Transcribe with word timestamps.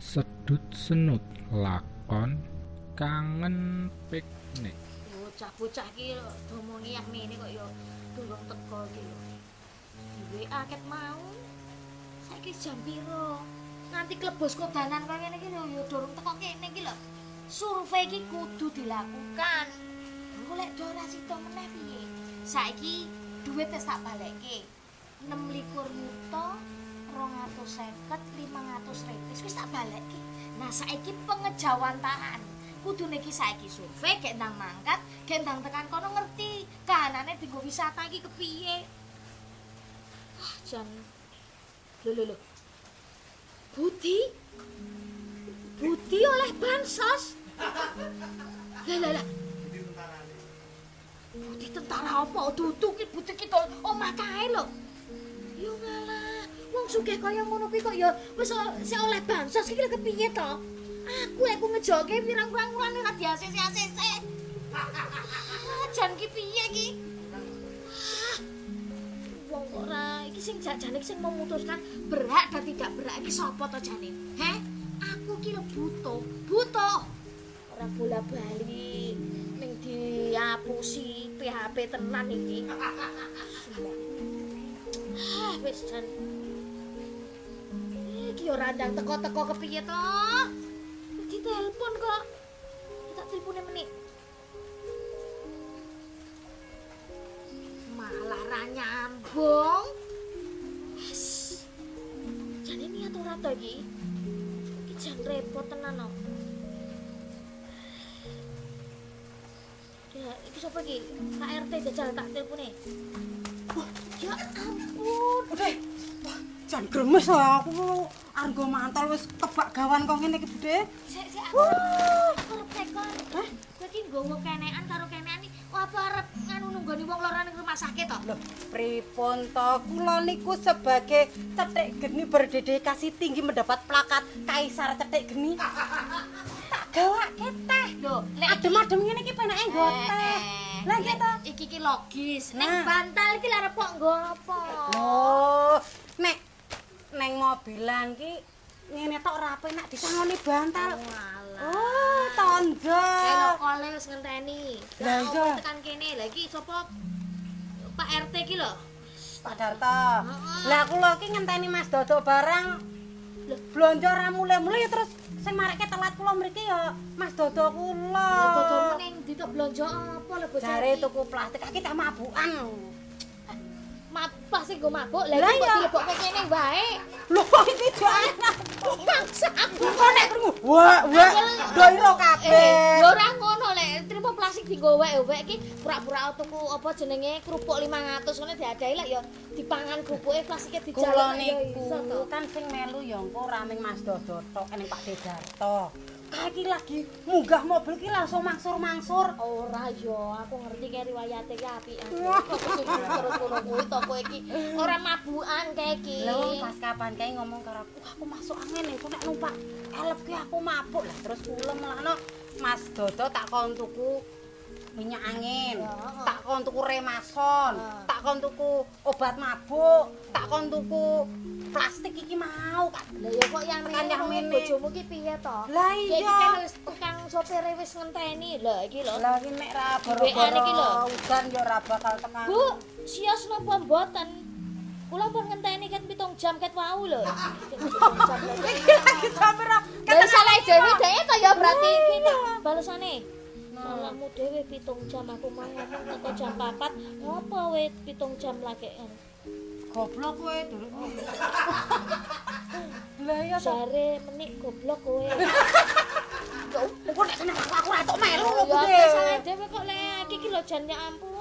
sedut 0.00 0.64
senut 0.72 1.20
lakon 1.52 2.40
kangen 2.96 3.86
piknik 4.08 4.72
Bocah-bocah 5.12 5.84
iki 5.92 6.16
domongi 6.48 6.96
yak 6.96 7.04
ngene 7.12 7.36
kok 7.36 7.50
ya 7.52 7.68
durung 8.16 8.44
teko 8.48 8.80
iki 8.88 9.00
lho. 9.04 9.16
Duwe 10.16 10.42
aket 10.48 10.80
mau. 10.88 11.20
Saiki 12.24 12.52
jam 12.56 12.76
piro? 12.84 13.44
Nganti 13.92 14.14
klebos 14.16 14.56
kodanan 14.56 15.04
kaya 15.04 15.28
ngene 15.28 15.36
iki 15.36 15.48
lho 15.52 15.62
ya 15.68 15.82
durung 15.92 16.12
teko 16.16 16.32
kene 16.40 16.66
iki 16.72 16.80
lho. 16.80 16.96
Survei 17.52 18.08
iki 18.08 18.24
kudu 18.32 18.72
dilakukan. 18.72 19.66
Engko 20.40 20.52
lek 20.56 20.72
do 20.80 20.84
ora 20.88 21.04
sida 21.12 21.36
meneh 21.36 21.68
piye? 21.76 22.02
Saiki 22.48 23.04
duit 23.44 23.68
wis 23.68 23.84
tak 23.84 24.00
balekke. 24.00 24.64
26 25.28 25.76
yuta 25.92 26.56
250 27.20 28.08
500 28.08 29.08
repis 29.12 29.38
wis 29.44 29.52
tak 29.52 29.68
balekke. 29.68 30.20
Nah 30.56 30.72
saiki 30.72 31.12
pengejawantahan. 31.28 32.40
kudu 32.80 33.12
iki 33.12 33.28
saiki 33.28 33.68
survei 33.68 34.16
gek 34.24 34.40
ndang 34.40 34.56
mangkat 34.56 34.96
gek 35.28 35.44
ndang 35.44 35.60
tekan 35.60 35.84
kono 35.92 36.08
ngerti. 36.16 36.64
Kanane 36.88 37.36
dienggo 37.36 37.60
wisata 37.60 38.08
iki 38.08 38.24
kepiye? 38.24 38.88
Ah 40.40 40.54
jan. 40.64 40.88
Lho 42.04 42.10
lho 42.16 42.24
lho. 42.32 42.36
Budi? 43.76 44.18
Budi 45.76 46.20
oleh 46.24 46.50
bansos? 46.56 47.36
Lah 48.88 48.96
lah 48.96 49.10
lah. 49.20 49.26
Budi 51.36 51.66
tentara 51.68 52.24
apa? 52.24 52.40
Dudu 52.56 52.88
ki 52.96 53.04
Budi 53.12 53.32
ki 53.36 53.46
omah 53.84 54.12
kae 54.16 54.56
lho. 54.56 54.64
Yo 55.60 55.76
wong 56.70 56.86
sugih 56.86 57.18
kaya 57.18 57.42
ngono 57.42 57.66
kuwi 57.66 57.82
kok 57.82 57.94
ya 57.94 58.10
wis 58.38 58.54
sik 58.86 59.00
oleh 59.02 59.20
bansos 59.26 59.66
iki 59.70 59.80
lho 59.82 59.90
kepiye 59.90 60.30
to 60.30 60.50
Aku 61.10 61.42
aku 61.42 61.66
ngejoke 61.74 62.16
pirang-pirang 62.22 62.70
wulan 62.70 63.00
ora 63.02 63.12
diasis-asis. 63.18 63.92
Jan 65.90 66.14
ki 66.14 66.26
piye 66.30 66.64
ki? 66.70 66.88
Wong 69.50 69.66
ora 69.74 70.22
iki 70.30 70.38
sing 70.38 70.62
jajane 70.62 71.02
sing 71.02 71.18
memutuskan 71.18 71.82
berhak 72.06 72.54
dan 72.54 72.62
tidak 72.62 72.90
berhak 72.94 73.18
iki 73.18 73.32
sapa 73.34 73.66
to 73.74 73.78
jane? 73.82 74.14
He? 74.38 74.52
Aku 75.02 75.34
ki 75.42 75.58
lho 75.58 75.62
butuh, 75.74 76.22
butuh. 76.46 77.02
Ora 77.74 77.86
bola-bali 77.98 79.18
ning 79.58 79.72
diapusi 79.82 81.34
PHP 81.42 81.90
tenan 81.90 82.30
iki. 82.30 82.70
Ah, 85.18 85.54
wis 85.58 85.90
jan. 85.90 86.06
Iki 88.30 88.46
ora 88.46 88.70
ndang 88.70 88.94
teko-teko 88.94 89.42
kepiye 89.50 89.82
to? 89.82 90.02
telepon 91.40 91.92
kok. 91.98 92.22
Tak 93.16 93.26
telepone 93.32 93.60
menit. 93.72 93.88
Malah 97.98 98.42
ra 98.46 98.62
nyambung. 98.70 99.86
Wes. 100.94 101.24
Jane 102.62 102.86
niat 102.86 103.14
ora 103.16 103.34
to 103.40 103.50
iki? 103.56 103.82
Iki 104.86 104.94
jan 105.00 105.18
repot 105.26 105.66
tenan 105.66 106.06
kok. 106.06 106.14
Ya, 110.14 110.32
iki 110.44 110.58
sapa 110.60 110.78
iki? 110.84 110.98
KRT 111.40 111.72
jajal 111.88 112.08
tak 112.12 112.28
telepone. 112.36 112.68
Wah, 113.74 113.88
ya 114.20 114.34
ampun. 114.58 115.42
Udah. 115.54 115.99
Jan 116.70 116.86
gremes 116.86 117.26
aku 117.26 118.06
argo 118.30 118.62
mantol 118.70 119.10
wis 119.10 119.26
kebak 119.42 119.74
gawan 119.74 120.06
kok 120.06 120.22
ngene 120.22 120.38
iki, 120.38 120.46
Bude. 120.46 120.86
Sik 121.10 121.26
sik 121.26 121.42
aku. 121.50 121.66
Arep 122.46 122.68
tekon. 122.70 123.10
Hah? 123.34 123.48
Kowe 123.74 123.86
iki 123.90 124.00
nggowo 124.06 124.38
kenekan 124.38 124.84
karo 124.86 125.04
kenekan 125.10 125.42
iki 125.42 125.58
apa 125.74 125.98
arep 125.98 126.26
nganu 126.46 126.66
nunggoni 126.70 127.02
wong 127.10 127.18
lara 127.18 127.42
ning 127.42 127.58
rumah 127.58 127.74
sakit 127.74 128.06
to? 128.06 128.16
Lho, 128.22 128.34
pripun 128.70 129.50
to? 129.50 129.70
Kula 129.82 130.22
niku 130.22 130.54
sebagai 130.54 131.34
cetik 131.58 131.88
geni 131.98 132.22
berdedikasi 132.22 133.18
tinggi 133.18 133.42
mendapat 133.42 133.82
plakat 133.90 134.22
Kaisar 134.46 134.94
Cetik 134.94 135.26
Geni. 135.34 135.58
tak 136.70 136.84
gawake 136.94 137.50
teh. 137.66 137.86
Lho, 137.98 138.22
adem-adem 138.46 139.10
ngene 139.10 139.20
iki 139.26 139.34
penake 139.34 139.74
nggo 139.74 139.90
teh. 140.06 140.38
Lah 140.86 140.96
iki 141.02 141.14
to. 141.18 141.30
Iki 141.50 141.64
ki 141.66 141.78
logis. 141.82 142.54
Ning 142.54 142.86
bantal 142.86 143.42
iki 143.42 143.50
lha 143.50 143.58
arep 143.58 143.74
kok 143.74 143.90
nggo 143.98 144.14
apa? 144.14 144.60
Loh, 144.94 145.82
nek 146.22 146.49
neng 147.10 147.32
mobilan 147.38 148.14
ki 148.14 148.32
ngene 148.90 149.18
tok 149.22 149.34
ora 149.38 149.54
penak 149.62 149.86
disangoni 149.90 150.36
bantal. 150.42 150.98
Oh, 151.60 152.24
tonjo. 152.34 153.04
Kene 153.22 153.48
kole 153.60 153.88
wis 153.94 154.06
ngenteni. 154.10 154.62
Lah 155.04 155.18
iya. 155.22 155.46
tekan 155.60 155.78
kene. 155.84 156.08
Lah 156.18 156.26
iki 156.26 156.42
sapa 156.50 156.90
Pak 157.94 158.08
RT 158.26 158.34
ki 158.48 158.56
lho. 158.58 158.72
Pak 159.44 159.54
Darto. 159.58 160.02
Lah 160.66 160.82
kula 160.90 161.10
ki 161.20 161.26
ngenteni 161.30 161.68
Mas 161.70 161.88
Dodo 161.92 162.18
barang 162.22 162.66
blonjo 163.74 164.06
ora 164.06 164.30
mulai-mulai 164.30 164.86
terus 164.86 165.10
sing 165.42 165.58
mareke 165.58 165.82
telat 165.90 166.14
kula 166.14 166.38
mriki 166.38 166.62
ya 166.66 166.94
Mas 167.18 167.34
Dodo 167.38 167.70
kula. 167.70 168.30
Dodomu 168.56 168.92
ning 168.98 169.14
ditok 169.26 169.50
blonjo 169.54 169.86
apa 169.86 170.32
lho 170.34 170.46
bocah 170.50 170.66
Jare 170.66 170.90
tuku 170.98 171.20
plastik 171.30 171.62
iki 171.70 171.80
tak 171.82 171.94
mabukan. 171.94 172.50
Mabah 174.10 174.62
sing 174.66 174.82
go 174.82 174.90
mabuk, 174.90 175.22
lha 175.30 175.38
iki 175.38 175.62
kok 175.62 175.70
dilebokke 175.70 176.14
kene 176.18 176.42
wae. 176.50 176.98
Lho 177.30 177.46
iki 177.70 177.88
jane. 177.94 178.50
Bangsa 179.06 179.48
aku 179.54 179.86
kok 179.86 180.10
nek 180.18 180.26
krungu. 180.34 180.50
Wah, 180.66 181.06
wah. 181.06 181.32
Doiro 181.70 182.12
kabeh. 182.18 182.98
Ya 182.98 183.06
ora 183.06 183.28
ngono 183.38 183.70
lek 183.70 184.10
trimo 184.10 184.34
plastik 184.34 184.66
dienggo 184.66 184.98
wae-wae 184.98 185.46
iki 185.46 185.62
pura-pura 185.78 186.34
tuku 186.34 186.58
apa 186.74 186.88
jenenge 186.98 187.38
kerupuk 187.46 187.78
500 187.78 188.26
ngene 188.26 188.54
diadahi 188.58 188.94
lek 188.98 189.08
ya 189.14 189.20
dipangan 189.54 189.98
kerupuke 190.02 190.42
plastike 190.42 190.82
dijaluk. 190.90 191.14
Kula 191.14 191.38
niku 191.38 192.26
kan 192.26 192.42
sing 192.50 192.66
melu 192.66 193.06
ya 193.06 193.22
engko 193.22 193.46
raming 193.46 193.78
Mas 193.78 194.02
Dodo 194.02 194.42
tok 194.50 194.66
ning 194.74 194.90
Pak 194.90 195.00
Dedarto. 195.06 195.94
Kaki 196.30 196.62
lagi 196.70 196.98
munggah 197.26 197.62
mobil 197.66 197.94
ki 197.98 198.08
langsung 198.08 198.46
mangsur-mangsur. 198.46 199.34
Ora 199.42 199.90
ya, 199.90 200.46
aku 200.46 200.54
ngerti 200.62 200.86
ke 200.88 201.00
riwayate 201.10 201.54
ki 201.58 201.66
apik. 201.66 201.98
Terus 202.06 203.32
ngono 203.42 203.56
kuwi 203.66 203.82
to 203.90 203.98
kowe 204.06 204.20
iki 204.22 204.38
ora 204.78 204.96
mabukan 204.96 205.66
kae 205.74 205.98
iki. 205.98 206.24
Lho, 206.24 206.62
pas 206.62 206.76
kapan 206.78 207.12
kae 207.18 207.30
ngomong 207.34 207.60
karo 207.66 207.82
aku, 207.82 207.98
aku 208.00 208.24
masuk 208.24 208.56
angin 208.62 208.94
iku 208.94 209.06
nek 209.10 209.22
numpak 209.26 209.54
elep 209.90 210.18
ki 210.24 210.34
aku 210.34 210.56
mabuk 210.62 211.04
lah 211.04 211.18
terus 211.22 211.40
kula 211.44 211.74
melakno 211.76 212.14
Mas 212.58 212.82
Dodo 212.92 213.26
tak 213.30 213.46
kon 213.50 213.72
tuku 213.74 214.22
minyak 214.98 215.22
angin, 215.22 215.78
tak 216.26 216.38
kon 216.42 216.66
tuku 216.66 216.80
remason, 216.82 217.78
tak 218.10 218.18
kon 218.26 218.38
tuku 218.42 218.82
obat 219.06 219.38
mabuk, 219.38 220.10
tak 220.34 220.44
kon 220.50 220.66
tuku 220.66 221.24
plastik 221.70 222.14
iki 222.18 222.34
mau 222.34 222.90
kan. 222.90 223.06
Lah 223.22 223.30
ya 223.30 223.44
kok 223.46 223.62
yang 223.62 223.82
kan 223.86 224.04
yang 224.10 224.26
mene 224.26 224.50
bojomu 224.50 224.90
ki 224.90 225.06
piye 225.06 225.38
to? 225.38 225.58
Lah 225.70 225.94
iya. 225.94 226.18
Iki 226.18 226.26
kan 226.26 226.52
wis 226.66 226.74
tukang 226.82 227.16
sopir 227.30 227.62
wis 227.78 227.94
ngenteni. 227.94 228.58
Lah 228.58 228.82
iki 228.82 229.06
lho. 229.06 229.14
Lah 229.22 229.38
iki 229.38 229.50
nek 229.54 229.70
ra 229.70 230.02
boro-boro 230.02 231.06
udan 231.06 231.44
ya 231.54 231.60
ora 231.62 231.78
bakal 231.86 232.14
tekan. 232.18 232.46
Bu, 232.50 232.62
sios 233.06 233.46
napa 233.46 233.78
mboten? 233.86 234.28
Kula 235.10 235.26
pun 235.30 235.46
ngenteni 235.46 235.86
kan 235.90 236.02
pitung 236.10 236.34
jam 236.34 236.58
ket 236.58 236.74
wau 236.74 237.06
lho. 237.06 237.22
Iki 237.22 237.86
lagi 238.90 239.28
jam 239.30 239.52
pira? 239.54 239.78
Lah 239.86 240.26
salah 240.26 240.54
dhewe 240.66 240.90
dhewe 240.98 241.20
to 241.22 241.34
ya 241.38 241.50
berarti 241.54 241.88
iki 241.94 242.18
balesane. 242.66 243.14
Salahmu 243.80 244.28
dhewe 244.36 244.60
pitung 244.68 245.00
jam 245.08 245.24
aku 245.24 245.48
mau 245.48 245.64
ngomong 245.64 246.04
teko 246.04 246.30
jam 246.36 246.52
4 246.52 247.24
ngopo 247.24 247.72
we 247.72 247.88
pitung 248.04 248.36
jam 248.36 248.60
lagi 248.60 248.92
goblok 249.88 250.36
kowe 250.36 250.58
durung 250.68 250.92
Lah 253.26 253.40
iya 253.40 253.58
jare 253.58 254.20
menik 254.28 254.60
goblok 254.60 255.00
kowe. 255.00 255.24
Kok 257.08 257.28
nek 257.40 257.56
aku 257.56 257.88
ora 257.88 258.02
tok 258.04 258.16
melu 258.20 258.48
lho 258.68 258.80
ya 258.84 259.06
salah 259.08 259.38
dhewe 259.40 259.64
kok 259.66 259.84
lek 259.88 260.28
iki 260.28 260.48
lho 260.52 260.60
jan 260.68 260.84
ampun 260.86 261.39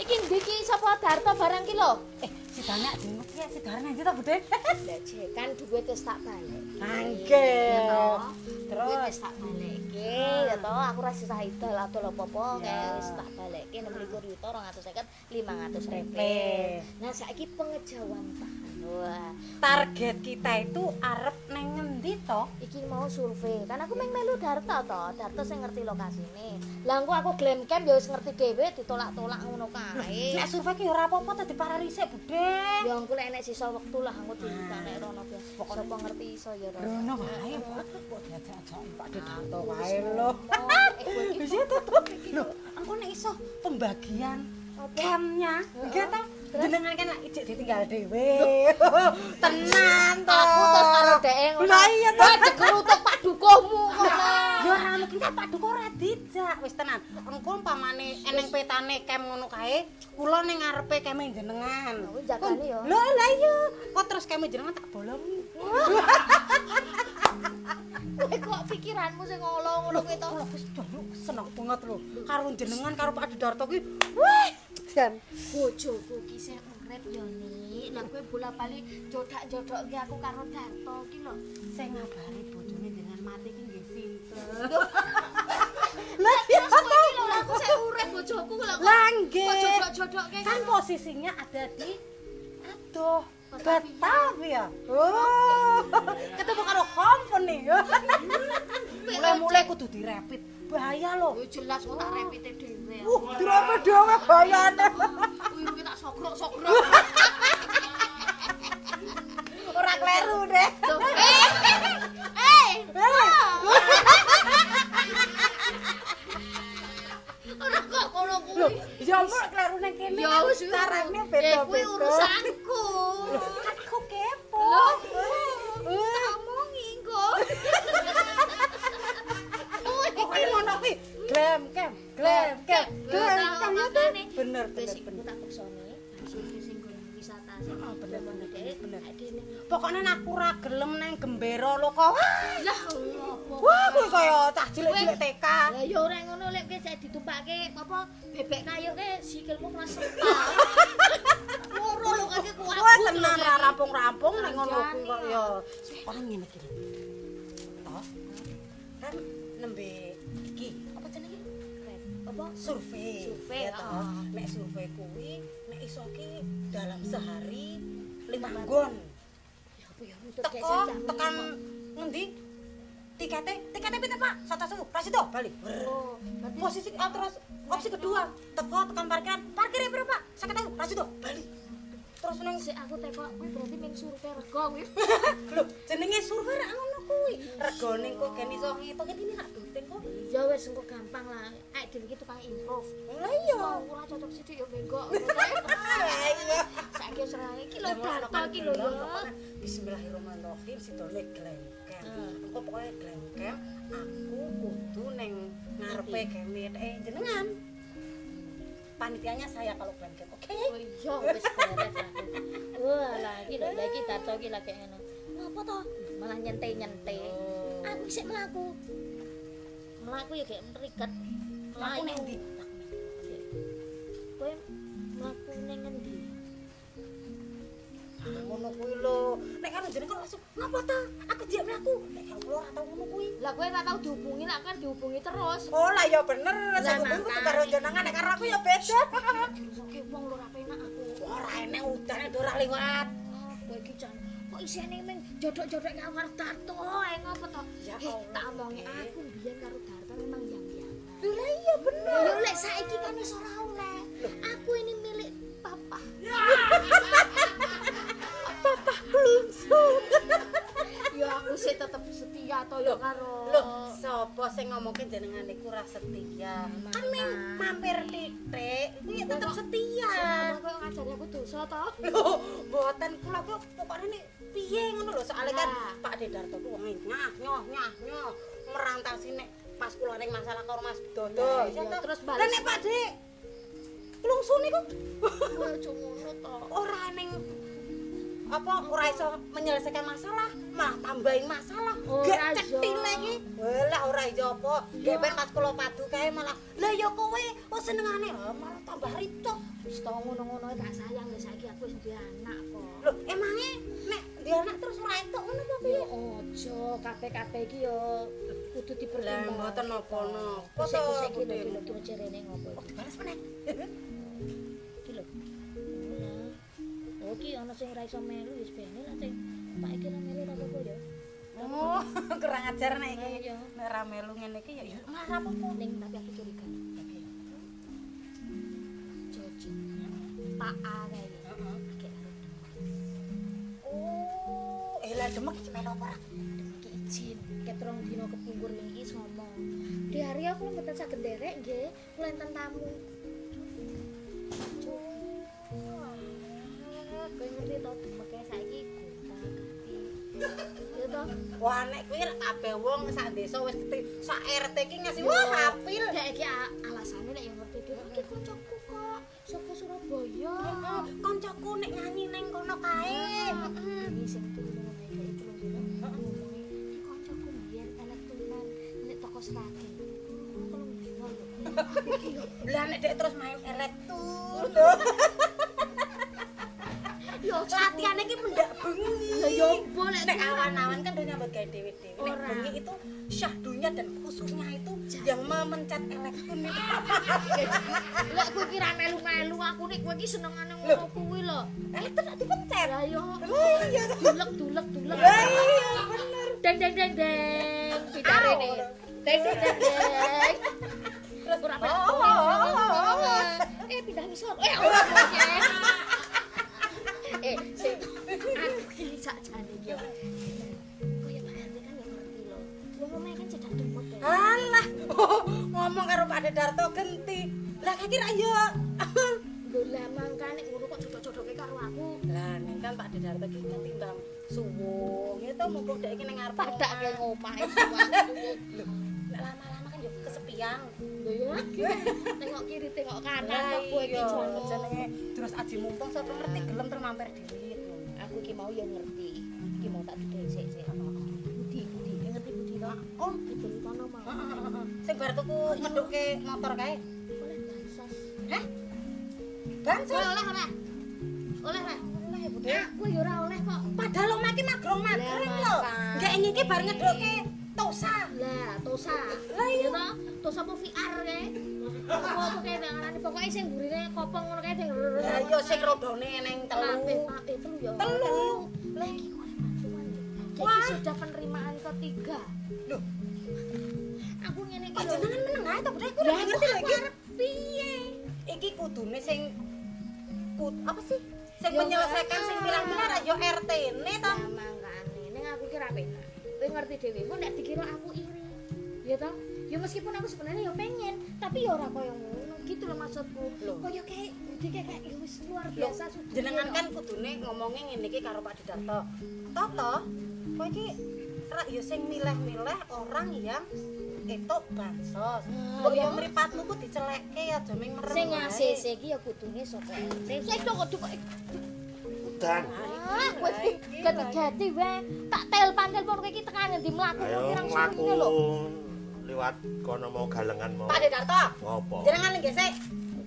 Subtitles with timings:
[0.00, 1.92] iki ndi ki sapa Darto barang ki lho?
[2.24, 4.36] Eh sidane jeneng ki sidane ndi to Bude?
[5.36, 6.62] Kan duit wis tak balik.
[6.80, 7.52] Angge.
[8.70, 8.96] Terus?
[9.04, 10.16] wis tak balekke
[10.48, 10.72] ya to.
[10.72, 15.04] Aku ra sisah idol atau apa-apa kae wis tak balekke 26 yuta 250
[15.36, 16.34] 500 repe.
[17.04, 18.24] Nah saiki pengejawan
[18.80, 19.30] Wah,
[19.60, 22.48] target kita itu arep neng ngendi to?
[22.58, 23.64] Iki mau survei.
[23.64, 25.02] Kan aku meng melu Darto to.
[25.14, 26.56] Darto sing ngerti lokasine.
[26.82, 30.32] Lah engko aku glam camp ya wis ngerti dhewe ditolak-tolak ngono kae.
[30.38, 32.56] Nek survei ki ora apa-apa tadi para risik, Bude.
[32.82, 35.48] Ya engko lek enek sisa wektu lah engko ditanek rono biasa.
[35.54, 36.84] Pokoknya- Sapa ngerti iso ya rono.
[36.86, 37.52] Rono wae
[38.00, 40.30] kok diajak-ajak Pak Dedarto wae lho.
[40.56, 40.88] Eh
[41.28, 42.04] iki Wis ya tutup.
[42.32, 42.44] Lho,
[42.74, 43.30] engko nek iso
[43.60, 44.38] pembagian
[44.96, 46.24] camnya, nggih ta?
[46.50, 48.30] Jenengan kan ijik ditinggal dhewe.
[49.42, 50.34] Tenan to.
[50.34, 51.70] aku terus karo dhek ngono.
[51.70, 52.22] Lah iya to.
[52.26, 54.30] Wah dikerutuk Pak Dukuhmu ngono.
[54.60, 56.56] Ya ora mungkin Pak Duko ora dijak.
[56.66, 56.98] Wis tenan.
[57.22, 59.86] Engko umpamane eneng petane kem ngono kae,
[60.18, 61.94] kula ning ngarepe keme jenengan.
[62.10, 62.78] Kuwi jagane ya.
[62.82, 63.54] Lho, lah iya.
[63.94, 65.46] Kok terus keme jenengan tak bolongi.
[68.18, 70.28] Kowe kok pikiranmu sing ngolo ngono kuwi to.
[70.50, 70.66] Wis
[71.22, 71.96] seneng banget lho
[72.26, 73.78] karo jenengan karo Pak Dedarto kuwi.
[74.18, 74.50] Wah,
[74.94, 75.12] jan.
[75.54, 77.90] Bojoku ki sing urip ya ni.
[77.94, 81.34] Lah kowe bola-bali jodak-jodokke aku karo Darto ki lho.
[81.70, 84.46] Sing ngabari bojone jenengan mati ki nggih sinten.
[86.24, 86.40] Lah
[87.16, 88.74] lho lah aku sing urip bojoku lho.
[88.82, 89.46] Lah nggih.
[89.46, 91.90] jodok-jodokke Kan posisinya ada di
[92.66, 94.70] aduh Batavia.
[94.86, 95.82] Oh.
[96.38, 97.66] Ketemu karo company.
[99.10, 100.42] Mulai-mulai kudu direpit.
[100.70, 101.34] Bahaya lho.
[101.42, 102.79] Yo jelas kok tak repite dhewe.
[102.90, 104.86] Uh, direpit dhewe bahayane.
[104.90, 106.74] Kuwi iki tak sogrok-sogrok.
[109.70, 110.68] Ora kleru deh.
[110.82, 110.98] Tuh.
[110.98, 111.46] Eh.
[112.34, 112.72] Eh.
[117.60, 118.74] Ora kok kono kuwi.
[119.06, 120.18] ya mbok kleru nang kene.
[120.18, 121.62] Ya wis carane Eh beda-beda.
[121.70, 122.82] kuwi urusanku.
[123.86, 124.66] Kok kepo.
[125.86, 127.34] Eh, Tak omongi kok.
[129.86, 130.92] Pokoknya ngono kuwi.
[131.30, 133.72] Glem kem, glem kem, glem kem.
[133.72, 134.22] makane.
[134.36, 136.78] Bener, bener, tak sing
[137.16, 138.48] wisata sing Oh, bener, bener,
[138.80, 139.00] bener.
[139.68, 142.12] Pokoknya aku ora gelem nang gembera lho kok.
[142.64, 142.80] Lah
[143.24, 143.54] opo?
[143.64, 145.46] Wah, kuwi kaya cah cilik-cilik TK.
[145.46, 147.98] Lah ya ora ngono lek kowe sik ditumpake apa
[148.36, 150.36] bebek kayu ke sikilmu kelas sepal.
[151.76, 152.76] Moro lho kaki kuat.
[152.80, 155.44] Wah, tenan ra rampung-rampung ning ngono kuwi kok ya.
[156.08, 156.58] Orang ngene iki.
[157.84, 158.04] Toh.
[159.00, 159.14] Kan
[159.60, 160.09] nembe
[162.40, 162.56] Apa?
[162.56, 163.28] survei.
[163.28, 163.84] Survei, ya toh.
[163.84, 164.24] ah.
[164.32, 166.40] Nek survei kuwi nek iso ki
[166.72, 167.76] dalam sehari
[168.32, 168.92] lima nggon.
[169.76, 171.34] Ya ya kayak Teko tekan
[172.00, 172.24] ngendi?
[173.20, 174.34] Tikete, tikete pinten, Pak?
[174.48, 175.52] Satu suku, rasido, balik.
[175.84, 176.16] Oh,
[176.56, 177.36] Posisi ah, terus
[177.68, 180.16] opsi kedua, teko tekan parkiran, parkirnya berapa?
[180.40, 181.44] Sakit tahu, rasido, balik.
[182.20, 184.84] Terus neng sik aku teko kuwi berarti ning survei rego kuwi.
[185.52, 187.34] Lho, jenenge survei ra ngono kuwi.
[187.60, 189.48] Regane kok gen iso ngitung ini kok.
[190.30, 191.50] Ya wis engko gampang lah.
[191.74, 192.86] Aek dhewe iki tukang improve.
[193.18, 193.58] Lah iya.
[193.58, 194.62] Oh, ora cocok sithik.
[194.62, 194.70] Lah
[196.38, 196.62] iya.
[196.94, 199.26] Saiki wis ora iki lho darto iki lho ya.
[199.58, 202.02] Bismillahirrahmanirrahim sidone glengkem.
[202.06, 202.46] Hmm.
[202.46, 203.58] Engko pokoke glengkem
[203.90, 205.50] aku kudu ning
[205.82, 207.46] ngarepe kene eh jenengan.
[209.02, 210.30] Panitianya saya kalau glengkem.
[210.30, 210.54] Oke.
[210.54, 211.74] Oh iya wis beres aku.
[212.86, 214.98] Wah, lah iki lho ya iki darto iki lagi ngono.
[215.42, 215.78] Ngapa to?
[216.22, 217.18] Malah nyente-nyente.
[217.82, 218.78] Aku sik mlaku.
[220.10, 221.10] Mlaku ya kayak meriket.
[221.78, 222.36] Aku ning ndi?
[224.36, 224.52] Kowe
[225.16, 226.14] mlaku ning ngendi?
[228.20, 229.18] Ngono kuwi lho.
[229.62, 230.98] Nek karo jenengan langsung ngapa ta?
[231.30, 231.94] Aku diam aku.
[232.10, 233.26] Nek karo kula ora tau ngono kuwi.
[233.38, 235.62] Lah kowe ora tau dihubungi lah kan dihubungi terus.
[235.70, 237.42] Oh lah ya bener, saya kudu makanya.
[237.46, 238.98] karo jenengan nek karo aku ya beda.
[239.78, 241.02] Oke wong lho ora penak aku.
[241.22, 243.06] Ora enek udane ora liwat.
[243.64, 244.12] Kowe iki jan
[244.50, 246.74] kok isine ming jodok-jodok karo Darto
[247.06, 247.62] ae ngopo to?
[247.86, 248.26] Ya Eh, Allah.
[248.34, 249.99] tak omongi aku biyen karo Darto
[251.20, 252.22] Lah iya bener.
[252.24, 253.98] Ya lek saiki kan wis ora oleh.
[254.40, 255.98] Aku ini milik papa.
[258.64, 260.00] Papa klungsung.
[261.10, 263.52] Ya aku sih tetep setia to ya karo.
[263.52, 266.64] Loh, sapa sing ngomongke jenengan niku ra setia?
[266.64, 270.12] Kan ming mampir titik, iku ya tetep setia.
[270.64, 271.84] Kowe ngajari aku dosa to?
[272.08, 272.40] Loh,
[272.72, 274.22] mboten kula kok pokoknya nih
[274.56, 275.68] piye ngono lho, soalnya kan.
[276.00, 278.32] Pak Dedarto ku wong nyah nyoh nyah nyoh
[278.72, 279.48] merantasi nek
[279.80, 281.40] pas kula ning masalah karo Mas Dodo.
[281.40, 281.64] Lah,
[282.04, 282.50] terus Lah bales.
[282.52, 283.00] nek Pak De
[284.20, 284.80] klungsu niku?
[285.64, 286.54] Aja ngono to.
[286.70, 287.28] ora ning
[288.50, 291.96] apa ora iso menyelesaikan masalah malah tambahin masalah.
[292.26, 293.34] Gak cetil lagi.
[293.56, 294.74] Walah ora iso apa.
[294.92, 299.12] Gek ben pas kula padu kae malah lah ya kowe oh senengane Ah, malah tambah
[299.16, 299.58] ricok.
[299.80, 302.84] Wis to ngono-ngono tak sayang wis saiki aku wis duwe anak kok.
[303.00, 303.70] lho emangnya
[304.12, 307.96] nek dia anak terus ora entuk ngono apa Ya piye ojo kabeh-kabeh iki ya
[308.80, 309.52] kudu lah dipertimbangkan.
[309.52, 312.92] mboten napa-napa to Kusik-kusik iki lho kira jarene ngopo iki.
[312.96, 313.36] balas meneh
[315.04, 315.24] Iki lho.
[316.16, 316.48] Nah.
[317.28, 319.32] Oh ana sing ra iso melu wis bene lah sing
[319.84, 320.96] tak iki ra melu ra apa-apa ya.
[321.60, 322.00] oh
[322.40, 326.30] kurang ajar nek iki nek ra melu ngene iki ya malah apa-apa Ning tapi aku
[326.40, 326.66] curiga.
[329.30, 329.70] Joji.
[330.56, 331.24] Tak A kae.
[331.28, 331.76] Heeh.
[331.92, 332.12] Akeh
[335.20, 336.16] karo demek iki melu apa ora?
[336.80, 339.52] Iki izin, ket rong dina kepungkur wingi iki ngomong.
[340.08, 342.84] Di hari aku mboten saged nderek nggih, kula enten tamu.
[347.30, 349.98] Kowe ngerti to demeke saiki gonta-ganti.
[350.98, 351.22] Ya to?
[351.62, 355.46] Wah nek kuwi rek kabeh wong sak desa wis ngerti sak RT iki ngasih wah
[355.52, 356.04] hafil.
[356.10, 356.44] Dek iki
[356.84, 360.56] alasane nek ya ngerti dhewe iki kancaku kok saka Surabaya.
[360.58, 363.52] Heeh, Koncoku nek nyanyi ning kono kae.
[364.10, 364.79] Ini sing turu
[372.68, 374.64] Lah nek terus main elektur.
[377.40, 379.32] yo Latihannya iki mendak bengi.
[379.40, 382.20] Lah yo boleh Nek awan-awan kan nyambut gawe dewe-dewe.
[382.20, 382.92] Nek bengi itu
[383.30, 384.92] syahdunya dan khususnya itu
[385.24, 386.82] yang memencet elektron itu.
[388.36, 391.60] Lek kowe kira melu-melu aku nek kowe iki senengane ngono kuwi lho.
[391.96, 392.86] Elektron tak dipencet.
[392.92, 394.04] Lah yo Lah iya.
[394.20, 395.16] dulek dulek dulek.
[395.16, 396.48] Lah iya bener.
[396.60, 397.98] Deng deng deng deng.
[398.12, 398.68] Pitare ne.
[399.24, 400.54] Deng deng deng deng.
[401.50, 402.14] Terus Ora oh,
[402.78, 403.34] apa.
[403.90, 404.54] Eh pindah misor.
[404.62, 405.02] Eh ora.
[407.42, 409.98] Eh sing aku iki sakjane yo.
[409.98, 412.58] Pak RT kan ya ngerti lho.
[413.02, 414.18] Wong omahe kan cedak ya.
[414.22, 415.42] Alah, oh,
[415.74, 417.50] ngomong karo Pak Dedarto genti.
[417.82, 418.54] Lah kayak kira yo.
[419.74, 422.30] Lho lah mangkane ngono kok cocok-cocoke karo aku.
[422.30, 425.42] Lah ning kan Pak Dedarto iki ketimbang suwung.
[425.42, 426.54] Itu mumpung dek iki ning ngarep.
[426.54, 427.54] Padak ke omah.
[427.58, 428.38] ngomahe suwanku.
[429.34, 429.89] Nek lama-lama
[430.60, 430.72] ya.
[432.40, 434.60] Tengok kiri tengok kanan Lah kowe iki jono.
[434.66, 437.72] jenenge terus aji mumpung sapa ngerti gelem terus mampir dhewe.
[438.20, 439.28] Aku iki mau ya ngerti.
[439.78, 440.84] Iki mau tak duduk sik-sik.
[440.86, 442.90] Budi, Budi, Eh, ngerti Budi to?
[443.16, 444.24] Oh, itu kono mau.
[445.00, 446.94] Sing bar tuku ngedukke motor kae.
[447.32, 448.12] Oleh bansos.
[448.42, 448.60] Kowe
[449.80, 450.20] Bansos.
[450.20, 450.66] oleh ora?
[451.62, 451.96] Oleh ora?
[452.28, 452.68] Oleh Budi.
[452.70, 453.80] Aku ya ora oleh kok.
[453.96, 455.80] Padahal omah iki magrong-magrong Lah,
[456.20, 456.28] lho.
[456.30, 457.32] ini iki bar ngedukke
[457.72, 458.14] tosa.
[458.32, 459.14] Lah, Tosa.
[459.52, 459.76] Iya.
[459.80, 460.06] Ya to?
[460.40, 461.44] Tosa apa VR kae?
[462.06, 464.88] Apa apa kae ngarani pokoke sing burine kopong ngono kae sing.
[464.90, 466.82] Lah iya sing rodone ning telu.
[466.82, 467.14] Lampe
[467.56, 467.92] telu ya.
[467.94, 468.42] Telu.
[468.94, 470.20] Lah iki bantuan ya.
[470.58, 470.80] Wah.
[470.80, 472.40] Jadi sudah penerimaan ketiga.
[472.86, 473.02] Loh,
[474.40, 475.12] Aku ngene iki lho.
[475.12, 475.90] jenengan meneng ae to?
[475.92, 476.92] Aku Lah ngerti lagi.
[476.96, 477.92] arep piye?
[478.48, 479.40] Iki kudune sing
[480.56, 481.20] kut apa sih?
[481.60, 482.62] Sing menyelesaikan sing ah.
[482.64, 484.32] bilang-bilang ra yo RT-ne to.
[484.32, 486.24] Lah mangkane ning aku ki ra penak.
[486.60, 488.44] Kowe ngerti dhewe, kok nek dikira aku iri.
[489.08, 489.32] Ya toh?
[489.72, 493.44] Ya meskipun aku sebenarnya ya pengen, tapi ya ora koyo ngono gitu loh maksudku.
[493.64, 493.80] Loh.
[493.80, 496.36] Koyo kayak budi kayak ya wis luar biasa sudah.
[496.36, 499.08] jenengan kan kudune ngomongnya ngene iki karo Pak Didarto.
[499.56, 499.94] Toto,
[500.60, 500.86] kowe iki
[501.48, 503.64] ra yo sing milih-milih orang yang
[504.28, 505.42] etok bansos.
[505.80, 506.04] Kok ya.
[506.04, 508.12] yo mripatmu ku dicelekke aja ming merem.
[508.12, 508.28] sing.
[508.36, 510.28] ACC iki ya kudune saka RT.
[510.44, 511.08] Sik kok kok
[512.40, 512.64] Udan.
[513.04, 515.04] Ah, kowe iki gati-gati wae.
[515.28, 518.28] Tak telepon kowe iki tekan ngendi mlaku pirang mlaku sune lho.
[519.28, 519.54] liwat
[519.84, 520.88] kono mau galengan mau.
[520.88, 521.96] Pak Didarto, Ngopo?
[522.08, 522.72] jenengan nggih sik.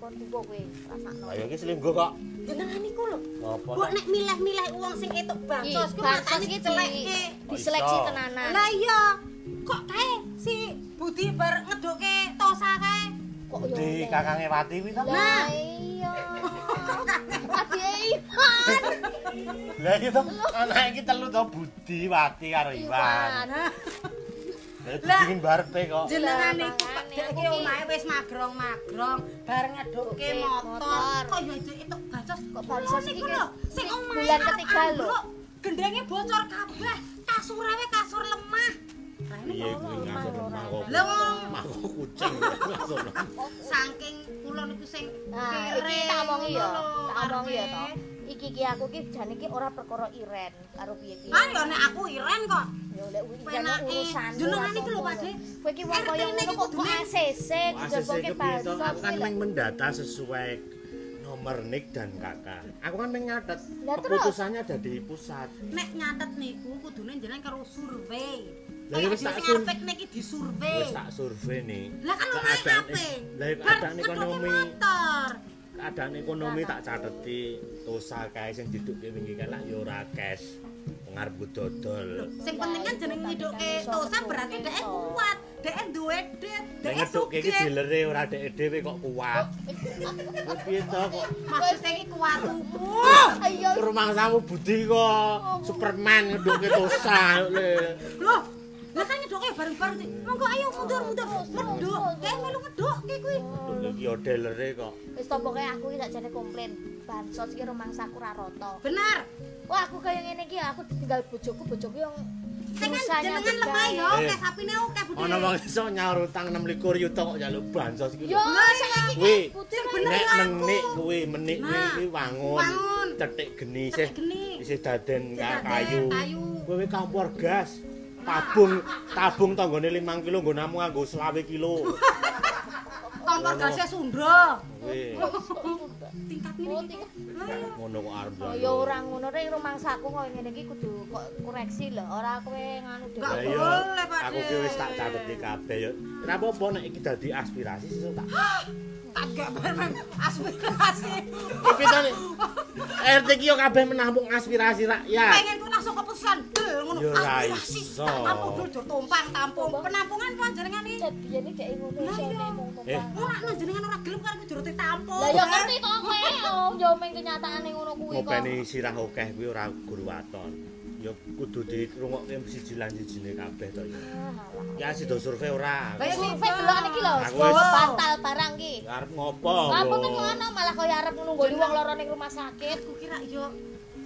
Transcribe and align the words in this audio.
Kok 0.02 0.12
tuwa 0.18 0.40
kowe 0.42 0.62
rasakno. 0.90 1.26
Ayo 1.30 1.44
iki 1.46 1.58
selingkuh 1.62 1.94
kok. 1.94 2.12
Jenengan 2.50 2.80
niku 2.82 3.04
lho. 3.06 3.18
Ngopo? 3.38 3.70
Kok 3.78 3.90
nek 3.94 4.06
milih-milih 4.10 4.68
uang 4.82 4.96
sing 4.98 5.12
etok 5.14 5.40
bansos 5.46 5.90
ku 5.94 6.02
bansos 6.02 6.26
matane 6.34 6.46
iki 6.50 6.58
dicelekke. 6.58 6.98
di 7.06 7.20
diseleksi 7.54 7.98
tenanan. 8.10 8.50
Lah 8.50 8.70
iya, 8.74 9.02
kok 9.62 9.82
kae 9.94 10.10
si 10.42 10.56
Budi 10.98 11.30
bar 11.38 11.70
ngedukke 11.70 12.34
tosa 12.34 12.82
kae. 12.82 13.23
Kok 13.54 13.62
yo. 13.70 13.76
Di 13.78 13.90
kakange 14.10 14.46
Wati 14.50 14.76
kuwi 14.82 14.92
to. 14.92 15.04
Lah 15.06 15.46
iya. 15.54 16.14
Ade 17.54 17.86
Ivan. 18.10 18.72
Lah 19.84 19.94
iki 19.98 20.10
to 20.10 20.22
anak 20.58 20.84
iki 20.92 21.02
telu 21.06 21.28
to 21.30 21.42
Budi, 21.54 22.00
Wati 22.10 22.48
karo 22.50 22.72
Iwan. 22.74 22.90
Iwan. 22.90 23.48
Lah 24.84 25.22
dingin 25.24 25.40
barepe 25.40 25.82
kok. 25.88 26.06
Jenengan 26.12 26.60
aku 26.60 26.84
iki 27.08 27.22
ki- 27.40 27.52
omahe 27.56 27.84
wis 27.88 28.04
magrong-magrong 28.04 29.20
bar 29.48 29.66
ngedukke 29.72 30.30
motor. 30.44 31.24
Kok 31.30 31.40
yo 31.48 31.54
itu 31.56 31.96
bansos. 32.12 32.40
Kok 32.52 32.64
bansos 32.68 33.04
niku 33.08 33.24
iki 33.24 33.44
sing 33.72 33.88
omahe 33.88 34.28
bulan 34.28 34.40
ketiga 34.44 34.84
lho. 35.00 35.18
Gendenge 35.64 36.02
bocor 36.04 36.44
kabeh. 36.52 36.98
Kasure 37.24 37.72
wae 37.72 37.88
kasur 37.88 38.24
lemah. 38.28 38.72
Piye 39.44 39.70
kuwi 39.76 39.96
ngasur 40.02 40.34
lemah 40.34 40.64
kok. 40.66 40.84
Lah 40.88 41.04
wong 41.04 41.38
Aku 41.54 41.72
kucing 41.94 42.34
lemah. 42.34 43.14
saking 43.72 44.16
kula 44.42 44.64
niku 44.66 44.86
sing 44.86 45.06
Nah, 45.28 45.52
iki 45.52 45.60
kere 45.76 45.98
tak 46.06 46.18
omongi 46.24 46.50
ya. 46.54 46.68
Tak 47.10 47.24
omongi 47.28 47.54
ya 47.54 47.66
to. 47.68 47.84
Iki 48.24 48.48
ki 48.50 48.64
aku 48.64 48.86
ki 48.88 49.00
jane 49.12 49.34
ki 49.36 49.48
ora 49.48 49.68
perkara 49.68 50.08
iren 50.12 50.52
karo 50.74 50.94
piye-piye. 50.96 51.32
Ah 51.32 51.46
ya 51.46 51.62
nek 51.66 51.80
aku 51.92 52.02
iren 52.08 52.42
kok. 52.48 52.66
Ya 52.94 53.04
oleh 53.04 53.22
urusan 53.26 53.48
Penake. 53.50 53.84
urusan. 53.90 54.32
Jenengan 54.38 54.74
iki 54.74 54.90
lho, 54.90 55.00
Pak 55.02 55.16
De. 55.18 55.32
Kowe 55.60 55.72
ki 55.72 55.84
wong 55.84 56.02
kaya 56.04 56.24
ngono 56.24 56.42
kok 56.42 56.54
kok 56.54 56.70
kudune- 56.72 56.94
ACC 56.96 57.10
ACC 57.10 57.50
dijogoke 57.76 58.22
ke 58.22 58.34
piye 58.34 58.58
to? 58.58 58.72
bansos 58.72 58.80
Aku 58.86 59.00
kan 59.02 59.12
kuwi 59.12 59.20
meng 59.20 59.36
mendata 59.36 59.86
sesuai 59.92 60.50
nomor 61.24 61.58
nik 61.64 61.86
dan 61.90 62.10
kakak. 62.16 62.62
Aku 62.80 62.96
kan 62.96 63.10
meng 63.10 63.24
nyatet. 63.26 63.60
Keputusannya 63.82 64.60
ada 64.62 64.78
di 64.78 64.94
pusat. 65.00 65.50
Nek 65.68 65.90
nyatet 65.92 66.32
niku 66.38 66.72
kudune 66.80 67.18
jenengan 67.18 67.42
karo 67.42 67.66
survei. 67.66 68.63
Lah, 68.84 68.98
ya 69.00 69.08
wis 69.10 69.22
tak 69.22 69.34
sing 69.34 69.46
sur- 69.46 69.64
arep 69.64 69.80
niki 69.82 70.06
disurvei. 70.08 70.78
Wis 70.80 70.92
tak 70.92 71.08
survei 71.10 71.60
nih. 71.62 71.86
Lah 72.02 72.16
kan 72.16 72.28
omahe 72.30 72.44
Keadaan- 72.54 72.86
ape? 72.86 73.08
Lah 73.34 73.48
keadaan 73.56 73.94
ngedukke 73.94 74.14
ekonomi. 74.14 74.52
keadaan 75.74 76.12
ekonomi 76.16 76.62
tak 76.64 76.80
cateti 76.82 77.42
tosa 77.82 78.20
kae 78.30 78.52
sing 78.52 78.68
didukke 78.70 79.08
wingi 79.10 79.34
kan 79.34 79.48
lak 79.50 79.62
yo 79.66 79.82
ora 79.82 80.06
cash. 80.12 80.62
Ngarep 81.10 81.34
dodol. 81.52 82.10
Sing 82.40 82.56
penting 82.56 82.82
kan 82.82 82.96
jeneng 82.98 83.20
ngidukke 83.22 83.72
tosa 83.84 84.18
berarti 84.24 84.56
dhek 84.60 84.82
kuat, 84.82 85.38
dhek 85.62 85.76
duwe 85.94 86.18
dit, 86.38 86.64
nek 86.82 86.82
dhek 86.82 86.94
ngedukke 87.00 87.38
iki 87.38 87.52
dilere 87.54 88.00
ora 88.04 88.22
dhek 88.26 88.42
dhewe 88.52 88.78
kok 88.82 88.98
kuat. 89.00 89.46
Kok 90.44 90.58
piye 90.66 90.82
to? 90.84 91.04
Kok 91.08 91.28
Maksudnya 91.48 91.92
iki 91.94 92.06
kuat 92.10 92.40
tuku. 92.42 92.88
Ayo. 93.40 93.70
Rumangsamu 93.80 94.38
budi 94.42 94.78
kok. 94.84 95.36
Superman 95.64 96.22
ngedukke 96.30 96.68
tosa 96.68 97.22
le 97.48 97.72
Loh, 98.26 98.42
lah 98.94 99.04
kan 99.04 99.18
ngedukke 99.18 99.50
bareng-bareng. 99.54 99.98
Dik. 99.98 100.10
Monggo 100.22 100.46
ayo 100.48 100.68
mundur 100.72 101.02
mundur. 101.04 101.28
Medok. 101.50 102.02
Kayak 102.22 102.38
melu 102.40 102.60
medok 102.62 102.98
kayak 103.04 103.20
kuwi. 103.20 103.38
Iki 103.84 104.06
delere 104.22 104.68
kok. 104.74 104.94
Wis 105.14 105.26
to 105.26 105.36
pokoke 105.36 105.64
aku 105.64 105.86
iki 105.90 106.00
sakjane 106.00 106.30
komplain. 106.30 106.72
Bansos 107.04 107.50
iki 107.52 107.64
rumangsaku 107.64 108.18
ra 108.18 108.32
rata. 108.32 108.72
Bener. 108.80 109.18
Wah, 109.66 109.82
aku 109.84 109.98
kaya 109.98 110.22
ngene 110.22 110.46
iki 110.46 110.58
aku 110.58 110.82
tinggal 110.88 111.26
bojoku, 111.26 111.62
bojoku 111.66 111.98
yang 111.98 112.14
Sing 112.74 112.90
jenengan 112.90 113.38
lemah 113.38 113.86
yo, 113.94 114.08
Eh. 114.18 114.26
kayak 114.26 114.40
sapine 114.42 114.74
akeh 114.74 115.04
budhe. 115.06 115.22
Ana 115.22 115.36
wong 115.38 115.56
iso 115.62 115.84
nyaur 115.88 116.26
utang 116.26 116.50
26 116.50 116.98
yuta 116.98 117.22
kok 117.22 117.38
njaluk 117.38 117.66
bansos 117.70 118.12
iki. 118.18 118.26
Yo, 118.26 118.42
saiki 118.42 119.14
Kuwi 119.14 119.38
putih 119.54 119.82
bener 119.94 120.10
nek 120.10 120.26
menik 120.58 120.84
kuwi 120.98 121.20
menik 121.30 121.58
kuwi 121.62 122.06
wangun. 122.10 122.58
wangun. 122.58 123.08
Cetik 123.14 123.50
geni 123.54 123.86
Cetik 123.94 124.26
isih 124.58 124.80
daden 124.82 125.24
Sing 125.24 125.38
ka- 125.38 125.62
daden, 125.62 125.70
kayu. 125.70 126.02
kayu. 126.10 126.42
Kowe 126.66 126.86
kampur 126.90 127.26
gas. 127.38 127.78
Tabung 128.24 128.74
tabung 129.12 129.52
tanggane 129.54 129.90
5 130.00 130.26
kilo 130.26 130.38
nggo 130.40 130.54
namu 130.56 130.80
nganggo 130.80 131.04
20 131.04 131.44
kilo. 131.46 131.96
Kompor 133.24 133.56
gasnya 133.56 133.88
sundra. 133.88 134.60
Tingkat 136.28 136.54
Oh, 136.64 136.82
ngene 137.50 137.66
ngono 137.76 137.98
kok 138.08 138.16
arep. 138.24 138.34
Oh, 138.40 138.56
ya 138.56 138.72
ora 138.72 138.98
ngono 139.04 139.28
rek 139.28 139.52
rumangsaku 139.52 140.06
kok 140.08 140.26
ngene 140.32 140.50
iki 140.56 140.64
kudu 140.70 140.92
kok 141.12 141.26
koreksi 141.44 141.86
lho, 141.92 142.06
ora 142.08 142.40
kowe 142.40 142.66
nganu 142.84 143.06
dhewe. 143.12 143.24
Enggak 143.24 143.84
boleh, 143.84 144.06
Pak 144.08 144.22
Aku 144.32 144.40
ki 144.48 144.56
wis 144.64 144.76
tak 144.80 144.90
Dek. 144.94 144.98
cateti 145.00 145.36
kabeh 145.42 145.78
ya. 145.78 145.92
Ora 146.24 146.34
apa-apa 146.40 146.66
nek 146.80 146.84
iki 146.88 147.00
dadi 147.04 147.28
aspirasi 147.36 147.88
sesuk 147.92 148.14
tak. 148.16 148.28
Agak 149.14 149.50
bareng 149.54 149.94
aspirasi. 150.18 151.14
Iki 151.64 151.84
to 151.86 152.00
nek 152.02 152.16
RT 153.04 153.30
ki 153.38 153.46
yo 153.46 153.56
kabeh 153.56 153.84
menampung 153.86 154.26
aspirasi 154.30 154.90
rakyat. 154.90 155.32
Pengen 155.38 155.56
ku 155.62 155.68
langsung 155.70 155.94
keputusan 155.94 156.38
del 156.50 156.78
ngono. 156.88 157.00
Aspirasi. 157.14 157.80
iso. 157.94 158.08
Tampung 158.10 158.52
dur 158.58 158.84
tumpang 158.90 159.26
tampung. 159.30 159.70
Penampungan 159.70 160.32
iki. 160.90 160.96
Cet 160.98 161.16
biyen 161.22 161.46
iki 161.46 161.54
dhek 161.62 161.70
ngono 161.78 162.00
Lah 162.02 162.18
iso 162.18 162.48
mung 162.58 162.70
Eh. 162.74 162.98
tumpang. 162.98 163.22
Ora 163.22 163.36
nang 163.38 163.56
jenengan 163.62 163.84
ora 163.86 163.98
gelem 164.02 164.22
karo 164.26 164.44
jero 164.50 164.62
tampung. 164.74 165.22
Lah 165.22 165.30
ya 165.30 165.44
ngerti 165.46 165.76
kok 165.78 165.98
kowe, 166.02 166.18
ya 166.82 166.90
mung 166.98 167.12
kenyataane 167.14 167.70
ngono 167.70 167.92
kuwi 167.94 168.16
kok. 168.18 168.34
ngopeni 168.34 168.54
sirah 168.66 168.94
akeh 168.98 169.28
kuwi 169.38 169.46
ora 169.46 169.64
guru 169.70 170.04
waton. 170.10 170.73
Ya 171.04 171.12
kudu 171.36 171.68
dirungokke 171.68 172.40
siji 172.48 172.80
lan 172.80 172.88
sijine 172.96 173.36
kabeh 173.36 173.68
to 173.76 173.84
ya. 173.84 174.00
Ya 174.80 174.88
sida 174.96 175.20
survei 175.20 175.52
ora. 175.52 176.00
Ya 176.00 176.16
Survei 176.16 176.48
delokan 176.48 176.84
iki 176.88 177.00
lho, 177.04 177.14
Aku 177.28 177.36
bawa 177.36 177.52
wis- 177.52 177.74
bantal 177.76 178.14
barang 178.24 178.54
ki. 178.56 178.74
Arep 178.88 179.12
ngopo? 179.12 179.52
Kok? 179.68 179.84
kok 179.84 180.00
ngono 180.00 180.46
malah 180.56 180.74
kaya 180.74 180.96
arep 181.04 181.14
nunggoni 181.20 181.56
wong 181.60 181.72
lara 181.76 181.94
ning 182.00 182.08
rumah 182.08 182.32
sakit. 182.32 182.88
Aku 182.88 182.96
kira 182.96 183.20
yo 183.28 183.52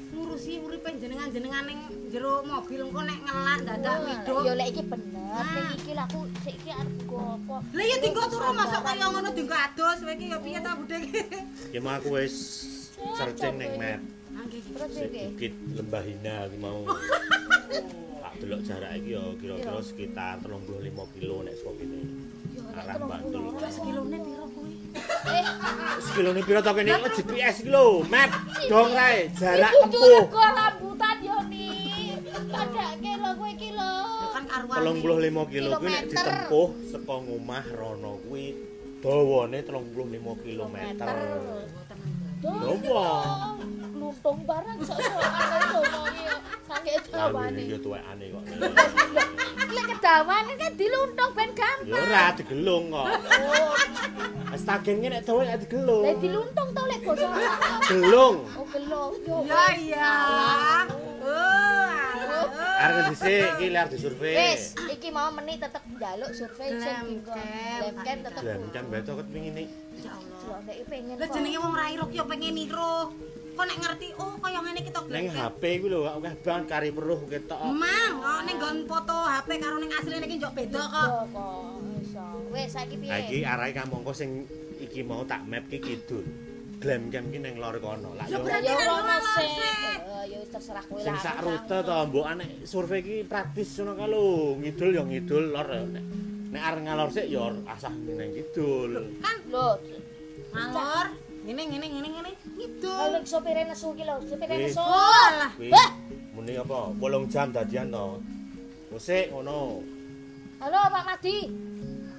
ngurusi 0.10 0.58
uripe 0.58 0.90
jenengan-jenengan 0.98 1.64
ning 1.70 1.80
jero 2.10 2.42
mobil 2.42 2.90
engko 2.90 3.02
nek 3.06 3.20
ngelak 3.22 3.60
dadak 3.62 3.96
miduk. 4.02 4.42
Ya 4.42 4.54
lek 4.58 4.68
iki 4.74 4.82
bener, 4.82 5.44
ning 5.54 5.68
iki 5.78 5.92
lah 5.94 6.06
aku 6.10 6.20
sik 6.42 6.58
iki 6.58 6.72
arep 6.74 6.98
go 7.06 7.38
apa. 7.38 7.56
Lah 7.78 7.86
ya 7.86 7.98
tinggal 8.02 8.26
turu 8.26 8.50
masuk 8.58 8.82
kaya 8.82 9.06
ngono 9.06 9.30
tinggo 9.38 9.54
ados 9.54 9.98
kowe 10.02 10.14
iki 10.18 10.34
ya 10.34 10.38
piye 10.42 10.60
ta 10.66 10.74
budhe 10.74 10.98
iki. 11.06 11.22
Ya 11.70 11.78
mau 11.78 11.94
aku 11.94 12.18
wis 12.18 12.34
searching 13.14 13.62
ning 13.62 13.78
map. 13.78 14.02
Bukit 14.38 15.54
Lembah 15.74 16.04
Hina 16.06 16.46
aku 16.46 16.58
mau. 16.62 16.80
Tak 18.28 18.44
delok 18.44 18.62
jarak 18.68 18.92
iki 19.00 19.16
ya 19.16 19.24
kira-kira 19.40 19.80
sekitar 19.80 20.44
35 20.44 21.16
kilo 21.16 21.48
nek 21.48 21.56
saka 21.58 21.74
kene. 21.80 22.00
Arah 22.76 22.96
Bantul. 23.00 23.56
Wes 23.56 23.78
kilone 23.80 24.18
piro 24.20 24.46
kuwi? 24.52 24.76
Eh, 25.32 25.46
Sekilone 26.06 26.42
piro 26.44 26.60
to 26.60 26.72
kene? 26.76 26.92
GPS 27.08 27.56
iki 27.64 27.72
lho, 27.72 28.04
map 28.12 28.30
dong 28.68 28.92
rae 28.92 29.32
jarak 29.32 29.72
iku 29.72 29.88
tempuh. 29.90 30.22
juga 30.28 30.48
rambutan 30.54 31.18
yo 31.24 31.38
ni. 31.48 31.68
Padake 32.52 33.12
lho 33.16 33.30
kowe 33.32 33.50
iki 33.50 33.70
lho. 33.74 33.94
Ya 33.96 34.28
kan 34.36 34.44
karuan. 34.44 34.80
35 35.48 35.54
kilo 35.54 35.70
kuwi 35.80 35.88
nek 35.88 36.04
ditempuh 36.12 36.68
saka 36.92 37.16
ngomah 37.24 37.66
rono 37.80 38.14
kuwi 38.28 38.46
dawane 39.00 39.60
35 39.64 40.44
kilometer. 40.44 41.16
Dawa. 42.38 43.57
Luntung 44.08 44.40
barang 44.48 44.80
sok-sokan 44.88 45.62
sono 45.68 46.02
iki 46.08 46.24
sange 46.64 46.92
dawane. 47.12 47.62
tuwekane 47.84 48.26
kok. 48.32 48.44
Lek 49.76 49.86
kedawane 49.92 50.54
kan 50.56 50.72
diluntung 50.80 51.32
ben 51.36 51.52
Ya 51.52 51.56
gampang. 51.60 52.04
ora 52.08 52.24
digelung 52.40 52.84
kok. 52.88 53.06
Oh, 53.12 53.76
Wis 54.48 54.64
tagen 54.64 55.04
ki 55.04 55.08
nek 55.12 55.28
dawa 55.28 55.44
gak 55.44 55.60
digelung. 55.68 56.04
lek 56.08 56.18
diluntung 56.24 56.70
to 56.72 56.82
lek 56.88 57.02
basa. 57.04 57.28
Gelung. 57.92 58.36
Oh, 58.56 58.66
gelong 58.72 59.14
yo. 59.28 59.38
Ya 59.44 59.64
iya. 59.76 60.12
Oh, 61.20 61.92
alah. 62.24 62.48
Arep 62.80 63.12
dhisik 63.12 63.44
iki 63.60 63.66
liar 63.68 63.88
disurvei. 63.92 64.36
Wis, 64.40 64.72
iki 64.88 65.12
mau 65.12 65.28
menit 65.36 65.60
tetep 65.60 65.84
njaluk 66.00 66.32
survei 66.32 66.80
sing 66.80 66.96
dinggo. 67.04 67.36
Glemkem 67.36 68.18
tetep. 68.24 68.40
Glemkem 68.40 68.86
beto 68.88 69.12
ket 69.20 69.28
pengine. 69.28 69.64
Ya 70.00 70.16
Allah. 70.16 70.58
Nek. 70.64 71.20
Lah 71.20 71.28
jenenge 71.28 71.60
wong 71.60 71.74
ra 71.76 71.86
iruk 71.92 72.12
ya 72.16 72.24
pengen 72.24 72.56
niru. 72.56 73.12
Kok 73.58 73.66
nek 73.66 73.78
ngerti 73.82 74.08
oh 74.22 74.38
kaya 74.38 74.60
ngene 74.62 74.82
kita 74.86 75.00
Ning 75.10 75.26
HP 75.34 75.62
kuwi 75.82 75.90
lho 75.90 76.00
akeh 76.06 76.34
banget 76.46 76.66
kari 76.70 76.90
peruh 76.94 77.22
ketok. 77.26 77.60
Mang, 77.74 78.14
oh 78.22 78.40
ning 78.46 78.56
nggon 78.62 78.78
foto 78.86 79.16
HP 79.26 79.50
karo 79.58 79.76
ning 79.82 79.90
asline 79.90 80.22
iki 80.30 80.36
njok 80.38 80.54
beda 80.54 80.84
kok. 80.86 81.10
Yo. 81.34 82.28
Wis 82.54 82.70
saiki 82.70 82.96
piye? 83.02 83.10
Ha 83.10 83.18
iki 83.26 83.38
arahe 83.42 83.72
kamangka 83.74 84.14
sing 84.14 84.46
iki 84.78 85.02
mau 85.02 85.26
tak 85.26 85.42
map 85.50 85.66
ki 85.66 85.82
kidul. 85.82 86.22
Glemkem 86.78 87.34
ki 87.34 87.40
ning 87.42 87.58
lor 87.58 87.74
kono. 87.82 88.14
Lah 88.14 88.30
yo 88.30 88.46
Ya 88.46 88.78
ora 88.78 89.18
Ya 90.28 90.38
wis 90.38 90.50
terserah 90.54 90.86
kowe 90.86 91.02
sing 91.02 91.18
lah. 91.18 91.24
sak 91.26 91.42
rute 91.42 91.78
to 91.82 91.96
mbok 92.14 92.26
anek 92.30 92.50
survei 92.62 93.02
ki 93.02 93.16
praktis 93.26 93.74
ngono 93.82 93.94
ka 93.98 94.06
lho. 94.06 94.26
Ngidul 94.62 94.90
ya 94.94 95.02
ngidul 95.02 95.44
lor 95.50 95.68
nek 95.90 96.06
nek 96.54 96.62
arep 96.62 96.82
ngalor 96.86 97.10
sik 97.10 97.26
ya 97.26 97.50
asah 97.74 97.94
ning 98.06 98.38
kidul. 98.38 98.92
Kan 99.18 99.38
Lho, 99.50 99.68
ngalor. 100.54 101.08
Ngene 101.48 101.64
ngene 101.64 101.88
ngene 101.88 102.10
ngene. 102.12 102.32
Gitu. 102.60 102.92
kalau 102.92 103.24
sopire 103.24 103.64
nesu 103.64 103.96
ki 103.96 104.04
lho, 104.04 104.20
sopire 104.28 104.52
Wis. 104.60 104.76
nesu. 104.76 104.84
Oh, 104.84 105.24
alah. 105.32 105.52
Muni 106.36 106.60
apa? 106.60 106.92
8 107.00 107.32
jam 107.32 107.56
dadian 107.56 107.88
to. 107.88 108.20
Musik 108.92 109.32
ngono. 109.32 109.80
Halo 110.60 110.80
Pak 110.92 111.04
Madi. 111.08 111.48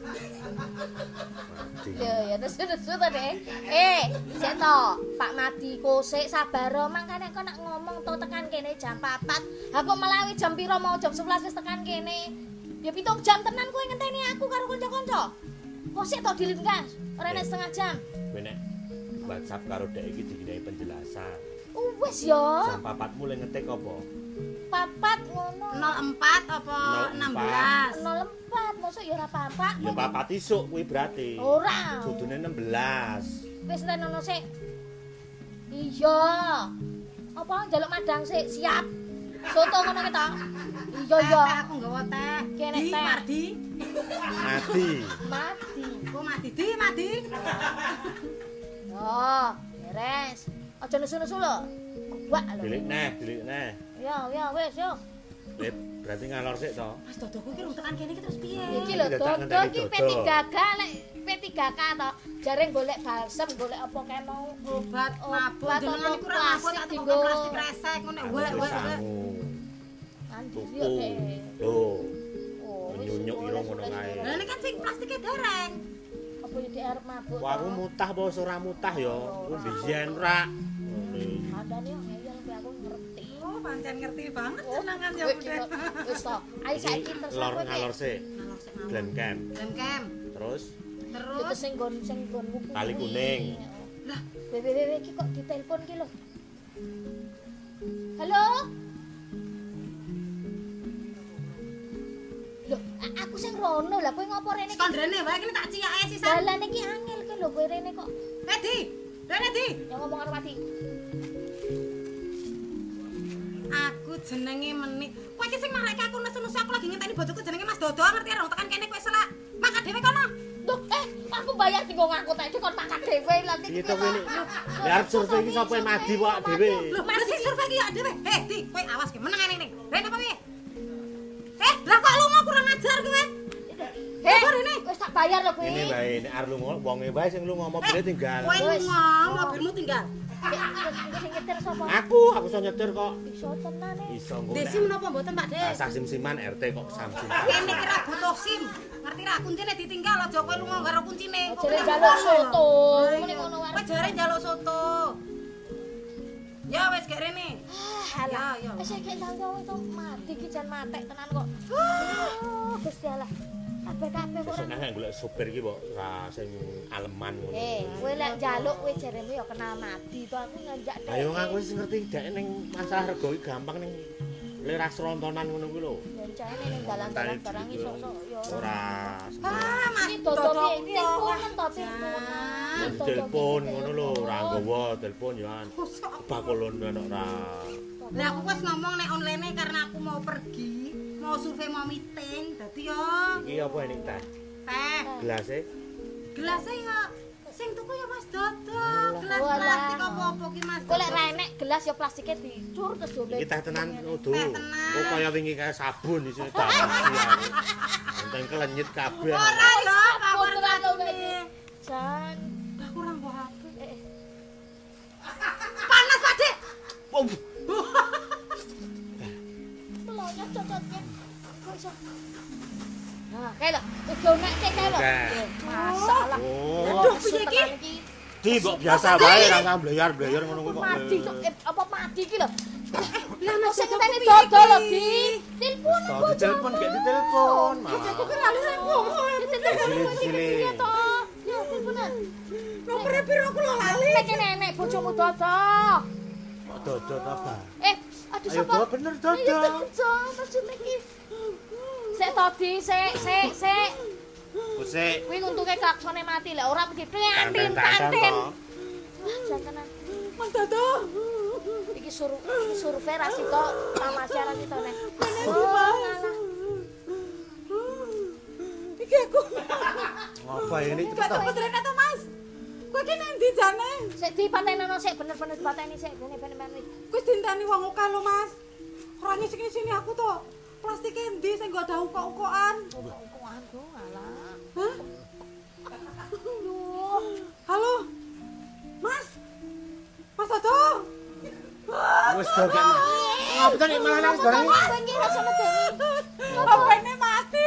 Mati. 0.09 1.93
Ya 2.01 2.33
ya 2.33 2.37
nesu 2.41 2.65
nesu 2.65 2.97
to 2.97 3.09
deh. 3.13 3.37
Eh, 3.69 4.09
sik 4.41 4.57
to, 4.57 4.79
Pak 5.21 5.33
Madi 5.37 5.77
kosek 5.85 6.25
sabar 6.25 6.73
mangkane 6.89 7.29
kok 7.29 7.45
nak 7.45 7.61
ngomong 7.61 8.01
to 8.09 8.17
tekan 8.17 8.49
kene 8.49 8.81
jam 8.81 8.97
4. 8.97 9.77
Aku 9.77 9.93
melawi 9.93 10.33
jam 10.41 10.57
piro 10.57 10.81
mau 10.81 10.97
jam 10.97 11.13
11 11.13 11.45
wis 11.45 11.53
tekan 11.53 11.85
kene. 11.85 12.33
Ya 12.81 12.97
pitung 12.97 13.21
jam 13.21 13.45
tenan 13.45 13.69
kowe 13.69 13.85
ngenteni 13.93 14.25
aku 14.33 14.49
karo 14.49 14.65
kanca-kanca. 14.73 15.37
Kosek 15.93 16.25
to 16.25 16.33
dilingkas, 16.33 16.97
ora 17.21 17.37
nek 17.37 17.45
setengah 17.45 17.71
jam. 17.77 17.95
Kowe 18.33 18.41
WhatsApp 19.29 19.63
karo 19.69 19.85
dek 19.93 20.09
iki 20.09 20.25
diginai 20.25 20.65
penjelasan. 20.65 21.37
Oh, 21.77 21.93
wis 22.01 22.25
ya. 22.25 22.65
Jam 22.65 22.81
4 22.81 23.21
mulai 23.21 23.37
ngetik 23.39 23.69
apa? 23.69 23.97
Papat 24.73 25.21
ngono. 25.29 25.69
04 26.17 26.57
apa 26.59 26.81
16? 27.13 28.03
04, 28.03 28.83
mosok 28.83 29.03
ya 29.05 29.13
ora 29.21 29.29
papat. 29.29 29.75
Ya 29.85 29.93
papat 29.93 30.27
isuk 30.33 30.65
kuwi 30.73 30.83
berarti. 30.89 31.37
Ora. 31.37 32.01
Dudune 32.03 32.41
16. 32.41 33.69
Wis 33.69 33.83
tenono 33.85 34.21
sik. 34.25 34.43
Iya. 35.69 36.21
Apa 37.37 37.55
njaluk 37.69 37.93
madang 37.93 38.25
sik? 38.25 38.49
Siap. 38.49 38.85
Soto 39.55 39.79
ngono 39.87 40.01
ki 40.03 40.11
to? 40.11 40.27
Iya 41.05 41.19
iya. 41.31 41.43
Aku 41.63 41.73
nggawa 41.79 42.03
teh. 42.11 42.39
Kene 42.59 42.79
teh. 42.91 43.05
Mardi. 43.07 43.45
Mati. 44.35 44.91
Mati. 45.31 45.85
Kok 46.11 46.23
Madi 46.27 46.49
di 46.51 46.67
Madi? 46.75 47.11
Yo, 48.99 49.55
beres. 49.85 50.39
Aja 50.79 50.97
nesu-nesu 50.99 51.37
lho. 51.37 51.55
Kuwak 52.27 52.45
lho. 52.55 52.63
Dilik 52.63 52.83
neh, 52.85 53.09
dilik 53.17 53.41
neh. 53.45 53.69
Ya, 53.99 54.27
ya 54.29 54.45
wis 54.51 54.75
yo. 54.75 54.91
Lip, 55.59 55.75
berarti 56.03 56.25
ngalor 56.31 56.55
sik 56.55 56.71
to. 56.73 56.89
Mas 57.03 57.17
Dodoku 57.19 57.51
ki 57.51 57.63
rung 57.63 57.75
tekan 57.75 57.95
kene 57.95 58.15
iki 58.15 58.23
terus 58.23 58.39
piye? 58.39 58.63
Iki 58.63 58.95
lho 58.95 59.07
Iki 59.07 59.11
dodo 59.11 59.19
datang 59.19 59.39
ngenteni 59.41 59.71
ki 59.71 59.81
dodo. 59.83 59.91
P3K 59.91 60.57
lek 60.79 60.91
P3K 61.19 61.61
to. 61.95 62.09
Jaring 62.39 62.71
golek 62.71 62.99
balsem, 63.03 63.49
golek 63.59 63.81
apa 63.81 64.01
kae 64.07 64.21
mau 64.23 64.45
Obat 64.63 65.13
mabuk 65.21 65.67
Obat 65.67 65.81
jenengan 65.83 66.07
apa 66.07 66.15
iku 66.15 66.29
ra 66.31 66.39
mabuk 66.39 66.71
tak 66.71 66.87
dinggo. 66.89 67.15
plastik 67.19 67.55
resek 67.55 67.99
ngono 68.03 68.21
Aku 68.23 68.35
wek 68.35 68.53
wek 68.55 68.73
mandiri 70.29 70.55
Tuku. 70.55 71.09
yo 71.59 71.75
Oh, 72.69 72.95
Nyunyuk 72.95 73.39
ira 73.43 73.59
ngono 73.59 73.83
kae. 73.85 74.11
Lah 74.23 74.33
ini 74.35 74.45
kan 74.47 74.59
sing 74.63 74.75
plastike 74.79 75.17
dereng. 75.19 75.73
Apa 76.49 76.59
yo 76.65 76.81
arep 76.81 77.05
mabuk? 77.05 77.39
kok 77.39 77.51
aku 77.53 77.67
mutah 77.77 78.09
apa 78.09 78.21
ora 78.41 78.57
mutah 78.57 78.95
ya? 78.97 79.17
Ku 79.45 79.55
biyen 79.61 80.11
ra. 80.17 80.39
Adane 81.59 81.89
yo 81.93 81.99
ngeyel 82.01 82.39
aku 82.57 82.71
ngerti. 82.81 83.25
Oh, 83.39 83.57
pancen 83.61 83.95
ngerti 84.01 84.23
banget 84.33 84.63
Oh, 84.65 84.73
jenengan 84.81 85.13
ya 85.13 85.25
kowe 85.29 85.35
Bude. 85.37 85.45
kita- 85.45 85.71
Wis 86.09 86.21
to. 86.25 86.37
Ayo 86.65 86.77
saiki 86.81 87.01
Iki 87.05 87.13
terus 87.21 87.35
lor 87.37 87.53
ngalor 87.61 87.93
sik. 87.93 88.19
Ngalor. 88.25 88.59
Glen 88.89 89.09
camp. 89.13 89.39
Lem 89.55 89.71
kem. 89.77 90.03
Terus 90.35 90.63
Yo 90.69 91.13
Terus 91.15 91.37
terus 91.41 91.59
sing 91.59 91.73
nggon 91.77 91.95
sing 92.01 92.19
nggonmu 92.29 92.57
kuwi. 92.65 92.75
Kali 92.75 92.93
kuning. 92.97 93.43
Lah, 94.09 94.21
wewe 94.53 94.71
wewe 94.73 94.95
iki 95.01 95.11
kok 95.13 95.29
ditelepon 95.37 95.81
ki 95.85 95.95
lho. 96.01 96.07
Halo? 98.19 98.45
Aku 103.39 103.55
rono 103.55 104.03
lah 104.03 104.11
kowe 104.11 104.27
ngopo 104.27 104.51
rene 104.51 104.75
iki? 104.75 104.83
Kondrene 104.83 105.23
wae 105.23 105.39
kene 105.39 105.53
tak 105.55 105.71
ciyak 105.71 105.93
ae 105.95 106.05
sisan. 106.11 106.27
Dalan 106.43 106.59
iki 106.67 106.81
angel 106.83 107.21
ki 107.23 107.35
lho 107.39 107.49
kowe 107.55 107.65
rene 107.71 107.91
kok. 107.95 108.09
Eh, 108.51 108.59
Di. 108.59 108.77
Rene, 109.31 109.49
Di. 109.55 109.67
Ya 109.87 109.95
ngomong 109.95 110.19
karo 110.19 110.31
Pati. 110.35 110.53
Aku 113.71 114.13
jenenge 114.27 114.71
Menik. 114.75 115.11
Kowe 115.39 115.47
iki 115.47 115.59
sing 115.63 115.71
marake 115.71 116.03
aku 116.03 116.19
nesu-nesu 116.19 116.59
aku 116.59 116.71
lagi 116.75 116.87
ngenteni 116.91 117.15
bojoku 117.15 117.41
jenenge 117.47 117.63
Mas 117.63 117.79
Dodo 117.79 118.03
ngerti 118.03 118.31
ora 118.35 118.51
tekan 118.51 118.67
kene 118.67 118.85
kowe 118.91 119.01
selak. 119.07 119.29
Makan 119.63 119.81
dhewe 119.87 120.01
kono. 120.03 120.25
Duh, 120.67 120.81
eh 120.91 121.05
aku 121.31 121.51
bayar 121.55 121.83
tinggo 121.87 122.05
ngangkut 122.11 122.39
ae 122.43 122.51
kok 122.51 122.75
makan 122.75 123.01
dhewe 123.07 123.37
lah 123.47 123.57
Iki 123.63 123.83
to 123.87 123.95
kene. 123.95 124.21
Ya 124.83 124.93
arep 124.99 125.07
survei 125.15 125.47
iki 125.47 125.53
sapa 125.55 125.73
yang 125.79 125.87
madi 125.87 126.15
kok 126.19 126.37
dhewe. 126.43 126.71
Lho, 126.91 127.01
masih 127.07 127.39
survei 127.39 127.67
iki 127.71 127.77
ya 127.79 127.87
dhewe. 127.95 128.13
Eh, 128.35 128.39
Di, 128.51 128.57
kowe 128.67 128.83
awas 128.83 129.15
ki 129.15 129.23
meneng 129.23 129.63
ning. 129.63 129.71
Rene 129.95 130.07
apa 130.11 130.19
piye? 130.19 130.48
Eh, 131.59 131.73
lah 131.85 131.99
kok 131.99 132.13
lu 132.15 132.27
mau 132.29 132.43
kurang 132.45 132.67
ajar 132.67 132.97
kowe? 133.03 133.23
Heh, 134.19 134.41
rene? 134.43 134.75
wis 134.85 134.99
tak 134.99 135.11
bayar 135.11 135.41
lho 135.43 135.53
kowe. 135.55 135.65
Ini 135.65 135.83
bae 135.87 136.13
nek 136.23 136.33
arep 136.33 136.49
lunga 136.49 136.75
wonge 136.79 137.09
bae 137.11 137.29
sing 137.29 137.43
lunga 137.45 137.67
mobilnya 137.69 138.03
tinggal. 138.03 138.43
Kowe 138.47 138.59
lunga, 138.59 139.03
mobilmu 139.35 139.71
tinggal. 139.75 140.05
Aku 141.89 142.21
aku 142.31 142.47
iso 142.47 142.59
nyetir 142.63 142.91
kok. 142.95 143.13
Iso 143.27 143.49
tenan 143.59 143.99
e. 143.99 144.07
Iso. 144.15 144.37
Desi 144.55 144.79
menapa 144.79 145.11
mboten, 145.11 145.35
Pak 145.35 145.47
Dek? 145.51 145.75
Asah 145.75 145.91
sim-siman 145.91 146.39
RT 146.39 146.63
kok 146.71 146.87
Samsung. 146.95 147.27
Kene 147.27 147.73
kira 147.75 147.97
butuh 148.07 148.35
SIM. 148.39 148.63
Ngerti 149.03 149.23
ra 149.27 149.35
kuncine 149.43 149.73
ditinggal 149.75 150.19
aja 150.23 150.39
kowe 150.39 150.55
lunga 150.55 150.79
karo 150.87 151.01
kuncine. 151.03 151.43
Jare 151.59 151.79
jaluk 151.83 152.17
soto. 152.23 152.67
Muni 153.19 153.35
ngono 153.35 153.57
Kowe 153.59 153.71
wae. 153.75 153.83
jare 153.83 154.09
njaluk 154.15 154.39
soto. 154.39 154.81
Ya 156.69 156.93
wis 156.93 157.05
gek 157.05 157.17
rene. 157.19 157.49
Alah, 158.13 158.61
Ya, 158.61 158.69
ya. 158.69 158.71
wis 158.77 158.93
iki 158.93 159.17
tanggo 159.17 159.57
itu 159.57 159.77
mati 159.89 160.33
ki 160.37 160.47
jan 160.49 160.67
matek 160.69 161.03
tenan 161.09 161.29
kok. 161.31 161.47
Oh, 161.73 162.77
Gusti 162.79 163.07
Allah. 163.09 163.31
Kabeh-kabeh 163.89 164.41
kok 164.45 164.53
ora 164.53 164.61
Seneng 164.69 164.91
golek 164.93 165.13
supir 165.17 165.47
iki 165.49 165.61
kok 165.65 165.81
ra 165.97 166.29
sing 166.29 166.49
aleman 166.93 167.33
ngono. 167.41 167.57
Eh, 167.57 167.89
kowe 167.97 168.13
lek 168.13 168.31
njaluk 168.37 168.77
kowe 168.79 168.93
jaremu 168.93 169.33
ya 169.33 169.45
kenal 169.49 169.75
mati 169.81 170.21
to 170.29 170.37
aku 170.37 170.57
nganjak 170.61 170.97
dek. 171.01 171.09
Ayo 171.09 171.29
aku 171.33 171.53
wis 171.57 171.73
ngerti 171.73 171.99
dek 172.13 172.25
ning 172.37 172.47
masalah 172.69 173.05
rego 173.09 173.29
iki 173.33 173.49
gampang 173.49 173.77
ning 173.81 173.93
leras 174.69 175.01
rontonan 175.01 175.49
ngono 175.49 175.67
kuwi 175.73 175.81
lho. 175.81 175.95
Rencane 176.21 176.65
ning 176.69 176.83
dalan-dalan 176.85 177.39
barang 177.41 177.69
iso-iso 177.73 178.11
ya 178.29 178.41
ora. 178.53 178.81
Ah, 179.41 179.89
Mas 179.97 180.09
Iki 180.13 180.17
dodo 180.21 180.43
Dodo. 180.45 180.67
piye? 180.85 181.01
Teleponen 181.01 181.53
to 181.57 181.67
teleponen. 181.73 182.77
Jan 182.79 182.93
telepon 183.01 183.61
ngono 183.65 183.91
lho, 183.97 184.09
ora 184.21 184.37
nggawa 184.45 184.81
telepon 185.01 185.35
ya. 185.41 185.55
Bakolon 186.29 186.75
ana 186.85 187.01
ora. 187.01 187.27
Lah 188.13 188.27
aku 188.29 188.41
wis 188.45 188.61
ngomong 188.61 188.95
nek 189.01 189.09
online 189.09 189.53
karena 189.57 189.79
aku 189.89 189.97
mau 190.01 190.21
pergi, 190.21 190.73
mau 191.17 191.37
survei 191.41 191.69
mau 191.73 191.89
meeting. 191.89 192.61
Dadi 192.61 192.83
ya 192.85 193.05
Iki 193.41 193.55
apa 193.65 193.79
ini 193.89 193.97
teh? 194.05 194.21
teh. 194.69 195.01
Gelase? 195.25 195.59
Gelasnya 196.37 196.75
ya 196.77 196.99
sing 197.59 197.75
tuku 197.75 197.91
ya 197.91 198.07
Mas 198.07 198.23
Dodo. 198.31 198.87
Gelas 199.19 199.43
plastik 199.43 199.99
apa-apa 199.99 200.47
ki 200.55 200.63
Mas. 200.63 200.87
Kowe 200.87 200.95
lek 200.95 201.11
ra 201.11 201.35
enek 201.35 201.59
gelas 201.59 201.83
ya 201.83 201.95
plastike 201.99 202.39
dicur 202.39 202.95
terus. 202.95 203.35
Iki 203.35 203.51
teh 203.51 203.59
tenan 203.67 203.99
udu. 204.07 204.31
Kok 204.31 205.03
kaya 205.11 205.35
wingi 205.35 205.59
kaya 205.59 205.75
sabun 205.75 206.23
di 206.23 206.31
sini 206.31 206.55
tak 206.55 206.71
siar. 206.71 207.35
Enteng 208.23 208.47
kelenyit 208.47 208.87
kabeh. 208.95 209.35
Ora 209.35 209.71
lho, 209.83 209.99
to 210.39 210.47
tenan. 210.55 210.79
kowe. 210.87 211.11
Jan. 211.83 212.39
Lah 212.79 212.89
kurang 212.95 213.19
kok 213.19 213.35
HP. 213.35 213.63
Eh, 213.83 213.91
eh. 213.91 213.99
Panas 215.91 216.19
Pak 216.23 216.35
Dik. 216.39 216.55
Oh, 217.11 217.27
Melonya 220.07 220.45
cocotnya. 220.55 221.01
Kok 221.67 221.75
iso? 221.75 221.91
Nah, 223.29 223.53
kae 223.61 223.69
lho, 223.77 223.81
udah 224.09 224.35
nek 224.41 224.73
kae 224.73 224.89
lho. 224.89 224.99
Masalah. 225.69 226.39
Aduh, 226.41 227.15
piye 227.21 227.43
iki? 227.77 227.95
Di 228.39 228.53
mbok 228.63 228.77
biasa 228.81 229.19
wae 229.21 229.43
ra 229.51 229.59
usah 229.61 229.77
blayar-blayar 229.83 230.43
ngono 230.49 230.61
kuwi 230.65 230.73
kok. 230.73 230.83
Mati 230.87 231.17
kok 231.21 231.35
apa 231.69 231.83
mati 231.93 232.21
iki 232.25 232.37
lho. 232.41 232.49
Lah 233.39 233.55
Mas 233.61 233.73
sing 233.77 233.89
Dodo 233.93 234.01
piye 234.01 234.19
dodol 234.25 234.65
lho? 234.65 234.79
Di. 234.89 235.09
Telepon 235.61 236.01
Tau 236.09 236.21
ditelepon 236.33 236.73
gak 236.73 236.91
ditelepon 236.97 237.75
malah. 237.85 238.13
Aku 238.17 238.33
lalu 238.33 238.59
ngomong. 238.65 239.05
Sili-sili. 239.85 240.49
Ya 240.65 240.73
toh. 240.73 241.21
Ya 241.45 241.59
teleponan. 241.69 242.13
Nomor 242.89 243.13
piro 243.29 243.43
aku 243.53 243.61
lho 243.61 243.75
lali. 243.77 244.09
Nek 244.17 244.31
nenek 244.41 244.71
bojomu 244.73 245.11
dodo. 245.13 245.61
Kok 246.69 246.79
dodot 246.81 247.25
apa? 247.29 247.55
Eh, 247.85 247.97
aduh 248.33 248.49
Ayo 248.49 248.57
sapa? 248.65 248.73
do 248.73 248.85
bener 248.89 249.13
Ayo 249.13 249.21
dodot. 249.21 249.73
dodo, 249.85 250.11
maksudnya 250.37 250.75
iki. 250.81 250.97
Sik 252.19 252.35
tadi, 252.35 252.73
sik, 252.83 253.13
sik, 253.15 253.49
sik. 253.55 253.91
Kusik. 254.75 255.17
Kuwi 255.31 255.39
untuke 255.39 255.75
klaksone 255.79 256.23
mati 256.27 256.51
lek 256.51 256.67
ora 256.67 256.83
mesti 256.91 257.07
kantin 257.07 257.79
Tanten-tanten 257.79 258.11
kantin. 258.11 258.35
to. 258.35 258.47
Wah, 259.23 259.39
jantenan. 259.47 259.87
Mas 260.35 260.51
Dodo. 260.51 260.87
Iki 261.95 262.11
sur 262.11 262.33
survei 262.75 263.17
ra 263.23 263.31
sito, 263.31 263.63
tamasya 263.95 264.43
ra 264.51 264.55
sito 264.59 264.77
nek. 264.83 264.97
Oh, 265.47 265.55
ngalah. 265.55 266.35
Iki 268.99 269.17
aku. 269.31 269.41
Ngapa 270.43 270.77
ini 270.91 271.03
cepet 271.15 271.29
to? 271.31 271.37
tau 271.39 271.51
Rene 271.55 271.81
to 271.87 271.93
Mas. 271.95 272.21
Kowe 272.91 273.03
ki 273.07 273.15
nang 273.15 273.33
ndi 273.39 273.49
jane? 273.55 273.91
Sik 274.19 274.33
dipatenono 274.35 274.97
sik 274.99 275.15
bener-bener 275.15 275.55
dipateni 275.55 275.95
sik 275.95 276.19
bene 276.19 276.35
bene 276.35 276.55
bene. 276.59 276.81
Wis 277.15 277.23
dinteni 277.23 277.63
wong 277.63 277.95
oka 277.95 278.11
lho 278.11 278.21
Mas. 278.27 278.51
Ora 279.23 279.39
ngising 279.39 279.71
sini 279.71 279.95
aku 279.95 280.19
to. 280.19 280.58
Plastik 280.89 281.13
endi 281.21 281.53
sing 281.61 281.69
gak 281.69 281.85
ada 281.85 282.01
ukok-ukokan? 282.01 282.89
Kok 282.89 283.13
aku 283.45 283.77
ngalah. 283.93 284.57
Hah? 284.73 284.95
Duh. 286.33 287.25
Halo. 287.69 287.95
Mas. 289.05 289.37
Mas 290.33 290.49
Dodo. 290.49 290.81
Wis 292.41 292.49
do 292.57 292.65
gak. 292.73 292.95
Ngapa 293.53 293.77
to 293.77 293.85
nek 293.85 294.01
malah 294.01 294.21
nangis 294.25 294.41
bareng? 294.41 294.65
Rasa 295.13 295.41
medeni. 295.45 296.09
Apa 296.57 296.93
ini 296.97 297.13
mati? 297.21 297.67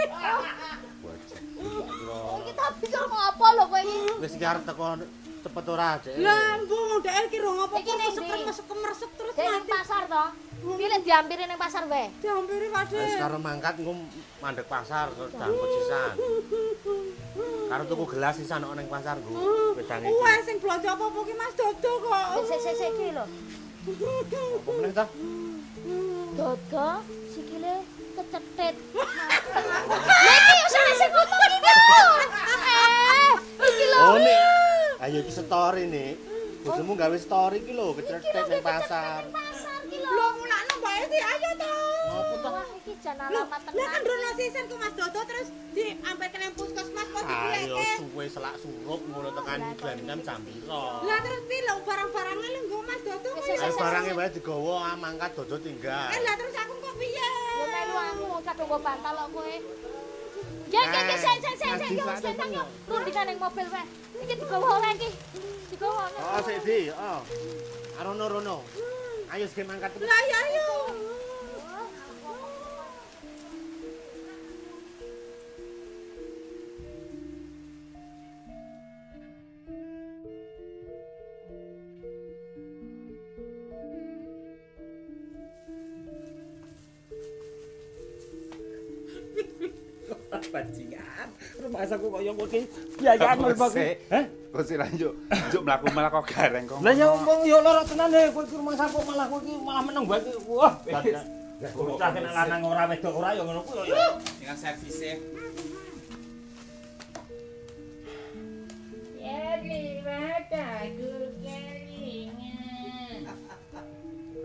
Oh, 1.62 2.42
iki 2.42 2.52
tapi 2.58 2.86
kok 2.90 3.06
ngopo 3.06 3.46
lho 3.54 3.64
kowe 3.70 3.82
iki? 3.86 4.18
Wis 4.18 4.34
iki 4.34 4.46
arep 4.50 4.66
teko 4.66 4.98
cepet 5.42 5.66
ora, 5.68 5.90
Cek. 5.98 6.14
Lah, 6.22 6.62
Bu, 6.70 6.80
ndek 7.02 7.14
iki 7.28 7.38
rong 7.42 7.58
apa 7.66 7.76
Iki 7.82 7.92
ning 7.92 8.10
mesek 8.14 8.24
mesek 8.70 9.10
terus 9.18 9.34
Dek 9.34 9.42
ning 9.42 9.64
mati. 9.66 9.72
pasar 9.74 10.04
to. 10.06 10.26
Pilih 10.62 11.00
diampiri 11.02 11.44
ning 11.50 11.58
pasar 11.58 11.84
wae. 11.90 12.06
Diampiri 12.22 12.68
Pak 12.70 12.94
Wis 12.94 13.18
karo 13.18 13.38
mangkat 13.42 13.74
engko 13.82 13.94
mandek 14.38 14.70
pasar 14.70 15.10
jangkut 15.18 15.70
sisan. 15.74 16.14
Karo 17.66 17.84
tuku 17.90 18.06
gelas 18.14 18.36
sisan 18.38 18.62
nek 18.62 18.74
ning 18.78 18.86
pasar, 18.86 19.18
Bu. 19.18 19.34
Wedang 19.74 20.06
iki. 20.06 20.14
Wes 20.14 20.42
sing 20.46 20.58
belanja 20.62 20.90
apa-apa 20.94 21.20
ki 21.26 21.34
Mas 21.34 21.54
Dodo 21.58 21.92
kok. 22.06 22.26
Sik 22.46 22.60
sik 22.62 22.76
sik 22.78 22.90
iki 22.94 23.08
lho. 23.12 23.26
Apa 23.26 24.70
meneh 24.78 24.94
to? 24.94 25.06
Dodo 26.38 26.90
sikile 27.34 27.76
kecetit. 28.14 28.76
Lah 30.06 30.36
iki 30.38 30.54
yo 30.54 30.66
sing 30.70 30.86
sing 30.94 31.10
ngomong 31.10 31.52
iki 31.58 31.72
lho. 31.74 33.01
Iki 33.62 33.86
lho. 33.88 34.00
Oh, 34.02 34.18
nek 34.18 34.40
ayo 35.02 35.18
iki 35.20 35.32
story 35.32 35.84
nih. 35.88 36.10
Bojomu 36.62 36.94
gawe 36.94 37.18
story 37.18 37.58
iki 37.60 37.72
lho, 37.72 37.88
kecretet 37.94 38.46
ning 38.48 38.62
pasar. 38.62 39.22
Pasar 39.28 39.80
iki 39.84 39.98
lho. 39.98 40.10
Lho 40.10 40.26
mulakno 40.36 40.74
Mbak 40.78 40.94
Edi 41.02 41.20
ayo 41.20 41.50
to. 41.56 41.74
Ngopo 42.04 42.36
to? 42.36 42.50
Wah, 42.52 42.68
iki 42.76 42.94
jan 43.00 43.16
Lho, 43.18 43.42
alamat 43.42 43.62
lah 43.62 43.72
kan 43.72 43.74
tenan. 43.74 44.02
rono 44.04 44.30
sisen 44.36 44.66
ku 44.66 44.76
Mas 44.76 44.94
Dodo 44.94 45.20
terus 45.24 45.48
diampirke 45.72 46.38
nang 46.38 46.54
puskesmas 46.54 47.08
kok 47.08 47.24
Ayo 47.24 47.32
dipuleke. 47.32 47.90
suwe 47.98 48.26
selak 48.28 48.56
surup 48.58 49.02
ngono 49.04 49.30
tekan 49.32 49.60
Glendam 49.74 50.20
jam 50.22 50.40
piro? 50.42 50.84
Lah 51.02 51.20
terus 51.20 51.42
piye 51.44 51.62
lho 51.62 51.76
barang-barangnya 51.82 52.50
lho 52.50 52.62
nggo 52.64 52.80
Mas 52.84 53.02
Dodo 53.02 53.28
kok 53.32 53.42
Wis, 53.42 53.50
ya? 53.52 53.64
Ayo 53.64 53.74
barangnya 53.76 54.14
wae 54.14 54.30
digawa 54.30 54.76
ah, 54.84 54.96
mangkat 54.96 55.32
dodo 55.34 55.56
tinggal. 55.58 56.08
Eh 56.10 56.20
lah 56.20 56.36
terus 56.36 56.56
aku 56.56 56.74
kok 56.76 56.94
piye? 56.96 57.30
Yo 57.52 57.66
melu 57.66 57.96
aku 57.98 58.26
kadung 58.44 58.68
go 58.68 58.78
bantal 58.78 59.14
kok 59.16 59.30
kowe. 59.32 59.56
Ya 60.72 60.82
ya 60.88 61.00
ya 61.04 61.16
sik 61.20 61.38
sik 61.44 61.56
sik 61.60 61.74
sik 61.84 61.92
yo 62.00 62.04
wis 62.08 62.22
bentang 62.24 62.50
yo. 62.56 62.64
Rundingan 62.88 63.26
ning 63.28 63.38
mobil 63.44 63.68
wae. 63.68 63.84
Iki 64.24 64.34
digawa 64.40 64.68
ora 64.80 64.90
iki. 64.96 65.10
Digawa. 65.68 66.08
Oh, 66.16 66.42
sik 66.48 66.64
di, 66.64 66.88
oh. 66.96 67.20
Arono 68.00 68.26
rono. 68.32 68.58
Ayo 69.36 69.46
sing 69.52 69.68
mangkat. 69.68 69.92
Lah 70.00 70.22
ya 70.32 70.40
ayo. 70.48 70.68
bajingan. 90.52 91.28
Rumah 91.64 91.82
aku 91.88 92.06
kok 92.12 92.22
yo 92.22 92.32
ngene 92.36 92.60
biaya 93.00 93.34
mlebu. 93.40 93.68
Heh? 94.12 94.24
Kok 94.52 94.64
sih 94.68 94.76
lanjut. 94.76 95.14
lanjut 95.32 95.62
mlaku 95.64 95.86
malah 95.96 96.12
kok 96.12 96.28
gareng 96.28 96.68
kok. 96.68 96.80
Lah 96.84 96.94
yo 96.94 97.08
wong 97.24 97.40
yo 97.48 97.58
lara 97.64 97.84
tenan 97.88 98.12
ya, 98.12 98.28
lho 98.28 98.36
kowe 98.36 98.44
rumah 98.44 98.76
aku 98.76 99.00
malah 99.08 99.26
kowe 99.32 99.40
malah 99.64 99.84
menang 99.88 100.04
bae 100.04 100.20
iki. 100.20 100.32
Wah. 100.52 100.74
Bocah 101.72 102.10
kena 102.12 102.30
lanang 102.36 102.62
orang 102.68 102.92
wedok 102.92 103.14
ora 103.16 103.30
yo 103.32 103.42
ngono 103.48 103.62
kuwi 103.64 103.90
yo. 103.90 104.20
Dengan 104.38 104.58
servise. 104.60 105.12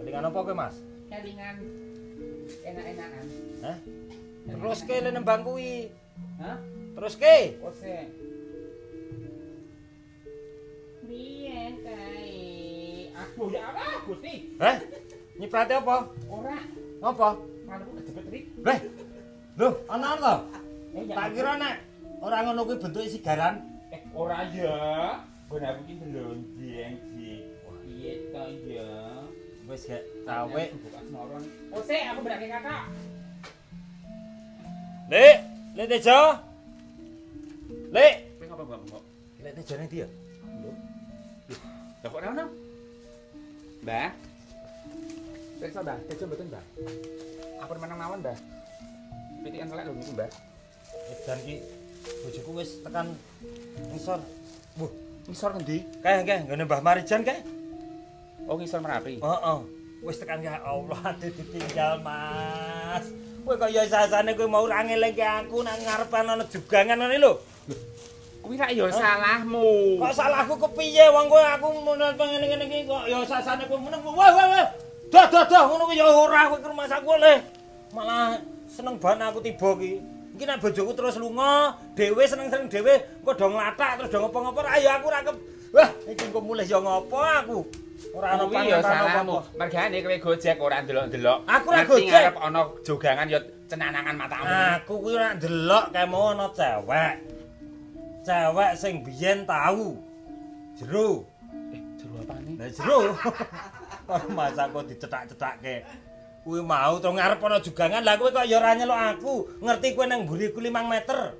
Kelingan 0.06 0.22
apa 0.30 0.38
kowe, 0.38 0.54
Mas? 0.54 0.76
Kelingan 1.10 1.56
enak-enakan. 2.62 3.24
Hah? 3.66 3.76
Terus 4.46 4.78
ke 4.86 4.96
le 5.02 5.10
nembang 5.10 5.42
kuwi. 5.42 5.90
Hah? 6.38 6.56
Terus 6.96 7.14
ke. 7.18 7.58
Ose. 7.60 7.96
Piye 11.06 11.62
kae? 11.82 12.34
Aku 13.16 13.50
ya 13.50 13.62
apa, 13.74 13.84
Gusti? 14.06 14.34
Hah? 14.62 14.76
Nyiprate 15.36 15.74
apa? 15.76 15.96
Ora, 16.30 16.58
Apa? 17.02 17.28
kalau 17.66 17.92
kejepit 17.98 18.26
rik. 18.32 18.44
Leh. 18.62 18.78
Loh, 19.58 19.72
ana? 19.90 20.46
Eh, 20.96 21.04
ya. 21.04 21.14
Tak 21.18 21.28
kira 21.36 21.52
nek 21.60 21.76
ora 22.24 22.40
ngono 22.46 22.64
kuwi 22.64 22.80
bentuke 22.80 23.10
sigaran. 23.10 23.60
Eh, 23.92 24.00
ora 24.16 24.48
ya. 24.48 25.20
Ben 25.46 25.62
aku 25.62 25.80
ki 25.84 25.94
delonjeng 26.00 26.94
sih. 27.12 27.38
Piye 27.84 28.12
to 28.32 28.44
ya? 28.66 28.90
Wis 29.66 29.82
gak 29.90 30.02
cawe. 30.22 30.62
Ose, 31.74 31.96
aku 32.06 32.20
berake 32.22 32.46
kakak. 32.46 32.82
Lek, 35.06 35.36
Lek 35.78 35.86
Tejo. 35.86 36.18
Lek. 37.94 38.14
Kowe 38.38 38.44
ngapa 38.50 38.64
mbak 38.66 38.80
mbak? 38.90 39.02
Lek 39.42 39.52
Tejo 39.62 39.74
ning 39.78 39.88
ndi 39.88 39.98
ya? 40.02 40.08
Lah 42.02 42.08
kok 42.10 42.18
ono? 42.22 42.44
Mbah. 43.86 44.10
Periksa, 45.56 45.80
Mbah. 45.80 45.98
Tejo 46.10 46.24
mboten, 46.26 46.46
Mbah. 46.50 46.64
Apa 47.62 47.72
menang 47.78 47.98
mawon, 48.02 48.18
Mbah? 48.20 48.38
Pitikan 49.46 49.70
telek 49.70 49.84
lho 49.86 49.94
niku, 49.94 50.12
Mbah. 50.18 50.30
Edan 51.06 51.38
ki 51.46 51.54
bojoku 52.26 52.50
wis 52.58 52.70
tekan 52.82 53.06
ngisor. 53.94 54.20
Wuh, 54.76 54.90
Ngisor 55.26 55.50
ngendi? 55.58 55.78
kae 56.02 56.22
kae 56.26 56.38
nggone 56.46 56.66
Mbah 56.66 56.82
Marijan 56.82 57.22
kae. 57.22 57.46
Oh, 58.50 58.58
ngisor 58.58 58.82
Merapi. 58.82 59.22
Heeh. 59.22 59.58
Wis 60.02 60.18
tekan 60.18 60.42
ya 60.42 60.58
Allah 60.66 61.14
ditinggal, 61.18 62.02
Mas. 62.02 63.06
Kowe 63.46 63.54
kaya 63.54 63.86
sasane 63.86 64.34
kowe 64.34 64.50
mau 64.50 64.66
ra 64.66 64.82
ngelingke 64.82 65.22
aku 65.22 65.62
nang 65.62 65.78
ngarepan 65.78 66.34
ana 66.34 66.42
jegangan 66.50 66.98
ngene 66.98 67.22
lho. 67.22 67.38
Kuwi 68.42 68.58
rak 68.58 68.74
ya 68.74 68.90
salahmu. 68.90 70.02
Kok 70.02 70.14
salahku 70.18 70.58
kepiye 70.66 71.06
wong 71.14 71.30
kowe 71.30 71.38
aku 71.38 71.70
menel 71.78 72.10
ngene 72.18 72.42
ngene 72.42 72.64
iki 72.66 72.90
kok 72.90 73.06
ya 73.06 73.22
sasane 73.22 73.70
kowe 73.70 73.78
meneng. 73.78 74.02
Wah 74.02 74.34
wah 74.34 74.46
wah. 74.50 74.66
Dah 75.14 75.30
dah 75.30 75.46
dah 75.46 75.62
ngono 75.62 75.86
kuwi 75.86 75.94
ya 75.94 76.10
ora 76.10 76.50
kowe 76.50 76.58
ke 76.58 76.66
rumah 76.66 76.90
saku 76.90 77.14
le. 77.22 77.34
Malah 77.94 78.42
seneng 78.66 78.98
banget 78.98 79.30
aku 79.30 79.38
tiba 79.38 79.70
ki. 79.78 79.92
Iki 80.34 80.42
nek 80.42 80.58
bojoku 80.58 80.92
terus 80.98 81.16
lunga, 81.16 81.78
dhewe 81.94 82.26
seneng-seneng 82.26 82.66
dhewe 82.66 82.98
engko 83.22 83.30
do 83.30 83.46
nglatak 83.46 84.02
terus 84.02 84.10
do 84.10 84.26
ngopo-ngopo 84.26 84.58
ra 84.66 84.74
ya 84.82 84.98
aku 84.98 85.06
ra 85.06 85.22
Wah, 85.70 85.88
iki 86.10 86.34
engko 86.34 86.42
mulih 86.42 86.66
ya 86.66 86.82
ngopo 86.82 87.22
aku. 87.22 87.85
Ora 88.12 88.26
ana 88.36 88.44
Kuwi 88.44 88.56
ya 88.68 88.78
panganan 88.80 88.84
salahmu. 88.84 89.36
Mergane 89.56 89.96
kowe 90.04 90.16
gojek 90.20 90.56
ora 90.60 90.76
ndelok-ndelok. 90.84 91.38
Aku 91.48 91.66
ora 91.72 91.82
gojek. 91.84 92.08
ngarep 92.12 92.36
ana 92.40 92.60
jogangan 92.84 93.26
ya 93.28 93.40
cenanangan 93.68 94.16
matamu. 94.16 94.44
Aku 94.80 94.92
kuwi 95.02 95.12
ora 95.16 95.28
ndelok 95.36 95.84
kae 95.92 96.06
mau 96.08 96.32
ana 96.32 96.46
cewek. 96.52 97.14
Cewek 98.26 98.72
sing 98.76 98.92
biyen 99.04 99.38
tahu. 99.48 99.96
Jero. 100.76 101.24
Eh, 101.72 101.80
jero 101.96 102.14
apane? 102.20 102.50
Lah 102.60 102.68
jero. 102.68 102.98
Masa 104.36 104.68
kok 104.70 104.84
dicetak-cetakke. 104.86 105.76
Kuwi 106.44 106.60
mau 106.62 107.00
to 107.00 107.10
ngarep 107.10 107.40
ana 107.40 107.58
jugangan. 107.64 108.02
Lah 108.04 108.14
kowe 108.20 108.28
kok 108.28 108.44
ya 108.44 108.60
ora 108.60 108.76
nyeluk 108.76 109.00
aku. 109.16 109.34
Ngerti 109.64 109.96
kowe 109.96 110.04
nang 110.04 110.28
mburiku 110.28 110.60
5 110.60 110.72
meter. 110.88 111.36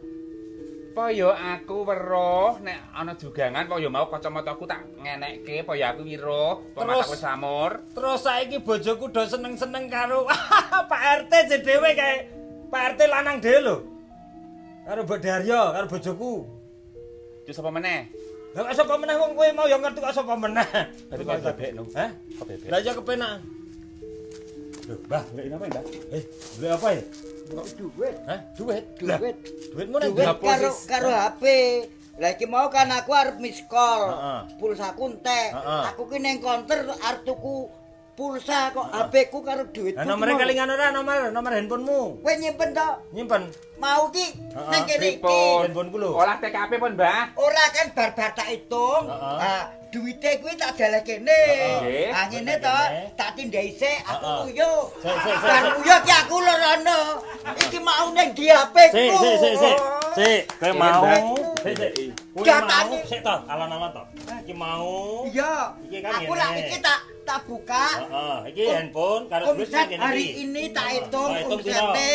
Apa 0.97 1.13
ya 1.13 1.29
aku 1.29 1.85
weruh 1.85 2.57
nek 2.65 2.89
ana 2.97 3.13
jogangan 3.13 3.69
apa 3.69 3.77
ya 3.77 3.93
mau 3.93 4.09
kacamataku 4.09 4.65
tak 4.65 4.81
ngenekke 4.97 5.61
apa 5.61 5.77
ya 5.77 5.93
aku 5.93 6.09
weruh 6.09 6.57
apa 6.73 6.73
Terus? 6.73 6.89
mataku 7.05 7.17
samur. 7.21 7.71
Terus 7.93 8.25
saiki 8.25 8.65
bojoku 8.65 9.13
do 9.13 9.21
seneng-seneng 9.29 9.93
karo 9.93 10.25
Pak 10.91 11.03
RT 11.29 11.53
dhewe 11.61 11.93
kae. 11.93 12.33
Pak 12.73 12.97
RT 12.97 13.13
lanang 13.13 13.45
dhewe 13.45 13.61
lho. 13.61 13.77
Karo 14.89 15.05
Mbok 15.05 15.21
Daryo, 15.21 15.77
karo 15.77 15.85
bojoku. 15.85 16.33
Terus 17.45 17.61
apa 17.61 17.71
meneh? 17.77 18.01
Lah 18.57 18.61
kok 18.65 18.73
sapa 18.81 18.97
meneh 18.97 19.21
wong 19.21 19.37
kowe 19.37 19.49
mau 19.53 19.69
ya 19.69 19.77
ngerti 19.77 20.01
kok 20.01 20.17
sapa 20.17 20.33
meneh. 20.33 20.65
Kok 21.13 21.21
bebek 21.29 21.71
no. 21.77 21.85
Hah? 21.93 22.09
Kok 22.41 22.45
bebek? 22.49 22.69
Lah 22.73 22.81
ya 22.81 22.97
kepenak. 22.97 23.45
Loh, 24.89 24.97
Mbah, 25.13 25.23
Lek 25.37 25.45
apa, 25.53 25.65
Mbak? 25.77 25.85
eh, 26.17 26.23
duit 26.57 26.73
apa 26.73 26.89
ya? 26.97 27.03
Duit 27.49 28.17
Hah? 28.27 28.41
Duit? 28.59 28.85
duit 28.99 29.87
nang 29.89 30.03
duit 30.11 30.27
ndi? 30.27 30.43
karo 30.43 30.71
karo 30.87 31.09
HP 31.11 31.45
lah 32.17 32.33
iki 32.33 32.49
mau 32.49 32.67
kan 32.73 32.89
aku 32.89 33.13
arep 33.13 33.37
miss 33.39 33.61
call 33.69 34.09
Heeh. 34.09 34.41
pulsaku 34.57 35.05
entek 35.13 35.53
aku 35.93 36.09
ki 36.09 36.17
ning 36.17 36.41
konter 36.41 36.89
arep 36.97 37.29
tuku 37.29 37.69
pulsa 38.17 38.73
kok 38.73 38.89
HP 38.89 39.29
ku 39.29 39.45
karo 39.45 39.69
duitku 39.69 40.01
Lah 40.01 40.09
nomere 40.09 40.41
kelingan 40.41 40.73
ora 40.73 40.89
nomor 40.89 41.29
nomor 41.31 41.53
handphonemu? 41.53 42.25
kowe 42.25 42.33
nyimpen 42.41 42.73
to? 42.73 42.89
Nyimpen. 43.13 43.43
Mau 43.77 44.09
ki? 44.09 44.27
Ning 44.73 44.83
kene 44.89 45.07
iki. 45.21 45.41
handphoneku 45.69 45.97
lho. 46.01 46.11
Olah 46.17 46.41
TKP 46.41 46.73
pun, 46.81 46.97
Mbak. 46.97 47.37
ora 47.37 47.65
kan 47.77 47.87
bar-bar 47.93 48.31
tak 48.33 48.49
hitung. 48.49 49.05
Heeh. 49.05 49.37
ah 49.45 49.63
duwite 49.93 50.31
kuwi 50.41 50.57
tak 50.57 50.81
daleh 50.81 51.05
kene. 51.05 51.41
Ah 52.17 52.25
ngene 52.33 52.57
to. 52.57 52.79
Tak 53.21 53.37
tindai 53.37 53.69
sik 53.77 54.01
aku 54.09 54.49
nguyuh 54.49 54.89
bar 55.05 55.63
sik. 55.69 55.77
nguyuh 55.85 56.01
ki 56.01 56.13
aku 56.17 56.37
lorono 56.41 57.01
iki 57.69 57.79
mau 57.85 58.09
ning 58.17 58.33
di 58.33 58.49
HP 58.49 58.77
ku. 58.91 58.97
Sik, 58.97 59.13
sik, 59.13 59.37
sik, 59.45 59.55
sik. 59.61 59.77
Sik, 60.17 60.41
kowe 60.57 60.73
mau. 60.73 61.05
Sik, 61.61 61.75
sik. 61.77 62.26
Datane. 62.43 62.91
mau 62.93 63.07
sik 63.07 63.21
to, 63.23 63.35
alon-alon 63.47 63.91
to. 63.91 64.03
Iki 64.45 64.55
mau. 64.55 65.25
iya 65.27 65.73
Iki 65.81 65.99
kan 66.03 66.13
aku 66.19 66.33
lah 66.35 66.51
iki 66.53 66.77
tak 66.79 67.01
tak 67.27 67.43
buka 67.43 67.87
Heeh, 68.07 68.37
iki 68.55 68.63
handphone 68.71 69.27
karo 69.27 69.51
duit 69.51 69.67
sing 69.67 69.83
kene 69.91 69.99
hari 69.99 70.23
iki. 70.23 70.47
ini 70.47 70.63
tak 70.71 70.87
hitung 70.95 71.31
Tak 71.33 71.49
omsete. 71.49 72.15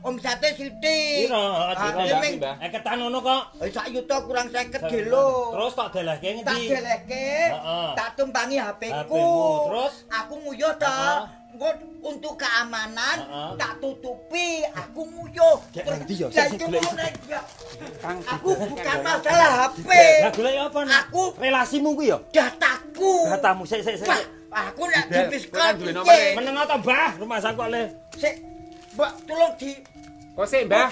Omsete 0.00 0.48
sithik. 0.56 1.28
Piro? 1.28 1.44
Piro, 1.76 2.00
dhewe 2.00 2.28
Mbak? 2.38 2.54
Eh 2.56 2.68
ketan 2.70 2.96
ngono 2.98 3.18
kok. 3.20 3.42
Eh, 3.60 3.68
sak 3.68 3.86
yuta 3.90 4.16
kurang 4.24 4.48
50 4.48 4.80
kilo. 4.88 5.52
Terus 5.52 5.72
tak 5.74 5.88
delehke 5.92 6.24
tak 6.24 6.34
ngendi? 6.40 6.62
delehke, 6.68 7.28
Heeh. 7.52 7.88
tak 7.92 8.08
tumpangi 8.16 8.56
HP-ku. 8.56 9.26
Terus? 9.68 9.94
aku 10.08 10.34
nguyuh 10.40 10.72
to. 10.78 11.00
Engko 11.60 11.76
untuk 12.00 12.40
keamanan 12.40 13.20
tak 13.60 13.84
tutupi, 13.84 14.64
aku 14.72 15.04
nguyuh. 15.04 15.60
Lah 15.76 16.46
itu. 16.48 16.64
Kang, 18.00 18.16
Aku 18.24 18.56
bukan 18.56 18.96
masalah 19.04 19.68
HP. 19.68 19.88
Lah 20.24 20.32
golek 20.32 20.54
apa 20.56 20.80
nek? 20.88 20.96
Aku 21.04 21.22
relasimu 21.36 21.92
kuwi 21.92 22.16
ya? 22.16 22.18
dataku. 22.32 23.28
Datamu 23.28 23.68
sik 23.68 23.84
sik 23.84 24.00
sik. 24.00 24.08
Aku 24.48 24.88
nak 24.88 25.04
kan 25.12 25.28
duwe 25.76 25.92
nomor, 25.92 26.08
piskal. 26.08 26.32
Meneng 26.40 26.64
ta, 26.64 26.76
Mbah? 26.80 27.10
Rumah 27.20 27.38
saku 27.44 27.64
le. 27.68 27.82
Sik, 28.16 28.34
Mbak, 28.96 29.12
tolong 29.28 29.52
di 29.60 29.70
Kok 30.32 30.46
sik, 30.48 30.62
tas 30.64 30.88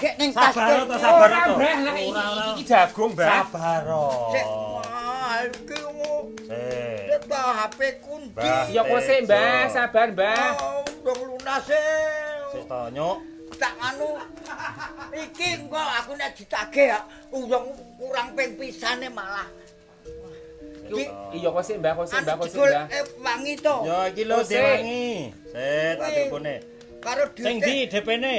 Sabar 0.53 0.85
to, 0.85 0.95
sabar 1.01 1.29
to. 1.33 1.53
Ora, 1.57 1.73
ora. 1.89 2.45
iki 2.53 2.61
jagung, 2.61 3.17
Mbak. 3.17 3.25
Sabar. 3.25 3.83
Sik, 4.37 4.45
iki 5.45 5.77
Sik. 5.79 6.27
Sik 7.05 7.21
ta 7.25 7.39
HP 7.57 7.79
kundi. 7.99 8.33
Mbah. 8.33 8.65
Ya 8.69 8.81
kok 8.81 9.01
sik, 9.01 9.19
Mbak. 9.23 9.63
Sabar, 9.69 10.07
Mbak. 10.11 10.49
Oh, 10.57 10.81
dong 11.01 11.21
lunas 11.25 11.65
e. 11.67 11.85
Sik 12.51 12.63
to, 12.65 12.79
Nyuk. 12.91 13.17
Tak 13.55 13.73
anu. 13.77 14.15
Iki 15.11 15.47
engko 15.57 15.75
aku 15.77 16.11
nek 16.15 16.31
ditagih 16.33 16.87
ya 16.89 16.99
urung 17.29 17.65
kurang 17.97 18.31
ping 18.31 18.55
pisane 18.55 19.09
malah. 19.09 19.47
Iya 21.31 21.49
kok 21.49 21.63
sik, 21.63 21.77
Mbak. 21.77 21.91
Kok 21.93 22.05
sik, 22.07 22.17
Mbak. 22.19 22.25
anu 22.25 22.35
Kok 22.35 22.45
sik, 22.45 22.53
jegul 22.55 22.69
Mbak. 22.69 22.85
eh 22.89 23.03
wangi 23.19 23.53
to. 23.57 23.75
Ya 23.83 23.97
iki 24.07 24.23
lho 24.23 24.35
Oh, 24.35 24.41
sik. 24.41 24.55
diwangi. 24.55 25.09
Sik, 25.45 25.91
tak 25.91 25.97
Kuwi. 25.99 26.15
telepone. 26.15 26.55
Karo 26.99 27.23
Sing 27.33 27.55
duit. 27.57 27.65
di 27.65 27.75
DP-ne? 27.87 28.37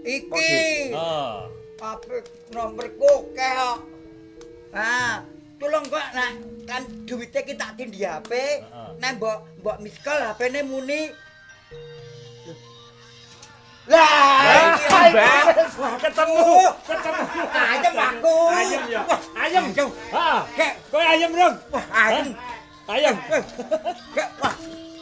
Iki. 0.00 0.52
Oh. 0.94 1.36
Apa 1.78 2.16
nomorku 2.50 3.12
kok. 3.30 3.76
Ah, 4.70 5.24
tolong 5.60 5.84
kok 5.92 6.06
nah 6.16 6.32
kan 6.64 6.82
duitnya 7.04 7.42
kita 7.44 7.66
tak 7.76 7.76
di 7.76 8.00
HP. 8.00 8.32
Nek 8.96 9.20
mbok 9.20 9.38
mbok 9.60 9.76
miss 9.84 10.00
call 10.00 10.24
HP-ne 10.24 10.64
muni. 10.64 11.12
Lah. 13.90 14.78
Wah, 15.80 15.94
ketemu. 15.98 16.46
Ketemu. 16.86 17.22
Ayam 17.50 17.94
aku. 17.98 18.34
Ayam 18.54 18.82
ya. 18.86 19.00
Ayam. 19.34 19.64
Ayam. 19.74 19.88
Kek, 20.54 20.72
Kowe 20.94 21.02
ayam, 21.02 21.30
Rong. 21.34 21.56
wah 21.74 21.84
ayam. 21.90 22.26
Ayam. 22.86 23.14
Kek, 24.14 24.28
wah. 24.38 24.54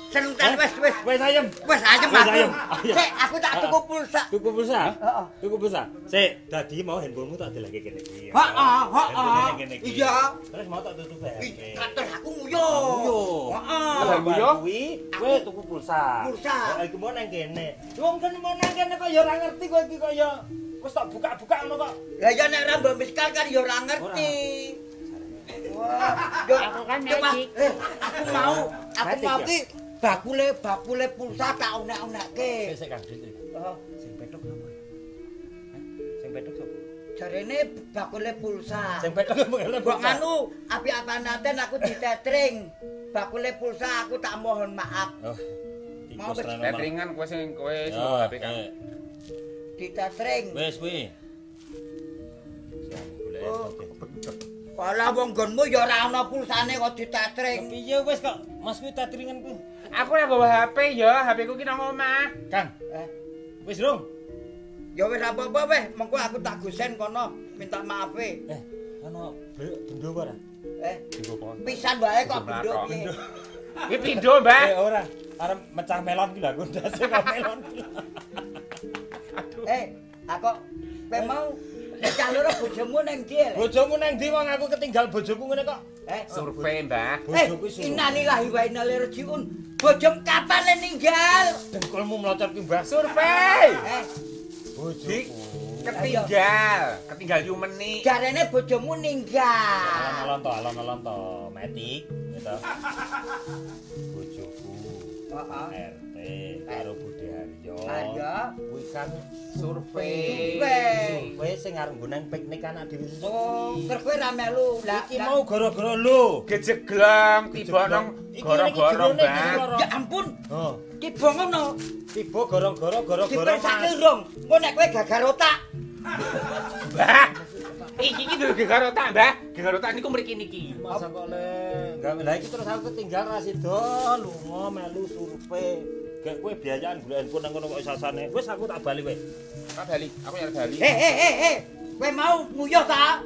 Seneng 0.08 0.32
tan 0.40 0.56
wes 0.56 0.72
wes. 0.80 0.96
Wes 1.04 1.20
ayam. 1.20 1.44
Wes 1.68 1.82
ayam 1.84 2.08
Wes 2.08 2.24
aku. 2.24 2.32
Ayam. 2.32 2.50
Kek, 2.80 3.10
aku 3.28 3.36
tak 3.44 3.52
tuku 3.60 3.78
pulsa. 3.84 4.22
Tuku 4.32 4.48
pulsa? 4.56 4.80
Heeh. 4.96 5.24
Tuku 5.44 5.56
pulsa. 5.60 5.82
Sik, 6.08 6.30
dadi 6.48 6.80
mau 6.80 6.96
handphonemu 6.96 7.36
tak 7.36 7.52
deleke 7.52 7.78
kene 7.84 8.00
iki. 8.00 8.32
Heeh, 8.32 8.80
heeh. 8.88 9.48
Kene. 9.60 9.74
Iya. 9.84 10.14
Terus 10.48 10.66
mau 10.72 10.80
tak 10.80 10.96
tutup. 10.96 11.20
Ih, 11.44 11.52
Kater 11.76 12.06
aku 12.08 12.30
nguyuh. 12.40 12.72
Nguyuh. 13.04 13.44
Heeh. 13.52 13.96
Lah, 14.08 14.18
nguyuh? 14.24 14.54
kuwi 14.64 14.80
kowe 15.12 15.32
tuku 15.44 15.60
pulsa. 15.68 16.24
Pulsa. 16.24 16.56
Kok 16.80 16.84
iki 16.88 16.96
mau 16.96 17.12
nang 17.12 17.28
kene. 17.28 17.66
Wong 18.00 18.16
kan 18.16 18.32
mau 18.40 18.56
nang 18.56 18.72
kene 18.72 18.94
kok 18.96 19.08
ya 19.12 19.20
ora 19.20 19.34
ngerti 19.44 19.64
kok 19.68 19.80
iki 19.92 19.96
kok 20.00 20.12
ya 20.16 20.28
wis 20.78 20.94
tak 20.96 21.06
buka-buka 21.12 21.56
ngono 21.68 21.74
kok. 21.84 21.92
Lah 22.16 22.32
ya 22.32 22.44
nek 22.48 22.62
ra 22.64 22.74
mbok 22.80 22.96
miskal 22.96 23.28
kan 23.28 23.44
ya 23.44 23.60
ora 23.60 23.76
ngerti. 23.84 24.32
Wah, 25.76 26.12
Aku 26.48 26.82
kan 26.84 27.00
magic. 27.00 27.48
Eh, 27.56 27.72
aku 28.00 28.20
mau 28.32 28.56
aku 28.96 29.16
mau 29.24 29.40
ki 29.44 29.58
bakule 29.98 30.46
bakule 30.62 31.06
pulsa 31.14 31.54
tak 31.58 31.70
onek-onekke. 31.82 32.74
Sik 32.74 32.88
Kang 32.90 33.02
Dik. 33.04 33.20
Oh, 33.54 33.74
Sing 33.98 34.12
petuk 34.14 34.40
sapa? 34.42 34.66
Hah? 34.66 35.82
Sing 36.22 36.30
petuk 36.34 36.54
sapa? 36.58 36.76
jarene 37.18 37.58
bakule 37.90 38.32
pulsa. 38.38 39.02
Sing 39.02 39.10
petuk 39.10 39.34
apa 39.42 39.82
Kok 39.82 39.98
nganu 39.98 40.34
api 40.70 40.90
apa 40.94 41.12
nanten 41.18 41.56
aku 41.58 41.76
ditetring. 41.82 42.70
Bakule 43.10 43.50
pulsa 43.58 44.06
aku 44.06 44.22
tak 44.22 44.38
mohon 44.38 44.78
maaf. 44.78 45.10
Oh. 45.26 45.34
Mau. 46.14 46.34
Letringan 46.34 47.14
kowe 47.14 47.26
sing 47.26 47.54
kowe 47.54 47.70
sing 47.70 47.94
Ya, 47.94 48.02
bawa 48.02 48.26
HP 48.26 48.34
kan. 48.42 48.54
eh, 48.54 48.70
Ditetring. 49.78 50.44
Wis 50.54 50.76
kuwi. 50.78 51.10
Oh. 53.38 53.70
Kala 54.78 55.10
wong 55.10 55.34
nggonmu 55.34 55.66
ya 55.66 55.82
ora 55.82 56.06
ana 56.06 56.22
pulsane 56.30 56.78
kok 56.78 56.94
ditetring. 56.94 57.66
Piye 57.66 57.98
wis 58.06 58.22
kok 58.22 58.46
Mas 58.62 58.78
kuwi 58.78 58.94
tatringan 58.94 59.42
kuwi. 59.42 59.58
Aku 59.90 60.14
ora 60.14 60.30
bawa 60.30 60.46
HP 60.46 60.94
ya, 60.94 61.26
HP 61.26 61.50
ku 61.50 61.58
ki 61.58 61.66
nang 61.66 61.82
omah. 61.82 62.30
Kang, 62.46 62.70
Eh, 62.94 63.06
wis 63.66 63.82
rong. 63.82 64.06
ya 64.94 65.10
wis 65.10 65.18
apa-apa 65.18 65.66
weh, 65.66 65.82
mengko 65.98 66.14
aku 66.14 66.38
tak 66.38 66.62
gusen 66.62 66.94
kono 66.94 67.34
minta 67.58 67.82
maaf 67.82 68.14
e. 68.18 68.46
Eh, 68.46 68.60
ana 69.02 69.34
bendo 69.58 70.08
ora? 70.14 70.34
Eh, 70.78 70.96
Digo 71.10 71.34
apa? 71.42 71.58
pisan 71.66 71.98
wae 71.98 72.22
kok 72.22 72.42
Bendo 72.46 72.72
piye. 72.86 73.10
Kuwi 73.78 73.98
pindho, 73.98 74.32
Mbah. 74.42 74.62
Eh 74.62 74.74
ora, 74.78 75.02
arep 75.38 75.58
mecah 75.74 75.98
melon 76.02 76.30
ki 76.34 76.38
lho 76.38 76.48
aku 76.54 76.62
ndase 76.70 77.02
kok 77.02 77.24
melon. 77.26 77.58
ki. 77.66 77.78
Eh, 79.66 79.84
aku 80.30 80.50
kowe 81.10 81.18
mau 81.26 81.46
Cah 81.98 82.28
loro 82.30 82.50
bojomu 82.60 82.98
ning 83.02 83.20
ndi? 83.26 83.36
Bojomu 83.58 83.94
nang 83.98 84.14
ndi 84.14 84.26
wong 84.30 84.46
aku 84.46 84.64
ketinggal 84.70 85.06
bojoku 85.10 85.42
ngene 85.46 85.62
kok. 85.66 85.80
Eh, 86.08 86.22
Survei, 86.30 86.82
Mbah. 86.86 87.20
eh, 87.20 87.46
Bojoku 87.48 87.66
suruh. 87.68 87.84
innalillahi 87.86 88.48
wa 88.48 88.60
inna 88.64 88.80
ilaihi 88.86 89.00
rajiun. 89.06 89.42
Bojom 89.78 90.14
kapan 90.26 90.60
le 90.66 90.74
ninggal? 90.82 91.46
Dengkulmu 91.74 92.14
melocot 92.18 92.50
ki, 92.54 92.60
Mbah. 92.66 92.82
Survei. 92.86 93.68
Eh, 93.74 94.02
Bojoku. 94.74 95.42
Ketinggal, 95.78 96.82
ketinggal 97.08 97.40
yumeni. 97.48 98.02
jarene 98.04 98.42
bojomu 98.52 98.92
ninggal. 98.98 99.40
Alon-alon 100.28 100.38
to, 100.44 100.50
alon-alon 100.52 100.98
to, 101.00 101.16
metik, 101.54 102.02
gitu. 102.34 102.54
Bojoku. 104.12 104.74
Heeh. 105.28 105.88
RT 105.88 106.16
karo 106.68 106.92
Bude 106.98 107.17
Kuwi 107.76 108.82
kan 108.94 109.08
Survei. 109.58 110.56
Survei. 110.56 111.34
Kowe 111.36 111.52
sing 111.58 111.74
arep 111.76 111.94
piknik 112.30 112.62
anak 112.64 112.88
dhewe. 112.88 113.06
Oh, 113.20 113.74
ker 113.84 113.98
kowe 114.00 114.14
ra 114.16 114.30
melu. 114.32 114.80
Lah, 114.86 115.02
Iki 115.08 115.18
mau 115.18 115.40
gara-gara 115.44 115.92
lho. 115.98 116.22
Gejeglong 116.46 117.42
tiba 117.52 117.82
nang 117.90 118.06
gara-gara. 118.38 119.06
Ya 119.76 119.86
ampun, 119.92 120.26
Oh, 120.48 120.78
tiba 121.02 121.28
ngono. 121.34 121.64
tiba 122.08 122.40
gara-gara 122.48 122.98
gara-gara 123.04 123.52
Mas. 123.58 123.94
rong. 123.98 124.20
Engko 124.46 124.56
nek 124.62 124.72
kowe 124.76 124.86
gagal 124.88 125.22
otak. 125.34 125.56
Mbah. 126.94 127.28
Iki 127.98 128.22
iki 128.30 128.34
lho 128.38 128.54
gegar 128.54 128.82
otak, 128.94 129.10
Mbah. 129.10 129.32
Gegar 129.52 129.72
otak 129.74 129.90
niku 129.98 130.08
mriki 130.14 130.34
niki. 130.38 130.62
Masa 130.78 131.10
kok 131.10 131.26
le 131.26 131.46
gawe 131.98 132.20
lah 132.22 132.34
iki 132.38 132.46
terus 132.46 132.62
aku 132.66 132.94
ketinggal 132.94 133.26
ra 133.26 133.38
sida 133.42 133.82
lunga 134.22 134.62
melu 134.70 135.02
survei. 135.10 135.97
Gek 136.18 136.36
kowe 136.42 136.50
biayaan 136.50 136.98
golek 137.06 137.16
handphone 137.22 137.42
nang 137.46 137.52
kono 137.54 137.66
kok 137.70 137.82
sasane. 137.86 138.26
Wis 138.34 138.50
aku 138.50 138.66
tak 138.66 138.82
bali 138.82 139.00
kowe. 139.06 139.14
Tak 139.78 139.84
bali, 139.86 140.08
aku 140.26 140.34
nyari 140.34 140.52
bali. 140.52 140.76
Eh, 140.82 140.94
eh, 140.98 141.14
eh, 141.14 141.34
eh. 141.46 141.56
Kowe 141.94 142.10
mau 142.10 142.42
nguyuh 142.50 142.84
ta? 142.90 143.22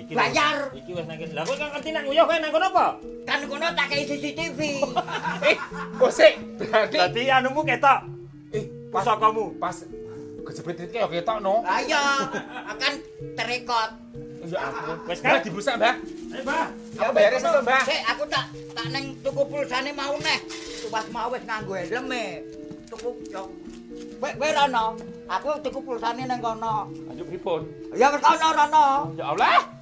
Iki 0.00 0.12
Bayar. 0.16 0.56
Iki 0.72 0.90
wis 0.96 1.04
nang 1.04 1.18
kene. 1.20 1.32
Lah 1.36 1.44
kowe 1.44 1.56
kan 1.60 1.68
ngerti 1.76 1.88
nak 1.92 2.02
nguyuh 2.08 2.24
kowe 2.24 2.36
nang 2.40 2.50
kono 2.52 2.66
apa? 2.72 2.86
Kan 3.28 3.38
kono 3.44 3.66
tak 3.76 3.86
kei 3.92 4.04
CCTV. 4.08 4.60
Eh, 5.52 5.56
kok 6.00 6.12
sik? 6.14 6.32
Berarti 6.56 6.96
Dadi 6.96 7.22
anumu 7.28 7.60
ketok. 7.66 7.98
eh 8.52 8.64
pas 8.88 9.04
Pusakamu. 9.04 9.56
pas 9.60 9.76
kejepit 10.42 10.74
titik 10.74 10.98
ya 11.04 11.08
ketok 11.08 11.38
no. 11.44 11.60
Ayo, 11.68 12.00
akan 12.68 12.92
terekot. 13.36 13.90
Ya 14.48 14.58
ampun. 14.72 14.96
Wis 15.06 15.20
kan? 15.20 15.38
dibusak, 15.44 15.74
Mbah. 15.78 15.94
Eh, 16.32 16.40
Mbah. 16.42 16.66
Aku 16.92 17.10
bayar 17.16 17.32
itu, 17.40 17.50
Mbah. 17.64 17.82
Sik, 17.88 18.00
aku 18.04 18.22
tak 18.28 18.44
tak 18.76 18.86
neng 18.92 19.16
tuku 19.24 19.42
pulsane 19.48 19.90
mau 19.96 20.14
neh. 20.20 20.38
Pas 20.92 21.06
mau 21.08 21.32
wis 21.32 21.42
nganggo 21.48 21.72
helm 21.72 22.12
e. 22.12 22.24
Tuku 22.92 23.08
yo. 23.32 23.48
Kowe 24.20 24.30
kowe 24.36 24.50
rono. 24.52 24.86
Aku 25.28 25.48
tuku 25.64 25.80
pulsane 25.80 26.28
nang 26.28 26.40
kono. 26.44 26.92
Lanjut 27.08 27.26
pripun? 27.32 27.62
Ya 27.96 28.12
wis 28.12 28.20
kono 28.20 28.48
rono. 28.52 28.86
Ya 29.16 29.32
Allah. 29.32 29.81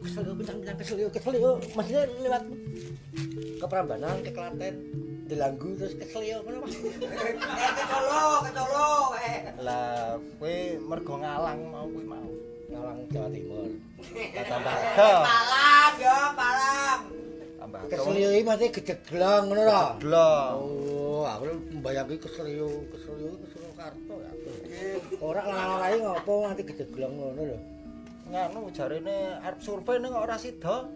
Kesel 0.00 0.22
yo 0.24 0.32
bintang-bintang 0.32 0.78
kesel 0.80 0.98
yo 1.04 1.08
kesel 1.12 1.34
yo. 1.36 1.50
Maksudnya 1.76 2.02
lewat 2.24 2.42
ke 3.60 3.66
Prambanan 3.68 4.16
ke 4.24 4.32
Klaten 4.32 4.74
dilanggu 5.28 5.76
terus 5.76 5.94
kesel 6.00 6.22
yo 6.24 6.36
ngono 6.40 6.64
Mas. 6.64 6.74
Eh, 6.80 7.72
ketolo, 7.76 8.24
ketolo. 8.48 8.88
Eh. 9.20 9.38
Lah, 9.60 10.16
kowe 10.40 10.56
mergo 10.88 11.14
ngalang 11.20 11.60
mau 11.68 11.86
kuwi 11.86 12.06
mau. 12.08 12.30
Ngalang 12.72 12.98
Jawa 13.12 13.28
Timur. 13.28 13.68
Tambah 14.50 14.74
Palang 14.96 15.94
yo, 16.00 16.18
palang. 16.32 17.00
tambah 17.60 17.80
Kesel 17.92 18.16
yo 18.16 18.28
iki 18.32 18.42
mate 18.48 18.66
gejeglong 18.72 19.42
ngono 19.52 19.62
lho. 19.68 19.82
Blong. 20.00 20.56
Oh, 20.64 21.22
aku 21.28 21.44
mbayangke 21.76 22.16
kesel 22.24 22.48
yo, 22.48 22.68
kesel 22.88 23.16
yo 23.20 23.30
kesel 23.44 23.68
karto 23.76 24.16
ya. 24.16 24.32
Ora 25.20 25.44
lanang-lanang 25.44 26.00
ngopo 26.08 26.32
nganti 26.48 26.62
gejeglong 26.72 27.12
ngono 27.20 27.42
lho. 27.52 27.58
Nganu 28.30 28.70
jarene 28.70 29.42
arep 29.42 29.58
survei 29.58 29.98
ning 29.98 30.14
ora 30.14 30.38
sida. 30.38 30.86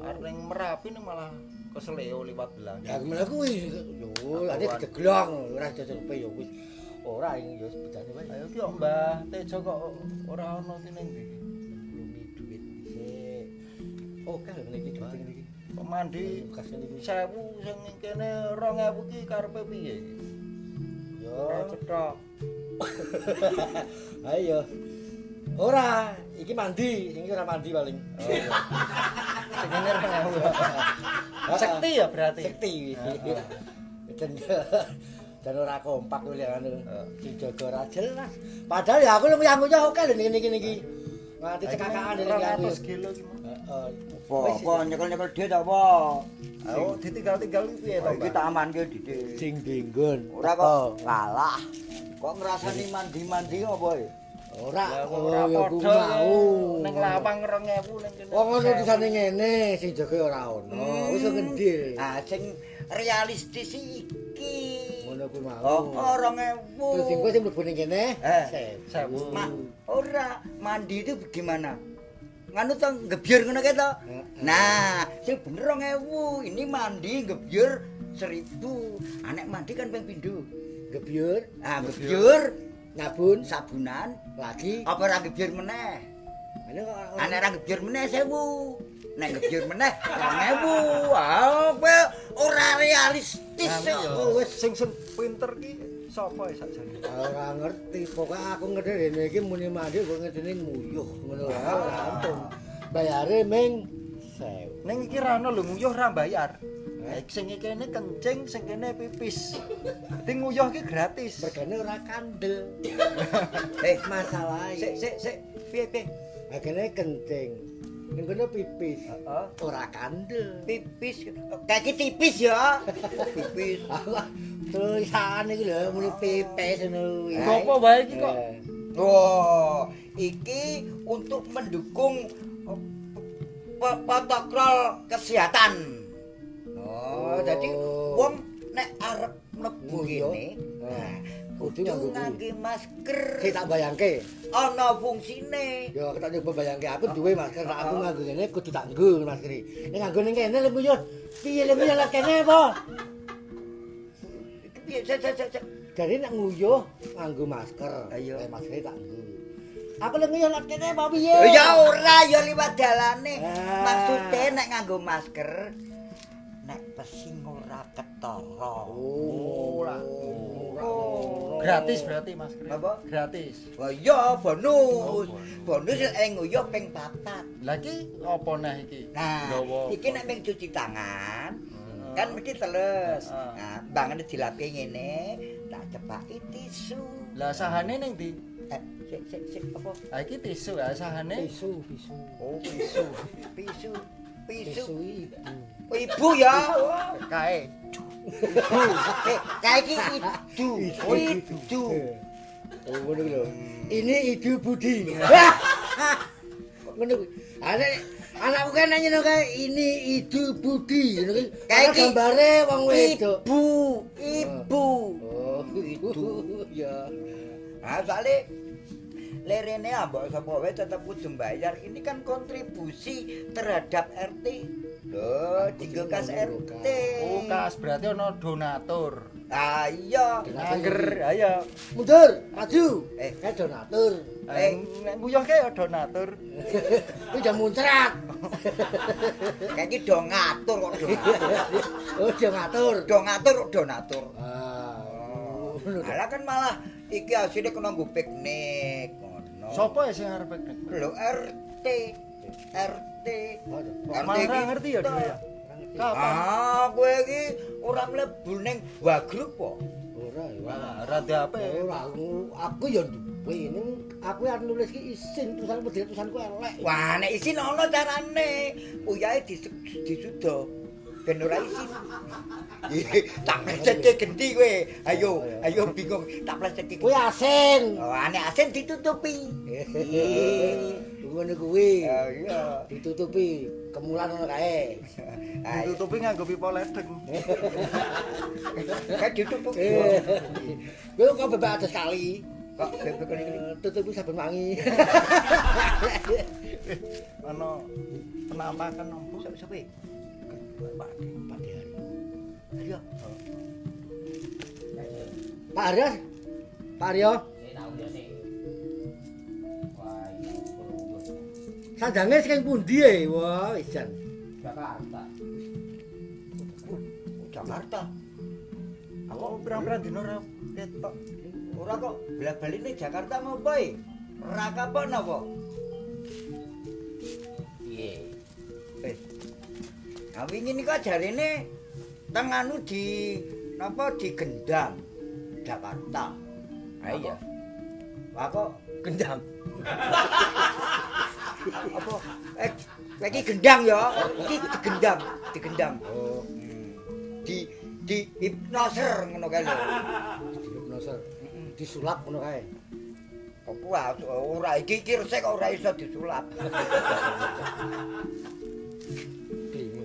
Arep 0.00 0.20
ning 0.24 0.48
Merapi 0.48 0.88
ning 0.88 1.04
malah 1.04 1.28
kesel 1.76 2.00
yo 2.00 2.24
liwat 2.24 2.56
belang. 2.56 2.80
Ya 2.88 2.96
gimana 2.96 3.28
kuwi? 3.28 3.68
Yo, 4.00 4.48
ade 4.48 4.64
gejeglong 4.64 5.52
ora 5.52 5.68
dicocope 5.76 6.14
yo 6.16 6.32
wis. 6.32 6.48
Ora 7.04 7.36
ini 7.36 7.60
yo 7.60 7.68
bedane 7.68 8.10
wae. 8.16 8.26
Ayo 8.32 8.46
ki 8.48 8.58
Mbah 8.64 9.28
Tejo 9.28 9.58
kok 9.60 9.92
ora 10.32 10.56
ono 10.56 10.74
ki 10.80 10.90
ning 10.96 11.08
ndi. 11.12 11.24
Lumi 11.92 12.20
duit 12.32 12.62
dhisik. 12.64 13.46
Oke 14.24 14.50
lho 14.56 14.62
niki 14.72 14.90
duit 14.96 15.12
niki. 15.12 15.44
Kok 15.76 15.84
mandi 15.84 16.24
Kasih 16.48 16.76
niki. 16.80 16.96
1000 17.04 17.60
sing 17.60 17.76
ning 17.84 17.96
kene 18.00 18.28
2000 18.56 19.12
ki 19.12 19.18
karepe 19.28 19.60
piye? 19.68 19.96
Yo. 21.20 21.68
Cetok. 21.68 22.16
Ayo. 24.32 24.64
Ora, 25.60 26.16
iki 26.40 26.52
mandi, 26.56 27.12
iki 27.12 27.28
ora 27.28 27.44
mandi 27.44 27.68
paling. 27.72 27.96
Oh. 27.96 28.28
Sing 29.52 29.68
kene 29.68 29.90
2000. 30.00 31.60
Sekti 31.60 31.90
ya 32.00 32.06
berarti. 32.08 32.42
Sekti. 32.48 32.72
Dan 34.16 34.30
dan 35.42 35.54
ora 35.58 35.76
kompak 35.82 36.20
kuwi 36.24 36.46
anu. 36.46 36.72
Sing 37.20 37.36
jaga 37.36 37.64
ora 37.68 37.82
jelas. 37.92 38.32
Padahal 38.64 39.00
ya 39.04 39.12
aku 39.20 39.28
lu 39.28 39.36
nguyah-nguyah 39.36 39.80
oke 39.92 40.02
lho 40.08 40.14
niki 40.16 40.48
niki. 40.48 40.74
Nganti 41.42 41.64
cekakaan 41.74 42.16
iki 42.22 42.32
aku. 42.32 42.70
200 42.70 42.86
kilo 42.86 43.08
ki. 43.12 43.22
Mas. 43.26 43.42
Heeh. 43.42 43.88
Apa? 44.32 44.38
Apa 44.56 44.72
nyekel-nyekel 44.88 45.28
dia 45.34 45.58
apa? 45.60 45.82
Ayo 46.62 46.94
ditinggal-tinggal 47.02 47.66
piye 47.82 47.98
to, 47.98 48.10
Iki 48.22 48.28
tak 48.30 48.44
amanke 48.46 48.86
didik. 48.86 49.34
Sing 49.36 49.58
dinggon. 49.66 50.30
Ora 50.30 50.54
kok 50.54 51.02
ngalah. 51.02 51.58
Kok 52.22 52.34
ngrasani 52.38 52.84
mandi-mandi 52.94 53.66
apa 53.66 53.88
ya? 53.98 54.08
Ora, 54.60 55.08
oh, 55.08 55.32
ora 55.32 55.48
padha 55.48 55.96
ning 56.84 56.94
lawang 57.00 57.38
2000 57.40 58.04
ning 58.04 58.12
kene. 58.20 58.30
Wong 58.36 58.46
ngono 58.52 58.68
tulisane 58.68 59.06
ngene, 59.08 59.52
sing 59.80 59.90
jaga 59.96 60.16
ora 60.28 60.40
ono. 60.52 61.08
Wis 61.08 61.24
ngendil. 61.24 61.96
Ah 61.96 62.20
sing 62.28 62.52
realistis 62.92 63.72
iki. 63.72 64.60
Ngono 65.08 65.24
kuwi 65.32 65.40
mau. 65.40 65.64
Oh, 65.64 65.80
oh 65.96 66.14
2000. 66.20 66.68
Terus 66.76 67.04
sing 67.08 67.16
kowe 67.24 67.30
sing 67.32 67.42
mlebu 67.48 67.60
ning 67.64 67.76
kene, 67.80 68.02
Eh. 68.20 68.76
Ma, 69.32 69.48
ora 69.88 70.44
mandi 70.60 71.00
itu 71.00 71.16
gimana? 71.32 71.72
Nganu 72.52 72.72
to 72.76 72.88
ngebyur 73.08 73.40
ngono 73.48 73.60
kae 73.64 73.72
to? 73.72 73.90
Nah, 74.44 75.08
sing 75.24 75.40
bener 75.40 75.64
2000. 75.80 76.44
Ini 76.44 76.62
mandi 76.68 77.12
ngebyur 77.24 77.70
1000. 78.20 79.00
Anek 79.24 79.46
mandi 79.48 79.72
kan 79.72 79.88
ping 79.88 80.04
pindho. 80.04 80.44
Gebyur, 80.92 81.40
Ah, 81.64 81.80
ngebyur 81.80 82.52
nyabun, 82.92 83.40
sabunan 83.40 84.12
lagi. 84.36 84.84
apa 84.84 85.00
ora 85.00 85.16
ngebyur 85.20 85.50
meneh? 85.56 85.92
Nek 87.16 87.40
ra 87.40 87.48
ngebyur 87.52 87.80
meneh 87.84 88.04
1000. 88.08 89.16
Nek 89.16 89.28
ngebyur 89.36 89.64
meneh 89.68 89.92
2000. 90.04 91.12
Ah, 91.12 91.72
kowe 91.76 91.96
ora 92.38 92.66
realistis 92.76 93.72
kok. 93.84 94.36
wis 94.36 94.50
sing 94.52 94.72
sing 94.72 94.90
pinter 95.16 95.52
ki 95.56 95.72
sapa 96.08 96.52
ya 96.52 96.54
sakjane? 96.60 97.00
ora 97.04 97.46
ngerti. 97.56 98.00
Pokoke 98.08 98.36
aku 98.36 98.64
ngerti 98.72 98.90
rene 98.92 99.22
iki 99.28 99.40
muni 99.40 99.68
mandi 99.68 100.00
kok 100.00 100.20
ngedene 100.20 100.52
nguyuh 100.60 101.08
ngono 101.28 101.44
wae 101.48 101.72
ora 101.72 101.96
ampun. 102.08 102.38
Bayare 102.92 103.38
ming 103.44 103.88
1000. 104.36 104.84
Ning 104.84 104.98
iki 105.08 105.16
ra 105.16 105.40
ono 105.40 105.48
lho 105.48 105.62
nguyuh 105.64 105.92
ra 105.92 106.12
bayar. 106.12 106.56
Eh, 107.02 107.22
sing 107.26 107.50
kene 107.58 107.90
kencing, 107.90 108.46
sing 108.46 108.62
kene 108.62 108.94
pipis. 108.94 109.58
Dadi 109.82 110.32
nguyuh 110.38 110.70
ki 110.70 110.86
gratis. 110.86 111.42
Regane 111.42 111.82
ora 111.82 111.98
kandel. 112.06 112.70
Eh, 113.86 113.98
Masalahe 114.06 114.78
sik 114.78 114.94
sik 114.94 115.14
sik 115.18 115.36
piye 115.74 115.84
piye? 115.90 116.06
regane 116.54 116.94
kencing. 116.94 117.50
Ning 118.14 118.24
kono 118.28 118.46
pipis. 118.46 119.02
Heeh. 119.10 119.44
Ora 119.58 119.90
kandel. 119.90 120.62
Pipis 120.62 121.26
kaki 121.66 121.90
tipis 121.98 122.46
ya. 122.46 122.78
Pipis. 123.34 123.82
Tulisan 124.72 125.50
iki 125.50 125.64
lho 125.66 125.90
muni 125.90 126.10
pipis 126.22 126.86
ngono. 126.86 127.34
Ngopo 127.34 127.74
wae 127.82 128.06
iki 128.06 128.14
kok? 128.22 128.34
Eh. 128.38 128.54
Oh, 128.92 129.88
iki 130.20 130.86
untuk 131.08 131.48
mendukung 131.50 132.28
eh, 132.68 133.96
protokol 134.06 135.02
kesehatan. 135.10 136.01
Oh, 136.82 137.38
jadi 137.46 137.68
wong 138.18 138.34
nek 138.72 138.88
arep 138.98 139.32
mlebu 139.54 139.98
kene, 140.08 140.44
nah, 140.80 141.16
Kudu 141.62 141.80
nganggo 141.86 142.10
masker. 142.58 143.20
Sik 143.38 143.54
tak 143.54 143.70
bayangke. 143.70 144.18
Ana 144.50 144.98
fungsine. 144.98 145.94
Yo 145.94 146.10
tak 146.18 146.34
nyoba 146.34 146.50
bayangke 146.58 146.88
aku 146.90 147.06
duwe 147.14 147.38
masker 147.38 147.62
sak 147.62 147.78
aku 147.86 147.94
nganggo 148.02 148.22
ngene 148.26 148.44
kudu 148.50 148.70
tak 148.74 148.90
nggo 148.90 149.22
masker. 149.22 149.52
Nek 149.94 149.98
nganggo 150.02 150.20
ning 150.26 150.34
kene 150.34 150.58
lho 150.58 150.80
yo. 150.82 150.94
Piye 151.38 151.62
lho 151.70 151.78
yo 151.78 152.06
kene 152.10 152.42
apa? 152.42 152.60
Piye. 154.90 154.98
Jadi 155.92 156.14
nek 156.18 156.32
nguyuh 156.34 156.82
nganggo 157.14 157.44
masker. 157.46 158.10
Ayo. 158.10 158.42
Lek 158.42 158.50
masker 158.50 158.82
tak 158.82 158.96
nggo. 158.98 159.22
Aku 160.02 160.14
lek 160.18 160.28
nguyuh 160.34 160.50
lek 160.50 160.64
kene 160.66 160.86
apa 160.98 161.04
piye? 161.14 161.34
Ya 161.54 161.78
ora 161.78 162.16
ya 162.26 162.40
liwat 162.42 162.74
dalane. 162.74 163.38
Ah. 163.38 163.86
Maksude 163.86 164.42
nek 164.50 164.66
nganggo 164.66 164.98
masker 164.98 165.50
nek 166.62 166.80
pesing 166.94 167.42
ora 167.42 167.82
ketara. 167.94 168.86
Oh, 168.86 169.82
ora. 169.82 169.98
Oh. 170.82 171.58
Gratis 171.62 172.02
berarti 172.02 172.32
masker. 172.34 172.66
Apa? 172.66 172.92
Gratis. 173.06 173.70
Wah 173.78 173.90
iya 173.90 174.34
bonus. 174.38 175.30
Bonus 175.62 175.98
nek 175.98 176.26
nguyuh 176.38 176.66
ping 176.70 176.90
papat. 176.90 177.44
Lah 177.62 177.78
iki 177.78 178.10
apa 178.22 178.52
neh 178.58 178.74
iki? 178.86 179.00
Nah, 179.14 179.50
iki 179.90 180.08
nek 180.10 180.24
ping 180.26 180.38
cuci 180.42 180.68
tangan 180.74 181.52
kan 182.12 182.28
mesti 182.36 182.52
teles. 182.56 183.24
Heeh. 183.32 183.56
Nah, 183.56 183.78
bangane 183.88 184.24
dilapi 184.28 184.64
ngene, 184.68 185.12
tak 185.72 185.84
cepaki 185.96 186.36
tisu. 186.52 187.00
Lah 187.40 187.56
sahane 187.56 187.96
ning 187.96 188.12
ndi? 188.20 188.30
Eh, 188.68 188.80
sik 189.08 189.22
sik 189.28 189.42
sik 189.48 189.62
apa? 189.76 189.92
Ah 190.12 190.20
iki 190.20 190.36
tisu 190.40 190.76
ya 190.76 190.92
sahane. 190.92 191.48
Pisu, 191.48 191.80
pisu. 191.88 192.16
Oh, 192.36 192.60
pisu. 192.60 193.04
Pisu. 193.56 193.92
Pisu. 194.52 194.68
Pisu 194.68 194.94
ibu. 195.00 195.36
Oh, 195.88 195.96
ibu 195.96 196.28
ya. 196.36 196.54
Kae. 197.32 197.58
Ibu. 198.28 198.82
Eh, 199.32 199.38
kayak 199.64 199.80
iki 199.84 199.94
idu. 200.16 200.70
Oh, 201.08 201.16
idu. 201.16 201.82
Oh, 202.82 202.96
ngono 203.06 203.22
lho. 203.24 203.42
Ini 203.88 204.16
Idu 204.36 204.58
Budi. 204.58 205.14
Ngono 206.92 207.12
kuwi. 207.18 207.28
Ana 207.62 207.86
anakku 208.42 208.70
kan 208.74 208.90
nanya 208.90 209.20
kae 209.22 209.42
ini 209.54 209.88
Idu 210.20 210.56
Budi. 210.60 211.22
Ngono 211.22 211.32
Kayak 211.70 211.94
iki 211.94 212.00
gambare 212.12 212.52
wong 212.68 212.82
wedok. 212.90 213.38
Ibu, 213.46 213.62
ibu. 214.18 214.86
Oh, 215.22 215.62
itu. 215.78 216.24
Ya. 216.74 217.06
Nah, 217.82 217.98
soalnya 218.06 218.46
lerene 219.42 219.90
ambok 219.90 220.30
sapa 220.30 220.52
wae 220.62 220.72
tetep 220.74 221.02
kudu 221.02 221.34
bayar. 221.34 221.78
Ini 221.82 221.98
kan 222.00 222.22
kontribusi 222.22 223.46
terhadap 223.50 224.10
RT. 224.14 224.46
Loh, 225.10 225.66
dienggo 225.74 226.06
kas 226.06 226.30
RT. 226.30 226.86
Oh, 227.26 227.42
kas 227.50 227.74
berarti 227.76 228.06
ono 228.10 228.38
donatur. 228.38 229.14
Ah 229.52 229.84
iya. 229.90 230.40
Angger, 230.48 231.20
ayo. 231.28 231.60
Mundur, 231.92 232.40
maju. 232.56 232.86
Eh. 233.20 233.36
kayak 233.36 233.54
donatur. 233.60 234.12
Eh, 234.48 234.72
nek 235.04 235.14
nguyuh 235.20 235.44
ke 235.44 235.54
ya 235.60 235.68
donatur. 235.68 236.28
Kuwi 237.30 237.40
udah 237.44 237.54
muncrat. 237.54 238.12
Kayak 239.76 239.86
iki 239.86 239.98
do 240.02 240.18
ngatur 240.18 240.76
kok 240.82 240.92
do. 240.98 241.06
Oh, 242.18 242.26
udah 242.32 242.50
ngatur. 242.50 242.94
Do 243.06 243.16
ngatur 243.22 243.54
kok 243.54 243.70
donatur. 243.70 244.24
Ah. 244.40 244.82
to. 245.84 246.00
Alah 246.06 246.26
kan 246.30 246.42
malah 246.42 246.74
iki 247.12 247.32
asline 247.36 247.70
kena 247.70 247.92
nggo 247.92 248.06
piknik. 248.10 249.31
Sopo 249.70 250.02
sing 250.10 250.26
arep 250.26 250.50
piknik? 250.50 250.78
Lho 250.90 251.14
RT. 251.14 251.86
RT. 252.74 253.26
Ora 254.10 254.34
ngerti 254.66 254.98
ya 254.98 255.00
dhewe 255.06 255.22
ya. 255.22 255.36
Kapan? 255.92 256.34
Ah, 256.34 256.86
kowe 256.90 257.12
iki 257.22 257.42
ora 257.84 258.02
mlebu 258.10 258.52
ning 258.64 258.82
wagruk 258.98 259.54
po. 259.54 259.78
Ora 260.18 260.44
ya. 260.50 261.06
Rada 261.06 261.36
apa? 261.46 261.56
Ora 261.62 262.10
aku, 262.10 262.50
aku 262.50 262.84
ya 262.90 263.02
duwe 263.06 263.70
ning 263.70 263.88
aku 264.18 264.50
arep 264.50 264.62
nulis 264.66 264.90
ki 264.90 265.14
isin 265.14 265.54
tulisan 265.60 265.86
model 265.86 266.04
tulisanku 266.10 266.36
elek. 266.42 266.74
Wah, 266.82 267.22
nek 267.22 267.30
isin 267.30 267.60
ana 267.60 267.86
carane. 267.86 268.74
Uyahe 269.06 269.46
disudo. 269.46 270.81
Ben 271.22 271.38
ora 271.38 271.58
isin. 271.62 271.86
Tak 273.46 273.58
plesetke 273.62 274.10
gendi 274.18 274.58
kowe. 274.58 274.72
Ayo, 275.06 275.46
ayo 275.62 275.82
bingung. 275.94 276.26
Tak 276.42 276.58
plesetke. 276.58 276.98
Kuwi 276.98 277.14
asin. 277.14 277.94
Oh, 277.94 278.10
nek 278.10 278.50
asin 278.50 278.74
ditutupi. 278.74 279.46
Ngono 281.32 281.54
kuwi. 281.56 282.04
Ah, 282.10 282.26
iya. 282.28 282.60
Ditutupi 282.90 283.70
kemulan 283.94 284.34
ngono 284.34 284.50
kae. 284.50 284.98
Ditutupi 285.86 286.16
nganggo 286.18 286.44
pipa 286.44 286.68
ledeng. 286.74 287.08
Kan 289.14 289.30
ditutupi. 289.30 289.78
Eh. 289.78 290.18
Kowe 291.14 291.30
kok 291.38 291.50
bebek 291.54 291.72
atus 291.78 291.94
kali. 291.94 292.42
Kok 292.74 292.88
bebek 292.98 293.26
kene 293.30 293.42
iki? 293.46 293.52
Eh, 293.54 293.74
Tutupi 293.78 294.10
saben 294.10 294.34
wangi. 294.34 294.74
Ono 297.46 297.86
penampakan 298.50 299.06
nopo? 299.06 299.38
Sapa 299.46 299.56
sapa? 299.56 299.78
Pak 300.82 301.10
Pak 301.48 301.58
Dehan. 301.62 301.86
Ayo. 302.78 302.98
Pak 305.72 305.84
Arya. 305.94 306.08
Pak 306.98 307.08
Arya. 307.14 307.30
Sandange 312.02 312.42
sing 312.42 312.66
pundi 312.66 312.98
e? 312.98 313.30
Wah, 313.30 313.78
isan. 313.78 314.10
Jakarta. 317.52 318.00
Aku 319.30 319.62
pirang-pirang 319.62 320.02
dino 320.02 320.18
ora 320.18 320.42
ketok. 320.74 321.14
Ora 321.78 321.94
kok 321.94 322.14
bela-bali 322.36 322.78
ning 322.82 322.94
Jakarta 322.98 323.38
ngopo 323.38 323.70
e? 323.78 323.94
Ora 324.42 324.74
kapok 324.74 325.06
napa? 325.06 325.36
Piye? 327.86 328.34
Eh. 329.06 329.31
Nah, 330.32 330.48
wingi 330.48 330.72
niku 330.72 330.96
jarene 331.04 331.68
teng 332.32 332.48
anu 332.48 332.80
di 332.88 333.36
napa 333.76 334.16
di 334.16 334.32
Gendang 334.32 334.96
Jakarta. 335.60 336.32
Ah 337.04 337.12
iya. 337.12 337.36
Wah 338.32 338.48
kok 338.48 338.72
gendang. 339.04 339.44
Apa? 342.00 342.16
Eh, 342.58 342.72
lagi 343.20 343.40
gendang 343.44 343.84
ya. 343.84 344.08
Iki 344.40 344.56
digendang, 344.72 345.20
digendang. 345.52 345.94
Oh. 346.08 346.40
Di 347.44 347.68
di 348.08 348.24
hipnoser 348.40 349.28
ngono 349.28 349.46
kae 349.52 349.68
lho. 349.68 349.76
Hipnoser. 350.64 351.20
Disulap 351.76 352.24
ngono 352.24 352.40
kae. 352.40 352.64
Apa 353.68 354.16
ora 354.32 354.80
iki 354.80 355.04
iki 355.04 355.20
resik 355.20 355.44
ora 355.44 355.68
iso 355.68 355.92
disulap. 355.92 356.48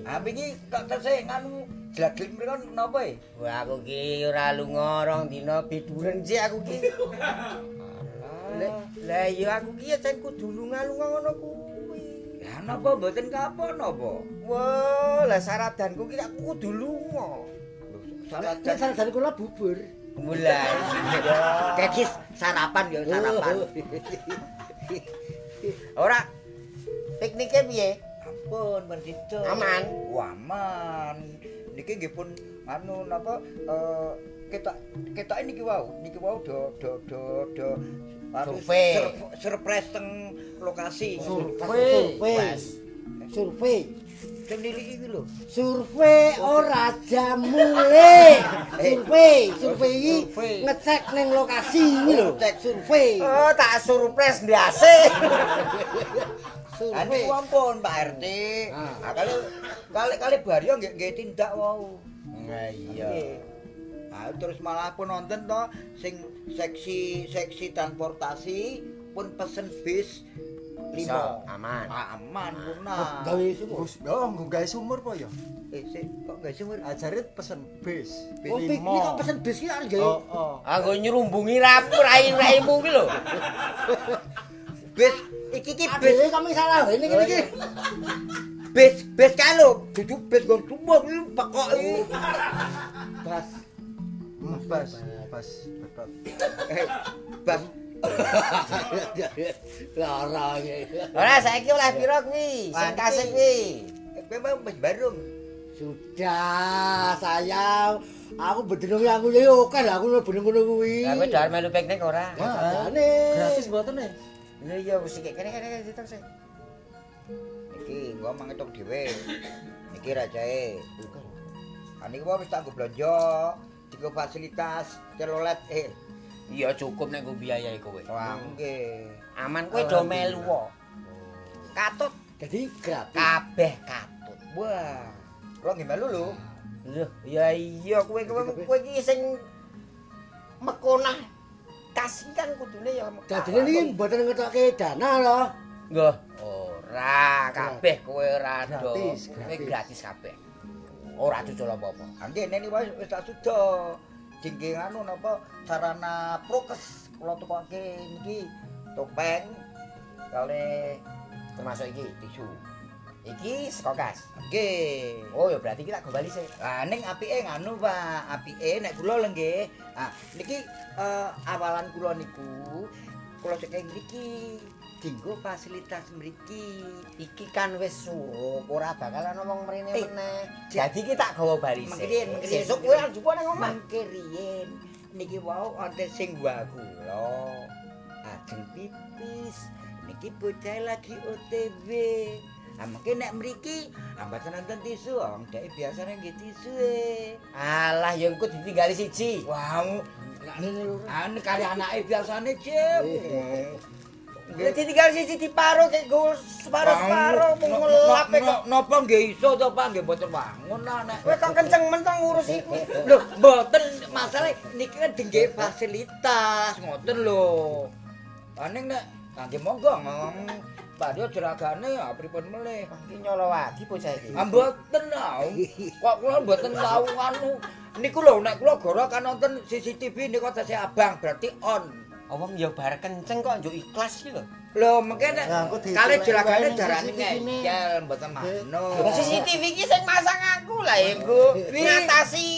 Ah 0.07 0.23
wingi 0.23 0.55
kok 0.71 0.87
tesih 0.87 1.27
nganu 1.27 1.67
jlagling 1.91 2.39
mriko 2.39 2.55
napa 2.71 3.03
e? 3.03 3.19
Wah 3.43 3.67
aku 3.67 3.83
ki 3.83 4.23
ora 4.23 4.55
lunga 4.55 5.03
rong 5.03 5.27
dina 5.27 5.59
biduren 5.67 6.23
sih 6.23 6.39
aku 6.39 6.63
ki. 6.63 6.79
Lah 8.55 8.87
lah 9.03 9.27
iya 9.27 9.59
aku 9.59 9.75
ki 9.75 9.91
ya 9.91 9.99
kudu 9.99 10.47
lunga-lunga 10.47 11.11
ngono 11.11 11.31
kuwi. 11.35 12.39
Lah 12.39 12.63
napa 12.63 12.95
mboten 12.95 13.27
kapok 13.27 13.75
napa? 13.75 14.23
Wah, 14.47 15.27
lah 15.27 15.43
saradanku 15.43 16.07
ki 16.07 16.15
aku 16.15 16.55
kudu 16.55 16.71
lunga. 16.71 17.43
Nek 18.63 18.75
saradan 18.79 19.11
kula 19.11 19.35
bubur. 19.35 19.75
Mulai. 20.15 20.71
Kekis 21.83 22.15
sarapan 22.31 22.95
ya 22.95 23.03
sarapan. 23.03 23.59
Ora 25.99 26.23
Piknike 27.19 27.67
piye? 27.67 28.06
Pun 28.47 28.81
situ. 29.03 29.39
Aman? 29.43 29.81
Aman. 30.15 31.17
Niki 31.75 31.93
nggih 31.99 32.11
pun 32.15 32.27
anu 32.65 33.05
napa 33.05 33.37
eh 33.43 34.11
ketok 34.49 34.75
ketok 35.13 35.37
niki 35.45 35.61
wau, 35.61 35.91
niki 36.01 36.17
wau 36.17 36.39
do 36.41 36.73
do 36.81 36.97
do 37.05 37.21
do 37.53 37.69
Survei. 38.27 38.91
sur- 38.97 39.13
surprise 39.39 39.87
teng 39.93 40.07
lokasi. 40.59 41.19
Survei. 41.21 42.17
Survei. 43.31 43.79
Sing 44.47 44.59
niliki 44.63 44.95
iki 44.99 45.07
lho. 45.11 45.21
Survei 45.51 46.31
ora 46.39 46.95
jamule. 47.03 48.39
Survei, 48.79 49.51
survei 49.59 49.91
iki 49.95 50.17
ngecek 50.63 51.03
ning 51.13 51.27
lokasi 51.35 51.83
iki 51.83 52.13
lho. 52.15 52.29
Cek 52.39 52.55
survei. 52.63 53.19
Oh, 53.21 53.51
tak 53.55 53.83
surprise 53.83 54.39
ndase. 54.47 54.95
Survei. 56.77 57.25
ampun 57.27 57.75
Pak 57.79 57.95
RT. 58.07 58.23
Ah 58.71 59.11
kali 59.11 59.33
kali 59.89 60.15
kali 60.17 60.35
Baryo 60.41 60.73
nggih 60.75 60.93
nggih 60.93 61.11
tindak 61.13 61.51
wau. 61.51 61.97
Nah 62.45 62.69
iya. 62.69 63.07
Nggih. 63.07 63.35
Ah 64.09 64.29
terus 64.33 64.57
malah 64.57 64.93
pun 64.93 65.07
nonton 65.07 65.43
to 65.43 65.61
sing 65.95 66.13
seksi 66.49 66.99
seksi 67.27 67.71
transportasi 67.71 68.81
pun 69.11 69.33
pesen 69.33 69.67
bis 69.81 70.21
Iso, 70.89 71.13
lima. 71.13 71.43
aman. 71.51 71.85
Ah, 71.89 72.15
aman 72.15 72.53
punah. 72.55 73.21
Gawe 73.21 73.45
sumur. 73.53 73.75
Gus, 73.83 73.93
oh, 74.01 74.25
nggo 74.31 74.45
gawe 74.47 74.65
sumur 74.65 74.97
po 74.99 75.13
ya? 75.13 75.27
Eh 75.69 75.83
sik 75.85 76.05
kok 76.23 76.39
gak 76.39 76.55
sumur 76.55 76.79
Ajare 76.81 77.21
pesen 77.27 77.59
bis. 77.83 78.09
Bis 78.39 78.49
Oh, 78.49 78.57
iki 78.57 78.79
lima. 78.79 78.95
kok 79.03 79.15
pesen 79.19 79.37
bis 79.43 79.57
iki 79.59 79.67
arep 79.67 79.91
gawe. 79.91 80.01
Oh, 80.01 80.19
oh. 80.31 80.53
Anggo 80.63 80.95
nyrumbungi 80.95 81.59
rapur 81.59 82.01
rai-raimu 82.01 82.75
ki 82.79 82.89
lho. 82.89 83.05
bis 84.97 85.15
iki 85.53 85.71
iki 85.77 85.85
bis 86.01 86.17
kok 86.33 86.41
salah 86.57 86.89
ini 86.89 87.05
iki 87.05 87.15
iki. 87.29 87.41
bis 88.73 88.95
bis 89.13 89.33
kalau 89.37 89.85
duduk 89.93 90.25
bis 90.25 90.41
nggon 90.49 90.61
tumbuk 90.65 91.05
iki 91.05 91.19
pekok 91.37 91.67
iki. 91.77 91.93
Bas. 93.21 93.47
Bas, 94.67 94.91
bas. 95.29 95.47
Eh 96.73 96.85
bas 97.45 97.61
Lara 99.99 100.47
iki. 100.61 100.77
Ora 101.13 101.35
saiki 101.45 101.69
oleh 101.73 101.89
pira 101.97 102.17
kuwi? 102.25 102.73
Sing 102.73 102.93
kasih 102.97 103.25
kuwi. 103.33 103.55
kowe 104.27 104.37
mau 104.43 104.57
bis 104.65 104.77
barung. 104.81 105.17
Sudah, 105.77 107.13
sayang. 107.21 108.01
Aku 108.33 108.65
bedenung 108.65 109.05
aku 109.05 109.29
ya 109.29 109.53
oke 109.53 109.77
lah 109.77 110.01
aku 110.01 110.25
bedenung 110.25 110.49
ngono 110.49 110.61
kuwi. 110.65 111.05
Lah 111.05 111.13
kowe 111.21 111.27
dar 111.29 111.47
melu 111.53 111.69
piknik 111.69 112.01
ora? 112.01 112.33
Gratis 112.37 113.69
mboten 113.69 114.01
e? 114.01 114.09
Lha 114.65 114.75
iya 114.81 114.95
wis 114.97 115.21
iki 115.21 115.37
kene 115.37 115.49
kene 115.53 115.85
ditok 115.85 116.07
sih. 116.09 116.21
Iki 117.83 118.17
gua 118.17 118.33
mangetok 118.33 118.73
dhewe. 118.73 119.05
Iki 119.93 120.09
rajae. 120.17 120.81
Ani 122.01 122.17
gua 122.21 122.41
wis 122.41 122.49
tak 122.49 122.65
blonjo, 122.73 123.53
digo 123.93 124.09
fasilitas 124.13 124.97
telolet 125.17 125.61
eh. 125.69 125.93
Iya 126.47 126.71
cukup 126.73 127.11
nek 127.11 127.27
nggo 127.27 127.35
biayai 127.37 127.77
kowe. 127.83 127.99
Wah, 128.07 128.39
nggih. 128.39 129.11
Aman 129.35 129.67
kowe 129.67 129.83
do 129.83 129.99
melu 130.07 130.39
kok. 130.41 130.67
Katut 131.75 132.13
Jadi 132.39 132.71
gratis. 132.79 133.13
kabeh 133.13 133.73
katut. 133.83 134.39
Wah, 134.55 135.05
lo 135.61 135.69
nggih 135.75 135.85
melu 135.85 136.05
lho. 136.07 136.27
Lho, 136.87 137.05
ya 137.27 137.51
iya 137.51 137.99
kowe 138.07 138.23
kowe 138.23 138.41
kowe 138.63 138.77
iki 138.79 139.03
sing 139.03 139.35
mekonah 140.63 141.36
kasih 141.97 142.29
kan 142.37 142.49
kudune 142.61 142.91
ya. 142.93 143.09
Dadine 143.25 143.59
niki 143.65 143.81
mboten 143.97 144.21
ngetokke 144.29 144.77
dana 144.77 145.09
lho. 145.25 145.39
Nggih. 145.89 146.15
Ora, 146.45 147.49
kabeh 147.49 147.97
kowe 148.05 148.21
ora 148.21 148.63
do. 148.69 148.93
Gratis, 148.93 149.33
Kowe 149.33 149.55
gratis. 149.65 149.99
kabeh. 150.05 150.35
Ora 151.17 151.41
cucul 151.41 151.65
apa-apa. 151.73 152.05
Angge 152.21 152.45
nene 152.45 152.69
wis 152.69 152.93
wis 153.01 153.09
tak 153.09 153.25
suda. 153.25 153.59
Jengke 154.45 154.77
anu 154.77 155.01
napa 155.01 155.41
sarana 155.65 156.37
prokes 156.45 157.09
kula 157.17 157.33
tukoke 157.41 157.97
niki 157.97 158.45
topeng 158.93 159.49
kali 160.29 161.01
Termasuk 161.57 161.89
iki. 161.89 162.05
tisu. 162.21 162.45
Iki 163.27 163.67
saka 163.67 163.91
gas. 163.93 164.23
Nggih. 164.47 165.27
Oh 165.35 165.51
ya 165.51 165.59
berarti 165.59 165.83
kita 165.83 165.99
kembali 165.99 166.29
sih. 166.31 166.47
Ah 166.63 166.87
ning 166.87 167.03
apike 167.03 167.43
nganu 167.43 167.75
Pak, 167.75 168.31
apike 168.39 168.79
nek 168.79 168.95
kula 168.95 169.19
lho 169.19 169.27
nggih. 169.35 169.67
Ah 169.99 170.11
niki 170.39 170.63
eh, 170.95 171.29
awalan 171.51 171.91
kula 171.91 172.15
niku 172.15 172.87
kula 173.43 173.59
cek 173.59 173.69
mriki 173.69 174.57
dinggo 175.03 175.35
fasilitas 175.43 176.07
mriki. 176.15 176.87
Iki 177.19 177.51
kan 177.51 177.75
wis 177.77 178.07
surup, 178.07 178.65
ora 178.71 178.95
bakal 178.95 179.27
ngomong 179.43 179.67
mrene 179.67 179.91
Eh, 179.93 180.07
meneh. 180.07 180.47
Jadi 180.71 181.03
kita 181.03 181.35
gawa 181.37 181.59
bali 181.59 181.85
Mengkirin, 181.85 182.33
mengkirin. 182.33 182.63
Sesuk 182.63 182.79
kowe 182.81 182.95
anjupo 182.95 183.29
nang 183.35 183.45
omah. 183.53 183.75
Mangke 183.75 184.01
riyen 184.07 184.67
niki 185.13 185.37
wau 185.43 185.75
wonten 185.75 186.09
sing 186.15 186.39
wa 186.39 186.63
kula. 186.71 187.27
Ajeng 188.23 188.63
pipis. 188.71 189.69
Niki 190.07 190.31
bocah 190.39 190.77
lagi 190.87 191.13
OTW. 191.19 191.89
Ah 192.77 192.85
mengke 192.85 193.17
nek 193.17 193.33
mriki 193.33 193.89
ambatan 194.21 194.53
nonton 194.53 194.77
tisu, 194.85 195.17
wong 195.17 195.49
dhek 195.49 195.65
biasane 195.73 196.13
nggih 196.21 196.33
tisu 196.37 196.71
e. 196.77 197.33
Alah 197.57 198.13
ya 198.13 198.29
engko 198.29 198.45
ditinggali 198.45 198.93
siji. 198.93 199.41
Wah, 199.49 199.81
anu 199.81 201.39
kali 201.41 201.65
anake 201.65 202.05
biasane 202.05 202.53
cep. 202.61 203.01
Lah 204.53 204.71
ditinggal 204.77 205.09
siji 205.09 205.41
diparo 205.41 205.89
kek 205.89 206.05
go 206.05 206.37
separo-separo 206.37 207.57
mung 207.65 207.81
ngelap 207.81 208.29
kok. 208.29 208.61
Napa 208.69 208.95
nggih 209.09 209.33
iso 209.33 209.57
to 209.57 209.73
Pak 209.73 209.97
nggih 209.97 210.05
mboten 210.05 210.29
wangun 210.29 210.81
nah, 210.85 211.01
nek. 211.01 211.25
Kowe 211.25 211.33
kok 211.33 211.57
kenceng 211.57 211.81
men 211.89 212.05
to 212.05 212.13
ngurus 212.13 212.47
iku. 212.61 212.77
Lho, 213.09 213.17
mboten 213.41 213.83
masalah 214.13 214.53
niki 214.77 215.01
kan 215.01 215.11
dingge 215.17 215.49
fasilitas 215.57 216.77
ngoten 216.77 217.25
lho. 217.25 217.45
Paning 218.53 218.85
nek 218.85 219.01
kangge 219.33 219.57
monggo 219.65 219.97
ngomong 219.97 220.61
Pak 220.97 221.13
Dio 221.13 221.29
jeragane 221.29 221.93
pripun 222.17 222.49
melih. 222.49 222.89
Iki 223.05 223.21
nyolo 223.21 223.53
wadi 223.53 223.85
bocah 223.85 224.11
iki. 224.17 224.33
Ah 224.33 224.45
mboten 224.49 225.03
ah. 225.13 225.45
Kok 226.01 226.15
kula 226.19 226.37
mboten 226.41 226.73
tau 226.73 227.05
anu 227.05 227.49
niku 228.01 228.19
lho 228.25 228.41
nek 228.41 228.57
kula 228.57 228.73
goro 228.81 229.05
kan 229.05 229.21
nonton 229.21 229.61
CCTV 229.69 230.33
niku 230.33 230.49
tesih 230.49 230.81
abang 230.81 231.21
berarti 231.21 231.53
on. 231.61 231.85
Oh, 232.27 232.35
Wong 232.35 232.59
ya 232.59 232.67
bar 232.75 232.91
kenceng 232.99 233.39
kok 233.39 233.63
njuk 233.63 233.71
ikhlas 233.71 234.25
iki 234.25 234.35
lho. 234.35 234.43
Lho 234.75 234.99
mengke 234.99 235.29
nek 235.31 235.47
jeragane 236.25 236.67
di- 236.73 236.77
jarane 236.77 237.11
ngeyel 237.13 238.03
mboten 238.03 238.29
mano. 238.35 238.83
CCTV 239.13 239.63
iki 239.71 239.83
sing 239.85 240.01
masang 240.03 240.41
aku 240.59 240.81
lah 240.81 240.97
Nggo 240.97 241.55
ngatasi 241.71 242.49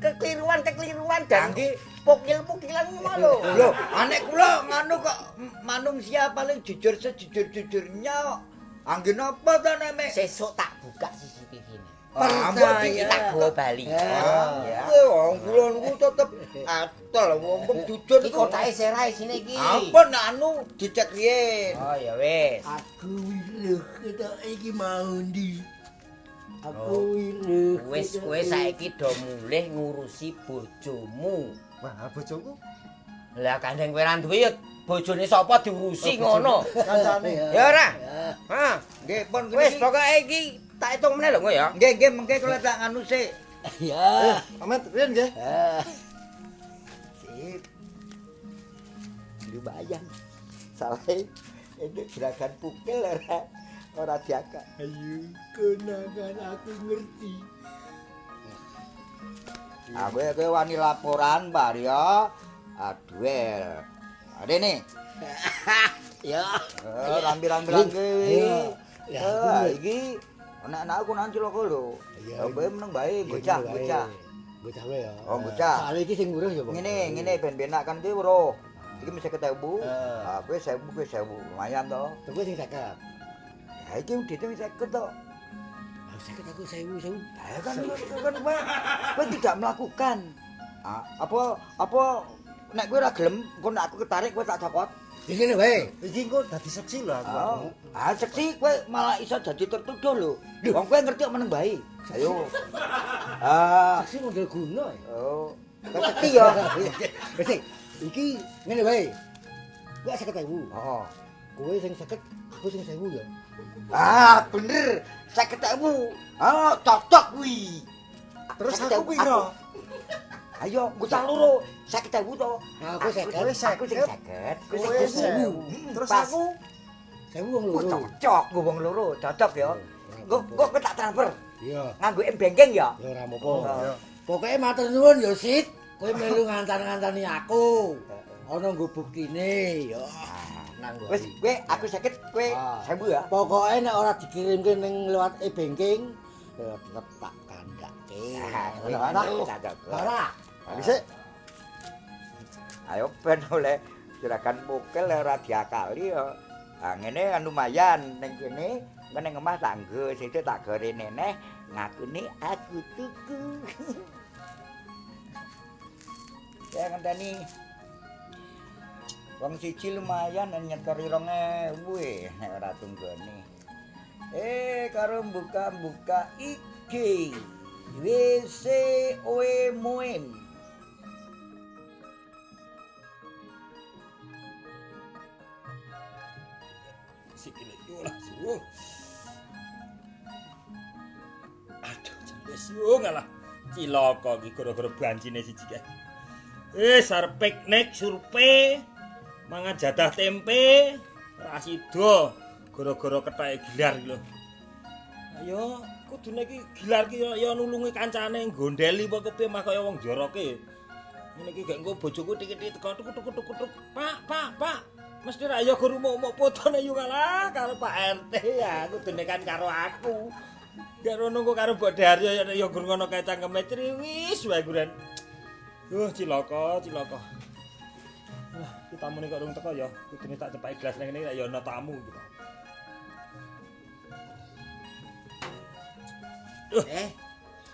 kekeliruan-kekeliruan 0.00 1.28
dan 1.28 1.52
Kangge 2.00 2.32
pukil-pukilan 2.42 2.86
ngono 2.96 3.12
lho. 3.20 3.32
Lho, 3.56 3.68
anek 3.92 4.20
kula 4.32 4.64
nganu 4.68 4.94
kok 5.04 5.18
manungsia 5.64 6.32
paling 6.32 6.64
jujur 6.64 6.96
sejujur-jujurnya 6.96 8.14
kok. 8.24 8.40
Angge 8.88 9.12
napa 9.12 9.60
to 9.60 9.72
nek? 9.76 10.08
Sesuk 10.08 10.56
tak 10.56 10.72
buka 10.80 11.12
CCTV-ne. 11.12 11.88
Ah, 12.10 12.50
Mbok 12.50 12.58
Percaya. 12.58 12.90
iki 12.90 13.02
tak 13.06 13.20
gawa 13.30 13.48
bali. 13.54 13.84
Ah, 13.86 14.66
Ya. 14.66 14.82
wong 15.06 15.36
kula 15.46 15.64
niku 15.70 15.92
tetep 15.94 16.28
atol 16.66 17.30
wong 17.38 17.60
kok 17.70 17.76
jujur 17.86 18.18
Iki 18.24 18.34
kotake 18.34 18.70
serai 18.74 19.14
sini 19.14 19.44
iki. 19.44 19.54
Apa 19.54 20.00
nek 20.10 20.22
anu 20.34 20.64
dicek 20.74 21.12
riyen. 21.14 21.78
Oh 21.78 21.94
ya 21.94 22.16
wis. 22.18 22.64
Aku 22.66 23.12
wiruh 23.14 23.82
ketok 24.02 24.34
iki 24.42 24.70
mau 24.74 25.20
ndi. 25.22 25.62
Oh. 26.64 26.66
Aku 26.66 26.96
wiruh. 27.14 27.78
Wis 27.86 28.18
kowe 28.18 28.40
saiki 28.42 28.90
do 28.98 29.06
mulih 29.22 29.70
ngurusi 29.70 30.34
bojomu. 30.48 31.54
Wah, 31.80 32.08
bojoku 32.12 32.52
Lah 33.38 33.56
kandeng 33.62 33.94
kowe 33.94 34.02
ra 34.02 34.18
duwe 34.18 34.42
ya 34.42 34.50
bojone 34.90 35.22
sapa 35.22 35.62
diurusi 35.62 36.18
ngono. 36.18 36.66
kancane. 36.74 37.30
Ya 37.54 37.62
ora? 37.70 37.86
Ha. 38.50 38.82
Nggih, 39.06 39.22
pun 39.30 39.46
Wis 39.54 39.70
wis 39.70 39.74
pokoke 39.78 40.02
iki 40.26 40.58
tak 40.82 40.98
hitung 40.98 41.14
meneh 41.14 41.30
lho 41.30 41.38
engko 41.38 41.50
ya. 41.54 41.70
Nggih, 41.78 41.90
nggih 41.94 42.10
mengke 42.10 42.42
kula 42.42 42.58
tak 42.58 42.82
nganu 42.82 43.06
sik. 43.06 43.30
Ya. 43.78 44.42
pamit 44.58 44.82
riyen 44.90 45.14
nggih. 45.14 45.30
Sip. 47.22 47.62
Lumayan. 49.54 50.02
Salah 50.74 50.98
itu 51.06 52.02
gerakan 52.10 52.50
pukul 52.58 52.98
ora 52.98 53.46
ora 53.94 54.16
diangkat. 54.26 54.64
Ayo 54.82 55.22
kenangan 55.54 56.36
aku 56.50 56.70
ngerti. 56.82 57.32
Aku 59.90 60.18
kowe 60.22 60.46
wani 60.54 60.74
laporan, 60.78 61.50
Pak 61.50 61.74
ya. 61.78 62.30
Aduel. 62.78 63.82
Ade 64.40 64.54
nih. 64.58 64.78
Ya. 66.20 66.44
Eh, 66.84 67.20
lambi-lambi 67.24 67.72
Iya. 67.96 68.76
Ya, 69.08 69.24
Eh, 69.24 69.24
aku 69.24 69.68
iki 69.80 69.96
anak-anakku 70.68 71.16
nang 71.16 71.32
ciloko 71.32 71.60
lho. 71.64 71.84
Ya 72.28 72.44
kowe 72.44 72.68
meneng 72.68 72.92
bae 72.92 73.24
bocah, 73.24 73.64
bocah. 73.64 74.04
Bocah 74.60 74.84
wae 74.84 75.00
ya. 75.08 75.12
Oh, 75.24 75.40
bocah. 75.40 75.88
Soale 75.88 76.04
iki 76.04 76.12
sing 76.12 76.36
ngurus 76.36 76.52
ya, 76.52 76.60
Bang. 76.60 76.76
Ngene, 76.76 77.16
ngene 77.16 77.32
ben-benak 77.40 77.88
kan 77.88 78.04
kuwi 78.04 78.12
weruh. 78.12 78.52
Iki 79.00 79.16
mesti 79.16 79.32
ketemu. 79.32 79.80
Eh. 79.80 80.20
Ah, 80.28 80.44
kowe 80.44 80.60
1000, 80.60 80.76
kowe 80.92 81.04
1000. 81.08 81.24
Lumayan 81.24 81.88
to. 81.88 82.04
Kowe 82.28 82.44
sing 82.44 82.56
cakep. 82.60 82.94
Ha 83.88 83.92
iki 83.96 84.12
wis 84.20 84.60
50 84.60 84.92
to. 84.92 85.04
Sakit 86.20 86.44
aku 86.46 86.62
sewu 86.68 86.94
sewu. 87.00 87.18
Ya 87.40 87.58
kan 87.64 87.74
kan 88.22 88.34
kowe 88.38 88.56
kowe 89.16 89.24
tidak 89.32 89.54
melakukan. 89.56 90.18
Ah, 90.80 91.02
apa 91.18 91.40
apa 91.76 92.02
nek 92.72 92.86
kowe 92.88 92.98
ora 93.00 93.10
gelem 93.12 93.44
engko 93.58 93.68
nek 93.72 93.84
aku 93.88 93.96
ketarik 94.04 94.30
kowe 94.36 94.44
tak 94.44 94.60
copot. 94.60 94.88
Ya 95.28 95.34
ngene 95.36 95.54
wae. 95.56 95.88
Iki 96.00 96.20
engko 96.28 96.38
dadi 96.46 96.70
seksi 96.70 96.98
lho 97.04 97.14
aku. 97.16 97.34
Oh, 97.36 97.58
ah 97.92 98.12
seksi 98.14 98.56
kowe 98.60 98.72
malah 98.88 99.16
iso 99.18 99.36
jadi 99.40 99.64
tertuduh 99.64 100.14
lho. 100.14 100.32
Wong 100.70 100.86
kowe 100.86 100.98
ngerti 101.00 101.24
kok 101.24 101.34
meneng 101.34 101.50
bae. 101.50 101.76
Ayo. 102.12 102.32
Ah, 103.40 104.04
Seksi 104.04 104.20
model 104.20 104.44
guna 104.44 104.92
ya. 104.92 105.16
oh. 105.16 105.56
Seksi 105.80 106.28
ya. 106.36 106.44
Wis 107.40 107.48
iki 108.04 108.36
ngene 108.68 108.84
wae. 108.84 109.08
Kowe 110.04 110.12
sakit 110.12 110.44
ewu. 110.44 110.68
Oh. 110.76 111.08
Kowe 111.56 111.72
sing 111.80 111.96
sakit, 111.96 112.20
aku 112.52 112.68
sing 112.68 112.84
sewu 112.84 113.08
ya. 113.08 113.24
Ah, 113.88 114.44
bener. 114.52 115.00
Saya 115.30 115.46
ketemu. 115.46 116.10
Ah, 116.36 116.74
cocok 116.82 117.24
kuwi. 117.38 117.84
Terus 118.58 118.74
aku 118.82 119.14
piro? 119.14 119.40
Ayo, 120.60 120.92
ngutang 121.00 121.24
loro. 121.24 121.64
Ketemu 121.88 122.32
to. 122.36 122.52
Aku 122.84 123.08
sakit. 123.08 123.34
Aku 123.34 123.84
sing 123.86 124.00
sakit. 124.04 124.56
Kowe 124.68 124.76
Kowe 124.78 125.06
sing 125.06 125.10
sewu. 125.10 125.50
Terus 125.94 126.10
aku 126.10 126.42
Sewu 127.30 127.46
wong 127.46 127.64
Wah, 127.70 127.82
loro. 127.86 127.90
cocok 127.94 128.44
gue 128.50 128.62
wong 128.66 128.78
loro, 128.82 129.06
cocok 129.22 129.50
ya. 129.54 129.70
Gue 130.26 130.38
gue 130.50 130.80
tak 130.82 130.94
transfer. 130.98 131.30
Iya. 131.62 131.84
Nganggo 132.02 132.20
M 132.26 132.36
banking 132.36 132.70
ya. 132.74 132.88
Ya 132.98 133.06
ora 133.14 133.22
Oh. 133.22 133.62
apa-apa. 133.62 133.94
Pokoke 134.26 134.58
matur 134.58 134.86
nuwun 134.90 135.22
ya, 135.22 135.30
Sit. 135.38 135.70
Kowe 136.02 136.10
melu 136.10 136.42
ngantar-ngantani 136.42 137.22
aku. 137.22 137.94
Ana 138.50 138.74
nggo 138.74 138.90
buktine 138.90 139.94
ya. 139.94 140.02
Wis, 141.10 141.22
kowe 141.40 141.52
aku 141.68 141.84
sakit, 141.86 142.14
kowe 142.32 142.46
Ah. 142.56 142.80
sembuh 142.82 143.08
ya. 143.08 143.22
Pokoke 143.28 143.80
nek 143.80 143.94
ora 143.94 144.12
dikirimke 144.16 144.72
ning 144.74 145.12
lewat 145.12 145.36
e-banking, 145.44 146.16
ya 146.56 146.74
tetep 146.76 147.06
tak 147.20 147.34
kandhake. 147.44 148.22
Ah, 148.40 148.70
Ora. 148.82 149.22
cocok. 149.44 149.76
Ora. 149.92 150.22
Bisa. 150.76 150.94
Ayo 152.90 153.06
ben 153.22 153.38
oleh 153.50 153.76
juragan 154.18 154.56
mokel 154.66 155.06
ora 155.06 155.38
diakali 155.38 156.10
ya. 156.10 156.34
Ah 156.80 156.96
ngene 156.96 157.22
kan 157.30 157.44
lumayan 157.44 158.00
ning 158.18 158.34
kene 158.40 158.82
ning 159.12 159.34
omah 159.36 159.60
tak 159.60 159.78
nggo 159.78 160.16
sithik 160.16 160.42
tak 160.42 160.64
gore 160.64 160.90
neneh 160.90 161.36
ngakune 161.70 162.24
aku 162.40 162.80
tuku. 162.96 163.40
ya 166.74 166.88
ngenteni 166.88 167.44
Wong 169.40 169.56
siji 169.56 169.96
lumayan 169.96 170.52
nyetori 170.52 171.08
2000 171.08 171.24
e 171.96 172.28
nek 172.36 172.50
ora 172.60 172.76
tunggone. 172.76 173.40
Eh 174.36 174.92
karo 174.92 175.24
buka-buka 175.24 176.28
IG. 176.36 177.32
WC 178.04 178.64
Oe 179.24 179.72
Moen. 179.80 180.28
Sikile 187.32 187.74
yo 187.88 188.04
lah 188.04 188.16
suwo. 188.20 188.54
Aduh, 191.80 192.16
jembes 192.28 192.64
yo 192.76 193.00
ngalah. 193.00 193.26
Cilaka 193.72 194.36
iki 194.44 194.52
gara-gara 194.52 194.92
bancine 195.00 195.40
siji 195.40 195.64
kae. 195.64 195.80
Eh, 196.76 197.00
arep 197.00 197.40
piknik 197.40 197.96
surpe. 197.96 198.84
Mangan 199.50 199.74
jadah 199.74 200.10
tempe. 200.14 200.94
Ora 201.42 201.58
sida 201.58 202.30
gara-gara 202.70 203.18
ketheke 203.26 203.56
gilar 203.74 203.94
lho. 204.06 204.16
Ayo, 205.42 205.82
kudune 206.06 206.46
iki 206.46 206.62
gilar 206.78 207.04
iki 207.10 207.18
ya- 207.24 207.56
nulungi 207.58 207.90
kancane 207.90 208.46
gondeli 208.54 209.10
apa 209.10 209.18
kepiye 209.26 209.48
mah 209.50 209.62
kaya 209.66 209.82
wong 209.82 209.98
joroke. 209.98 210.60
Ngene 211.34 211.50
iki 211.50 211.66
gak 211.66 211.82
engko 211.82 211.98
bojoku 211.98 212.38
tik-tik 212.38 212.78
teko 212.78 212.94
tuk 212.94 213.10
tuk 213.10 213.26
tuk 213.34 213.46
tuk. 213.58 213.70
Pak, 213.96 214.16
Pak, 214.30 214.48
Pak. 214.60 214.78
Mesti 215.20 215.44
ra 215.44 215.60
ya 215.60 215.76
guru 215.76 216.00
mau 216.00 216.16
mau 216.16 216.32
fotone 216.32 216.80
yo 216.80 216.96
kalah 216.96 217.52
karo 217.52 217.76
Pak 217.76 217.92
RT 218.16 218.32
ya, 218.56 218.88
kudune 218.88 219.22
kan 219.28 219.40
karo 219.44 219.68
aku. 219.68 220.32
Gak 221.04 221.16
rono 221.16 221.44
kok 221.44 221.56
karo 221.56 221.72
Mbok 221.76 221.92
Daryo 221.96 222.30
ya 222.32 222.44
ya 222.46 222.66
guru 222.68 222.84
ngono 222.88 223.08
kae 223.08 223.24
cangkeme 223.24 223.64
triwis 223.68 224.40
wae 224.48 224.62
guran. 224.64 224.88
Duh, 225.90 226.08
cilaka, 226.14 226.78
cilaka. 226.84 227.18
Lah, 228.60 228.72
iki 228.92 228.96
tamune 229.00 229.26
kok 229.32 229.40
urung 229.40 229.56
teko 229.56 229.70
ya. 229.72 229.88
Kudune 230.12 230.36
tak 230.36 230.52
cepaki 230.52 230.76
gelas 230.84 230.96
ning 231.00 231.06
ngene 231.08 231.32
ya 231.32 231.44
ana 231.48 231.60
tamu 231.64 231.96
gitu. 231.96 232.20
Eh, 236.70 237.08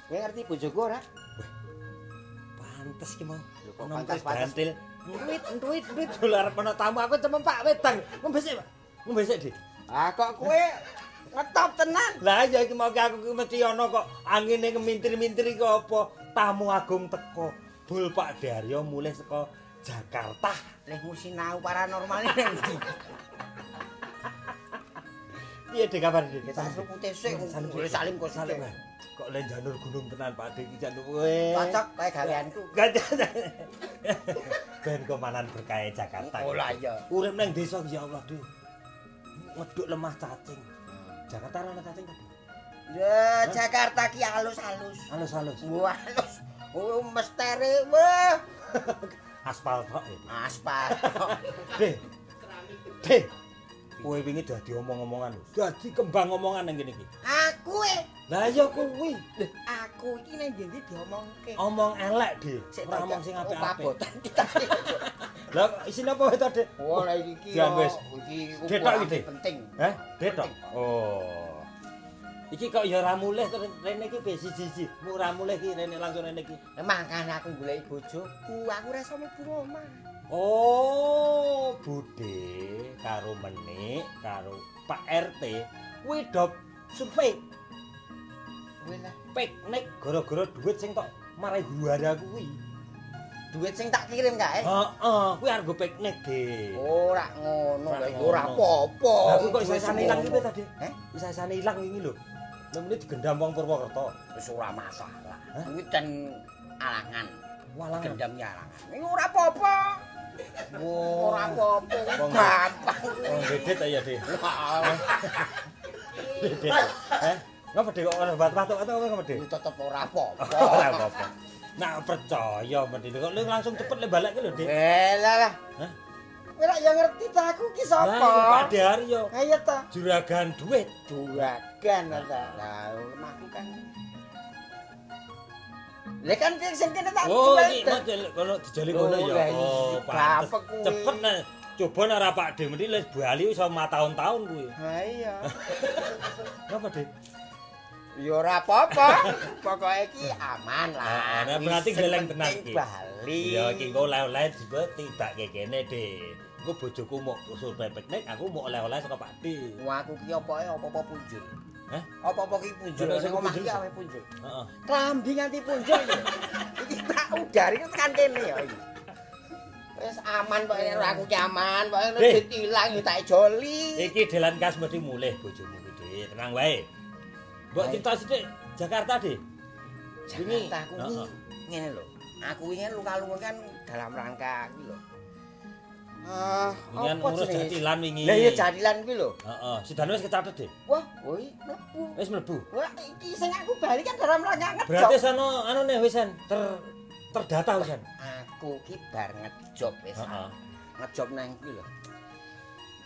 kowe 0.09 0.17
ngerti 0.17 0.41
bojoku 0.47 0.79
ora? 0.79 1.01
Pantes 2.57 3.11
ki 3.19 3.25
mau. 3.27 3.37
kok 3.37 3.85
pantes, 3.91 4.23
pantes 4.23 4.55
bantil. 4.55 4.71
Duit, 5.07 5.43
duit, 5.61 5.85
duit 5.91 6.11
dolar 6.23 6.55
ana 6.55 6.73
tamu 6.79 7.03
aku 7.03 7.19
cemem 7.19 7.43
Pak 7.43 7.67
Wedang. 7.67 7.97
Ngombesik, 8.23 8.55
Pak. 8.57 8.67
Ngombesik, 9.05 9.37
Dik. 9.43 9.55
Ah 9.91 10.15
kok 10.15 10.39
kowe 10.39 10.63
ngetop 11.35 11.71
tenan. 11.75 12.13
Lah 12.23 12.47
ya 12.47 12.63
iki 12.63 12.75
mau 12.79 12.95
aku 12.95 13.17
ki 13.27 13.31
mesti 13.35 13.59
ana 13.67 13.91
kok 13.91 14.07
angine 14.23 14.71
ngemintir-mintir 14.71 15.51
iki 15.51 15.67
apa 15.67 16.15
tamu 16.31 16.71
agung 16.71 17.11
teko. 17.11 17.51
Bul 17.91 18.15
Pak 18.15 18.39
Daryo 18.39 18.87
mulih 18.87 19.15
saka 19.15 19.51
Jakarta. 19.87 20.53
Leh 20.91 20.99
musinau 21.07 21.63
paranormal 21.63 22.21
ini 22.27 22.43
ndi? 22.43 22.75
Piye 25.71 25.85
Dik 25.87 26.01
kabar 26.03 26.27
Dik? 26.27 26.43
Kita 26.51 26.63
suruh 26.75 26.87
putih 26.91 27.13
sik, 27.15 27.39
Salim, 27.47 27.71
boleh 27.71 27.91
salim 27.91 28.15
kok 28.19 28.31
salim. 28.35 28.59
salim. 28.59 28.75
Kok 29.17 29.29
le 29.33 29.41
janur 29.47 29.75
gunung 29.79 30.07
tenan 30.11 30.33
Pak 30.35 30.49
Dik 30.59 30.67
iki 30.67 30.77
janur 30.83 31.03
kowe. 31.07 31.39
Cocok 31.55 31.87
kayak 31.95 32.13
gaweanku. 32.19 32.63
Ben 34.87 35.03
komanan 35.07 35.47
berkah 35.55 35.79
Jakarta. 35.95 36.37
Oh 36.43 36.55
lah 36.55 36.75
iya. 36.75 36.95
Urip 37.11 37.35
nang 37.39 37.55
desa 37.55 37.79
ya 37.87 38.03
Allah, 38.03 38.23
Dik. 38.27 38.43
Ngeduk 39.55 39.87
lemah 39.87 40.15
cacing. 40.19 40.61
Jakarta 41.31 41.57
ora 41.63 41.71
ana 41.75 41.83
cacing 41.83 42.07
tadi. 42.07 42.25
Ya 42.95 43.43
Jakarta 43.51 44.03
ki 44.15 44.23
halus-halus. 44.23 44.99
Halus-halus. 45.11 45.59
Wah, 45.67 45.95
halus. 45.95 46.33
Oh, 46.75 47.03
mestere 47.11 47.83
wah. 47.91 48.39
Aspal 49.47 49.87
tok. 49.87 50.03
Aspal. 50.27 50.91
Deh. 51.81 51.95
Deh. 53.07 53.23
Kowe 54.03 54.19
wingi 54.23 54.43
dadi 54.43 54.75
omong-omongan 54.75 55.39
lho. 55.39 55.43
Dadi 55.55 55.89
kembang 55.95 56.35
omongan 56.35 56.67
nang 56.67 56.77
kene 56.77 56.91
iki. 56.91 57.07
Aku 57.23 57.81
e, 57.87 57.97
Lah 58.27 58.51
ya 58.51 58.67
kuwi. 58.69 59.15
Deh, 59.39 59.51
aku 59.71 60.19
iki 60.27 60.35
nang 60.35 60.51
ndi 60.51 60.79
diomongke. 60.91 61.53
omong 61.55 61.95
elek, 61.95 62.33
Dik. 62.43 62.63
Ora 62.91 63.07
omong 63.07 63.23
sing 63.23 63.35
oh, 63.39 63.47
apik-apik. 63.47 63.97
Lah 65.57 65.71
isine 65.87 66.11
apa 66.11 66.23
wae 66.27 66.37
to, 66.37 66.49
Dik? 66.51 66.67
Oh, 66.83 67.07
lah 67.07 67.17
iki 67.17 67.55
iki 67.55 67.55
iki, 69.07 69.19
penting. 69.23 69.57
Heh, 69.79 69.95
detok. 70.19 70.51
Oh. 70.75 71.46
Iki 72.47 72.71
kok 72.71 72.87
ya 72.87 73.03
ora 73.03 73.19
mulih 73.19 73.43
rene 73.83 74.07
iki 74.07 74.19
piye 74.23 74.39
siji-siji. 74.39 74.87
Ora 75.11 75.35
mulih 75.35 75.59
iki 75.59 75.75
rene 75.75 75.99
langsung 75.99 76.23
rene 76.23 76.47
iki. 76.47 76.55
Makane 76.79 77.33
aku 77.35 77.51
golek 77.59 77.83
bojoku, 77.91 78.57
aku 78.71 78.87
ora 78.87 79.01
iso 79.03 79.15
mlebu 79.19 79.43
omah. 79.67 79.87
Oh, 80.27 81.79
Bude 81.87 82.43
karo 82.99 83.39
Menik 83.39 84.03
karo 84.19 84.59
Pak 84.91 85.07
RT 85.07 85.43
kuwi 86.03 86.27
dop 86.35 86.51
survei 86.91 87.39
Kuwi 88.83 88.99
lah. 89.07 89.15
piknik 89.31 89.87
gara-gara 90.03 90.43
duit 90.51 90.83
sing 90.83 90.91
tok 90.95 91.07
marai 91.39 91.63
guara 91.63 92.19
kuwi. 92.19 92.43
Duit 93.55 93.75
sing 93.79 93.87
tak 93.91 94.11
kirim 94.11 94.35
kae. 94.35 94.67
Heeh, 94.67 95.27
kuwi 95.39 95.47
arep 95.51 95.63
go 95.63 95.75
piknik, 95.79 96.15
Dik. 96.27 96.75
Ora 96.75 97.27
ngono, 97.39 97.89
Ora 98.19 98.51
apa-apa. 98.51 99.15
Lah 99.31 99.37
kok 99.47 99.63
isasane 99.63 100.01
ilang 100.11 100.21
iki 100.27 100.39
tadi? 100.43 100.63
Heh? 100.83 100.93
Isasane 101.15 101.55
ilang 101.55 101.79
iki 101.79 101.99
lho. 102.03 102.13
Meneh 102.75 102.99
digendam 102.99 103.37
wong 103.39 103.51
Purwokerto. 103.55 104.11
Wis 104.35 104.49
ora 104.51 104.69
masalah. 104.75 105.39
Kuwi 105.65 105.83
ten 105.93 106.33
alangan. 106.81 107.27
Walang 107.77 108.01
Gendamnya 108.01 108.47
alangan. 108.57 108.77
Iku 108.93 109.07
ora 109.07 109.25
apa-apa. 109.29 109.75
Wong 110.77 111.33
Ora 111.33 111.41
apa-apa. 111.53 111.97
Gampang. 112.05 112.73
wong 113.25 113.41
gede 113.49 113.73
ta 113.77 113.87
ya, 113.89 114.01
Dik? 114.05 114.19
Heh? 117.25 117.37
Ngapa 117.73 117.91
Dik 117.93 118.03
kok 118.09 118.17
ora 118.17 118.33
batuk-batuk 118.37 118.79
atau 118.85 118.95
apa 119.01 119.25
Dik? 119.25 119.39
Tetep 119.49 119.75
ora 119.81 119.99
apa-apa. 120.05 120.45
Ora 120.77 120.87
apa-apa. 120.93 121.27
Nak 121.77 122.09
percaya 122.09 122.81
mesti 122.89 123.09
kok 123.13 123.33
lu 123.37 123.41
langsung 123.45 123.77
cepet 123.77 123.97
le 124.01 124.07
balik 124.09 124.33
ki 124.33 124.41
lho, 124.45 124.51
Dik. 124.57 124.69
Eh 124.69 125.13
lah 125.21 125.35
lah. 125.45 125.53
Hah? 125.81 125.91
Kowe 126.57 126.65
rak 126.65 126.79
ya 126.81 126.91
ngerti 126.97 127.27
ta 127.31 127.53
aku 127.53 127.65
ki 127.77 127.85
Lah, 127.85 128.05
iki 128.09 128.17
Pak 128.17 128.33
sapa? 128.33 128.61
Daryo, 128.73 129.23
Ayo 129.29 129.57
ta. 129.61 129.79
juragan 129.93 130.47
duit. 130.57 130.89
Juragan 131.05 132.05
ta. 132.25 132.43
Lah 132.57 132.97
aku 132.97 133.47
kan 133.53 133.65
Lah 136.27 136.37
kan 136.41 136.53
sing 136.73 136.91
kene 136.97 137.11
tak 137.13 137.29
Oh, 137.29 137.55
iki 137.61 137.85
kono 138.33 138.55
dijali 138.59 138.91
kono 138.91 139.15
Oh, 139.15 139.21
ya. 139.21 139.35
lah 139.37 139.47
Oh, 139.53 139.87
iya, 139.93 139.99
pantes. 140.03 140.49
gampang 140.49 140.63
kuwi. 140.65 140.85
Cepet 140.85 141.17
nah. 141.21 141.37
Coba 141.77 142.01
nek 142.09 142.17
ora 142.17 142.31
Pak 142.33 142.49
De 142.57 142.65
mesti 142.73 142.87
wis 142.89 143.05
bali 143.13 143.45
iso 143.53 143.67
tahun-tahun 143.69 144.41
kuwi. 144.49 144.67
Ha 144.73 144.93
iya. 145.05 145.35
Napa, 146.73 146.89
De? 146.89 147.05
Ya 148.17 148.33
ora 148.33 148.65
apa-apa. 148.65 149.09
Pokoke 149.65 150.09
iki 150.09 150.33
aman 150.33 150.97
lah. 150.97 151.05
Ah, 151.05 151.41
nah, 151.45 151.61
Wis 151.61 151.69
berarti 151.69 151.91
geleng 151.93 152.25
tenan 152.33 152.49
iki. 152.49 152.73
Bali. 152.73 153.41
Ya 153.53 153.65
iki 153.77 153.93
engko 153.93 154.09
oleh-oleh 154.09 154.57
juga 154.57 154.89
tidak 154.97 155.31
kene, 155.53 155.85
De. 155.85 156.09
Engko 156.67 156.83
bojoku 156.83 157.23
mau 157.23 157.39
survei 157.55 157.87
piknik, 157.95 158.27
aku 158.27 158.51
mau 158.51 158.67
oleh-oleh 158.67 158.99
saka 158.99 159.31
De. 159.39 159.55
Wah 159.87 160.03
aku 160.03 160.19
ki 160.19 160.35
opoke 160.35 160.67
apa-apa 160.67 160.99
punjul. 161.07 161.39
Hah? 161.95 162.03
Apa-apa 162.27 162.59
ki 162.59 162.75
punjul. 162.83 163.07
Nek 163.07 163.23
sing 163.23 163.31
omah 163.39 163.55
ki 163.55 163.71
awe 163.71 163.89
punjul. 163.95 164.25
Heeh. 164.43 164.65
Klambi 164.83 165.31
nganti 165.39 165.59
punjul. 165.63 166.03
Iki 166.83 166.97
tak 167.15 167.27
udari 167.39 167.77
tekan 167.87 168.11
kene 168.19 168.43
ya 168.51 168.57
iki. 168.67 168.79
Wis 170.03 170.19
aman 170.27 170.67
pokoke 170.67 170.91
aku 170.91 171.23
ki 171.31 171.37
aman, 171.39 171.85
pokoke 171.87 172.09
nek 172.19 172.35
ditilang 172.35 172.91
ya 172.99 173.03
tak 173.07 173.19
joli. 173.31 173.83
Iki 174.11 174.23
delan 174.27 174.59
kas 174.59 174.75
mesti 174.83 174.99
mulih 174.99 175.39
bojomu 175.39 175.79
ki, 175.79 175.91
De. 176.03 176.27
Tenang 176.35 176.51
wae. 176.51 176.83
Mbok 177.71 177.95
cerita 177.95 178.19
sithik 178.19 178.43
Jakarta. 178.75 179.23
Wingi. 179.23 179.39
Jakarta 180.27 180.79
aku 180.83 180.95
ki 180.99 181.15
Heeh. 181.15 181.29
ngene 181.71 181.89
lho. 181.95 182.03
Aku 182.43 182.75
ingin 182.75 182.91
luka-luka 182.99 183.39
kan 183.39 183.55
dalam 183.87 184.11
rangka 184.19 184.67
iki 184.75 184.83
lho. 184.91 184.99
Ah, 186.27 186.75
ngurus 186.91 187.47
jenenge? 187.47 187.71
jatilan 187.71 187.97
wingi. 188.03 188.25
Lah 188.27 188.35
iya 188.35 188.51
jadilan 188.51 188.97
kuwi 189.07 189.15
lho. 189.15 189.31
Heeh, 189.47 189.79
sidane 189.87 190.11
wis 190.19 190.23
kecatet, 190.27 190.55
De. 190.59 190.67
Wah, 190.91 191.05
woi, 191.23 191.55
mlebu. 191.63 192.03
Wis 192.19 192.29
mlebu. 192.35 192.57
Wah, 192.75 192.91
iki 192.99 193.31
sing 193.39 193.51
aku 193.55 193.73
bali 193.79 194.03
kan 194.03 194.19
dalam 194.19 194.43
rangka 194.43 194.69
ngejob. 194.75 194.91
Berarti 194.91 195.17
sono 195.23 195.47
anu 195.71 195.87
nih 195.87 196.03
wisan 196.03 196.35
ter 196.51 196.83
terdata 197.31 197.79
wisan. 197.79 198.01
aku 198.27 198.83
ki 198.83 198.99
bar 199.15 199.31
ngejob 199.39 199.95
wis. 200.03 200.19
Heeh. 200.19 200.49
Ngejob 200.99 201.29
nang 201.31 201.55
kuwi 201.63 201.79
lho. 201.79 201.85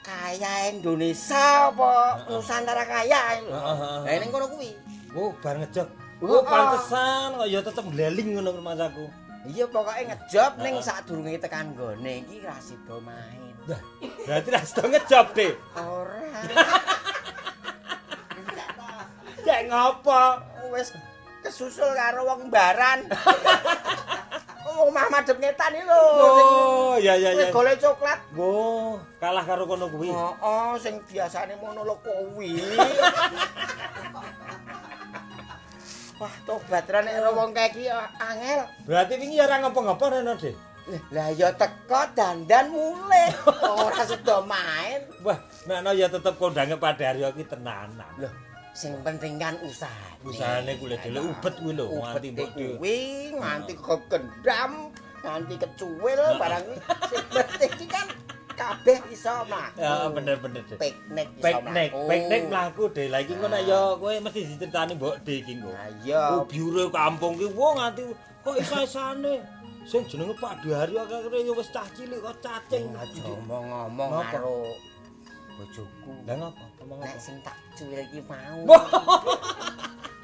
Kaya 0.01 0.73
Indonesia 0.73 1.69
apa 1.69 2.25
Nusantara 2.25 2.89
kaya 2.89 3.45
lho. 3.45 3.53
Heeh. 3.53 3.97
Lah 4.09 4.17
ning 4.17 4.31
kono 4.33 4.49
kuwi. 4.49 4.73
Oh, 5.13 5.29
bar 5.45 5.61
ngejog. 5.61 5.89
Oh, 6.21 6.41
Oh, 6.41 6.45
pantesan 6.45 7.33
kok 7.37 7.49
ya 7.49 7.61
tetep 7.65 7.85
ngleling 7.85 8.29
ngono 8.37 8.53
rumahku. 8.57 9.09
Iya 9.49 9.65
pokoke 9.73 10.05
ngejob 10.05 10.53
ning 10.61 10.75
sadurunge 10.85 11.41
tekan 11.41 11.73
gone 11.73 12.21
iki 12.21 12.45
ra 12.45 12.61
sida 12.61 12.97
main. 13.01 13.57
Berarti 14.29 14.49
ra 14.53 14.61
sedo 14.61 14.85
ngejob, 14.85 15.27
De. 15.33 15.49
Ora. 15.77 16.29
Ya 19.41 19.67
ngopo? 19.67 20.15
Wis 20.71 20.93
kesusul 21.43 21.91
karo 21.97 22.23
wong 22.29 22.53
baran. 22.53 23.03
Omah 24.71 25.11
madhep 25.11 25.41
ngetan 25.43 25.75
iki 25.75 25.89
lho. 25.89 26.03
Oh, 26.23 26.95
ya 27.01 27.17
ya 27.19 27.35
Wis 27.35 27.49
ya. 27.49 27.51
golek 27.51 27.81
coklat. 27.83 28.21
Oh, 28.39 29.01
kalah 29.19 29.43
karo 29.43 29.65
kono 29.67 29.89
kuwi. 29.91 30.13
Heeh, 30.13 30.71
sing 30.79 31.01
biasane 31.09 31.57
monolog 31.59 31.99
kuwi. 32.05 32.61
Wah, 36.21 36.35
tobat 36.45 36.85
ra 36.85 37.01
nek 37.01 37.17
ora 37.17 37.31
wong 37.33 37.57
kae 37.57 37.73
iki 37.73 37.89
angel. 38.21 38.69
Berarti 38.85 39.17
wingi 39.17 39.41
ora 39.41 39.57
ngopo-ngopo 39.65 40.05
rene, 40.13 40.37
De. 40.37 40.53
Lah 41.17 41.33
ya 41.33 41.49
teko 41.57 42.03
dandan 42.13 42.69
mulih. 42.69 43.31
Ora 43.85 44.03
sedo 44.03 44.43
main. 44.43 45.01
Wah, 45.23 45.39
nek 45.65 45.95
ya 45.95 46.11
tetep 46.11 46.35
kondange 46.35 46.77
Padaryo 46.77 47.31
ki 47.33 47.47
tenanan. 47.47 48.11
Loh, 48.19 48.33
sing 48.75 48.99
penting 49.01 49.39
kan 49.39 49.55
usaha. 49.65 50.19
Usahane 50.27 50.77
kuwi 50.83 50.99
dhewe 50.99 51.31
ubet 51.31 51.55
kuwi 51.63 51.73
lho, 51.79 51.85
nganti 51.89 52.29
mbok 52.35 52.49
kuwi 52.53 52.97
nganti 53.39 53.73
kegendam, 53.79 54.73
nganti 55.23 55.55
kecuwil 55.63 56.21
barang. 56.37 56.65
Sing 57.13 57.25
penting 57.33 57.71
iki 57.71 57.87
kan 57.87 58.07
kabeh 58.61 58.99
iso 59.09 59.33
mlaku. 59.49 59.81
Ya 59.81 59.93
bener-bener. 60.13 60.63
Piknik 60.77 61.29
iso 61.33 61.45
Piknik, 61.49 61.91
mlaku. 61.97 62.09
piknik 62.13 62.43
mlaku, 62.53 62.83
De. 62.93 63.05
Lah 63.09 63.21
iki 63.25 63.33
ngono 63.41 63.59
ya 63.65 63.81
kowe 63.97 64.15
mesti 64.21 64.41
diceritani 64.45 64.93
Mbok 65.01 65.17
De 65.25 65.35
iki 65.41 65.53
engko. 65.57 65.73
Lah 65.73 65.89
iya. 66.05 66.23
Oh, 66.37 66.45
biure 66.45 66.85
kampung 66.93 67.41
ki 67.41 67.49
wong 67.57 67.81
nganti 67.81 68.03
kok 68.45 68.57
isa-isane. 68.61 69.35
Sing 69.89 70.05
jenenge 70.05 70.37
Pak 70.37 70.61
Dhari 70.61 70.93
akhire 70.93 71.39
ya 71.41 71.53
wis 71.57 71.73
cah 71.73 71.89
cilik 71.97 72.21
kok 72.21 72.37
cacing. 72.45 72.93
Ngomong-ngomong 72.93 74.11
karo 74.29 74.77
bojoku. 75.57 76.13
Lah 76.29 76.35
ngapa? 76.37 76.65
Ngomong 76.85 76.99
Nek 77.01 77.17
sing 77.17 77.37
tak 77.41 77.57
cuwil 77.81 78.05
iki 78.05 78.21
mau. 78.29 78.77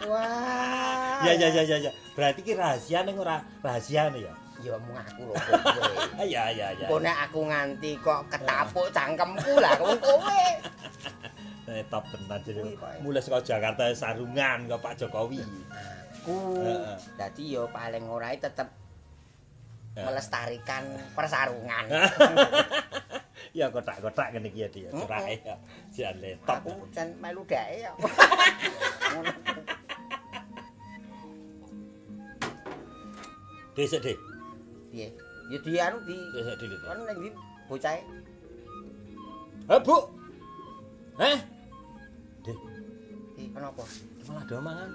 Wah. 0.06 1.24
Ya 1.24 1.32
ya 1.34 1.48
ya 1.50 1.62
ya 1.64 1.76
ya. 1.88 1.90
Berarti 2.12 2.40
ki 2.44 2.52
rahasia 2.54 3.00
ning 3.02 3.16
ora 3.16 3.40
rahasia 3.64 4.12
ya. 4.12 4.32
Ya 4.66 4.74
mung 4.82 4.98
aku 4.98 5.30
lho 5.30 5.34
kowe. 5.38 6.26
Ya 6.34 6.50
ya 6.50 6.74
ya. 6.74 6.86
Kok 6.90 6.98
nek 6.98 7.16
aku 7.30 7.40
nganti 7.46 7.90
kok 8.02 8.26
ketapuk 8.26 8.90
cangkemku 8.90 9.52
lah 9.62 9.78
wong 9.78 9.94
kowe. 10.02 10.42
Eh 11.66 11.82
top 11.90 12.06
tenan 12.14 12.38
Pak. 12.78 13.02
Mulai 13.02 13.18
saka 13.18 13.42
Jakarta 13.42 13.90
sarungan 13.90 14.70
karo 14.70 14.78
Pak 14.78 15.02
Jokowi. 15.02 15.42
Aku 16.22 16.62
Heeh. 16.62 16.94
dadi 17.18 17.54
ya 17.58 17.66
paling 17.70 18.06
ora 18.06 18.30
tetep 18.34 18.70
melestarikan 19.94 20.82
persarungan. 21.14 21.86
Ya 23.56 23.72
kotak-kotak 23.72 24.36
ngene 24.36 24.52
iki 24.52 24.64
ya 24.64 24.68
dia. 24.68 24.88
Cerake 24.92 25.40
ya. 25.40 25.56
Jane 25.88 26.36
top. 26.44 26.60
Aku 26.60 26.72
jan 26.92 27.08
melu 27.24 27.40
dae 27.48 27.88
ya. 27.88 27.92
Ngono. 27.96 29.32
Desek 33.76 34.00
de. 34.04 34.35
Piye? 34.96 35.12
Ya 35.52 35.58
di 35.60 35.72
anu 35.76 36.00
di 36.08 36.16
kan 36.88 36.96
ning 37.04 37.16
ndi 37.20 37.30
bocahe. 37.68 38.00
Eh, 39.68 39.80
Bu. 39.84 39.96
Eh, 41.20 41.38
Ih, 43.36 43.48
kenapa? 43.52 43.84
malah 44.24 44.42
ada 44.48 44.56
mangan. 44.64 44.90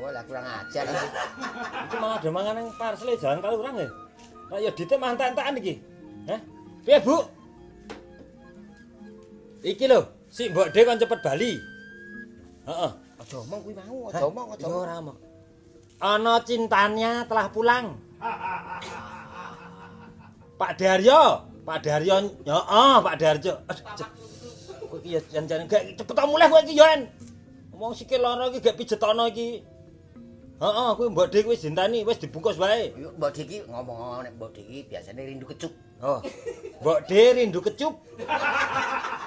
Oh, 0.00 0.08
lah 0.08 0.24
kurang 0.24 0.46
ajar 0.48 0.88
iki. 0.88 1.08
Itu 1.84 1.96
malah 2.00 2.16
ada 2.16 2.30
mangan 2.32 2.54
yang 2.56 2.68
parcel 2.80 3.12
jalan 3.20 3.44
Kalurang 3.44 3.76
ya. 3.76 3.88
Lah 4.48 4.58
ya 4.64 4.70
dite 4.72 4.96
mantan-tantan 4.96 5.60
iki. 5.60 5.84
Heh. 6.24 6.40
Piye, 6.88 6.98
Bu? 7.04 7.16
Iki 9.60 9.84
lho, 9.84 10.00
si 10.32 10.48
Mbok 10.48 10.72
De 10.72 10.80
kon 10.88 10.96
cepet 10.96 11.20
bali. 11.20 11.52
Heeh. 12.64 12.90
Aja 13.20 13.36
omong 13.44 13.60
kuwi 13.60 13.74
mau, 13.76 14.08
aja 14.08 14.24
omong, 14.24 14.46
aja 14.56 14.64
omong. 14.64 14.80
ora. 14.80 14.96
Ana 16.00 16.40
cintanya 16.40 17.28
telah 17.28 17.52
pulang. 17.52 18.07
Pak 20.58 20.72
Daryo, 20.74 21.22
Pak 21.62 21.78
Daryo, 21.86 22.16
heeh, 22.42 22.94
Pak 22.98 23.14
Darjo. 23.14 23.52
Aduh, 23.70 23.84
cek. 23.94 24.10
Kowe 24.88 24.98
iki 25.04 25.14
ya 25.14 25.20
jan-jan 25.28 25.68
gak 25.68 25.84
cepet 25.94 26.24
mulih 26.26 26.48
kowe 26.50 26.60
iki 26.64 26.74
yo 26.74 26.86
en. 26.88 27.06
Wong 27.78 27.94
sikil 27.94 28.18
lara 28.24 28.50
iki 28.50 28.58
gak 28.64 28.74
pijetono 28.74 29.30
iki. 29.30 29.62
Heeh, 30.58 30.90
kuwi 30.98 31.08
Mbok 31.14 31.30
De 31.30 31.38
kuwi 31.46 31.54
wis 31.54 31.62
dintani, 31.62 32.02
wis 32.02 32.18
dibungkus 32.18 32.58
wae. 32.58 32.90
Yuk 32.98 33.14
Mbok 33.14 33.30
Diki 33.30 33.62
ngomong 33.70 34.26
nek 34.26 34.34
Mbok 34.34 34.50
Diki 34.58 34.90
biasane 34.90 35.22
rindu 35.22 35.46
kecup. 35.46 35.70
Oh. 36.02 36.18
Mbok 36.82 37.06
De 37.06 37.20
rindu 37.38 37.62
kecup. 37.62 37.94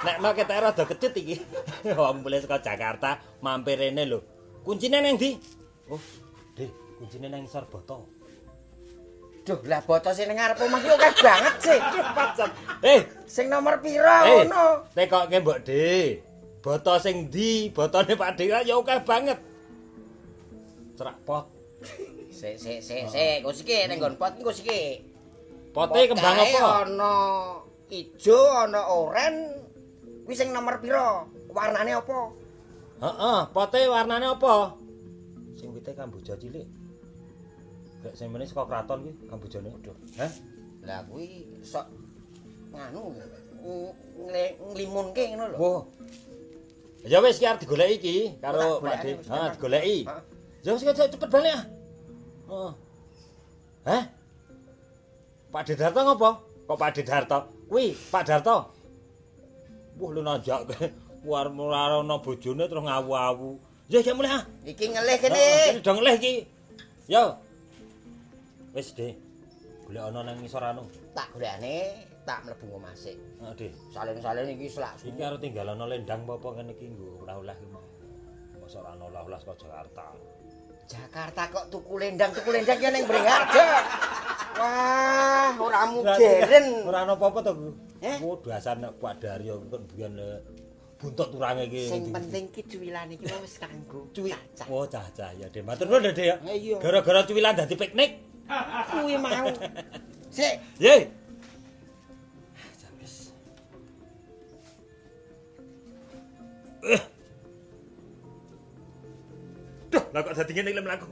Nek 0.04 0.18
mau 0.20 0.36
ketek 0.36 0.60
rada 0.60 0.84
kecut 0.84 1.16
iki. 1.16 1.40
Wong 1.96 2.28
mulai 2.28 2.44
saka 2.44 2.60
Jakarta 2.60 3.16
mampir 3.40 3.80
rene 3.80 4.04
lho. 4.04 4.20
Kuncine 4.68 5.00
nang 5.00 5.16
ndi? 5.16 5.40
Oh, 5.88 6.02
De, 6.52 6.68
kuncine 7.00 7.32
nang 7.32 7.48
isor 7.48 7.64
boto. 7.72 8.21
Duh, 9.42 9.58
lah 9.66 9.82
boto 9.82 10.14
sing 10.14 10.30
ning 10.30 10.38
ngarep 10.38 10.62
omah 10.62 10.80
ki 10.86 10.90
akeh 10.94 11.14
banget 11.18 11.56
sih. 11.66 11.80
Eh, 12.86 13.02
Sing 13.26 13.50
nomor 13.50 13.82
pira 13.82 14.22
eh, 14.30 14.46
ngono? 14.46 14.86
tekoke 14.94 15.38
Mbok 15.42 15.60
De. 15.66 16.22
Boto 16.62 16.94
sing 17.02 17.26
ndi? 17.26 17.74
Botone 17.74 18.14
Pak 18.14 18.38
De 18.38 18.46
ya 18.46 18.62
akeh 18.62 19.02
banget. 19.02 19.40
Cerak 20.94 21.18
pot. 21.26 21.50
Sik 22.30 22.58
sik 22.62 22.80
sik 22.86 23.10
sik, 23.10 23.42
kok 23.42 23.54
siki 23.58 23.90
ning 23.90 23.98
nggon 23.98 24.18
pot 24.22 24.38
ki 24.38 24.46
kok 24.46 24.54
siki. 24.54 24.82
Pote 25.74 26.00
kembang 26.06 26.38
apa? 26.38 26.86
Ana 26.86 27.14
ijo, 27.90 28.40
ana 28.54 28.82
oren. 28.94 29.58
Kuwi 30.26 30.38
sing 30.38 30.54
nomor 30.54 30.78
pira? 30.78 31.26
Warnane 31.50 31.98
apa? 31.98 32.20
Heeh, 33.02 33.40
pote 33.50 33.82
warnane 33.90 34.38
apa? 34.38 34.78
Sing 35.58 35.74
wite 35.74 35.98
kamboja 35.98 36.38
cilik. 36.38 36.70
Gak 38.02 38.14
sing 38.18 38.28
meneh 38.34 38.50
saka 38.50 38.66
kraton 38.66 39.06
kuwi 39.06 39.14
kambojane. 39.30 39.70
Hah? 40.18 40.32
Lah 40.82 41.00
kuwi 41.06 41.46
sok 41.62 41.86
nganu 42.74 43.14
nglimunke 44.74 45.24
ngono 45.34 45.46
lho. 45.54 45.58
Wah. 45.62 45.82
Ya 47.06 47.18
wis 47.22 47.38
ki 47.42 47.46
arep 47.46 47.62
digoleki 47.62 47.94
iki 47.98 48.16
karo 48.42 48.58
Oh, 48.62 48.74
Pak 48.82 49.02
Ha, 49.02 49.06
tenan. 49.22 49.50
digoleki. 49.54 49.98
Ya 50.66 50.70
wis 50.74 50.82
cepet 50.86 51.30
balik 51.30 51.54
ah. 51.54 51.64
Heeh. 52.50 52.72
Hah? 53.86 54.04
Pak 55.54 55.62
De 55.68 55.74
Darto 55.78 56.00
ngopo? 56.02 56.30
Kok 56.66 56.78
Pak 56.78 56.90
De 56.98 57.02
Darto? 57.06 57.40
Kuwi 57.70 57.94
Pak 58.10 58.24
Darto. 58.26 58.58
Wah 60.02 60.10
lu 60.10 60.22
nanjak 60.26 60.66
war 61.30 61.46
ana 61.54 62.18
bojone 62.18 62.66
terus 62.66 62.82
ngawu-awu. 62.82 63.62
Ya 63.92 64.02
ya 64.02 64.18
mulai 64.18 64.42
ah. 64.42 64.44
Iki 64.66 64.86
ngelih 64.90 65.18
Heeh, 65.22 65.22
kene. 65.22 65.46
Kene 65.78 65.82
do 65.86 65.92
ngelih 65.94 66.16
iki. 66.18 66.34
Yo. 67.06 67.38
Wis, 68.72 68.96
De. 68.96 69.12
Golek 69.84 70.04
ana 70.08 70.20
nang 70.24 70.40
ngisor 70.40 70.64
anu. 70.64 70.88
Tak 71.12 71.36
golekane, 71.36 72.08
tak 72.24 72.48
mlebu 72.48 72.66
ngomah 72.72 72.96
sik. 72.96 73.20
Heeh, 73.44 73.54
Dik. 73.60 73.72
Salen-salen 73.92 74.48
iki 74.56 74.72
selak 74.72 74.96
Iki 75.04 75.20
karo 75.20 75.36
tinggalana 75.36 75.84
lendang 75.84 76.24
apa 76.24 76.48
kene 76.56 76.72
iki 76.72 76.88
nggo 76.88 77.28
ora-oleh 77.28 77.56
ki 77.60 77.68
mau. 77.68 77.84
Masa 78.64 78.80
ora 78.80 78.96
ana 78.96 79.04
olah-olah 79.12 79.40
saka 79.44 79.54
Jakarta. 79.60 80.06
Jakarta 80.88 81.42
kok 81.52 81.66
tuku 81.68 81.94
lendang, 82.00 82.32
tuku 82.32 82.50
lendang 82.56 82.80
ya 82.80 82.90
ning 82.96 83.04
Bringharjo. 83.04 83.64
Wah, 84.56 85.52
ora 85.60 85.82
muderen. 85.92 86.66
Ora 86.88 87.04
ana 87.04 87.16
apa-apa 87.20 87.40
to, 87.44 87.52
Bu. 87.56 87.68
Eh? 88.04 88.18
Oh, 88.24 88.36
dasar 88.40 88.80
nek 88.80 88.96
Pak 89.00 89.24
Daryo 89.24 89.64
kok 89.68 89.82
biyen 89.92 90.16
eh, 90.20 90.40
buntut 91.00 91.36
turange 91.36 91.68
iki. 91.68 91.84
Sing 91.92 92.12
penting 92.16 92.48
ki 92.52 92.62
cuwilane 92.68 93.20
iki 93.20 93.28
wis 93.28 93.60
kanggo 93.60 94.08
cuwi. 94.16 94.32
Oh, 94.72 94.88
cah-cah 94.88 95.36
ya, 95.36 95.48
Dik. 95.52 95.68
Matur 95.68 95.92
nuwun, 95.92 96.16
Dik 96.16 96.28
ya. 96.28 96.36
Gara-gara 96.80 97.28
cuwilan 97.28 97.60
dadi 97.60 97.76
piknik. 97.76 98.31
Kuwi 98.92 99.16
mau. 99.16 99.48
Sik, 100.32 100.60
Ye. 100.80 101.08
Duh, 109.92 110.04
lah 110.16 110.24
kok 110.24 110.36
dadi 110.40 110.52
ngene 110.56 110.72
lem 110.72 110.88
aku. 110.88 111.08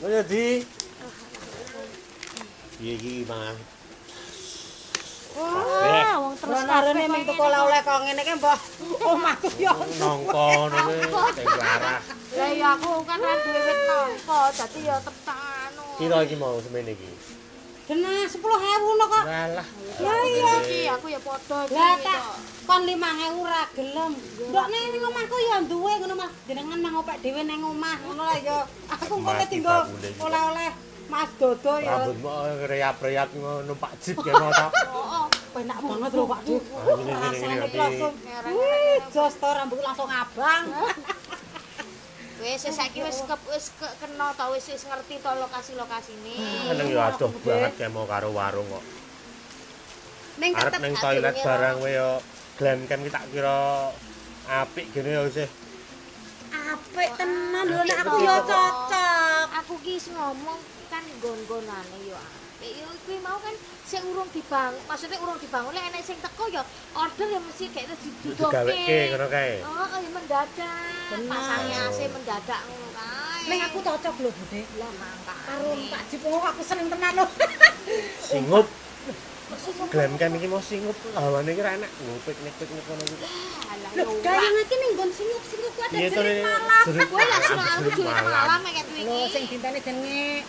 Ngono 0.00 0.24
di. 0.24 0.64
Piye 2.80 2.96
iki, 2.96 3.28
Mas? 3.28 3.52
Wah, 5.36 6.16
wong 6.24 6.34
terus 6.40 6.62
karene 6.64 7.04
ming 7.04 7.22
tuku 7.28 7.44
oleh 7.44 7.80
kok 7.84 8.00
ngene 8.08 8.24
iki 8.24 8.34
mbah. 8.40 8.58
Omahku 9.04 9.48
yo. 9.60 9.76
Nongko 10.00 10.72
sing 11.36 11.44
larah. 11.44 12.00
Lah 12.32 12.50
ya 12.56 12.80
aku 12.80 13.04
kan 13.04 13.20
ra 13.20 13.34
duwe 13.44 13.60
wit 13.60 13.80
nangka, 13.84 14.40
dadi 14.56 14.80
ya 14.88 14.96
tepan 15.04 15.68
anu. 15.68 15.84
Piro 16.00 16.18
iki 16.24 16.36
mau 16.40 16.56
semene 16.64 16.96
iki? 16.96 17.10
Genah 17.90 18.22
10.000 18.22 18.38
no 18.38 19.04
kok. 19.10 19.24
Walah. 19.26 19.66
Ya 19.98 20.14
iya. 20.22 20.52
Iki 20.62 20.78
aku 20.94 21.06
ya 21.10 21.18
padha 21.18 21.58
iki. 21.66 21.74
Lah 21.74 21.94
tak 21.98 22.20
kon 22.62 22.82
5.000 22.86 23.50
ra 23.50 23.62
gelem. 23.74 24.12
Ndok 24.46 24.66
ning 24.70 25.02
omahku 25.02 25.36
ya 25.42 25.56
duwe 25.66 25.92
ngono 25.98 26.14
Mas. 26.14 26.32
Jenengan 26.46 26.78
mang 26.78 26.94
opek 27.02 27.18
dhewe 27.18 27.42
ning 27.42 27.60
omah 27.66 27.98
ngono 28.06 28.22
lah 28.22 28.38
ya. 28.38 28.62
Aku 28.94 29.18
kok 29.18 29.26
Mati 29.26 29.44
tinggo 29.50 29.74
bakule 29.74 30.06
iki. 30.06 30.22
oleh-oleh 30.22 30.70
Mas 31.10 31.30
Dodo 31.34 31.74
ya. 31.82 31.98
Rambutmu 31.98 32.30
reyap-reyap 32.70 33.28
numpak 33.66 33.92
jeep 33.98 34.16
kene 34.22 34.38
to. 34.54 34.66
Oh, 34.94 35.26
penak 35.50 35.78
banget 35.82 36.10
lho 36.14 36.24
Pak 36.30 36.40
Dik. 36.46 36.62
Ah, 36.70 37.18
Rasane 37.26 37.54
iki 37.66 37.74
langsung. 37.74 38.14
Wih, 38.54 38.96
jos 39.10 39.34
to 39.34 39.48
rambut 39.50 39.82
langsung 39.82 40.06
abang. 40.06 40.64
Wis 42.40 42.64
saiki 42.72 43.04
wis 43.04 43.20
ke, 43.28 43.36
wis 43.52 43.68
ke, 43.76 43.84
kena 44.00 44.32
to 44.32 44.48
wis 44.56 44.64
wis 44.72 44.88
ngerti 44.88 45.20
to 45.20 45.30
lokasi-lokasine. 45.44 46.40
Seneng 46.72 46.88
ya 46.88 47.12
adoh 47.12 47.28
banget 47.44 47.92
mau 47.92 48.08
karo 48.08 48.32
warung 48.32 48.64
kok. 48.64 48.84
Ning 50.40 50.56
tetep 50.56 50.80
ning 50.80 50.96
toilet 50.96 51.36
barang 51.36 51.76
kowe 51.84 51.90
yo 51.92 52.10
glam 52.56 52.88
cam 52.88 53.04
ki 53.04 53.10
tak 53.12 53.28
kira 53.28 53.92
apik 54.48 54.88
gene 54.96 55.20
ya 55.20 55.22
wis. 55.28 55.52
apik 56.50 57.10
tenan 57.20 57.64
lho 57.68 57.82
nek 57.84 57.98
aku 58.08 58.16
yo 58.24 58.36
cocok. 58.48 59.46
Aku 59.60 59.74
ki 59.84 60.00
ngomong 60.16 60.60
kan 60.88 61.04
nggon-ngonane 61.20 61.98
yo 62.08 62.16
apik. 62.16 62.72
Yo 62.80 62.88
kuwi 63.04 63.20
mau 63.20 63.36
kan 63.36 63.52
sing 63.90 64.06
urung 64.06 64.30
dibangun, 64.30 64.78
maksudnya 64.86 65.18
urung 65.18 65.34
dibangun 65.42 65.74
lek 65.74 65.84
enek 65.90 66.02
sing 66.06 66.14
teko 66.22 66.46
yo 66.46 66.62
order 66.94 67.26
ya 67.26 67.40
mesti 67.42 67.64
kayak 67.74 67.90
itu. 67.98 68.30
Digaweke 68.38 68.98
ngono 69.10 69.26
kae. 69.26 69.54
Oh, 69.66 69.98
ya 69.98 70.10
mendadak. 70.14 71.18
Pasangnya 71.26 71.78
AC 71.90 71.98
mendadak 72.06 72.60
ngono 72.70 72.88
kae. 72.94 73.50
Ning 73.50 73.60
aku 73.66 73.78
cocok 73.82 74.14
lho 74.22 74.30
Bude. 74.30 74.62
lah 74.78 74.92
mangka. 74.94 75.34
Karo 75.42 75.74
Pak 75.90 76.02
Jip 76.06 76.22
oh, 76.22 76.38
aku 76.38 76.62
seneng 76.62 76.86
tenan 76.86 77.18
lho. 77.18 77.26
Singup. 78.30 78.66
Glam 79.90 80.14
cam 80.14 80.30
iki 80.38 80.46
mau 80.46 80.62
singup 80.62 80.94
lawane 81.10 81.50
ki 81.50 81.62
ra 81.66 81.74
enak. 81.74 81.90
Lho 81.90 82.14
piknik-piknik 82.22 82.86
ngono 82.86 83.02
iki. 83.02 83.26
Lho, 83.98 84.04
gayeng 84.22 84.56
iki 84.62 84.74
ning 84.78 84.90
nggon 84.94 85.10
singuk-singuk 85.10 85.72
ku 85.74 85.80
ada 85.82 85.98
jerit 85.98 86.36
Nek. 86.38 86.46
malam. 86.46 86.84
Kowe 87.10 87.24
lah 87.26 87.38
sing 87.42 87.58
aku 87.58 87.80
jerit 87.82 87.94
jurit 87.98 88.14
malam 88.22 88.60
kayak 88.62 88.84
kuwi 88.86 89.02
Lho, 89.02 89.16
iki. 89.18 89.32
sing 89.34 89.42
dintene 89.50 89.78
jenenge 89.82 90.46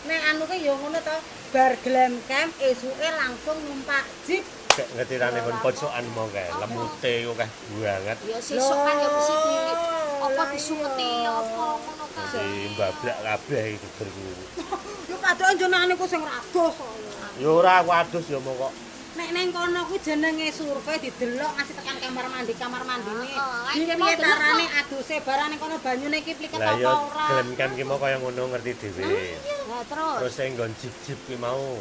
Nek 0.00 0.20
anu 0.32 0.48
ki 0.48 0.64
ya 0.64 0.72
ngono 0.72 0.96
to, 1.04 1.16
bar 1.52 1.76
glam 1.84 2.16
camp 2.24 2.56
esuke 2.56 3.08
langsung 3.20 3.58
numpak 3.68 4.08
jeep. 4.24 4.40
Gak 4.72 4.88
ngetirane 4.96 5.44
kon 5.44 5.60
pojokan 5.60 6.06
mau 6.16 6.24
kae. 6.32 6.48
Lemute 6.56 7.12
kok 7.28 7.36
kae 7.36 7.50
banget. 7.84 8.16
Ya 8.24 8.38
sesuk 8.40 8.78
kan 8.80 8.96
ya 8.96 9.08
mesti 9.12 9.34
di 9.44 9.52
apa 9.60 10.44
iya. 10.56 11.32
apa 11.36 11.64
ngono 11.84 12.04
kan. 12.16 12.26
Si 12.32 12.44
mbablak 12.72 13.18
kabeh 13.20 13.64
iki 13.76 13.88
berku. 14.00 14.24
Yo 15.12 15.16
padahal 15.20 15.54
jenengane 15.60 15.92
ku 16.00 16.06
sing 16.08 16.24
rados. 16.24 16.76
Ya 17.36 17.48
ora 17.52 17.84
aku 17.84 17.90
adus 17.92 18.24
ya 18.32 18.40
mau 18.40 18.56
kok. 18.56 18.72
Nek 19.10 19.28
ning 19.34 19.48
kono 19.50 19.80
kuwi 19.90 19.98
jenenge 19.98 20.46
survei 20.54 21.02
didelok 21.02 21.50
ngasih 21.58 21.74
tekan 21.74 21.96
kamar 21.98 22.26
mandi 22.30 22.52
kamar 22.54 22.82
mandine. 22.86 23.26
Iki 23.74 23.84
kok. 23.98 24.70
aduse 24.80 25.16
barang 25.26 25.48
ning 25.50 25.58
kono 25.58 25.76
banyune 25.82 26.16
iki 26.22 26.32
pliket 26.38 26.58
Lah 26.62 26.74
apa 26.74 26.82
ya 26.82 26.92
ora. 26.94 27.26
glam 27.26 27.48
cam 27.58 27.70
ki 27.74 27.84
mau 27.84 27.98
kaya 27.98 28.16
ngono 28.22 28.42
ngerti 28.54 28.70
dhewe. 28.78 29.34
Nah, 29.66 29.82
terus 29.86 30.16
Terus 30.22 30.32
sing 30.38 30.48
nggon 30.54 30.72
jeep-jeep 30.78 31.18
ki 31.26 31.36
mau. 31.36 31.78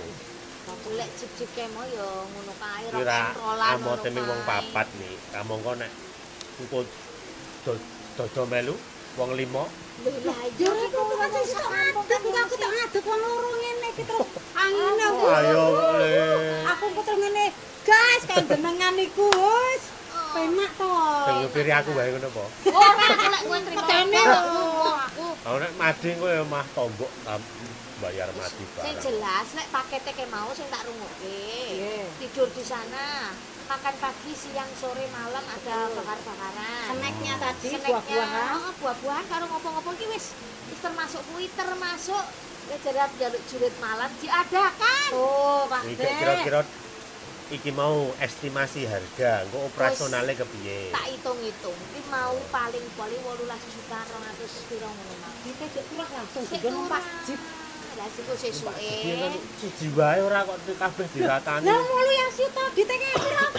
golek 0.70 1.10
cip-cip 1.18 1.50
kae 1.58 1.66
mau 1.74 1.82
ya 1.82 2.06
ngono 2.30 2.54
kae 2.62 2.86
rok 2.94 3.02
Kira 3.02 3.20
enrolan 3.34 3.72
amote 3.74 4.10
ming 4.14 4.26
wong 4.26 4.42
papat 4.46 4.88
nih. 5.02 5.16
Kamangka 5.34 5.72
nek 5.82 5.92
engko 6.62 6.80
do- 7.66 7.86
dodo 8.18 8.42
melu 8.46 8.76
wong 9.18 9.34
lima 9.34 9.66
Lho 9.66 9.79
lah 10.00 10.40
Yo 10.56 10.70
sing 10.72 10.92
enggak 10.92 12.44
aku 12.46 12.56
tak 12.56 12.72
ngadeg 12.72 13.04
wong 13.04 13.20
loro 13.20 13.50
ngene 13.60 13.88
iki 13.92 14.04
terus 14.08 14.28
angin 14.56 14.96
aku. 15.04 15.26
Ayo 15.28 15.64
le. 16.00 16.16
Aku 16.72 16.86
kok 16.96 17.04
terus 17.04 17.20
ngene. 17.20 17.46
Guys, 17.84 18.24
kan 18.28 18.44
jenengan 18.46 18.96
iku 19.02 19.28
wis 19.28 19.84
penak 20.36 20.72
to. 20.78 20.94
Sing 21.26 21.36
nyupiri 21.44 21.72
aku 21.74 21.90
wae 21.96 22.10
ngono 22.16 22.28
apa? 22.30 22.44
Ora 25.50 25.66
nek 25.66 25.74
mati 25.80 26.10
kowe 26.20 26.34
mah 26.48 26.66
tombok 26.76 27.12
bayar 28.00 28.30
mati 28.38 28.64
Sing 28.64 28.70
barang. 28.76 29.00
jelas 29.04 29.48
lek 29.58 29.68
pakete 29.74 30.12
ke 30.16 30.26
mau 30.32 30.50
sing 30.56 30.68
tak 30.72 30.86
rungokke. 30.88 31.44
Tidur 32.20 32.48
di 32.54 32.64
sana. 32.64 33.34
Makan 33.70 33.96
pagi, 34.02 34.34
siang, 34.34 34.66
sore, 34.82 35.06
malam 35.14 35.46
ada 35.46 35.94
bakar-bakaran. 35.94 36.90
Snacknya 36.90 37.34
tadi 37.38 37.70
buah-buahan. 37.78 38.48
heeh, 38.58 38.74
buah-buahan 38.82 39.26
karo 39.30 39.46
ngopo-ngopo 39.46 39.94
ki 39.94 40.10
wis 40.10 40.34
wis 40.74 40.80
termasuk 40.82 41.22
kuwi 41.30 41.46
termasuk 41.54 42.24
ya 42.66 42.78
jarak 42.82 43.14
jaluk 43.22 43.42
jurit 43.46 43.74
malam 43.78 44.10
diadakan. 44.18 45.10
Oh, 45.14 45.70
Pak 45.70 45.86
Iki 45.86 46.02
Dek. 46.02 46.18
kira-kira 46.18 46.60
iki 47.54 47.70
mau 47.70 48.10
estimasi 48.18 48.90
harga, 48.90 49.46
engko 49.46 49.70
operasionalnya 49.70 50.34
kepiye? 50.34 50.90
Tak 50.90 51.06
hitung-hitung, 51.14 51.78
iki 51.94 52.02
mau 52.10 52.34
paling 52.50 52.86
paling 52.98 53.22
18 53.22 53.70
juta 53.70 54.00
200 54.02 54.70
piro 54.70 54.90
ngono 54.90 55.30
cek 55.46 55.84
kurang 55.94 56.10
langsung 56.10 56.44
juga 56.50 56.70
numpak 56.74 57.04
jeep. 57.30 57.42
Lah 57.98 58.08
siku 58.16 58.34
sesuke. 58.38 58.96
Siji 59.60 59.88
wae 59.92 60.20
ora 60.24 60.46
kok 60.46 60.58
kabeh 60.78 61.08
diratani. 61.12 61.68
Lah 61.68 61.82
mulu 61.84 62.12
yang 62.16 62.32
siu 62.32 62.48
tadi 62.54 62.82
piro? 62.86 63.46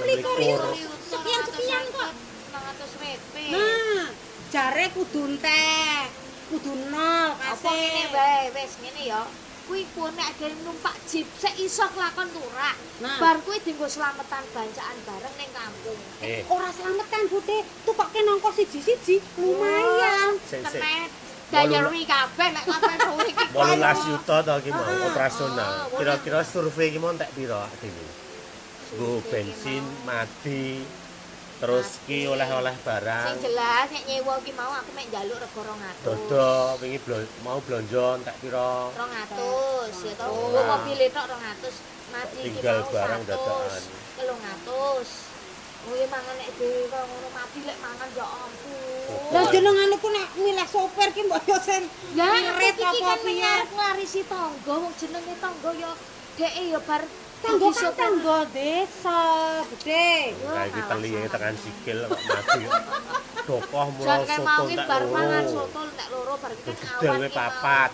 likur 0.00 0.36
Likur. 0.36 0.72
itu. 0.72 0.90
Sekian-sekian 1.06 1.84
kok. 1.90 2.10
900 2.50 3.00
rp. 3.00 3.34
Nah, 3.50 4.04
jare 4.48 4.86
kudu 4.90 5.20
entek. 5.28 6.06
Kudu 6.48 6.72
nol 6.88 7.32
Apa 7.32 7.54
ngene 7.64 8.04
kasih. 8.04 8.06
wae 8.10 8.44
wis 8.52 8.72
ngene 8.78 9.02
ya. 9.06 9.22
Kuwi 9.62 9.86
pun 9.88 10.10
nek 10.12 10.26
ada 10.28 10.50
numpak 10.58 10.90
jeep 11.06 11.24
sik 11.32 11.54
iso 11.56 11.86
kelakon 11.88 12.28
turah. 12.28 12.74
Nah. 12.98 13.16
Bar 13.16 13.36
kuwi 13.40 13.62
dienggo 13.62 13.86
slametan 13.86 14.42
bancaan 14.50 14.96
bareng 15.02 15.34
ning 15.36 15.50
kampung. 15.50 16.00
Eh, 16.18 16.42
Ora 16.46 16.68
selametan 16.68 17.24
Bude, 17.26 17.58
tukoke 17.82 18.20
nongko 18.20 18.50
siji-siji 18.52 19.22
lumayan. 19.38 20.34
sik 20.42 20.66
sik. 20.66 20.76
Kenet 20.76 21.10
dayarwi 21.48 22.02
kabeh 22.02 22.48
nek 22.50 22.64
kabeh 22.64 22.94
kuwi 23.06 23.28
iki. 23.28 23.44
18 23.54 24.04
juta 24.04 24.36
to 24.40 24.52
iki 24.58 24.70
mau 24.70 24.82
Ah, 24.82 25.08
operasional. 25.08 25.72
Kira-kira 25.94 26.40
survei 26.42 26.90
iki 26.90 26.98
mau 26.98 27.10
entek 27.10 27.30
piro 27.30 27.62
dhewe? 27.78 28.04
Nggo 28.92 29.24
bensin, 29.32 29.84
mati, 30.04 30.84
Terus 31.62 32.02
ki 32.10 32.26
oleh-oleh 32.26 32.74
Sing 32.74 32.82
barang. 32.82 33.38
jelas 33.38 33.86
nek 33.86 34.02
nyewa 34.10 34.34
ki 34.42 34.50
mau 34.58 34.74
aku 34.74 34.90
mek 34.98 35.06
njaluk 35.14 35.38
rego 35.38 35.62
200. 35.62 36.02
Dodo 36.02 36.50
wingi 36.82 36.98
mau 37.46 37.62
blonjo 37.62 38.18
tak 38.26 38.34
pira? 38.42 38.90
200 38.90 39.94
ya. 40.02 40.26
Gua 40.26 40.62
mobil 40.74 40.98
tok 41.14 41.26
200. 41.30 41.70
Mati 42.10 42.34
ki 42.34 42.44
Tinggal 42.50 42.82
barang 42.90 43.22
100. 43.22 43.30
dadakan. 43.30 43.82
300. 44.18 45.06
Oh 45.82 45.94
ya 45.94 46.06
mangan 46.10 46.34
nek 46.34 46.50
dhewe 46.58 46.82
kok 46.90 47.02
ngono 47.06 47.28
mati 47.30 47.58
lek 47.62 47.78
mangan 47.78 48.08
ya 48.10 48.26
ampun. 48.26 49.30
Lah 49.30 49.44
jenengan 49.54 49.94
iku 49.94 50.08
nek 50.10 50.28
milih 50.34 50.66
sopir 50.66 51.08
ki 51.14 51.22
mbok 51.30 51.42
yo 51.46 51.58
sing 51.62 51.82
Lah 52.18 52.26
ngirit 52.42 52.74
iki 52.74 53.00
kan 53.02 53.18
piye? 53.22 53.38
ngarep 53.38 53.70
ngarisi 53.70 54.20
tangga 54.26 54.74
wong 54.82 54.94
jenenge 54.98 55.34
tangga 55.38 55.70
ya 55.78 55.90
dheke 56.34 56.62
ya 56.74 56.80
bar 56.82 57.02
Tangga 57.42 57.68
dadi 57.74 57.82
kan 57.82 57.92
tangga 57.98 58.38
desa, 58.54 59.22
Gede. 59.74 60.30
Kayak 60.38 60.66
iki 60.70 60.80
teli 60.86 61.10
tekan 61.26 61.54
sikil 61.58 61.98
kok 62.06 62.20
mati. 62.30 62.62
Dokoh 63.42 63.86
mulo 63.98 64.06
Jan 64.06 64.22
kae 64.22 64.38
soto 64.38 64.64
tak 64.70 64.86
bar 64.86 65.02
mangan 65.10 65.42
loro. 65.42 65.54
soto 65.66 65.80
entek 65.82 66.08
loro 66.14 66.34
bar 66.38 66.50
iki 66.54 66.70
kan 66.70 67.18
awan 67.18 67.30
papat. 67.34 67.90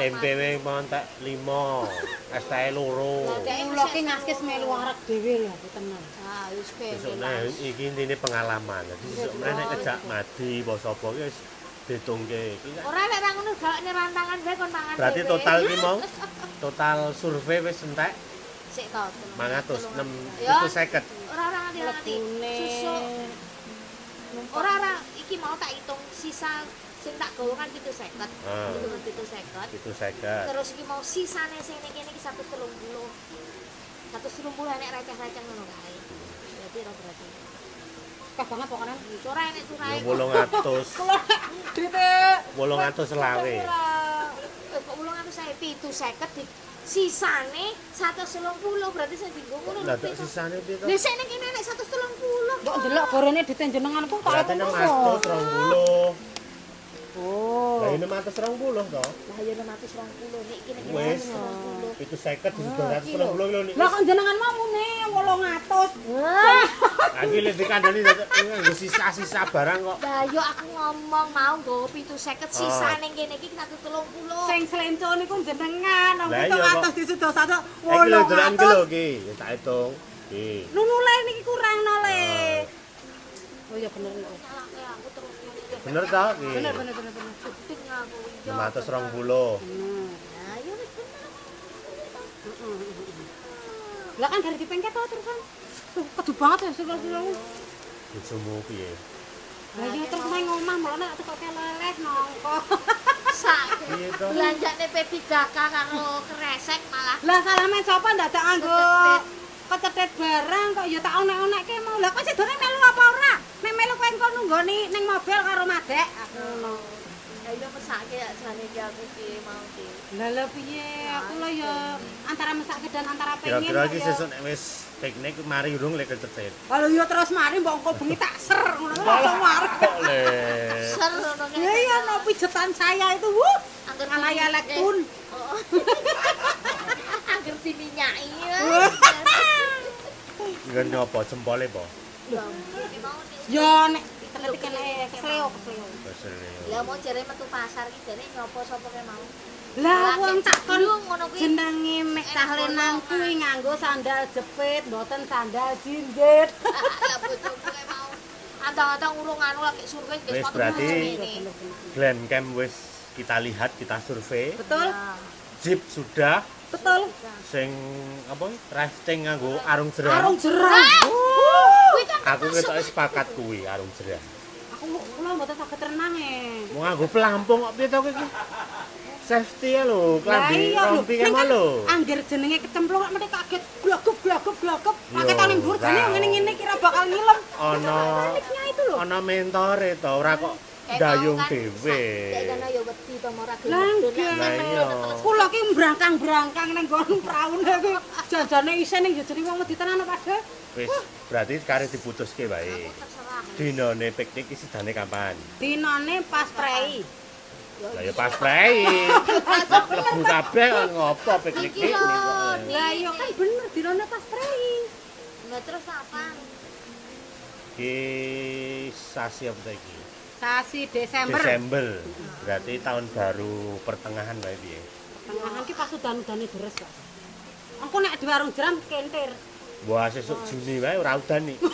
Tempe 0.00 0.30
we 0.40 0.48
mau 0.64 0.80
tak 0.88 1.04
5. 1.20 2.32
Es 2.32 2.44
teh 2.48 2.72
loro. 2.72 3.28
Kula 3.44 3.84
ki 3.92 4.00
ngaskis 4.08 4.40
melu 4.40 4.68
arek 4.72 4.98
dhewe 5.04 5.34
lho, 5.44 5.52
tenan. 5.76 6.02
Ah, 6.24 6.48
wis 6.56 6.72
nah 7.20 7.44
iki 7.44 7.92
intine 7.92 8.16
pengalaman. 8.16 8.82
Dadi 8.88 9.04
besok 9.12 9.32
meneh 9.36 9.52
nek 9.52 9.66
kejak 9.76 9.98
mati 10.08 10.64
apa 10.64 10.72
sapa 10.80 11.06
ki 11.12 11.20
wis 11.28 11.36
ditungke. 11.84 12.44
Kan- 12.56 12.84
Ora 12.84 13.02
lek 13.04 13.20
ra 13.20 13.30
ngono 13.32 13.50
gak 13.54 13.76
rantangan 13.84 14.38
bae 14.40 14.54
kon 14.54 14.70
mangan. 14.70 14.94
Berarti 14.96 15.20
total 15.24 15.58
ki 15.62 15.76
mau 15.78 15.96
total 16.64 16.98
survei 17.12 17.60
wis 17.60 17.82
entek 17.82 18.12
Sik 18.70 18.88
to. 18.88 19.04
500 19.38 19.86
6 19.94 20.02
Ya. 20.40 20.58
itu 20.58 20.68
50. 20.68 21.30
Ora 21.30 21.42
ora 21.46 21.58
nganti 21.62 21.80
nganti. 21.80 22.14
Susu. 22.58 22.94
Ora 24.50 24.70
ora 24.74 24.92
iki 25.14 25.36
mau 25.38 25.54
tak 25.54 25.70
hitung 25.70 26.00
sisa 26.10 26.66
sing 26.98 27.14
tak 27.14 27.30
gawa 27.36 27.54
kan 27.54 27.68
750. 27.70 28.26
Ah. 28.42 28.72
Hitungan 28.72 29.00
750. 29.04 29.76
Itu 29.78 29.90
50. 29.92 30.50
Terus 30.50 30.68
iki 30.72 30.84
mau 30.84 31.00
sisane 31.00 31.58
sing 31.60 31.78
ning 31.78 31.92
kene 31.92 32.10
iki 32.10 32.18
130. 32.18 32.50
130 34.10 34.18
nek 34.74 34.90
receh-receh 34.90 35.42
ngono 35.44 35.64
kae. 35.64 35.94
Berarti 36.56 36.78
ora 36.80 36.92
berarti. 36.96 37.26
Kah 38.34 38.42
banget 38.44 38.66
pokoknya. 38.66 38.94
Ora 39.24 39.42
enek 39.46 39.62
curahe. 39.64 39.96
Ya 39.96 40.02
800. 40.02 40.90
Dite 41.72 42.10
800 42.58 43.06
selawe. 43.06 43.54
Eh, 43.54 44.80
kok 44.80 44.94
ulung 44.98 45.14
anu 45.14 45.30
saya 45.30 45.54
pitu 45.54 45.88
seket 45.88 46.30
di 46.34 46.42
sisane 46.84 47.72
130 47.94 48.34
berarti 48.90 49.14
saya 49.16 49.30
dinggo 49.32 49.56
ngono 49.56 49.80
Lah 49.82 49.96
lho. 49.96 50.02
tok 50.02 50.14
sisane 50.18 50.58
piye 50.60 50.76
to? 50.76 50.84
Lah 50.84 50.98
sik 50.98 51.14
ning 51.14 51.28
kene 51.30 51.46
nek 51.48 51.62
130. 51.62 52.60
Mbok 52.60 52.74
ndelok 52.82 53.04
gorene 53.08 53.40
ditenjenengan 53.40 54.04
ku 54.04 54.16
tak 54.18 54.32
Berarti 54.44 54.52
apa 54.58 54.78
620. 55.24 56.33
Oh. 57.14 57.78
Lah 57.78 57.94
ini 57.94 58.06
620 58.06 58.58
to. 58.90 58.98
Lah 58.98 59.38
ya 59.38 59.54
620 59.54 59.62
nek 59.62 60.58
kene 60.66 60.80
kene 60.82 60.90
Wis. 60.90 61.22
120. 61.30 62.02
Itu 62.02 62.16
50 62.18 62.50
di 62.50 63.14
220 63.14 63.14
kilo 63.14 63.60
nih. 63.62 63.74
Lah 63.78 63.86
kok 63.86 64.02
jenengan 64.02 64.36
mau 64.36 64.52
mune 64.52 64.86
800. 65.14 66.10
Wah. 66.10 66.66
Lagi 67.14 67.38
lek 67.38 67.54
dikandani 67.54 68.00
sisa-sisa 68.72 69.46
barang 69.46 69.80
kok. 69.80 69.98
Lah 70.02 70.22
yo 70.26 70.42
aku 70.42 70.66
ngomong 70.68 71.28
mau 71.30 71.54
nggo 71.54 71.86
pitu 71.88 72.18
seket 72.18 72.50
Ah. 72.50 72.56
sisa 72.56 72.98
ning 72.98 73.14
kene 73.14 73.38
iki 73.38 73.48
130. 73.48 74.50
Sing 74.50 74.62
slenco 74.66 75.08
niku 75.14 75.34
jenengan, 75.40 76.18
wong 76.18 76.28
Lah 76.28 76.42
itu 76.44 76.56
iya, 76.56 76.72
atas 76.74 76.90
kok. 76.90 76.98
disudo 76.98 77.28
satu 77.30 77.56
Eh 77.84 77.98
kilo 78.02 78.18
dolan 78.26 78.52
kilo 78.54 78.82
800. 78.82 78.90
ki, 78.90 79.06
ya 79.22 79.32
tak 79.38 79.48
hitung. 79.54 79.92
Ki. 80.24 80.66
Nunule 80.74 81.14
niki 81.24 81.42
kurang 81.42 81.78
no 81.80 81.94
le. 82.00 82.03
Oh 83.74 83.78
iya 83.82 83.90
bener 83.90 84.14
aku 84.14 85.08
terus 85.18 85.34
Bener 85.82 86.06
ta? 86.06 86.38
Bener 86.38 86.70
bener 86.78 86.94
bener 86.94 87.10
bener. 87.10 87.34
Penting 87.42 87.80
aku. 87.90 88.18
yo. 88.46 88.54
520. 88.54 89.66
Nah, 89.66 90.56
yo 90.62 90.72
wis 90.78 90.90
bener. 90.94 91.26
Lah 94.22 94.28
kan 94.30 94.40
dari 94.46 94.56
dipengket 94.62 94.94
to 94.94 95.02
terusan. 95.10 95.38
Kedu 96.06 96.32
banget 96.38 96.58
ya 96.62 96.70
sira-sira. 96.70 97.18
Bojomu 98.14 98.62
piye? 98.70 98.94
Lah 99.74 99.90
iya 99.90 100.06
terus 100.06 100.26
main 100.30 100.46
ngomah 100.46 100.76
malah 100.78 100.96
nek 101.02 101.18
teko 101.18 101.34
keleleh 101.34 101.94
nongko. 101.98 102.56
Sak. 103.42 103.90
To? 103.90 104.26
Belanjane 104.30 104.86
P3K 104.86 105.32
karo 105.50 106.22
kresek 106.30 106.78
malah 106.94 107.18
Lah 107.26 107.42
salame 107.42 107.82
sapa 107.82 108.06
ndak 108.14 108.30
tak 108.30 108.44
anggo 108.54 108.86
kecetet 109.64 110.10
barang 110.20 110.68
kok 110.76 110.86
ya 110.86 111.00
tak 111.00 111.14
onek-onekke 111.24 111.76
mau. 111.82 111.96
Lah 111.98 112.10
kok 112.12 112.22
sidone 112.22 112.54
melu 112.54 112.80
apa 112.84 113.02
ora? 113.02 113.23
Melu 113.84 114.00
kowe 114.00 114.08
engko 114.08 114.28
nunggoni 114.32 114.78
ning 114.96 115.04
mobil 115.04 115.38
karo 115.44 115.68
Madek. 115.68 116.08
Aku 116.08 116.40
ngono. 116.40 116.80
Ya 117.44 117.52
iya 117.52 117.68
mesake 117.68 118.16
ya 118.16 118.32
jane 118.32 118.64
iki 118.64 118.80
aku 118.80 119.04
ki 119.12 119.44
mau 119.44 119.60
ki. 119.76 119.84
Lah 120.16 120.28
lah 120.32 120.48
piye? 120.56 120.88
Aku 121.20 121.36
lho 121.36 121.48
ya 121.52 122.00
antara 122.24 122.56
mesake 122.56 122.88
dan 122.88 123.04
antara 123.04 123.36
pengen. 123.36 123.60
Kira-kira 123.60 123.84
kok 123.84 123.88
iki 123.92 123.98
ya. 124.00 124.06
sesuk 124.08 124.26
nek 124.32 124.40
wis 124.40 124.88
piknik 125.04 125.36
mari 125.44 125.76
urung 125.76 126.00
lek 126.00 126.08
kecetet. 126.08 126.56
Kalau 126.64 126.88
ya 126.88 127.04
terus 127.04 127.28
mari 127.36 127.60
mbok 127.60 127.84
engko 127.84 127.92
bengi 128.00 128.16
tak 128.16 128.32
ser 128.40 128.56
ngono 128.56 128.94
kan 128.96 129.04
langsung 129.04 129.40
mari. 129.44 129.68
Ser 130.88 131.12
ngono 131.20 131.44
Ya 131.52 131.72
iya 131.76 131.96
no 132.08 132.14
pijetan 132.24 132.72
saya 132.72 133.06
itu. 133.20 133.28
Wuh. 133.28 133.58
Angger 133.92 134.08
Alaya 134.08 134.48
lektun. 134.48 134.96
Oh. 135.28 135.60
Angger 137.36 137.56
diminyaki 137.60 138.32
ya. 138.48 138.58
Nggon 140.72 140.86
nyopo 140.88 141.20
jempole 141.28 141.68
po? 141.68 141.84
Lah, 142.32 142.48
iki 142.88 142.98
mau. 143.04 143.33
Ya 143.52 143.92
nek 143.92 144.04
tekan 144.32 144.52
kene 144.56 144.84
kesleo 145.12 145.46
kesleo. 145.52 145.86
Lah 146.72 146.80
mau 146.80 146.96
jare 147.04 147.20
metu 147.28 147.44
pasar 147.52 147.84
iki 147.92 148.00
jane 148.08 148.24
nyopo 148.32 148.60
sapa 148.64 148.88
ke 148.88 149.02
mau. 149.04 149.24
Lah 149.84 150.16
wong 150.22 150.38
tak 150.40 150.58
kon 150.64 150.80
Lu 150.80 150.96
ngono 151.04 151.24
kuwi. 151.28 151.38
jenenge 151.44 151.98
mek 152.08 152.26
cah 152.30 152.48
lenang 152.56 153.02
kuwi 153.04 153.36
nganggo 153.42 153.74
sandal 153.76 154.22
jepit, 154.32 154.82
mboten 154.88 155.22
sandal 155.28 155.76
jinjit. 155.84 156.48
Lah 157.10 157.16
bojoku 157.20 157.68
mau. 157.90 158.08
Antang-antang 158.64 159.12
urung 159.20 159.40
anu 159.44 159.60
lagi 159.60 159.84
survei 159.84 160.16
Wis 160.24 160.40
sepatu 160.40 160.56
berarti. 160.56 161.44
Glen 161.92 162.18
Camp 162.30 162.48
wis 162.56 162.74
kita 163.12 163.36
lihat, 163.44 163.70
kita 163.76 164.00
survei. 164.00 164.56
Betul? 164.56 164.88
Jeep 165.60 165.80
sudah, 165.84 166.40
Betul. 166.74 167.02
sing 167.44 167.70
apa 168.26 168.44
rafting 168.68 169.18
nganggo 169.24 169.52
arung 169.62 169.90
jeram. 169.94 170.10
Arung. 170.10 170.36
Kuwi 170.36 172.02
kan 172.04 172.18
Aku 172.34 172.44
ketoke 172.50 172.82
sepakat 172.82 173.26
kuwi 173.32 173.62
arung 173.62 173.86
jeram. 173.94 174.18
Aku 174.74 174.84
kula 174.90 175.30
mboten 175.32 175.54
saged 175.54 175.80
renang 175.80 176.14
e. 176.18 176.66
Mau 176.74 176.82
nganggo 176.82 177.06
pelampung 177.06 177.62
kok 177.62 177.72
piye 177.74 177.86
to 177.86 177.98
kowe 178.00 178.10
iki? 178.10 178.26
Safety 179.24 179.72
ya 179.72 179.88
lho, 179.88 180.20
klambi 180.20 180.76
rompi 180.76 181.14
ning 181.16 181.32
kan 181.32 181.46
lho. 181.48 181.64
Angger 181.88 182.20
jenenge 182.28 182.60
kecemplung 182.60 183.00
kok 183.00 183.12
mesti 183.14 183.28
kaget 183.30 183.62
glagep 183.80 184.16
glagep 184.20 184.56
glagep. 184.60 184.96
Yo, 185.00 185.14
Pakai 185.16 185.34
tane 185.34 185.54
mbur 185.56 185.76
jane 185.80 186.00
ngene-ngene 186.12 186.52
kira 186.58 186.74
bakal 186.76 187.08
ngilem. 187.08 187.38
Ana 187.56 187.96
Paniknya 188.20 188.62
itu 188.68 188.82
lho. 188.84 188.94
ana 189.00 189.18
mentore 189.24 189.90
to, 189.96 190.10
ora 190.12 190.36
kok 190.36 190.54
dayung 190.98 191.40
dhewe. 191.48 192.02
Ya 192.74 192.82
wedi 192.82 193.14
to 193.22 193.30
ora 193.32 193.54
gelem. 193.62 193.96
Kula 195.24 195.46
ki 195.48 195.60
mbrangkang-brangkang 195.72 196.70
ning 196.74 196.86
nggon 196.90 197.22
praune 197.24 197.74
kuwi 197.80 197.98
janjane 198.28 198.72
isen 198.82 199.00
ning 199.04 199.16
ya 199.16 199.24
jeneng 199.24 199.44
wong 199.48 199.58
wedi 199.64 199.74
tenan 199.78 200.02
apa 200.04 200.16
Pak? 200.18 200.40
Wis, 200.74 200.90
berarti 201.30 201.62
kare 201.62 201.86
diputuske 201.86 202.50
wae. 202.50 202.90
Dinane 203.54 204.10
piknik 204.10 204.50
iki 204.50 204.56
sidane 204.58 204.90
kapan? 204.90 205.38
Dinane 205.62 206.26
pas 206.26 206.50
prei. 206.50 207.06
Lah 207.82 208.02
ya 208.02 208.12
pas 208.14 208.34
prei. 208.34 208.82
Lebu 209.94 210.22
kabeh 210.26 210.66
kok 210.70 210.86
ngopo 210.94 211.32
piknik 211.46 211.72
Iki. 211.78 211.90
Lah 211.94 212.90
iya 212.90 213.10
kan 213.14 213.28
bener 213.38 213.66
dinane 213.70 214.04
pas 214.10 214.24
prei. 214.26 214.66
Lah 215.50 215.60
terus 215.62 215.86
apa? 215.86 216.24
Ki 217.78 217.94
sasi 218.94 219.50
apa 219.50 219.70
iki? 219.70 220.03
Sasi 220.44 220.84
Desember. 220.92 221.40
Desember. 221.40 221.86
Berarti 222.44 222.76
tahun 222.84 223.08
baru 223.16 223.80
pertengahan 223.80 224.36
wae 224.44 224.56
piye? 224.60 224.76
Tengahan 225.24 225.64
ki 225.64 225.72
pas 225.72 225.88
udan-udane 225.88 226.44
deres 226.44 226.74
kok. 226.76 226.90
Engko 227.80 227.96
nek 228.04 228.20
di 228.20 228.28
warung 228.28 228.52
jeram 228.52 228.76
kentir. 228.84 229.32
Wah, 229.88 230.12
sesuk 230.12 230.36
Juni 230.44 230.84
wae 230.84 231.00
ora 231.00 231.16
udan 231.16 231.48
iki. 231.48 231.64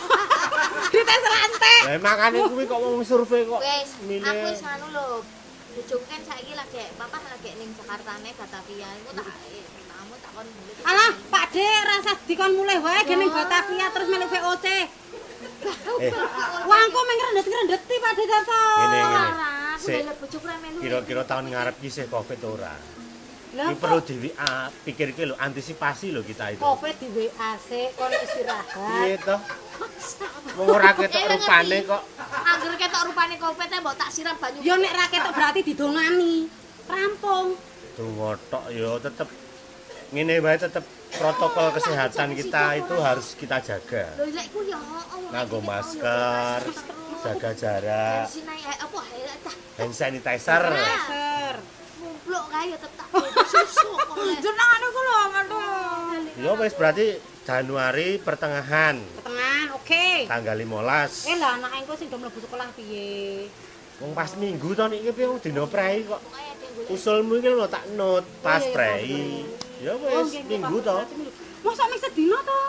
Dites 0.95 1.23
lantai. 1.27 1.77
Lah 1.83 1.99
makane 1.99 2.47
kuwi 2.47 2.63
kok 2.63 2.79
wong 2.79 3.03
survei 3.03 3.43
kok. 3.43 3.59
Wis, 3.59 3.91
aku 4.23 4.43
wis 4.55 4.63
anu 4.63 4.87
lho. 4.95 5.19
Bojoku 5.75 6.07
kan 6.07 6.23
saiki 6.23 6.55
lagi 6.55 6.83
papa 6.95 7.19
lagi 7.27 7.51
ning 7.59 7.75
Jakartane 7.75 8.31
Batavia. 8.39 8.87
Iku 9.03 9.11
tak 9.19 9.27
kamu 9.91 10.15
tak 10.15 10.31
kon. 10.31 10.47
Alah, 10.87 11.11
Pak 11.27 11.45
De 11.51 11.67
rasa 11.67 12.11
dikon 12.23 12.55
mulai 12.55 12.79
wae 12.79 13.03
ge 13.03 13.19
ning 13.19 13.35
Batavia 13.35 13.91
terus 13.91 14.07
melu 14.07 14.31
VOC. 14.31 14.67
Eh, 16.01 16.11
Wangku 16.65 16.99
meng 17.05 17.19
Pak 17.21 18.63
ngene 18.77 18.99
ngene. 19.05 19.99
Lho 20.05 20.13
bojoku 20.21 20.45
ra 20.45 20.57
melu. 20.61 20.79
Kira-kira 20.81 21.21
tahun 21.25 21.45
ngarep 21.53 21.75
ki 21.81 21.87
isih 21.89 22.05
Covid 22.09 22.41
ora? 22.45 22.73
Lah 23.51 23.67
Iki 23.67 23.83
perlu 23.83 23.99
di 23.99 24.31
ah, 24.39 24.71
pikir 24.71 25.11
ki 25.11 25.23
lho, 25.27 25.35
antisipasi 25.35 26.15
lho 26.15 26.21
kita 26.23 26.55
itu. 26.55 26.61
Covid 26.61 26.95
di 27.01 27.07
WA 27.11 27.51
sik 27.59 27.89
kon 27.99 28.13
istirahat. 28.13 28.77
Piye 28.77 29.17
to? 29.19 29.37
Wong 30.55 30.67
ora 30.71 30.91
ketok 30.95 31.23
rupane 31.35 31.77
kok. 31.83 32.03
Angger 32.47 32.73
ketok 32.79 33.01
rupane 33.11 33.35
kopete 33.35 33.75
mbok 33.81 33.95
tak 33.99 34.09
siram 34.13 34.35
banyu. 34.39 34.59
Ya 34.63 34.75
nek 34.79 34.93
ra 34.95 35.05
ketok 35.11 35.33
berarti 35.35 35.59
didongani. 35.67 36.35
Rampung. 36.87 37.47
Tunggu 37.97 38.31
tok 38.47 38.65
ya 38.71 38.91
tetep 39.03 39.27
ngene 40.15 40.35
wae 40.39 40.57
tetep 40.59 40.85
protokol 41.15 41.67
kesehatan 41.75 42.29
kita 42.35 42.65
itu 42.79 42.95
harus 42.99 43.27
kita 43.35 43.57
jaga. 43.59 44.05
Ya 44.15 44.77
Allah. 44.79 45.29
Nganggo 45.31 45.59
masker, 45.63 46.59
jaga 47.23 47.51
jarak, 47.55 48.27
eh, 48.27 48.75
eh, 48.75 49.51
hand 49.79 49.93
sanitizer. 49.95 50.63
Ser. 51.07 51.55
mumpluk 52.01 52.45
kae 52.49 52.65
ya 52.73 52.77
tetap 52.81 53.07
susu 53.45 53.89
kok. 53.93 54.15
Le. 54.17 54.33
Jenengane 54.43 54.87
ku 54.89 54.99
lho, 55.05 55.15
aduh. 55.37 55.61
Ya 56.41 56.51
wis 56.57 56.73
berarti 56.73 57.07
Januari 57.45 58.17
pertengahan 58.21 58.97
Ketengan, 59.01 59.65
oke. 59.77 60.05
tanggal 60.25 60.57
15. 60.57 61.29
Eh 61.29 61.37
lah 61.37 61.51
anak 61.61 61.71
engko 61.81 61.93
sing 61.97 62.07
do 62.09 62.17
mlebu 62.17 62.39
sekolah 62.41 62.67
piye? 62.73 63.49
Wong 64.01 64.17
pas 64.17 64.33
minggu 64.37 64.73
to 64.73 64.85
niki 64.89 65.13
piye 65.13 65.27
dina 65.41 65.63
prei 65.69 66.05
kok. 66.05 66.21
Usulmu 66.89 67.37
iki 67.37 67.49
lho 67.53 67.65
tak 67.69 67.85
not 67.93 68.25
pas 68.41 68.61
Oh, 68.61 68.65
iya, 68.65 68.69
iya, 68.69 68.73
prei. 68.73 69.09
Ya 69.81 69.97
Oh, 69.97 70.21
wis 70.21 70.29
nggih, 70.29 70.61
minggu 70.61 70.77
to. 70.85 70.97
Mosok 71.65 71.85
mek 71.89 71.99
sedina 72.05 72.37
to? 72.45 72.61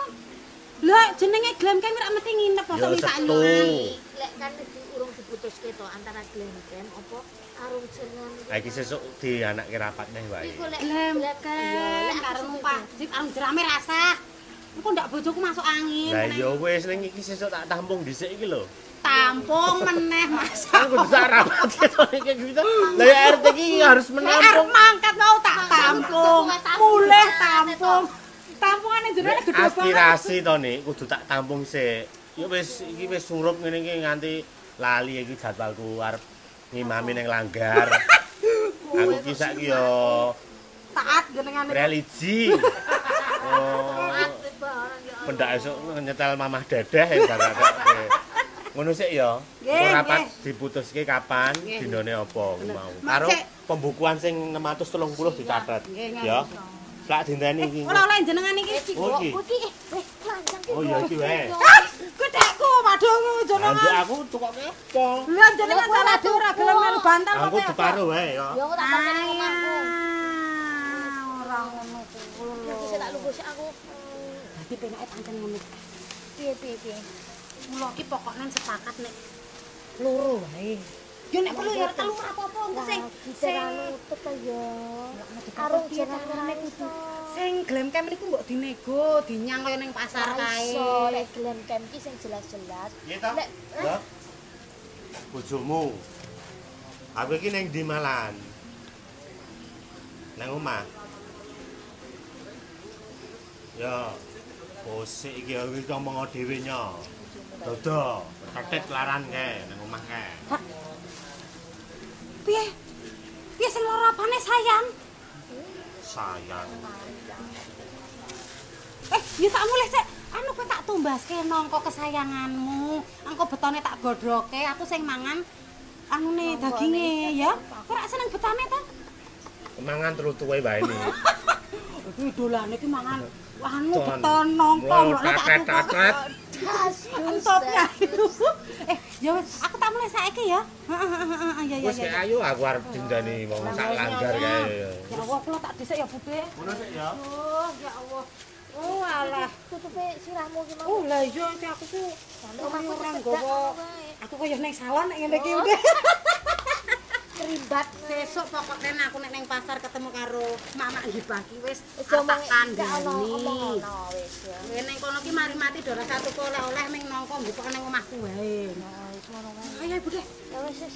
Lah 0.83 1.13
jenenge 1.13 1.51
Glam 1.61 1.77
kan 1.77 1.93
ora 1.93 2.09
mesti 2.09 2.31
nginep 2.33 2.65
mosok 2.65 2.89
mek 2.89 3.01
sak 3.05 3.15
setu. 3.21 3.37
Lek 4.17 4.31
kan 4.41 4.51
di 4.57 4.63
urung 4.97 5.11
diputuske 5.13 5.69
to 5.77 5.85
antara 5.85 6.25
Glenn 6.33 6.57
Kem 6.73 6.87
apa 6.89 7.17
arung 7.69 7.85
jeneng. 7.93 8.33
Ha 8.49 8.57
iki 8.57 8.69
sesuk 8.73 9.01
dianake 9.21 9.77
rapat 9.77 10.07
neh 10.09 10.25
wae. 10.33 10.57
Iku 10.57 10.65
lek 10.65 10.81
Glam 10.81 11.15
lek 11.21 11.37
kan 11.45 12.13
karo 12.17 12.39
numpak 12.49 12.81
jeep 12.97 13.09
arung 13.13 13.29
jerame 13.29 13.61
rasah. 13.61 14.17
Engko 14.73 14.89
ndak 14.97 15.07
bojoku 15.13 15.37
masuk 15.37 15.65
angin. 15.69 16.17
Lah 16.17 16.25
ya 16.33 16.49
wis 16.57 16.83
ning 16.89 17.05
iki 17.05 17.21
sesuk 17.21 17.53
tak 17.53 17.69
tampung 17.69 18.01
dhisik 18.01 18.33
iki 18.33 18.49
lho. 18.49 18.65
Tampung 19.03 19.83
meneh 19.83 20.25
Mas. 20.31 20.63
Kudu 20.71 21.05
tak 21.11 21.27
rapat 21.27 21.69
gitu. 21.75 22.61
Lah 22.95 23.05
ya 23.05 23.17
RT 23.35 23.45
iki 23.51 23.67
harus 23.83 24.07
menampung. 24.09 24.71
mangkat 24.71 25.13
mau 25.19 25.35
tak 25.43 25.57
tampung. 25.67 26.43
Mulih 26.79 27.27
tampung. 27.37 28.03
Tampungane 28.57 29.09
jenenge 29.11 29.41
gede 29.43 29.51
banget. 29.51 29.75
aspirasi 29.75 30.35
to 30.39 30.53
nih 30.55 30.75
kudu 30.87 31.03
tak 31.03 31.21
tampung 31.27 31.67
sik. 31.67 32.07
Ya 32.39 32.47
wis 32.47 32.79
iki 32.81 33.11
wis 33.11 33.27
surup 33.27 33.59
ngene 33.59 33.83
iki 33.83 33.93
nganti 34.01 34.33
lali 34.79 35.19
iki 35.19 35.35
jadwalku 35.35 35.99
arep 35.99 36.23
ngimami 36.71 37.11
ning 37.11 37.27
langgar. 37.27 37.91
Aku 38.93 39.19
ki 39.19 39.33
saiki 39.35 39.67
yo 39.67 40.31
Taat 40.95 41.25
jenengane. 41.35 41.69
religi. 41.75 42.49
Oh, 43.43 44.07
pendak 45.27 45.59
esuk 45.59 45.75
nyetel 45.99 46.39
mamah 46.39 46.63
dadah 46.63 47.07
ya. 47.11 47.35
Ngono 48.73 48.89
sik 48.89 49.09
ya. 49.13 49.37
Rapat 49.69 50.33
diputuske 50.41 51.05
kapan, 51.05 51.53
dinane 51.61 52.17
apa 52.17 52.45
mau. 52.57 52.91
Karo 53.05 53.29
sik. 53.29 53.45
pembukuan 53.69 54.17
sing 54.17 54.33
630 54.57 55.37
dicatet. 55.37 55.81
Ya. 56.25 56.41
Lak 57.05 57.21
dinteni 57.27 57.67
iki. 57.69 57.81
Oleh-oleh 57.85 58.17
jenengan 58.25 58.55
iki. 58.57 58.73
Oh 58.97 59.21
iki. 59.21 59.29
Iki 59.29 59.57
eh 59.61 59.73
weh 59.93 60.05
lanjang 60.25 60.61
ki. 60.63 60.71
Oh 60.73 60.81
iya 60.81 60.97
iki 61.05 61.15
wae. 61.21 61.45
Gedheku 62.17 62.69
waduh 62.81 63.13
Lah 63.13 63.43
jenengan. 63.45 64.01
aku 64.01 64.15
tukoke 64.33 64.61
apa? 64.65 65.07
Lah 65.29 65.51
jenengan 65.53 65.87
salah 65.93 66.17
ora 66.17 66.49
gelem 66.57 66.75
melu 66.79 66.99
bantal 67.03 67.35
Aku 67.45 67.57
diparo 67.61 68.03
wae 68.09 68.27
ya. 68.39 68.47
Ya 68.57 68.63
aku 68.65 68.73
tak 68.79 68.87
nang 68.89 69.27
omahku. 69.37 69.73
Ora 71.43 71.59
ngono 71.69 71.99
kuwi 72.09 72.73
bisa 72.81 72.95
tak 72.97 73.09
lungguh 73.13 73.33
sik 73.35 73.45
aku. 73.53 73.67
Dadi 74.57 74.75
penake 74.81 75.05
pancen 75.11 75.33
ngono. 75.37 75.59
Piye 76.39 76.53
piye 76.57 76.75
piye. 76.81 76.97
Mula 77.71 77.87
iki 77.95 78.03
pokoknya 78.11 78.43
sepakat 78.51 78.95
nek 78.99 79.13
loro 80.03 80.41
wae. 80.43 80.75
Ya 81.33 81.39
nek 81.41 81.57
perlu 81.57 81.73
ya 81.73 81.89
telu 81.97 82.13
apa-apa 82.13 82.59
engko 82.69 82.81
sing 82.85 83.01
sing 83.33 83.57
ta 84.05 84.31
ya. 84.45 84.65
Arung 85.57 85.85
jenenge 85.89 86.53
kudu 86.61 86.89
sing 87.33 87.51
glem 87.65 87.89
kem 87.89 88.05
niku 88.05 88.29
mbok 88.29 88.45
dinego, 88.45 89.17
dinyang 89.25 89.65
kaya 89.65 89.77
ning 89.81 89.89
pasar 89.89 90.37
kae. 90.37 90.77
Iso 90.77 91.09
lek 91.09 91.25
Glenn 91.33 91.59
Kem 91.65 91.81
ki 91.89 91.97
sing 91.97 92.13
jelas-jelas. 92.21 92.91
Ya. 93.09 93.97
Bojomu. 95.33 95.97
Aku 97.17 97.31
iki 97.37 97.49
ning 97.49 97.73
ndi 97.73 97.81
malan? 97.81 98.37
Nang 100.37 100.49
omah. 100.61 100.85
Ya. 103.81 104.13
Bosik 104.85 105.33
iki 105.33 105.57
iki 105.57 105.89
ngomong 105.89 106.29
dhewe 106.29 106.61
nya. 106.61 106.93
Dodo, 107.63 108.27
tetet 108.51 108.83
laran 108.91 109.23
kae 109.31 109.63
nang 109.71 109.79
omah 109.87 110.03
kae. 110.11 110.31
Piye? 112.43 112.63
Piye 113.55 113.69
sing 113.71 113.83
lara 113.87 114.11
apane 114.11 114.37
sayang? 114.43 114.85
Sayang. 116.03 116.69
Eh, 119.15 119.21
ya 119.39 119.47
tak 119.47 119.63
mulih 119.63 119.89
sik. 119.95 120.05
Anu 120.33 120.49
kowe 120.57 120.65
tak 120.67 120.81
tumbaske 120.83 121.37
nangka 121.47 121.79
kesayanganmu. 121.87 122.99
Engko 123.31 123.43
betone 123.47 123.79
tak 123.79 123.95
godhoke, 124.03 124.61
aku 124.67 124.83
sing 124.83 125.07
mangan 125.07 125.39
anune 126.11 126.59
daginge 126.59 127.31
ya. 127.31 127.55
Kowe 127.87 127.95
ora 127.95 128.03
seneng 128.11 128.27
betone 128.27 128.63
ta? 128.67 128.79
Mangan 129.79 130.11
terus 130.19 130.35
tuwe 130.35 130.59
wae 130.59 130.83
ni. 130.83 130.97
Iki 132.11 132.23
dolane 132.37 132.75
iki 132.75 132.87
mangan 132.91 133.23
anu 133.63 133.95
Ton. 133.95 134.03
beton 134.19 134.47
nangka 134.59 134.91
Wow, 134.91 135.05
lho 135.15 135.17
tak 135.23 135.35
tatet-tatet. 135.47 136.15
Entopnya 137.13 137.85
itu. 137.97 138.25
Eh, 138.85 138.97
ya 139.19 139.31
wis, 139.33 139.61
aku 139.61 139.75
tak 139.77 139.89
mulai 139.89 140.09
saiki 140.09 140.43
ya. 140.49 140.61
Heeh 140.61 141.07
heeh 141.09 141.27
heeh 141.27 141.63
ya 141.65 141.77
ya 141.81 141.87
Wis 141.89 141.97
ya. 141.97 142.11
ayo 142.21 142.37
aku 142.39 142.61
arep 142.61 142.83
dindani 142.93 143.47
wong 143.49 143.63
sak 143.73 143.87
langgar 143.91 144.33
kae. 144.37 144.63
Ya 145.09 145.17
Allah, 145.17 145.37
kula 145.41 145.57
tak 145.59 145.73
dhisik 145.77 145.97
ya, 145.97 146.05
Bude. 146.05 146.39
Ngono 146.57 146.71
sik 146.75 146.89
ya. 146.93 147.07
Oh, 147.15 147.67
ya 147.81 147.91
Allah. 147.91 148.23
Oh, 148.73 149.05
alah. 149.05 149.49
tutupe 149.69 150.05
sirahmu 150.17 150.65
ki 150.65 150.73
mau. 150.81 150.85
Oh, 150.89 151.01
lah 151.05 151.21
iya 151.21 151.45
iki 151.53 151.67
aku 151.69 151.85
ku 151.93 152.03
Omahku 152.57 152.91
ora 152.97 153.09
nggawa. 153.13 153.57
Aku 154.25 154.33
kaya 154.33 154.57
ning 154.57 154.73
salon 154.73 155.05
nek 155.13 155.17
ngene 155.21 155.37
iki 155.37 155.51
udah. 155.53 155.79
Kerimbat 157.43 157.91
Sesuk 158.07 158.47
pokoknya 158.55 159.11
aku 159.11 159.19
nek 159.19 159.35
ning 159.35 159.43
pasar 159.43 159.75
ketemu 159.75 160.15
karo 160.15 160.47
Mama 160.79 161.03
Hibaki 161.03 161.59
wis 161.59 161.83
tak 161.99 162.23
ono 162.23 162.39
kandhani. 162.39 163.83
wis 164.71 164.83
ning 164.87 164.95
kono 165.03 165.19
ki 165.19 165.35
mari 165.35 165.51
mati 165.59 165.83
do 165.83 165.91
rasa 165.91 166.23
tuku 166.23 166.39
oleh-oleh 166.39 166.87
ming 166.87 167.03
nangka 167.03 167.35
mbok 167.35 167.67
ning 167.67 167.83
omahku 167.83 168.15
wae. 168.23 168.71
Nah, 168.79 169.11
wis 169.11 169.27
ngono 169.27 169.49
wae. 169.59 169.91
Ayo, 169.91 169.99
Bude. 170.07 170.23
Ya 170.23 170.57
wis 170.63 170.87
wis. 170.87 170.95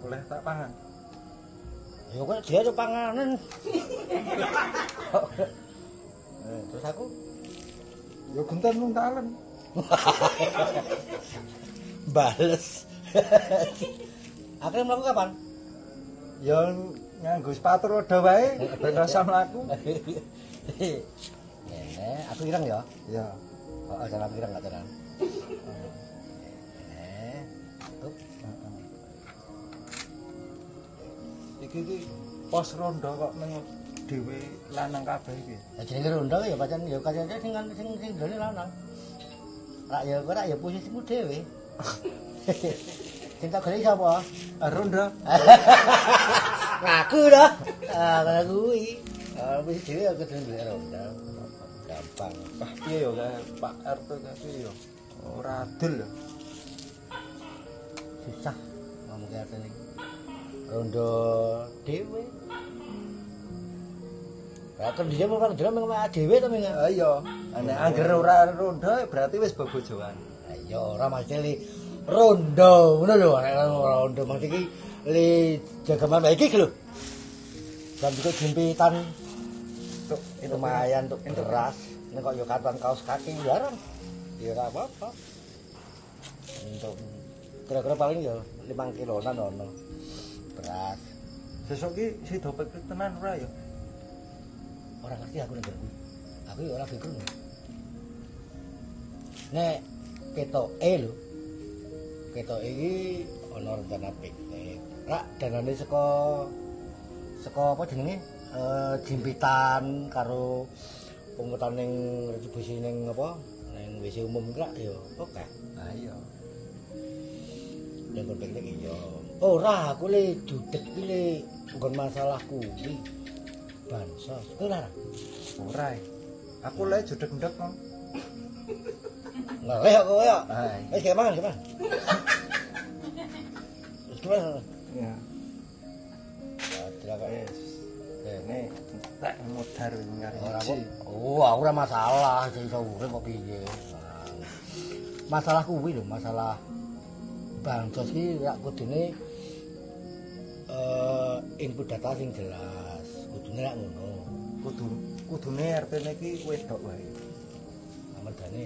Oleh 0.00 0.20
tak 0.24 0.40
pangan. 0.40 0.91
Ya 2.12 2.20
kok 2.20 2.40
dia 2.44 2.58
ada 2.60 2.72
panganan. 2.72 3.28
Eh, 6.42 6.62
terus 6.74 6.84
aku 6.84 7.06
Ya 8.32 8.42
genten 8.48 8.74
mung 8.80 8.92
talen. 8.96 9.36
bales. 12.16 12.88
Akhirnya 14.60 14.84
mlaku 14.88 15.02
kapan? 15.04 15.28
Ya 16.40 16.58
nganggo 17.22 17.52
sepatu 17.54 17.86
roda 17.92 18.18
wae 18.24 18.56
ben 18.80 18.96
rasa 18.96 19.20
mlaku. 19.22 19.68
Eh, 21.72 22.20
aku 22.34 22.42
ireng 22.50 22.66
ya. 22.66 22.82
Ya. 23.06 23.30
Oh, 23.86 24.02
jalan 24.10 24.34
ireng 24.34 24.50
gak 24.50 24.66
jalan. 24.66 24.86
Eh, 26.90 27.40
tuh. 28.02 28.10
Iki 31.72 31.80
iki 31.80 31.96
pos 32.52 32.76
rondo 32.76 33.16
kok 33.16 33.32
ning 33.40 33.48
dhewe 34.04 34.36
lanang 34.76 35.08
kabeh 35.08 35.32
iki. 35.32 35.56
Ya 35.80 35.82
jenenge 35.88 36.12
rondo 36.12 36.36
ya 36.44 36.52
pancen 36.52 36.84
ya 36.84 37.00
kacane 37.00 37.32
sing 37.40 37.52
sing 37.72 37.88
sing 37.96 38.10
ndone 38.12 38.36
lanang. 38.36 38.68
Rak 39.88 40.04
ya 40.04 40.20
kok 40.20 40.36
rak 40.36 40.52
ya 40.52 40.56
posisimu 40.60 41.00
dhewe. 41.08 41.40
Sing 43.40 43.48
tak 43.48 43.64
golek 43.64 43.80
sapa? 43.80 44.20
Ah, 44.62 44.68
Rondo. 44.68 45.04
Ngaku 46.84 47.20
dah. 47.32 47.50
Ah, 47.88 48.20
kaya 48.20 48.42
kuwi. 48.44 49.00
Ah, 49.40 49.64
wis 49.64 49.80
dhewe 49.80 50.12
aku 50.12 50.28
golek 50.28 50.68
rondo. 50.68 51.04
Gampang. 51.88 52.36
Wah, 52.60 52.72
piye 52.84 53.08
kae 53.08 53.40
Pak 53.56 53.74
RT 53.80 54.08
kae 54.20 54.50
ya. 54.60 54.72
Ora 55.24 55.64
adil. 55.64 56.04
Susah 58.28 58.56
ngomong 59.08 59.32
kaya 59.32 59.48
ngene. 59.48 59.81
Rondo 60.72 61.08
dhewe. 61.84 62.24
Lah 64.80 64.88
kerja 64.96 65.28
mau 65.28 65.36
kan 65.36 65.52
dhewe 65.52 65.68
mung 65.68 65.92
dhewe 66.08 66.40
to 66.40 66.48
ming. 66.48 66.64
Ah 66.64 66.88
iya. 66.88 67.20
Nek 67.60 67.76
angger 67.76 68.08
ora 68.16 68.48
rondo 68.48 68.88
berarti 69.12 69.36
wis 69.36 69.52
bobojoan. 69.52 70.16
Lah 70.16 70.56
iya 70.56 70.80
ora 70.80 71.12
mesti 71.12 71.60
rondo 72.08 73.04
ngono 73.04 73.14
lho 73.20 73.30
nek 73.36 73.54
rondo 73.68 74.22
maksud 74.24 74.48
iki 74.48 74.60
li 75.12 75.60
jagaman 75.84 76.32
iki 76.32 76.48
lho. 76.56 76.68
Dan 78.00 78.10
juga 78.16 78.32
jimpitan 78.32 78.92
untuk 80.08 80.20
lumayan 80.48 81.04
untuk 81.04 81.20
beras. 81.44 81.76
Nek 82.16 82.24
kok 82.24 82.32
yo 82.32 82.44
katuan 82.48 82.76
kaos 82.80 83.04
kaki 83.04 83.36
jarang. 83.44 83.76
Ya 84.40 84.56
ora 84.56 84.72
apa-apa. 84.72 85.12
Untuk 86.64 86.96
kira-kira 87.68 87.94
paling 87.94 88.24
ya 88.24 88.36
5 88.72 88.96
kiloan 88.96 89.36
ono 89.36 89.91
beras. 90.56 91.00
Sesuk 91.70 91.94
ki 91.94 92.06
sida 92.26 92.50
pikir 92.50 92.80
tenan 92.90 93.16
ora 93.22 93.38
ya? 93.38 93.48
Ora 95.02 95.14
ngerti 95.18 95.38
aku 95.42 95.52
nek 95.56 95.64
kuwi. 95.66 95.92
Aku 96.50 96.60
ora 96.68 96.84
pikir. 96.86 97.10
Nek 99.54 99.78
ketoke 100.34 100.92
lho. 101.00 101.12
Ketoke 102.34 102.66
iki 102.66 102.94
ana 103.56 103.78
rencana 103.78 104.10
piknik. 104.20 104.80
Rak 105.08 105.24
danane 105.38 105.72
saka 105.76 106.04
saka 107.44 107.62
apa 107.76 107.82
jenenge? 107.90 108.16
Eh 108.52 108.94
jimpitan 109.08 110.12
karo 110.12 110.68
pungutan 111.36 111.78
ning 111.78 111.90
retribusi 112.32 112.80
ning 112.82 113.08
apa? 113.08 113.38
Ning 113.72 114.02
WC 114.04 114.28
umum 114.28 114.50
ki 114.50 114.60
rak 114.60 114.72
ya 114.76 114.96
oke. 115.16 115.44
Nah 115.78 115.90
iya. 115.94 116.14
Ning 118.12 118.24
kon 118.28 118.36
piknik 118.38 118.76
iya. 118.82 119.21
Ora, 119.42 119.90
aku 119.90 120.06
le 120.06 120.38
judeg 120.46 120.84
ki 120.94 121.02
le 121.02 121.22
nggon 121.74 121.94
masalah 121.98 122.38
kuwi. 122.46 122.94
Bansos. 123.90 124.46
Lara. 124.62 124.86
Ora. 125.58 125.90
Aku 126.62 126.86
lek 126.86 127.02
jodek 127.10 127.30
ndek 127.34 127.50
Mang. 127.58 127.74
Ngeleh 129.66 129.92
kok 129.98 130.06
kowe 130.06 130.22
ya. 130.22 130.38
Wis 130.94 131.02
gak 131.02 131.16
mangan, 131.18 131.34
gak 131.34 131.44
mangan. 131.50 131.58
Wis 134.06 134.18
gimana? 134.22 134.62
Ya. 134.94 135.12
Kok. 137.02 137.26
Wis. 137.26 137.58
Dene 138.22 138.60
tak 139.18 139.34
modar 139.50 139.90
Ora 139.90 140.30
kok. 140.38 140.70
ngaji. 140.70 140.78
Oh, 141.02 141.42
aku 141.42 141.60
ora 141.66 141.74
masalah, 141.74 142.46
sing 142.54 142.70
iso 142.70 142.78
urip 142.78 143.10
kok 143.10 143.26
piye. 143.26 143.58
Masalah 145.26 145.66
kuwi 145.66 145.98
lho, 145.98 146.06
masalah 146.06 146.54
bansos 147.62 148.10
iki 148.10 148.38
rak 148.42 148.58
kudune 148.62 149.14
eh 150.72 151.36
input 151.60 151.86
data 151.86 152.16
sing 152.16 152.32
jelas. 152.32 153.06
Kudune 153.28 153.60
rak 153.60 153.74
ngono. 153.76 154.08
Kudu 154.64 154.86
kudune 155.28 155.66
RT-ne 155.84 156.12
iki 156.16 156.48
wedok 156.48 156.80
wae. 156.80 157.04
Amerdane. 158.20 158.64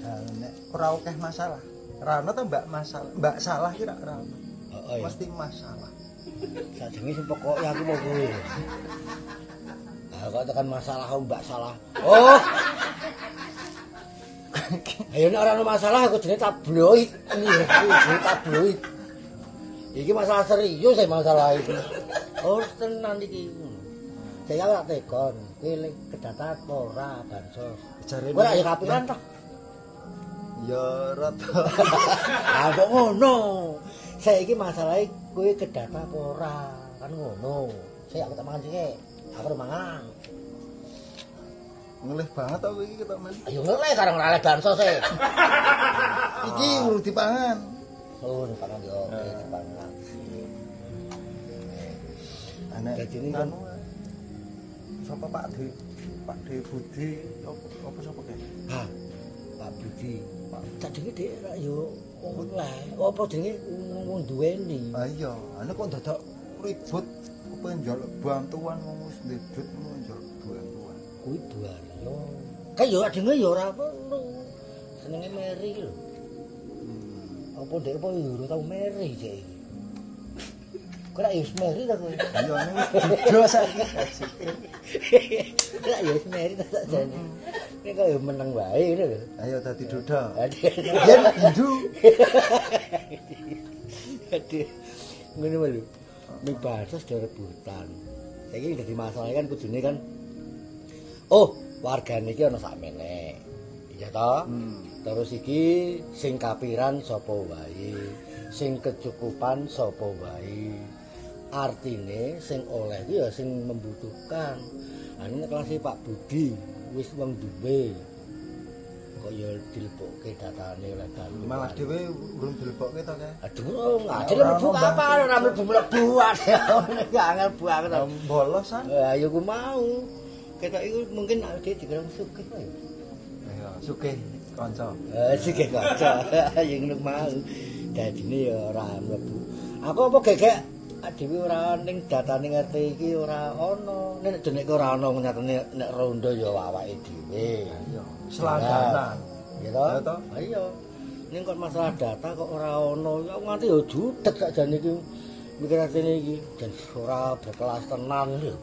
Nah, 0.00 0.18
nek 0.40 0.52
ora 0.72 0.96
akeh 0.96 1.16
masalah. 1.20 1.62
Ora 2.00 2.24
ono 2.24 2.30
to 2.32 2.42
Mbak 2.48 2.64
masalah. 2.72 3.10
Mbak 3.14 3.36
salah 3.38 3.72
ki 3.76 3.84
ora 3.84 4.14
ono. 4.18 4.36
Heeh 4.72 4.96
ya. 4.98 5.04
Mesti 5.04 5.24
masalah. 5.30 5.90
Sajenge 6.78 7.10
sing 7.14 7.26
pokoke 7.30 7.62
aku 7.62 7.82
mau 7.86 7.98
kuwi. 8.02 8.26
Ah 10.18 10.26
kok 10.30 10.44
tekan 10.46 10.66
masalah 10.70 11.06
mbak 11.18 11.42
salah. 11.42 11.74
Oh. 12.02 12.38
Ayo 15.14 15.26
nek 15.30 15.42
ora 15.42 15.50
ono 15.58 15.64
masalah 15.66 16.00
aku 16.06 16.18
jenenge 16.22 16.42
tabloid. 16.42 17.10
Iya, 17.34 17.64
tabloid. 18.22 18.78
Iki 19.92 20.12
masalah 20.16 20.44
serius 20.48 20.96
ya 20.96 21.06
masalah 21.08 21.56
itu. 21.56 21.72
Oh, 22.42 22.58
tenan 22.74 23.22
iki. 23.22 23.46
Saya 24.50 24.66
ora 24.66 24.82
tekon, 24.82 25.38
kowe 25.62 25.74
lek 25.78 25.94
kedata 26.10 26.58
apa 26.58 26.74
ora 26.74 27.22
bansos. 27.22 27.78
Jarene 28.02 28.34
Kowe 28.34 28.42
ora 28.42 28.58
ya 28.58 28.64
kapiran 28.66 29.02
toh. 29.06 29.18
Ya 30.66 30.86
rada. 31.14 31.48
Ah 32.58 32.68
kok 32.74 32.88
ngono. 32.90 33.36
Saiki 34.18 34.58
masalahe 34.58 35.06
kowe 35.30 35.46
kedata 35.54 36.02
apa 36.02 36.18
ora? 36.18 36.58
Kan 36.98 37.14
ngono. 37.14 37.70
Saya 38.10 38.26
aku 38.26 38.34
tak 38.34 38.42
mangan 38.42 38.60
sik. 38.66 38.94
Aku 39.38 39.54
mangan. 39.54 40.02
Ngelih 42.02 42.28
banget 42.34 42.60
aku 42.66 42.80
iki 42.82 42.94
ketok 43.06 43.18
men. 43.22 43.34
Ayo 43.46 43.60
ngeleh 43.62 43.92
karang 43.94 44.18
ora 44.18 44.42
bansos 44.42 44.82
e. 44.82 44.98
Iki 46.50 46.68
urung 46.90 47.06
dipangan. 47.06 47.81
Oh, 48.22 48.46
dipangan 48.46 48.78
yo, 48.86 49.10
oke 49.10 49.18
dipangan. 49.34 49.90
Anek 52.78 52.94
Dadi 53.02 53.16
ini 53.18 53.34
kan 53.34 53.50
sapa 55.02 55.26
Pak 55.26 55.50
De? 55.58 55.66
Pak 56.22 56.38
De 56.46 56.62
Budi 56.70 57.18
apa 57.42 57.66
apa 57.82 57.98
sapa 57.98 58.20
kae? 58.22 58.38
Ha. 58.70 58.82
Pak 59.58 59.70
Budi. 59.74 60.22
Pak 60.54 60.62
sadenge 60.78 61.10
dhek 61.18 61.34
ra 61.42 61.58
yo 61.58 61.90
oleh. 62.22 62.74
Apa 62.94 63.22
jenenge 63.26 63.58
wong 64.06 64.22
duweni. 64.30 64.94
Ah 64.94 65.10
iya, 65.10 65.34
ane 65.58 65.74
kok 65.74 65.90
dadak 65.90 66.22
ribut 66.62 67.02
kepen 67.50 67.74
njaluk 67.82 68.12
bantuan 68.22 68.78
wong 68.86 69.02
wis 69.02 69.18
ngono 69.26 69.90
njaluk 69.98 70.30
bantuan. 70.46 70.96
Kuwi 71.26 71.38
duaryo. 71.50 72.14
Kae 72.78 72.86
yo 72.86 73.02
adenge 73.02 73.34
yo 73.34 73.50
ora 73.50 73.74
perlu. 73.74 74.46
Senenge 75.02 75.26
Mary 75.34 75.74
lho. 75.82 76.11
Apa 77.52 77.74
dhek 77.84 77.96
apa 78.00 78.08
ora 78.08 78.44
tau 78.48 78.62
Mary 78.64 78.96
dhek 78.96 79.12
iki. 79.12 79.36
Kok 81.12 81.20
ra 81.20 81.28
yo 81.28 81.44
wis 81.44 81.52
Mary 81.60 81.84
ta 81.84 81.94
kowe? 82.00 82.08
Iya 82.08 82.54
ane 82.56 82.72
wis 82.72 82.88
dido 82.96 83.40
saiki. 83.44 83.84
Kok 85.84 86.00
yo 86.00 86.12
wis 86.16 86.26
Mary 86.32 86.54
ta 86.56 86.64
sakjane. 86.72 87.20
Nek 87.84 87.92
kok 87.92 88.06
yo 88.08 88.18
meneng 88.24 88.50
wae 88.56 88.80
ngono 88.96 89.04
lho. 89.12 89.18
Ayo 89.44 89.56
dadi 89.60 89.84
dodo. 89.84 90.20
Aduh. 90.40 90.72
Yen 91.04 91.22
Hindu. 91.36 91.68
Aduh. 94.32 94.68
Ngono 95.36 95.56
wae 95.60 95.70
lho. 95.76 95.82
Ning 96.48 96.56
batas 96.64 97.04
do 97.04 97.20
rebutan. 97.20 97.88
Saiki 98.48 98.80
dadi 98.80 98.94
masalah 98.96 99.32
kan 99.36 99.48
kudune 99.52 99.80
kan 99.84 99.96
Oh, 101.32 101.56
wargane 101.84 102.32
iki 102.32 102.44
ana 102.44 102.60
sakmene. 102.60 103.36
Iya 103.92 104.08
toh? 104.08 104.48
Terus 105.04 105.30
iki 105.36 105.62
sing 106.16 106.40
kapiran 106.40 107.04
sapa 107.04 107.34
wae, 107.34 107.92
sing 108.48 108.80
kecukupan 108.80 109.68
sapa 109.68 110.08
wae. 110.16 110.72
Artine 111.52 112.40
sing 112.40 112.64
oleh 112.72 113.04
iki 113.04 113.20
ya 113.20 113.28
sing 113.28 113.68
membutuhkan. 113.68 114.56
Nek 115.22 115.46
kelas 115.52 115.70
Pak 115.78 115.96
Budi 116.02 116.56
wis 116.96 117.12
wong 117.14 117.36
duwe. 117.36 117.92
Kok 119.22 119.30
ya 119.38 119.54
dilebokke 119.70 120.34
datane 120.34 120.98
oleh 120.98 121.06
bantu. 121.14 121.46
Malah 121.46 121.70
dhewe 121.78 122.10
urung 122.10 122.58
dilebokke 122.58 123.06
to 123.06 123.14
kae. 123.14 123.32
Aduh, 123.44 124.02
ngajeng 124.02 124.38
mlebu 124.40 124.68
apa 124.74 125.04
ora 125.14 125.36
mlebu-mlebu 125.38 126.02
ae. 126.18 126.56
Angel 127.12 127.50
banget. 127.60 128.02
Bolosan. 128.26 128.88
Lah 128.90 129.14
ya 129.14 129.28
ku 129.30 129.38
mau. 129.38 130.08
Ketok 130.58 130.82
iku 130.82 130.98
mungkin 131.14 131.44
awake 131.46 131.78
dhewe 131.78 132.02
dikira 132.02 132.02
sugih 132.18 132.46
wae. 132.50 132.66
Sugih 133.82 134.14
kanca. 134.54 134.94
Eh 135.10 135.34
sugih 135.42 135.66
kaca. 135.74 136.22
Ya 136.62 136.76
ngono 136.78 136.96
mau. 137.02 137.34
Dadine 137.92 138.38
ya 138.48 138.56
ora 138.70 138.86
mlebu. 139.02 139.36
Aku 139.82 140.00
apa 140.06 140.18
gegek 140.22 140.56
dhewe 141.18 141.42
ora 141.50 141.74
ning 141.82 142.06
datane 142.06 142.46
RT 142.46 142.74
iki 142.94 143.18
ora 143.18 143.50
ana. 143.50 144.22
Nek 144.22 144.38
jenenge 144.46 144.70
ora 144.70 144.94
ana 144.94 145.10
nyatane 145.10 145.56
nek 145.74 145.90
rondo 145.98 146.30
ya 146.30 146.54
awake 146.54 146.94
dhewe. 147.02 147.66
Iya, 147.66 148.04
selangganan. 148.30 149.18
Ya 149.66 149.70
toh? 149.74 149.86
Ya 149.90 150.00
toh? 150.00 150.18
Iya. 150.38 150.64
Ning 151.34 151.42
kok 151.42 151.58
masalah 151.58 151.90
data 151.98 152.28
kok 152.38 152.48
ora 152.54 152.78
ana, 152.78 153.12
ya 153.26 153.34
nganti 153.34 153.66
ya 153.66 153.78
judeg 153.90 154.34
sakjane 154.38 154.78
iki 154.78 154.94
mikir 155.58 155.78
atine 155.82 156.12
iki 156.22 156.36
dan 156.54 156.70
ora 156.94 157.34
berkelas 157.34 157.82
tenan 157.90 158.28
lho. 158.38 158.54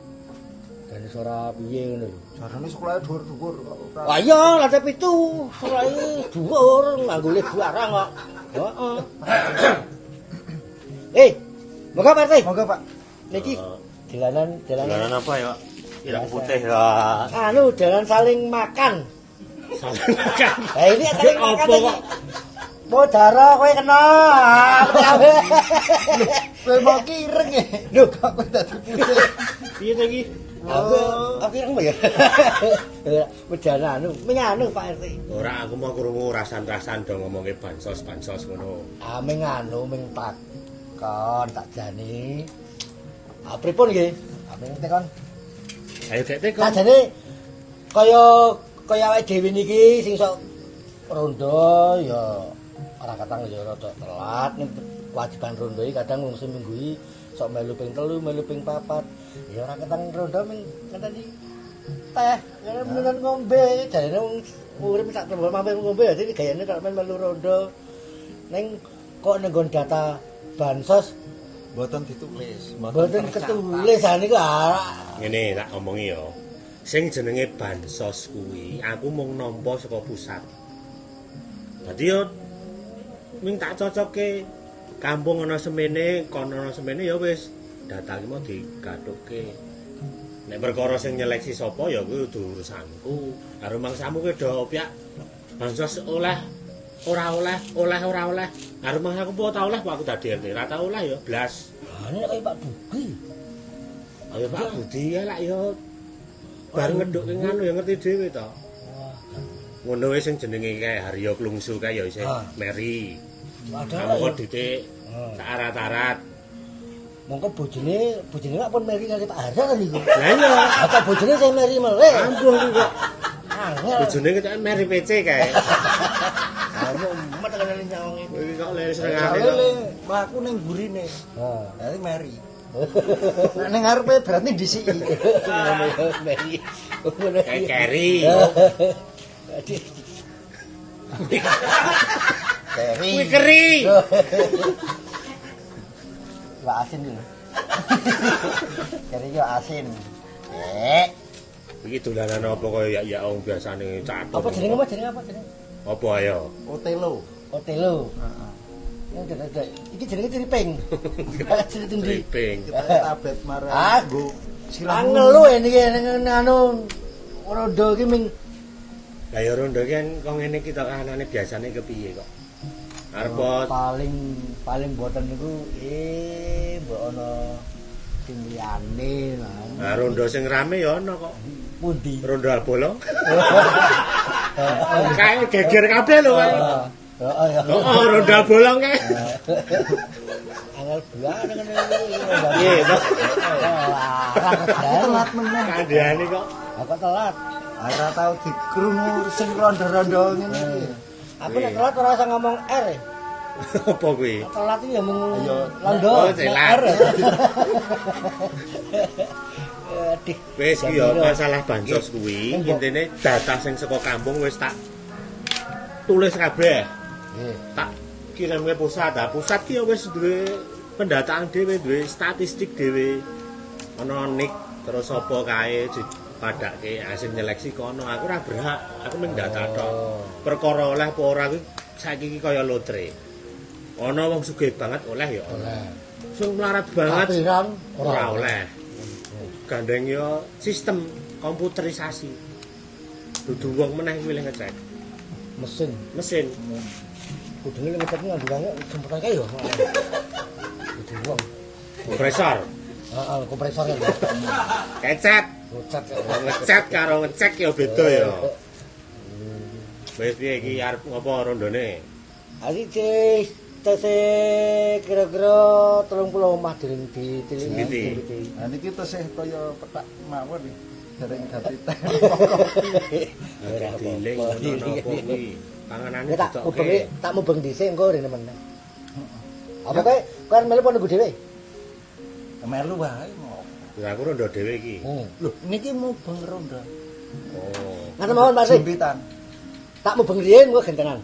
Dan 0.89 1.05
ora 1.21 1.53
piye 1.53 1.81
ngono 1.85 2.09
lho. 2.09 2.17
Jarane 2.41 2.65
sekolah 2.65 2.97
dhuwur-dhuwur 3.05 3.55
kok. 3.61 3.77
Lah 4.09 4.17
iya, 4.17 4.41
lantai 4.57 4.81
pitu, 4.81 5.45
selain 5.61 6.25
dhuwur 6.33 7.05
nganggo 7.05 7.29
le 7.29 7.41
barang 7.45 7.89
kok. 7.93 8.09
Heeh. 8.57 8.97
Eh, 11.09 11.33
moga 11.97 12.13
Pak 12.13 12.29
RT. 12.29 12.45
Monggo 12.45 12.69
Pak. 12.69 12.79
Niki 13.33 13.57
dolanan 14.13 14.61
Dolanan 14.69 15.09
apa 15.17 15.33
ya? 15.41 15.53
Irang 16.05 16.29
putih 16.29 16.69
ya. 16.69 17.25
anu 17.33 17.73
dalan 17.73 18.05
saling 18.05 18.45
makan. 18.53 19.09
Saling 19.73 20.05
makan. 20.21 20.53
Lah 20.69 20.85
ini 20.93 21.05
saling 21.17 21.37
makan 21.41 21.65
iki. 21.65 21.93
Mau 22.93 23.05
dara 23.09 23.57
kowe 23.57 23.69
kena. 23.73 24.01
Kowe 26.65 26.77
mau 26.85 27.01
kireng 27.05 27.49
ya. 27.53 27.63
Lho, 27.89 28.03
Kok 28.05 28.29
kowe 28.37 28.45
dadi 28.53 28.73
putih. 28.85 29.17
Piye 29.81 29.93
to 29.97 30.03
iki? 30.05 30.21
Aku 30.65 30.97
aku 31.39 31.53
ireng 31.55 31.75
ya. 31.79 31.95
Wedana 33.51 33.87
anu, 33.99 34.09
menyanu 34.27 34.67
Pak 34.73 34.99
RT. 34.99 35.03
Ora 35.31 35.63
aku 35.63 35.73
mau 35.79 35.95
krungu 35.95 36.35
rasan-rasan 36.35 37.07
do 37.07 37.15
ngomongke 37.15 37.55
bansos-bansos 37.57 38.47
ngono. 38.49 38.83
Ah 38.99 39.23
ming 39.23 39.39
anu 39.39 39.87
ming 39.87 40.03
takon 40.11 41.47
tak 41.55 41.67
jani. 41.71 42.43
Ah 43.47 43.55
pripun 43.55 43.91
nggih? 43.91 44.11
Ah 44.51 44.55
ming 44.59 44.73
tekon. 44.83 45.03
Ayo 46.11 46.21
dek 46.27 46.39
teko. 46.43 46.59
Tak 46.59 46.71
jane 46.81 46.97
kaya 47.89 48.23
kaya 48.85 49.05
awake 49.09 49.25
dhewe 49.25 49.49
niki 49.49 50.01
sing 50.05 50.17
sok 50.17 50.37
rondo 51.09 51.97
ya 52.05 52.45
ora 53.01 53.13
kadang 53.17 53.47
ya 53.49 53.65
rada 53.65 53.89
telat 53.97 54.51
ning 54.61 54.69
kewajiban 55.09 55.53
rondo 55.57 55.81
iki 55.81 55.97
kadang 55.97 56.21
wong 56.21 56.37
seminggu 56.37 56.73
iki 56.77 56.93
sok 57.39 57.55
melu 57.55 57.71
ping 57.79 57.95
telu, 57.95 58.19
melu 58.19 58.43
ping 58.43 58.59
papat. 58.67 59.07
Ya 59.55 59.63
ora 59.63 59.79
kadang 59.79 60.11
rondo 60.11 60.39
ming 60.43 60.67
ngenteni 60.91 61.23
teh, 62.11 62.37
ya 62.67 62.71
menen 62.83 63.17
ngombe, 63.23 63.87
jarene 63.87 64.19
wong 64.19 64.35
urip 64.83 65.07
sak 65.15 65.31
tembe 65.31 65.47
mampir 65.47 65.79
ngombe 65.79 66.03
ya 66.03 66.13
jadi 66.19 66.35
gayane 66.35 66.63
tok 66.67 66.83
men 66.83 66.99
melu 66.99 67.15
rondo. 67.15 67.71
Ning 68.51 68.75
kok 69.23 69.39
nenggon 69.39 69.71
data 69.71 70.19
bansos 70.59 71.15
Mboten 71.69 72.01
ditulis, 72.01 72.73
mboten 72.81 73.29
ketulis 73.29 74.01
ane 74.01 74.25
ku 74.25 74.33
arek 74.33 75.21
Ngene 75.21 75.53
tak 75.53 75.69
omongi 75.77 76.09
ya. 76.09 76.25
Sing 76.81 77.13
jenenge 77.13 77.45
bansos 77.53 78.33
kuwi 78.33 78.81
aku 78.81 79.07
mung 79.13 79.37
nampa 79.37 79.77
saka 79.77 80.01
pusat. 80.01 80.41
Dadi 81.85 82.09
yo 82.09 82.25
ming 83.45 83.61
tak 83.61 83.77
cocoke 83.77 84.43
kampung 84.99 85.47
ana 85.47 85.55
semene, 85.55 86.27
kono 86.27 86.59
ana 86.59 86.71
semene 86.75 87.07
ya 87.07 87.15
wis 87.15 87.49
data 87.87 88.19
iki 88.19 88.27
mau 88.27 88.39
digathuke. 88.43 89.43
Nek 90.49 90.57
perkara 90.61 90.97
sing 90.97 91.17
nyeleksi 91.17 91.53
sapa 91.55 91.87
ya 91.89 92.03
kuwi 92.03 92.27
urusanku. 92.29 93.33
Karo 93.63 93.75
mangsamu 93.79 94.19
kuwi 94.21 94.35
do 94.35 94.67
opyak 94.67 94.89
bansos 95.57 96.03
oleh 96.05 96.37
ora 97.07 97.31
oleh, 97.31 97.57
oleh 97.79 97.99
ora 98.03 98.21
oleh. 98.27 98.47
Karo 98.83 98.97
mangsaku 98.99 99.31
apa 99.39 99.43
ta 99.55 99.61
oleh 99.65 99.79
kok 99.81 99.93
aku 99.93 100.03
dadi 100.05 100.27
RT. 100.35 100.45
Ora 100.51 100.65
tau 100.67 100.89
oleh 100.89 101.01
ya 101.15 101.17
blas. 101.21 101.73
Ane 102.05 102.25
kaya 102.25 102.41
Pak 102.41 102.55
Dugi. 102.59 103.05
Ayo 104.29 104.45
Pak 104.49 104.65
Budi 104.77 105.03
ya 105.17 105.21
lak 105.25 105.39
ya 105.41 105.57
bar 106.69 106.89
ngeduk 106.93 107.25
ning 107.25 107.41
anu 107.45 107.61
ya 107.65 107.73
ngerti 107.73 107.93
dhewe 107.97 108.27
to. 108.29 108.47
Ngono 109.85 110.11
wis 110.13 110.25
sing 110.27 110.35
jenenge 110.37 110.77
kae 110.81 110.97
Haryo 111.01 111.33
Klungsu 111.37 111.77
kae 111.77 111.97
ya 111.97 112.03
isih 112.09 112.25
Ah. 112.25 112.45
Meri. 112.57 113.28
Padahal 113.69 114.05
Kamu 114.09 114.23
kok 114.23 114.33
ditik 114.35 114.79
Ah. 115.09 115.33
sak 115.33 115.47
arat-arat. 115.47 116.17
mongko 117.25 117.53
bojone 117.53 117.97
bojone 118.29 118.57
kok 118.57 118.71
pun 118.71 118.83
meri 118.83 119.05
kali 119.05 119.21
Pak 119.23 119.37
Harja 119.39 119.63
kan 119.63 119.77
iku. 119.77 120.01
Lah 120.01 120.29
iya, 120.31 120.49
Atau 120.81 120.99
bojone 121.05 121.33
sing 121.35 121.51
meri 121.53 121.77
meleh. 121.77 122.13
ampuh 122.19 122.53
iki 122.55 122.69
kok. 122.71 122.89
Bojone 124.01 124.29
ketok 124.33 124.53
Meri 124.59 124.85
PC 124.85 125.09
kae. 125.21 125.49
Aku 126.79 127.05
emet 127.05 127.51
kan 127.51 127.67
nyawang 127.85 128.15
iki. 128.19 128.33
Iki 128.33 128.53
kok 128.55 128.69
lere 128.73 128.91
Soalnya 128.91 129.29
senengane 129.29 129.49
le, 129.51 129.69
kok. 130.01 130.17
aku 130.19 130.37
ning 130.41 130.55
gurine. 130.63 131.05
Ha. 131.37 131.49
Dadi 131.75 131.97
meri. 131.99 132.33
Nek 133.55 133.67
ning 133.67 133.81
ngarepe 133.83 134.13
berarti 134.21 134.49
disiki. 134.55 134.89
Meri. 136.23 136.53
Kayak 137.39 137.45
ya. 137.45 137.67
keri. 137.67 138.11
Jadi 139.49 139.75
Keri. 142.79 143.11
Kuwi 143.11 143.25
keri. 143.27 143.67
Wah 146.65 146.83
asin 146.83 146.99
dulu. 147.03 147.21
Kari 149.11 149.27
yo 149.35 149.43
asin. 149.43 149.85
Eh, 150.53 151.07
Iki 151.79 152.03
dolanan 152.03 152.43
apa 152.43 152.67
kaya 152.67 152.99
ya 152.99 153.01
ya 153.07 153.19
wong 153.23 153.39
biasane 153.39 154.03
catur. 154.03 154.43
apa 154.43 154.51
jenenge 154.51 154.75
apa 154.75 154.83
jenenge 154.91 155.09
apa 155.15 155.21
jenenge? 155.23 155.47
Apa 155.87 156.07
ayo? 156.19 156.51
Otelo. 156.67 157.23
Otelo. 157.55 158.11
Heeh. 158.19 158.51
Yang 159.15 159.23
dede. 159.31 159.63
Iki 159.95 160.03
jenenge 160.03 160.27
ndi? 160.27 160.35
Triping. 160.43 160.69
Kita 162.67 162.83
tablet 162.83 163.39
marah. 163.47 163.71
Ah. 163.71 164.03
Angel 164.69 165.33
lu 165.33 165.41
ning 165.49 166.29
anu 166.29 166.85
rondo 167.49 167.97
iki 167.97 168.05
ming 168.05 168.29
Lah 169.33 169.41
ya 169.41 169.57
rondo 169.57 169.81
kan 169.81 170.05
kok 170.21 170.33
ngene 170.37 170.57
iki 170.61 170.69
to 170.73 170.83
kanane 170.85 171.25
biasane 171.25 171.73
kepiye 171.73 172.13
kok? 172.17 172.27
Arep 173.09 173.65
paling 173.65 174.37
paling 174.61 174.93
boten 174.93 175.25
niku 175.25 175.65
eh 175.81 176.77
mbok 176.85 177.09
ana 177.09 177.57
sing 178.29 178.37
liyane 178.45 179.41
lah. 179.41 179.65
Nah, 179.81 179.97
rondo 179.97 180.29
sing 180.29 180.45
rame 180.45 180.77
ya 180.77 181.01
ana 181.01 181.17
kok. 181.17 181.33
Pundi? 181.81 182.21
Rondo 182.21 182.53
Abolong. 182.53 183.01
Kae 185.19 185.41
geger 185.49 185.85
kabeh 185.89 186.17
lho 186.21 186.37
kae. 186.37 186.53
Heeh 187.17 187.47
ya. 187.49 187.61
Oh, 187.65 188.05
rondo 188.05 188.33
Abolong 188.45 188.77
kae. 188.77 188.97
Angel 190.77 191.01
bulan 191.09 191.49
ngene 191.49 191.73
Iya, 192.61 192.73
toh. 192.85 193.01
Telat 194.77 195.29
meneh. 195.33 195.63
Kandhane 195.65 196.23
kok. 196.29 196.45
Aku 196.85 196.95
telat. 197.01 197.35
ora 197.79 198.11
tau 198.11 198.35
dikrungu 198.43 199.31
sing 199.33 199.49
rondo-rondo 199.57 200.37
ngene 200.37 200.61
iki. 200.77 201.08
Aku 201.39 201.55
nek 201.55 201.71
telat 201.71 201.95
ora 201.95 202.09
usah 202.19 202.27
ngomong 202.27 202.55
R. 202.67 202.87
Apa 203.91 204.07
kuwi? 204.15 204.43
Telat 204.43 204.79
iki 204.83 204.95
ya 204.95 205.01
mung 205.03 205.19
londo. 205.19 206.11
Oh, 206.11 206.27
telat. 206.35 206.79
R. 206.79 206.81
Aduh. 209.89 210.37
Wis 210.59 210.79
iki 210.83 210.99
ya 210.99 211.15
masalah 211.15 211.63
bansos 211.63 212.11
kuwi 212.11 212.59
intine 212.59 213.07
data 213.23 213.55
sing 213.63 213.79
saka 213.79 213.97
kampung 214.03 214.43
wis 214.43 214.59
tak 214.59 214.75
tulis 216.03 216.35
kabeh. 216.35 216.83
Nggih. 217.39 217.55
Tak 217.71 217.89
kirim 218.35 218.67
ke 218.67 218.75
pusat. 218.75 219.15
Nah, 219.15 219.31
pusat 219.31 219.63
ki 219.63 219.79
wis 219.87 220.11
duwe 220.11 220.43
pendataan 220.99 221.47
dhewe, 221.51 221.79
duwe 221.79 222.03
statistik 222.03 222.75
dhewe. 222.75 223.23
Ana 223.99 224.27
nik 224.27 224.51
terus 224.83 225.11
apa 225.11 225.43
kae 225.47 225.87
padake 226.39 227.03
asing 227.03 227.35
nyeleksi 227.35 227.75
kono. 227.75 228.07
Aku 228.07 228.23
ora 228.25 228.39
berhak. 228.41 228.79
Aku 229.05 229.15
mung 229.19 229.35
data 229.35 229.67
tok. 229.75 229.91
Perkara 230.47 230.89
oleh 230.95 231.11
apa 231.11 231.21
ora 231.21 231.51
kuwi 231.51 231.59
saiki 231.99 232.25
iki 232.33 232.39
kaya 232.39 232.63
lotre. 232.63 233.11
Ana 233.99 234.31
wong 234.31 234.41
sugih 234.47 234.71
banget 234.73 235.03
oleh 235.11 235.27
ya 235.37 235.43
oleh. 235.51 235.83
Sing 236.39 236.55
melarat 236.55 236.87
banget 236.95 237.27
ora 237.99 238.23
oleh. 238.33 238.63
Gandeng 239.67 240.07
yo 240.07 240.47
sistem 240.63 241.03
komputerisasi. 241.43 242.31
Dudu 243.45 243.75
wong 243.75 243.99
meneh 243.99 244.15
kuwi 244.23 244.39
le 244.39 244.47
ngecek 244.47 244.73
mesin. 245.59 245.91
mesin. 246.15 246.47
Kudune 247.59 247.99
ngecek 247.99 248.23
nganggo 248.23 248.47
kanggo 248.47 248.71
semprotan 248.87 249.19
kae 249.19 249.35
yo. 249.35 249.45
Kudu 251.03 251.15
wong. 251.27 251.41
Kompresor, 251.99 252.57
Heeh, 253.11 253.39
kompresornya. 253.45 253.95
kecet, 255.03 255.45
Ngecek. 255.69 256.03
ngecet 256.17 256.85
karo 256.89 257.15
ngecek 257.21 257.53
ya 257.61 257.69
beda 257.69 258.05
ya. 258.09 258.29
Wis 260.17 260.33
piye 260.35 260.53
iki 260.57 260.81
arep 260.81 261.05
ngopo 261.05 261.45
rondone? 261.45 262.01
Ari 262.65 262.89
tes 262.89 263.53
tese 263.85 264.17
kira-kira 265.05 265.55
30 266.09 266.33
omah 266.57 266.73
dereng. 266.81 267.05
Dimbiti. 267.13 268.49
Nah 268.57 268.65
niki 268.65 268.89
tesih 268.91 269.23
kaya 269.37 269.77
petak 269.77 270.05
mawon 270.25 270.59
iki. 270.65 270.73
Dereng 271.21 271.43
dadi 271.53 271.75
teh. 271.85 271.97
Agak 273.69 273.93
diling 274.01 274.37
ngono 274.41 274.91
kuwi. 275.05 275.53
Panganane 275.85 276.33
tak 276.37 276.51
mubengi 276.65 276.97
tak 277.21 277.31
mubeng 277.37 277.59
dhisik 277.61 277.93
engko 277.93 278.09
rene 278.09 278.29
meneh. 278.29 278.57
Apa 279.85 280.01
kae 280.01 280.17
kan 280.49 280.65
melu 280.65 280.81
pon 280.81 280.97
nunggu 280.97 281.09
dhewe? 281.09 281.29
Melu 282.65 282.95
wae 282.97 283.29
aku 284.05 284.21
rondo 284.27 284.45
dhewe 284.47 284.73
iki. 284.79 284.95
Hmm. 285.03 285.25
Lho 285.39 285.49
niki 285.67 285.89
mau 285.91 286.15
bang 286.23 286.39
ronda. 286.47 286.79
Oh. 287.55 288.05
Ngaten 288.17 288.33
mawon 288.35 288.53
Pak 288.55 288.65
Sih. 288.67 288.77
Jempitan. 288.79 289.17
Tak 289.99 290.13
mubeng 290.15 290.39
riyen 290.39 290.71
kok 290.71 290.85
gentenan. 290.87 291.19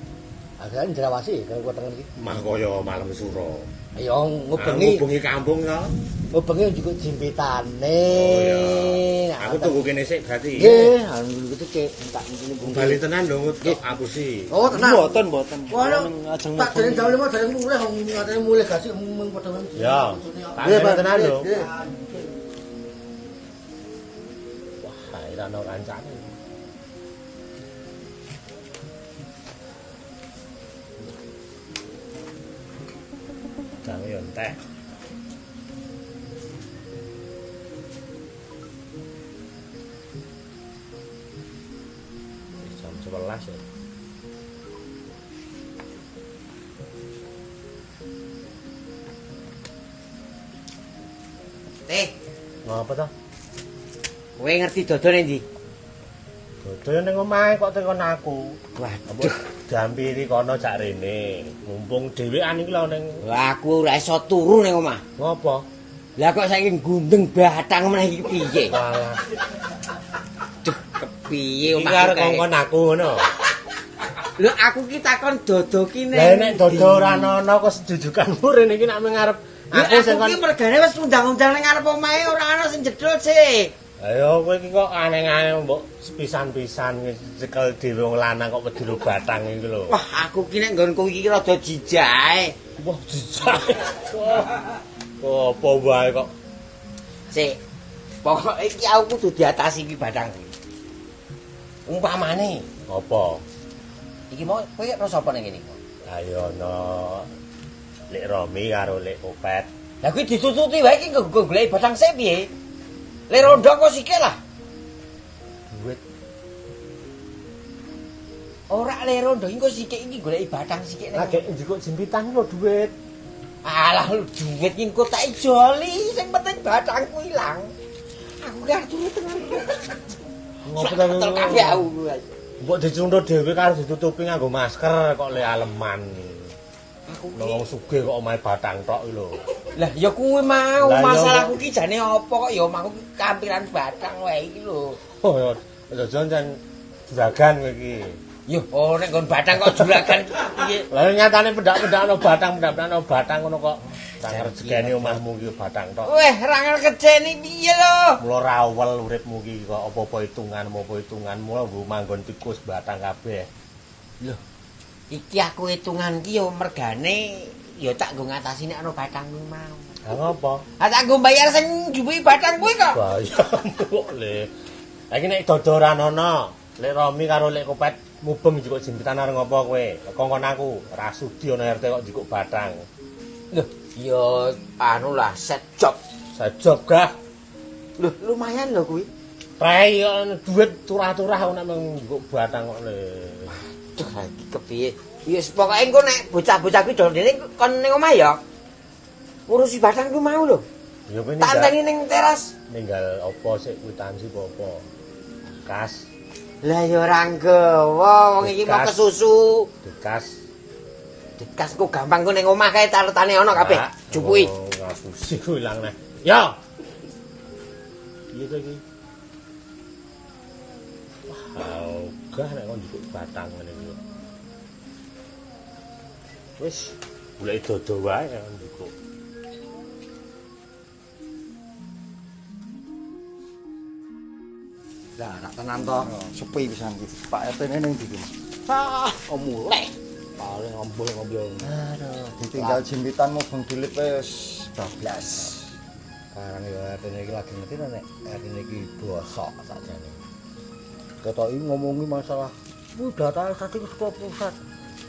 Akhirnya 0.55 0.87
njrawasi 0.91 1.43
kalau 1.47 1.61
kuwatangan 1.67 1.91
iki. 1.95 2.03
Mah 2.23 2.37
kaya 2.39 2.71
malam 2.83 3.07
suro. 3.11 3.59
Ayo 3.95 4.11
Ah, 4.11 4.27
ngubengi, 4.27 4.99
Ngubengi 4.99 5.19
kampung 5.23 5.63
ya. 5.63 5.79
ngubengi 6.35 6.67
juga 6.75 6.91
jimpitane. 6.99 8.03
Oh 8.03 8.39
ya. 8.43 8.59
Nah, 9.31 9.47
Aku 9.47 9.55
tunggu 9.55 9.79
kene 9.87 10.03
sik 10.03 10.19
berarti. 10.27 10.59
Nggih, 10.59 10.99
anu 11.07 11.31
gitu 11.55 11.65
cek 11.71 11.89
tak 12.11 12.23
ngene 12.27 12.75
Bali 12.75 12.95
tenan 12.99 13.23
lho 13.23 13.35
ngut 13.39 13.55
apusi. 13.79 14.51
Oh, 14.51 14.67
tenang. 14.67 14.99
Mboten 14.99 15.25
mboten. 15.31 15.59
Wah, 15.71 15.87
tak 16.59 16.69
dereng 16.75 16.91
jam 16.91 17.07
5 17.07 17.31
dereng 17.31 17.51
mulih 17.55 17.77
wong 17.79 17.93
ngatene 18.03 18.39
mulih 18.43 18.65
gaji 18.67 18.87
mung 18.99 19.31
padha. 19.31 19.59
Ya. 19.79 20.11
Tak 20.59 20.95
tenan 20.99 21.15
lho. 21.23 21.37
Nggih. 25.45 25.61
Wah, 25.61 25.61
ira 25.61 25.61
ono 25.61 25.61
kancane. 25.61 26.13
Jangan 33.85 34.09
yo 34.09 34.17
entek. 34.17 34.57
Jam 42.81 42.93
11 43.05 43.45
ya. 43.45 43.57
Teh, 51.85 52.09
Ngapa 52.65 52.93
to? 52.97 53.24
Kowe 54.37 54.51
ngerti 54.51 54.81
dodone 54.89 55.19
ndi? 55.23 55.39
Dodo 56.65 56.97
ning 57.05 57.15
omahe 57.15 57.61
kok 57.61 57.71
tekan 57.77 58.01
aku. 58.01 58.51
Waduh, 58.81 59.33
dampiri 59.69 60.25
kono 60.25 60.57
jak 60.57 60.81
rene. 60.81 61.45
Mumpung 61.65 62.09
dhewean 62.17 62.57
iki 62.57 62.71
lho 62.73 62.83
ning 62.89 63.03
Lah 63.29 63.53
aku 63.53 63.85
ora 63.85 63.93
iso 64.01 64.17
turu 64.25 64.65
ning 64.65 64.73
omah. 64.73 64.97
ngopo? 65.21 65.61
Lah 66.17 66.29
kok 66.33 66.49
saiki 66.49 66.81
gundeng 66.81 67.29
batang 67.29 67.93
meneh 67.93 68.09
iki 68.09 68.19
piye? 68.25 68.63
Walah, 68.73 69.13
Cuk 70.65 70.77
kepiye 70.99 71.77
iki 71.77 71.85
omahku 71.85 71.95
arep 72.01 72.15
kae? 72.17 72.21
ngongkon 72.25 72.53
aku 72.57 72.79
ngono. 72.91 73.11
Lho 74.41 74.51
aku 74.51 74.79
ki 74.89 74.99
takon 75.05 75.35
dodo 75.45 75.81
ki 75.85 76.01
ning. 76.09 76.17
Lah 76.17 76.33
nek 76.33 76.51
dodo 76.57 76.87
ora 76.97 77.13
ana 77.15 77.55
kok 77.61 77.71
sejujukanmu 77.77 78.47
rene 78.51 78.73
iki 78.75 78.89
nek 78.89 78.99
ngarep 78.99 79.37
Aku 79.65 79.97
sing 80.01 80.17
kon 80.21 80.29
mergane 80.41 80.77
wis 80.81 80.97
undang-undang 80.97 81.51
ning 81.53 81.63
ngarep 81.65 81.85
omahe 81.85 82.21
ora 82.25 82.43
ana 82.57 82.65
sing 82.73 82.81
jedul 82.81 83.13
sih. 83.21 83.69
Ayo 84.05 84.45
kowe 84.45 84.53
iki 84.53 84.69
kok 84.69 84.85
aneh-aneh 84.93 85.65
mbok 85.65 85.81
pisan-pisan 86.13 87.09
cekel 87.41 87.73
dhewe 87.81 88.05
wong 88.05 88.21
lanang 88.21 88.53
kok 88.53 88.61
wedhuru 88.69 89.01
batang 89.01 89.41
iki 89.49 89.65
lho. 89.65 89.89
Wah, 89.89 90.29
aku 90.29 90.45
ki 90.45 90.61
nek 90.61 90.77
nggonku 90.77 91.09
iki 91.09 91.25
rada 91.25 91.57
jijae. 91.57 92.53
Wah, 92.85 92.99
jijak. 93.09 93.65
Wah, 95.25 95.49
apa 95.49 95.69
wae 95.81 96.09
kok. 96.13 96.27
Sik. 97.33 97.57
Pokoke 98.21 98.61
iki 98.69 98.85
aku 98.85 99.17
kudu 99.17 99.41
diatasi 99.41 99.89
iki 99.89 99.97
batang 99.97 100.29
kuwi. 100.29 100.49
Umpamane, 101.89 102.61
Apa? 102.85 103.41
iki 104.29 104.45
mau 104.45 104.61
kowe 104.77 104.85
karo 104.85 105.09
sapa 105.09 105.33
ning 105.33 105.49
kene? 105.49 105.65
Ayo 106.13 106.53
ana 106.53 106.73
Lek 108.13 108.29
Romi 108.29 108.69
karo 108.69 109.01
Lek 109.01 109.17
Kopet. 109.17 109.65
Lah 110.05 110.13
kuwi 110.13 110.29
ditututi 110.29 110.85
wae 110.85 110.93
iki 111.01 111.09
nggo 111.09 111.25
golek 111.25 111.73
batang 111.73 111.97
sik 111.97 112.13
piye? 112.13 112.64
Le 113.25 113.37
rondo 113.41 113.71
kok 113.73 113.89
sikil 113.89 114.21
lah. 114.21 114.35
Duit 115.81 115.99
Ora 118.69 119.01
le 119.05 119.15
rondo 119.25 119.45
iki 119.49 119.57
kok 119.57 119.73
sikik 119.73 120.01
iki 120.05 120.17
golek 120.21 120.45
batang 120.49 120.81
sikik 120.85 121.09
ning. 121.09 121.17
lagi 121.17 121.41
njikuk 121.49 121.81
jempitan 121.81 122.33
lho 122.33 122.45
duit. 122.45 122.89
Alah 123.65 124.05
lu 124.13 124.25
duit 124.29 124.73
iki 124.77 124.85
engko 124.85 125.09
tak 125.09 125.25
ijoli, 125.25 126.13
sing 126.13 126.29
penting 126.29 126.57
batangku 126.61 127.17
ilang. 127.25 127.65
Aku 128.45 128.57
arep 128.69 128.85
turu 128.89 129.09
tenan. 129.09 129.37
Ngopo 130.69 130.93
ta 130.93 131.05
aku. 131.73 131.85
Mbok 132.61 132.77
dicunthuk 132.81 133.25
dhewe 133.25 133.51
karo 133.57 133.73
ditutupi 133.73 134.29
nganggo 134.29 134.49
masker 134.53 135.17
kok 135.17 135.29
le 135.33 135.41
aleman. 135.41 136.01
Aku 137.15 137.31
Lho 137.39 137.45
wong 137.47 137.63
sugih 137.63 138.03
kok 138.03 138.19
omahe 138.19 138.37
batang 138.43 138.83
tok 138.83 139.07
iki 139.07 139.15
lho. 139.15 139.27
Lah 139.79 139.91
ya 139.95 140.11
kuwi 140.11 140.43
mau 140.43 140.91
Lah, 140.91 140.99
ya, 140.99 141.05
masalahku 141.07 141.53
kok. 141.55 141.61
ki 141.63 141.69
jane 141.71 141.95
apa 141.95 142.27
kok 142.27 142.51
ya 142.51 142.61
omahku 142.67 142.89
kampiran 143.15 143.63
batang 143.71 144.15
wae 144.19 144.51
iki 144.51 144.59
lho. 144.67 144.91
Oh, 145.23 145.55
aja 145.95 146.05
jan 146.11 146.45
juragan 147.07 147.53
kowe 147.63 147.71
iki. 147.71 147.95
Yo, 148.45 148.61
oh 148.69 148.93
nek 148.99 149.09
nggon 149.09 149.25
batang 149.25 149.57
kok 149.57 149.73
juragan 149.73 150.21
piye? 150.67 150.85
Lah 150.93 151.09
nyatane 151.09 151.49
pendak-pendak 151.55 152.01
no 152.05 152.15
batang, 152.21 152.51
pendak-pendak 152.59 152.87
no 152.93 152.99
batang 153.01 153.39
ngono 153.41 153.57
kok. 153.57 153.77
Tak 154.21 154.31
rezekine 154.51 154.91
omahmu 154.93 155.39
iki 155.41 155.49
batang 155.55 155.87
tok. 155.97 156.13
Weh, 156.13 156.35
rangan 156.45 156.77
keceni 156.77 157.41
piye 157.41 157.73
lho? 157.73 158.21
Mula 158.21 158.39
rawel 158.43 159.01
uripmu 159.07 159.41
iki 159.41 159.65
kok 159.65 159.81
apa-apa 159.89 160.29
hitungan, 160.29 160.69
apa 160.69 160.93
hitungan 160.99 161.37
mula 161.41 161.65
nggo 161.65 161.81
manggon 161.89 162.21
tikus 162.21 162.61
batang 162.61 163.01
kabeh. 163.01 163.47
Iki 165.05 165.37
aku 165.37 165.69
hitungan 165.69 166.17
ki 166.25 166.41
yo 166.41 166.49
mergane 166.49 167.45
yo 167.77 167.93
tak 167.93 168.17
nggo 168.17 168.25
ngatasi 168.25 168.65
nek 168.65 168.81
ana 168.81 168.89
batang 168.89 169.29
kuwi 169.29 169.45
mau. 169.45 169.77
Lah 170.01 170.13
ngopo? 170.17 170.53
Ah 170.81 170.89
tak 170.89 171.05
nggo 171.05 171.21
bayar 171.21 171.53
sing 171.53 171.93
njupuhi 171.93 172.25
batang 172.25 172.57
kuwi 172.57 172.73
kok. 172.73 172.97
Bayam 172.97 174.07
le. 174.21 174.49
Lah 175.13 175.15
iki 175.21 175.27
nek 175.29 175.45
dodo 175.45 175.77
ora 175.77 175.93
ana, 175.93 176.49
Lek 176.81 176.91
Romi 176.91 177.23
karo 177.29 177.53
Lek 177.53 177.69
Kopet 177.69 177.95
mubeng 178.25 178.57
njikuk 178.57 178.81
jempitan 178.81 179.21
arep 179.21 179.37
ngopo 179.37 179.69
kowe? 179.69 179.85
Kongkon 180.17 180.41
aku, 180.41 180.81
ora 180.89 181.13
sudi 181.13 181.53
ana 181.53 181.69
RT 181.77 181.83
kok 181.85 182.01
njikuk 182.01 182.25
batang. 182.25 182.73
Lho, 183.53 183.63
yo 184.01 184.49
anu 184.81 185.13
lah 185.13 185.37
set 185.37 185.61
job. 185.77 185.93
Sajob 186.33 186.81
gah. 186.89 187.13
Lho, 188.01 188.09
lumayan 188.25 188.73
lho 188.73 188.81
kuwi. 188.81 189.05
Rai 189.61 190.01
duit 190.41 190.83
turah-turah 190.89 191.53
nek 191.53 191.69
njikuk 191.69 192.25
batang 192.33 192.65
kok 192.73 192.81
le. 192.81 192.97
Duh, 193.95 194.09
iki 194.27 194.45
kepiye? 194.51 194.89
Wis 195.25 195.49
pokoke 195.55 195.81
engko 195.81 195.99
nek 196.05 196.29
bocah-bocah 196.29 196.81
kuwi 196.85 196.93
dol 196.93 197.09
dene 197.15 197.33
kon 197.57 197.71
ning 197.81 197.91
omah 197.95 198.13
ya. 198.13 198.31
Ngurusi 199.49 199.81
batang 199.81 200.13
kuwi 200.13 200.21
mau 200.21 200.43
lho. 200.45 200.59
Ya 201.09 201.21
ninggal, 201.21 201.45
anteni 201.49 201.79
ning 201.85 201.97
teras. 202.09 202.57
ninggal 202.73 203.21
apa 203.21 203.49
sik 203.61 203.77
kwitansi 203.81 204.25
apa. 204.33 204.69
Kas, 205.65 206.05
Lah 206.65 206.81
ya 206.85 206.97
ora 207.01 207.29
nggawa 207.29 208.41
wong 208.41 208.45
iki 208.49 208.63
mau 208.65 208.85
kesusu. 208.85 209.65
dikas. 209.85 210.45
Dikas 211.35 211.75
kok 211.75 211.89
gampang 211.91 212.21
ku 212.25 212.31
ning 212.33 212.45
omah 212.47 212.69
kae 212.73 212.89
catetane 212.89 213.37
ana 213.37 213.53
kabeh. 213.53 213.77
Pak. 213.77 213.91
Jupuhi. 214.13 214.45
Oh, 214.49 214.65
ngapusi 214.71 215.35
ku 215.41 215.57
ilang 215.59 215.81
neh. 215.83 215.93
Yo. 216.25 216.41
Piye 218.31 218.45
to 218.49 218.55
iki? 218.61 218.75
Wah, 221.27 221.41
ogah 221.85 222.49
nek 222.55 222.63
kon 222.65 222.77
njupuk 222.81 223.03
batang 223.13 223.49
ngene 223.57 223.71
iki. 223.73 223.74
Wis, 226.55 226.95
golek 227.35 227.67
dodo 227.67 227.99
wae 227.99 228.31
kon 228.31 228.53
njupuk. 228.55 228.93
Lah, 235.19 235.35
tak 235.43 235.51
tenan 235.59 235.79
to. 235.83 235.99
Sepi 236.31 236.71
pisan 236.71 236.95
iki. 236.95 237.07
Pak 237.27 237.41
RT 237.55 237.59
ning 237.71 237.91
ndi 237.91 238.05
iki? 238.07 238.19
Ah, 238.71 239.11
omuleh. 239.31 239.91
Paling 240.39 240.71
ngombol-ngombol. 240.75 241.55
Aduh, 241.63 242.27
ditinggal 242.39 242.79
jempitan 242.83 243.35
mubeng 243.35 243.63
dilit 243.67 243.91
wis 243.95 244.63
bablas. 244.75 245.27
Sekarang 246.31 246.63
ya 246.67 246.99
RT 246.99 247.03
iki 247.19 247.31
lagi 247.35 247.51
ngerti 247.51 247.75
to 247.79 247.85
nek 247.91 248.03
RT 248.31 248.43
iki 248.63 248.79
bosok 249.03 249.51
sakjane. 249.63 250.09
Ketoki 251.19 251.57
ngomongi 251.63 252.07
masalah 252.07 252.51
"Wih, 252.95 253.11
data 253.11 253.51
tadi 253.51 253.79
ke 253.83 253.87
sekolah 253.91 254.13
pusat 254.15 254.53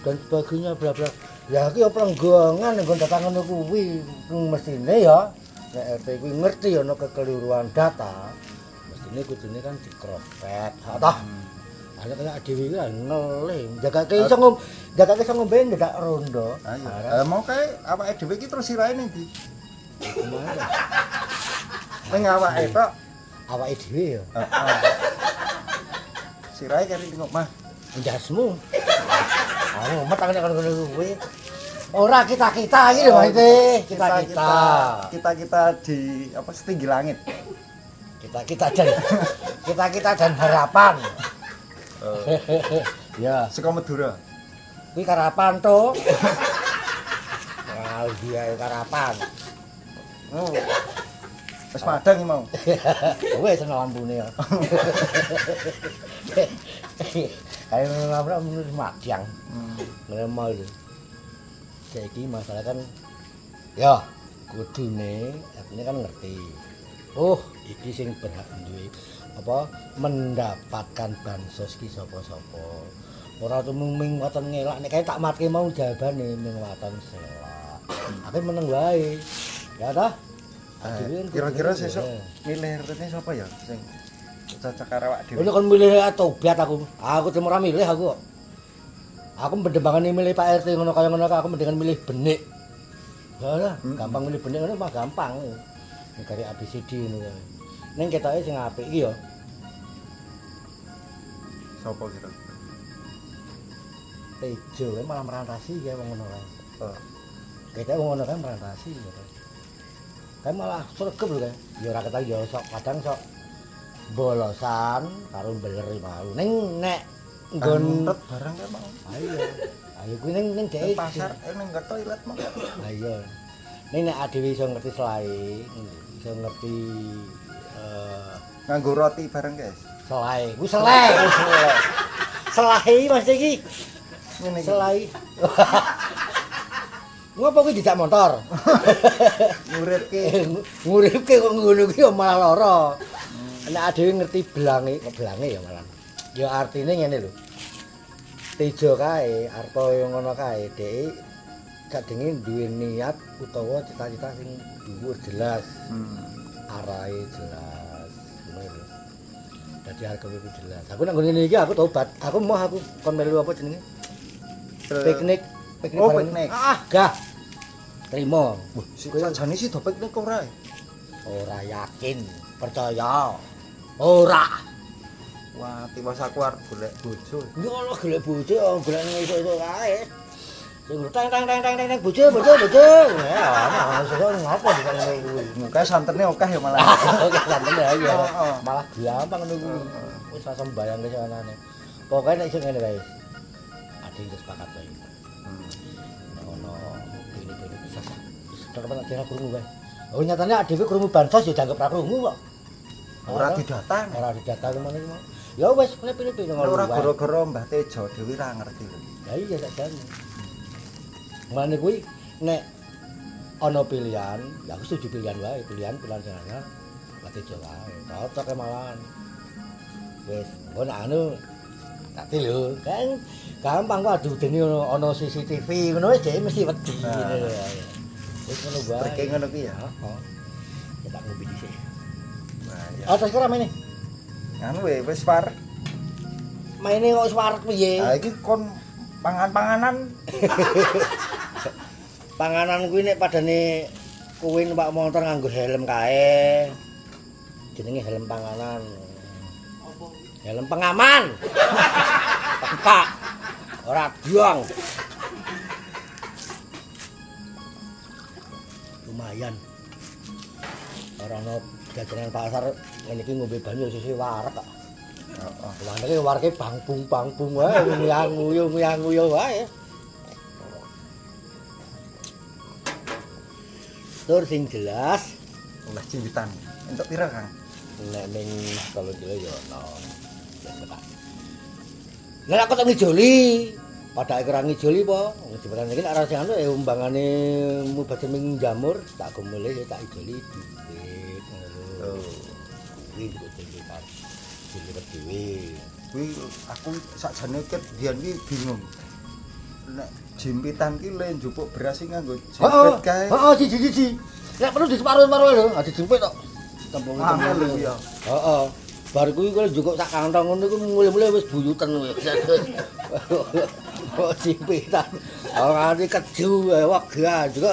dan 0.02 0.14
sebagainya 0.26 0.74
bla 0.74 0.90
bla. 0.90 1.10
Ya 1.46 1.70
iki 1.70 1.78
ya 1.78 1.88
pelenggongan 1.94 2.74
nggon 2.82 2.98
data 2.98 3.22
ngono 3.22 3.38
kuwi 3.46 4.02
mestine 4.50 5.06
ya 5.06 5.30
nek 5.70 6.02
RT 6.02 6.06
kuwi 6.18 6.32
ngerti 6.42 6.74
ana 6.74 6.98
kekeliruan 6.98 7.70
data. 7.70 8.34
Mestine 8.90 9.22
kudune 9.22 9.58
kan 9.62 9.78
di 9.78 9.90
cross 9.94 10.26
check. 10.42 10.74
Ha 10.82 10.98
toh. 10.98 11.16
Ana 11.96 12.12
kaya 12.12 12.36
dhewe 12.44 12.66
iki 12.68 12.76
ngelih, 12.76 13.62
jagake 13.80 14.26
iso 14.26 14.36
ngom, 14.36 14.60
jagake 15.00 15.22
iso 15.24 15.32
ngombe 15.32 15.56
ndak 15.70 15.94
rondo. 15.96 16.58
Ayo. 16.66 16.84
Arep 16.92 17.10
Eh, 17.14 17.24
mau 17.24 17.40
kae 17.40 17.62
awake 17.88 18.12
dhewe 18.20 18.34
iki 18.36 18.46
terus 18.50 18.66
sirahe 18.68 18.92
ning 18.98 19.08
ndi? 19.08 19.24
Ning 22.12 22.22
awake 22.28 22.68
tok. 22.74 22.90
Awake 23.48 23.74
dhewe 23.86 24.04
ya. 24.18 24.22
Heeh. 24.34 24.78
Sirahe 26.58 26.84
kari 26.90 27.06
ning 27.08 27.22
omah. 27.22 27.46
Jasmu. 28.04 28.56
Anu, 29.76 29.98
metang 30.08 30.32
nek 30.32 30.40
ngono 30.40 30.88
kuwi. 30.96 31.10
Ora 31.94 32.26
kita-kita 32.26 32.92
iki 32.92 33.02
lho 33.06 33.14
maksudnya. 33.14 33.52
Kita-kita. 33.86 34.52
Kita-kita 35.12 35.62
di 35.86 35.98
apa 36.34 36.50
setinggi 36.52 36.86
langit. 36.88 37.18
Kita-kita 38.20 38.66
dan 38.74 38.88
kita-kita 39.64 40.10
dan 40.18 40.32
harapan. 40.34 40.94
ya, 43.16 43.48
Saka 43.48 43.70
Madura. 43.70 44.18
kuwi 44.92 45.04
karapan 45.04 45.60
to. 45.60 45.92
Wah, 47.76 48.08
dia 48.24 48.56
karapan. 48.56 49.14
Oh. 50.34 50.50
Wis 51.76 51.84
madang 51.84 52.16
iki 52.16 52.26
mau. 52.26 52.42
Wes 53.44 53.60
ana 53.60 53.84
lampune. 53.84 54.16
Kayak 57.66 57.90
nabrak 58.10 58.38
menurut 58.46 58.70
madang. 58.74 59.24
Ngremol 60.06 60.62
lho. 60.62 60.66
Saiki 61.90 62.26
masalah 62.30 62.62
kan 62.62 62.78
ya 63.74 64.02
kudune 64.50 65.34
artinya 65.58 65.84
kan 65.90 65.96
ngerti. 66.06 66.36
Oh, 67.16 67.40
iki 67.64 67.90
sing 67.90 68.12
berhak 68.20 68.44
duwe 68.68 68.92
apa 69.36 69.68
mendapatkan 69.96 71.10
bansos 71.24 71.80
ki 71.80 71.88
sapa-sapa. 71.88 72.66
Ora 73.40 73.60
tuming 73.60 74.20
ngoten 74.20 74.48
ngelak 74.48 74.80
nek 74.80 75.04
tak 75.04 75.20
matke 75.20 75.48
mau 75.48 75.68
jawabane 75.68 76.36
ming 76.36 76.56
waton 76.60 76.94
selak. 77.04 77.80
Aku 78.30 78.38
meneng 78.44 78.68
wae. 78.68 79.20
Ya 79.76 79.92
dah. 79.92 80.12
Eh, 80.84 81.24
Kira-kira 81.32 81.72
sesuk 81.72 82.04
milih 82.44 82.84
RT 82.84 83.10
sapa 83.10 83.32
ya 83.32 83.48
sing 83.64 83.80
cocok 84.46 84.86
karo 84.86 85.04
awak 85.10 85.20
dhewe. 85.26 85.42
Ini 85.42 85.50
kan 85.50 85.64
milih 85.66 85.90
tobat 86.14 86.58
aku. 86.58 86.86
Aku 87.02 87.28
timur 87.34 87.52
milih 87.58 87.82
aku. 87.82 88.14
kok. 88.14 88.18
Aku 89.36 89.52
mendembangan 89.60 90.00
milih 90.00 90.32
Pak 90.32 90.64
RT 90.64 90.80
ngono 90.80 90.96
kaya 90.96 91.12
ngono 91.12 91.28
aku 91.28 91.48
mendingan 91.52 91.76
milih 91.76 91.96
benik. 92.08 92.40
Ya 93.36 93.52
lah, 93.52 93.74
gampang 93.84 94.22
milih 94.24 94.40
benik 94.40 94.64
ngono 94.64 94.74
mah 94.80 94.88
gampang. 94.88 95.36
Negari 96.16 96.42
ABCD 96.48 96.90
ngono. 96.96 97.28
Ning 98.00 98.08
ketoke 98.08 98.40
sing 98.44 98.56
apik 98.56 98.88
iki 98.88 99.08
ya 99.08 99.12
Sapa 101.80 102.04
kira? 102.12 102.30
Tejo 104.36 104.86
kae 104.96 105.04
malah 105.04 105.24
merantasi 105.24 105.80
kae 105.84 105.96
wong 105.96 106.08
ngono 106.16 106.24
kae. 106.28 106.44
Oh. 106.80 106.96
Kita 107.76 107.92
wong 108.00 108.08
ngono 108.16 108.22
kae 108.24 108.36
merantasi. 108.40 108.90
Kae 110.44 110.52
malah 110.56 110.84
sregep 110.96 111.28
lho 111.28 111.38
kae. 111.44 111.52
Ya 111.84 111.92
ora 111.92 112.00
ketang 112.04 112.24
ya 112.24 112.40
sok 112.48 112.64
kadang 112.72 112.98
sok 113.04 113.20
bolosan 114.14 115.02
karo 115.32 115.50
beler 115.58 115.88
mau. 115.98 116.26
Ning 116.38 116.78
nek 116.78 117.00
nggon 117.56 118.04
Nggon 118.06 118.18
barang 118.30 118.54
kae 118.54 118.68
mau. 118.70 118.88
ayo. 119.16 119.34
Ayo 120.04 120.14
kuwi 120.22 120.32
ning 120.36 120.46
ning 120.54 120.66
Ning 120.70 120.94
dhek 120.94 120.94
pasar 120.94 121.32
eh 121.42 121.52
ning 121.56 121.68
ke 121.74 121.80
toilet 121.90 122.20
mau. 122.28 122.36
Ayo. 122.86 123.14
Ning 123.90 124.02
nek 124.06 124.16
adewe 124.22 124.54
iso 124.54 124.64
ngerti 124.66 124.90
selai, 124.94 125.26
iso 126.20 126.30
ngerti 126.30 126.76
eh 127.78 128.34
Nganggo 128.66 128.98
roti 128.98 129.30
bareng, 129.30 129.54
guys. 129.54 129.78
selai. 130.10 130.42
Ku 130.58 130.66
selai. 130.66 131.10
Selai 132.50 132.98
Mas 133.06 133.26
iki. 133.30 133.62
Ngene 134.42 134.58
iki. 134.58 134.66
Selai. 134.66 134.98
Ngopo 137.36 137.58
kuwi 137.62 137.78
dijak 137.78 137.94
motor? 137.94 138.42
Muridke. 139.70 140.50
Nguripke 140.88 141.34
kok 141.36 141.52
ngono 141.52 141.84
kuwi 141.86 142.02
malah 142.10 142.56
lara. 142.56 142.78
Nek 143.66 143.82
adewe 143.90 144.10
ngerti 144.22 144.40
blange, 144.54 144.94
kok 145.02 145.14
blange 145.18 145.46
ya 145.50 145.60
malah. 145.66 145.84
Ya 146.38 146.46
artine 146.52 146.92
ngene 146.94 147.18
lho. 147.26 147.30
Tejo 148.56 148.94
kae, 148.96 149.50
arep 149.50 149.74
yo 149.74 150.06
ngono 150.08 150.32
kae, 150.38 150.70
dhek 150.78 151.12
kadenge 151.90 152.40
duwe 152.46 152.66
niat 152.70 153.16
utawa 153.42 153.82
cita-cita 153.86 154.30
sing 154.38 154.50
dhuwur 154.86 155.16
jelas, 155.26 155.64
Hmm. 155.90 156.18
arahe 156.70 157.20
jelas. 157.34 158.10
Ngono. 158.54 158.82
Dadi 159.84 160.02
harga 160.06 160.26
kuwi 160.30 160.50
jelas. 160.62 160.84
Aku 160.94 161.02
nek 161.02 161.14
ngene 161.18 161.46
iki 161.50 161.56
aku 161.58 161.74
tobat. 161.74 162.06
Aku 162.22 162.38
mau 162.38 162.54
aku 162.58 162.78
kon 163.02 163.14
melu 163.18 163.42
apa 163.42 163.50
jenenge? 163.50 163.82
Piknik. 164.86 165.42
Piknik. 165.82 166.00
Oh, 166.00 166.14
piknik. 166.14 166.48
Ah, 166.54 166.78
gah. 166.86 167.12
Terima. 168.10 168.54
Wah, 168.54 168.86
si 168.94 169.10
sajane 169.10 169.54
sih 169.58 169.66
do 169.66 169.82
piknik 169.82 170.14
ora. 170.14 170.38
eh? 170.46 170.50
Ora 171.26 171.58
yakin, 171.66 172.22
percaya. 172.62 173.34
Ora. 173.96 174.44
Wah, 175.56 175.88
tiwas 175.96 176.20
aku 176.20 176.44
arep 176.44 176.60
golek 176.68 176.92
bojo. 177.00 177.40
Ya 177.56 177.70
Allah 177.72 177.96
golek 177.96 178.20
bojo, 178.20 178.56
golek 178.84 179.00
iso-iso 179.24 179.56
kae. 179.56 180.04
Sing 180.84 181.00
tang 181.16 181.32
tang 181.32 181.48
tang 181.48 181.64
tang 181.64 181.74
tang 181.80 182.00
bojo 182.04 182.28
bojo 182.28 182.52
bojo. 182.60 182.86
Ya, 183.24 183.48
ana 183.96 184.36
ngopo 184.36 184.68
di 184.76 184.82
kene 184.84 185.02
kuwi. 185.24 185.44
Muka 185.64 185.80
santerne 185.80 186.28
akeh 186.28 186.48
ya 186.52 186.60
malah. 186.60 186.84
Oke, 187.24 187.40
santen 187.48 187.72
ya. 187.72 188.16
Malah 188.60 188.84
gampang 189.00 189.48
kuwi. 189.48 189.80
Wis 190.36 190.44
asa 190.44 190.60
mbayang 190.68 191.00
ke 191.00 191.08
sanane. 191.16 191.56
Pokoke 192.12 192.36
nek 192.36 192.52
iso 192.52 192.60
ngene 192.60 192.76
wae. 192.76 193.00
Ade 194.04 194.20
wis 194.28 194.40
sepakat 194.44 194.68
wae. 194.76 194.92
Nek 196.36 196.44
ono 196.44 196.72
ini-ini 197.40 197.76
bisa 197.80 198.04
tetep 198.76 198.92
nek 198.92 199.08
kira 199.08 199.24
krungu 199.24 199.56
wae. 199.56 199.64
Oh 200.12 200.20
nyatane 200.20 200.52
adewe 200.52 200.84
krungu 200.84 201.08
bansos 201.08 201.48
ya 201.48 201.56
dianggap 201.56 201.80
ra 201.80 201.88
krungu 201.88 202.28
kok. 202.28 202.36
Ora 203.26 203.50
didatang. 203.58 204.06
Ora 204.14 204.30
didata 204.30 204.66
kemana 204.70 204.98
iki. 204.98 205.08
Ya 205.58 205.72
wis 205.74 205.98
pilih-pilih 205.98 206.54
ngono. 206.54 206.78
Ora 206.78 206.86
gara-gara 206.86 207.40
Mbah 207.42 207.64
Tejo 207.66 208.06
dhewe 208.14 208.34
ra 208.38 208.54
ngerti 208.54 208.84
lho. 208.86 208.98
Ya 209.26 209.32
iya 209.34 209.56
tak 209.58 209.72
jane. 209.74 210.02
Mane 211.50 211.74
kuwi 211.80 212.06
nek 212.44 212.62
ana 213.58 213.80
pilihan, 213.82 214.40
ya 214.68 214.76
aku 214.76 214.84
setuju 214.84 215.18
pilihan 215.18 215.38
wae, 215.40 215.64
pilihan 215.66 215.96
pilihan 215.98 216.20
sing 216.22 216.34
anyar. 216.46 216.62
Mati 217.24 217.40
jo 217.48 217.56
wae. 217.58 217.94
Cocok 218.06 218.54
malahan. 218.54 218.98
Wis, 220.30 220.48
ngono 220.76 220.92
anu 220.92 221.20
tak 222.14 222.30
lho, 222.32 222.76
kan 222.84 223.18
gampang 223.64 224.00
kok 224.06 224.14
adu 224.22 224.30
dene 224.38 224.58
ono 224.62 224.86
ono 224.86 225.08
CCTV 225.16 225.96
ngono 225.96 226.14
wis 226.14 226.22
dhek 226.22 226.38
mesti 226.44 226.62
wedi. 226.62 226.94
Wis 228.46 228.58
ngono 228.60 228.78
wae. 228.86 229.00
Berke 229.02 229.22
ngono 229.34 229.46
ki 229.50 229.60
ya. 229.66 229.74
Heeh. 229.74 230.18
Tak 231.10 231.22
ngombe 231.22 231.44
dhisik. 231.48 231.85
Ya. 233.04 233.18
Kira 233.18 233.50
maine. 233.50 233.68
Anu 234.64 234.80
we 234.86 235.04
wis 235.04 235.20
par. 235.26 235.52
Maine 236.80 237.12
kok 237.12 237.30
suwarek 237.32 237.62
piye? 237.64 238.00
Ha 238.00 238.16
iki 238.16 238.30
kon 238.44 238.68
pangan-panganan 239.24 239.96
Panganan 242.40 242.92
kuwi 242.92 243.00
nek 243.00 243.16
padane 243.16 243.88
kuwi 244.44 244.68
numpak 244.68 244.92
motor 244.92 245.24
nganggo 245.24 245.48
helm 245.48 245.88
kae. 245.88 246.68
Jenenge 247.72 248.04
helm 248.04 248.28
panganan. 248.28 248.84
Helm 250.44 250.68
pengaman. 250.68 251.32
Peka. 252.60 253.00
Ora 253.88 254.12
diong. 254.20 254.68
Lumayan. 259.08 259.56
Ora 261.24 261.40
ono 261.40 261.56
jajanan 261.96 262.28
pasar 262.28 262.64
ngene 263.08 263.20
iki 263.24 263.32
ngombe 263.32 263.56
banyu 263.64 263.88
sisi 263.88 264.12
warek 264.12 264.52
kok. 264.52 264.68
Heeh. 265.36 265.72
Wareke 265.88 266.16
wareke 266.20 266.50
bangpung-bangpung 266.54 267.52
wae 267.56 267.80
nguyang-nguyung 267.88 269.32
wae. 269.32 269.64
Tur 274.28 274.42
sing 274.44 274.68
jelas 274.68 275.34
oleh 275.88 276.04
ciwitan. 276.10 276.50
Entuk 276.90 277.06
pira, 277.10 277.30
Kang? 277.30 277.46
nek 278.12 278.26
ning 278.32 278.48
kalau 278.92 279.12
kilo 279.16 279.34
ya 279.40 279.52
ono. 279.72 279.80
Lah 282.46 282.62
aku 282.62 282.72
tak 282.76 282.86
ngijoli. 282.86 283.34
Padahal 284.12 284.44
kira 284.44 284.60
ngijoli 284.64 285.00
po. 285.04 285.32
Iki 285.56 285.66
nek 285.72 286.12
ora 286.12 286.22
sing 286.28 286.38
anu 286.44 286.52
ya 286.56 286.68
umbangane 286.68 287.26
mubate 287.88 288.28
ming 288.28 288.60
jamur 288.60 289.00
tak 289.16 289.32
gomule 289.32 289.72
ya 289.72 289.84
tak 289.88 290.04
ijoli. 290.04 290.36
Oh. 290.36 291.15
Kuwi 291.96 293.24
kok 293.32 293.48
dhewe 293.56 293.80
kan. 293.88 294.02
Dhewe. 295.12 295.44
Kuwi 296.12 296.26
aku 296.68 296.90
sakjane 297.16 297.58
ket 297.70 297.82
biyen 297.96 298.16
ki 298.20 298.32
bingung. 298.48 298.82
Nek 299.96 300.08
jimpitan 300.36 300.98
ki 301.00 301.08
le 301.16 301.26
njupuk 301.40 301.72
beras 301.72 302.02
iki 302.04 302.12
nganggo 302.12 302.36
Heeh. 302.36 302.44
jimpit 302.52 303.00
kae. 303.06 303.24
Heeh 303.32 303.52
siji-siji. 303.56 304.06
Nek 304.60 304.70
perlu 304.72 304.86
di 304.88 304.96
separuh-separuh 305.00 305.50
lho, 305.52 305.66
aja 305.76 305.90
jempit 305.92 306.18
tok. 306.20 306.34
Tempung 306.92 307.16
Angel 307.20 307.56
lho 307.56 307.76
ya. 307.80 307.94
Heeh. 308.28 308.64
Bar 309.14 309.28
kuwi 309.32 309.48
kok 309.54 309.70
njukuk 309.72 309.96
sak 309.96 310.10
kantong 310.12 310.44
ngono 310.44 310.64
iku 310.68 310.76
mulai-mulai 310.76 311.32
wis 311.32 311.46
buyutan 311.48 311.88
wis. 312.04 312.16
Kok 314.12 314.32
jimpitan. 314.44 315.08
Oh 315.56 315.72
nganti 315.72 316.04
keju 316.04 316.68
wegah 316.68 317.48
juga 317.48 317.70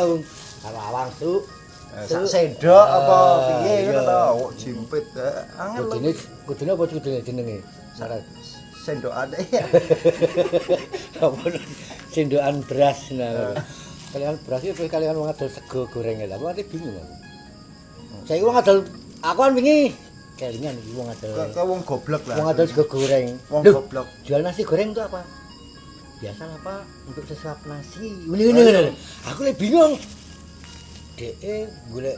karo 0.63 0.79
awang 0.79 1.11
su. 1.19 1.31
Eh, 1.43 1.62
Sak 1.93 2.25
sendok 2.25 2.85
apa 2.89 3.15
Ah, 3.15 3.35
piye 3.61 3.75
ngono 3.85 3.93
iya. 3.93 4.01
to? 4.01 4.21
Oh, 4.33 4.49
jimpit. 4.57 5.05
eh, 5.13 5.61
Angel. 5.61 5.85
Kudune 5.85 6.11
kudune 6.43 6.69
apa 6.73 6.83
kudune 6.89 7.19
jenenge? 7.21 7.57
Syarat. 7.93 8.23
Sendokane 8.83 9.39
ya. 9.47 9.63
Apa 11.23 11.47
sendokan 12.11 12.59
beras 12.67 12.99
nah. 13.15 13.55
Kalian 14.11 14.35
beras 14.43 14.59
itu 14.61 14.83
kalian 14.85 15.15
wong 15.15 15.31
adol 15.31 15.47
sego 15.47 15.87
goreng 15.87 16.19
lha. 16.19 16.35
Aku 16.35 16.49
nanti 16.49 16.67
bingung 16.67 16.91
aku. 16.91 17.15
Saiki 18.27 18.43
wong 18.43 18.57
adol 18.57 18.77
aku 19.23 19.39
kan 19.39 19.53
wingi 19.55 19.95
kelingan 20.35 20.75
iki 20.75 20.91
wong 20.97 21.07
adol. 21.07 21.31
Ke 21.47 21.61
wong 21.63 21.79
goblok 21.87 22.27
lah. 22.27 22.35
Wong 22.41 22.47
adol 22.51 22.65
sego 22.67 22.83
goreng. 22.83 23.39
Wong 23.47 23.63
goblok. 23.63 24.07
jual 24.27 24.43
nasi 24.43 24.67
goreng 24.67 24.91
itu 24.91 24.99
apa? 24.99 25.23
Biasa 26.19 26.43
apa? 26.43 26.75
Untuk 27.07 27.23
sesuap 27.23 27.63
nasi. 27.63 28.03
Ini 28.27 28.43
ini. 28.51 28.91
Aku 29.31 29.47
lebih 29.47 29.63
bingung. 29.63 29.95
DE 31.13 31.69
golek 31.93 32.17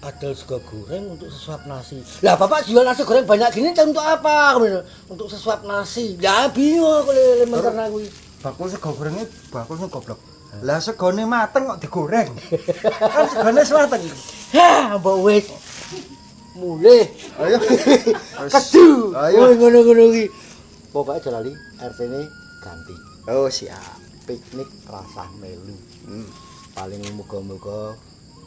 adol 0.00 0.32
sego 0.32 0.56
goreng 0.64 1.12
untuk 1.12 1.28
sesuap 1.28 1.68
nasi. 1.68 2.00
Lah 2.24 2.40
bapak 2.40 2.64
jual 2.64 2.80
nasi 2.80 3.04
goreng 3.04 3.28
banyak 3.28 3.52
gini 3.52 3.76
untuk 3.76 4.00
apa? 4.00 4.56
Untuk 5.12 5.28
sesuap 5.28 5.68
nasi. 5.68 6.16
Ya 6.16 6.48
bingung 6.48 7.04
aku 7.04 7.12
le 7.12 7.44
mencer 7.44 7.76
aku. 7.76 8.00
Bakul 8.40 8.66
sego 8.72 8.90
gorenge 8.96 9.28
bakul 9.52 9.76
sing 9.76 9.92
goblok. 9.92 10.20
Lah 10.64 10.82
segone 10.82 11.22
mateng 11.28 11.68
kok 11.68 11.78
digoreng. 11.78 12.26
kan 12.98 13.24
segone 13.30 13.62
wis 13.62 13.70
mateng. 13.70 14.02
Hah, 14.56 14.98
mbok 14.98 15.16
wis. 15.22 15.46
Mulih. 16.58 17.06
Ayo. 17.38 17.56
Kedu. 18.52 19.14
Ayo. 19.14 19.54
Ngono-ngono 19.54 20.10
iki. 20.10 20.26
Pokoke 20.90 21.22
aja 21.22 21.30
lali 21.30 21.54
RT-ne 21.78 22.20
ganti. 22.58 22.94
Oh, 23.30 23.46
siap. 23.46 24.02
Piknik 24.26 24.66
rasah 24.90 25.30
melu. 25.38 25.78
Hmm. 26.02 26.26
Paling 26.74 26.98
muga-muga 27.14 27.94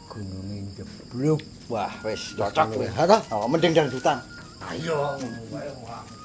gununge 0.08 0.58
jeblok. 0.76 1.40
Wah, 1.68 1.92
wis 2.04 2.36
cocok 2.36 2.66
kuwi. 2.76 2.86
Ha 2.92 3.04
ta? 3.08 3.18
Oh, 3.32 3.48
mending 3.48 3.72
dangdutan. 3.72 4.18
Ayo. 4.64 5.20
Nonton 5.20 5.30
sedut 5.30 6.23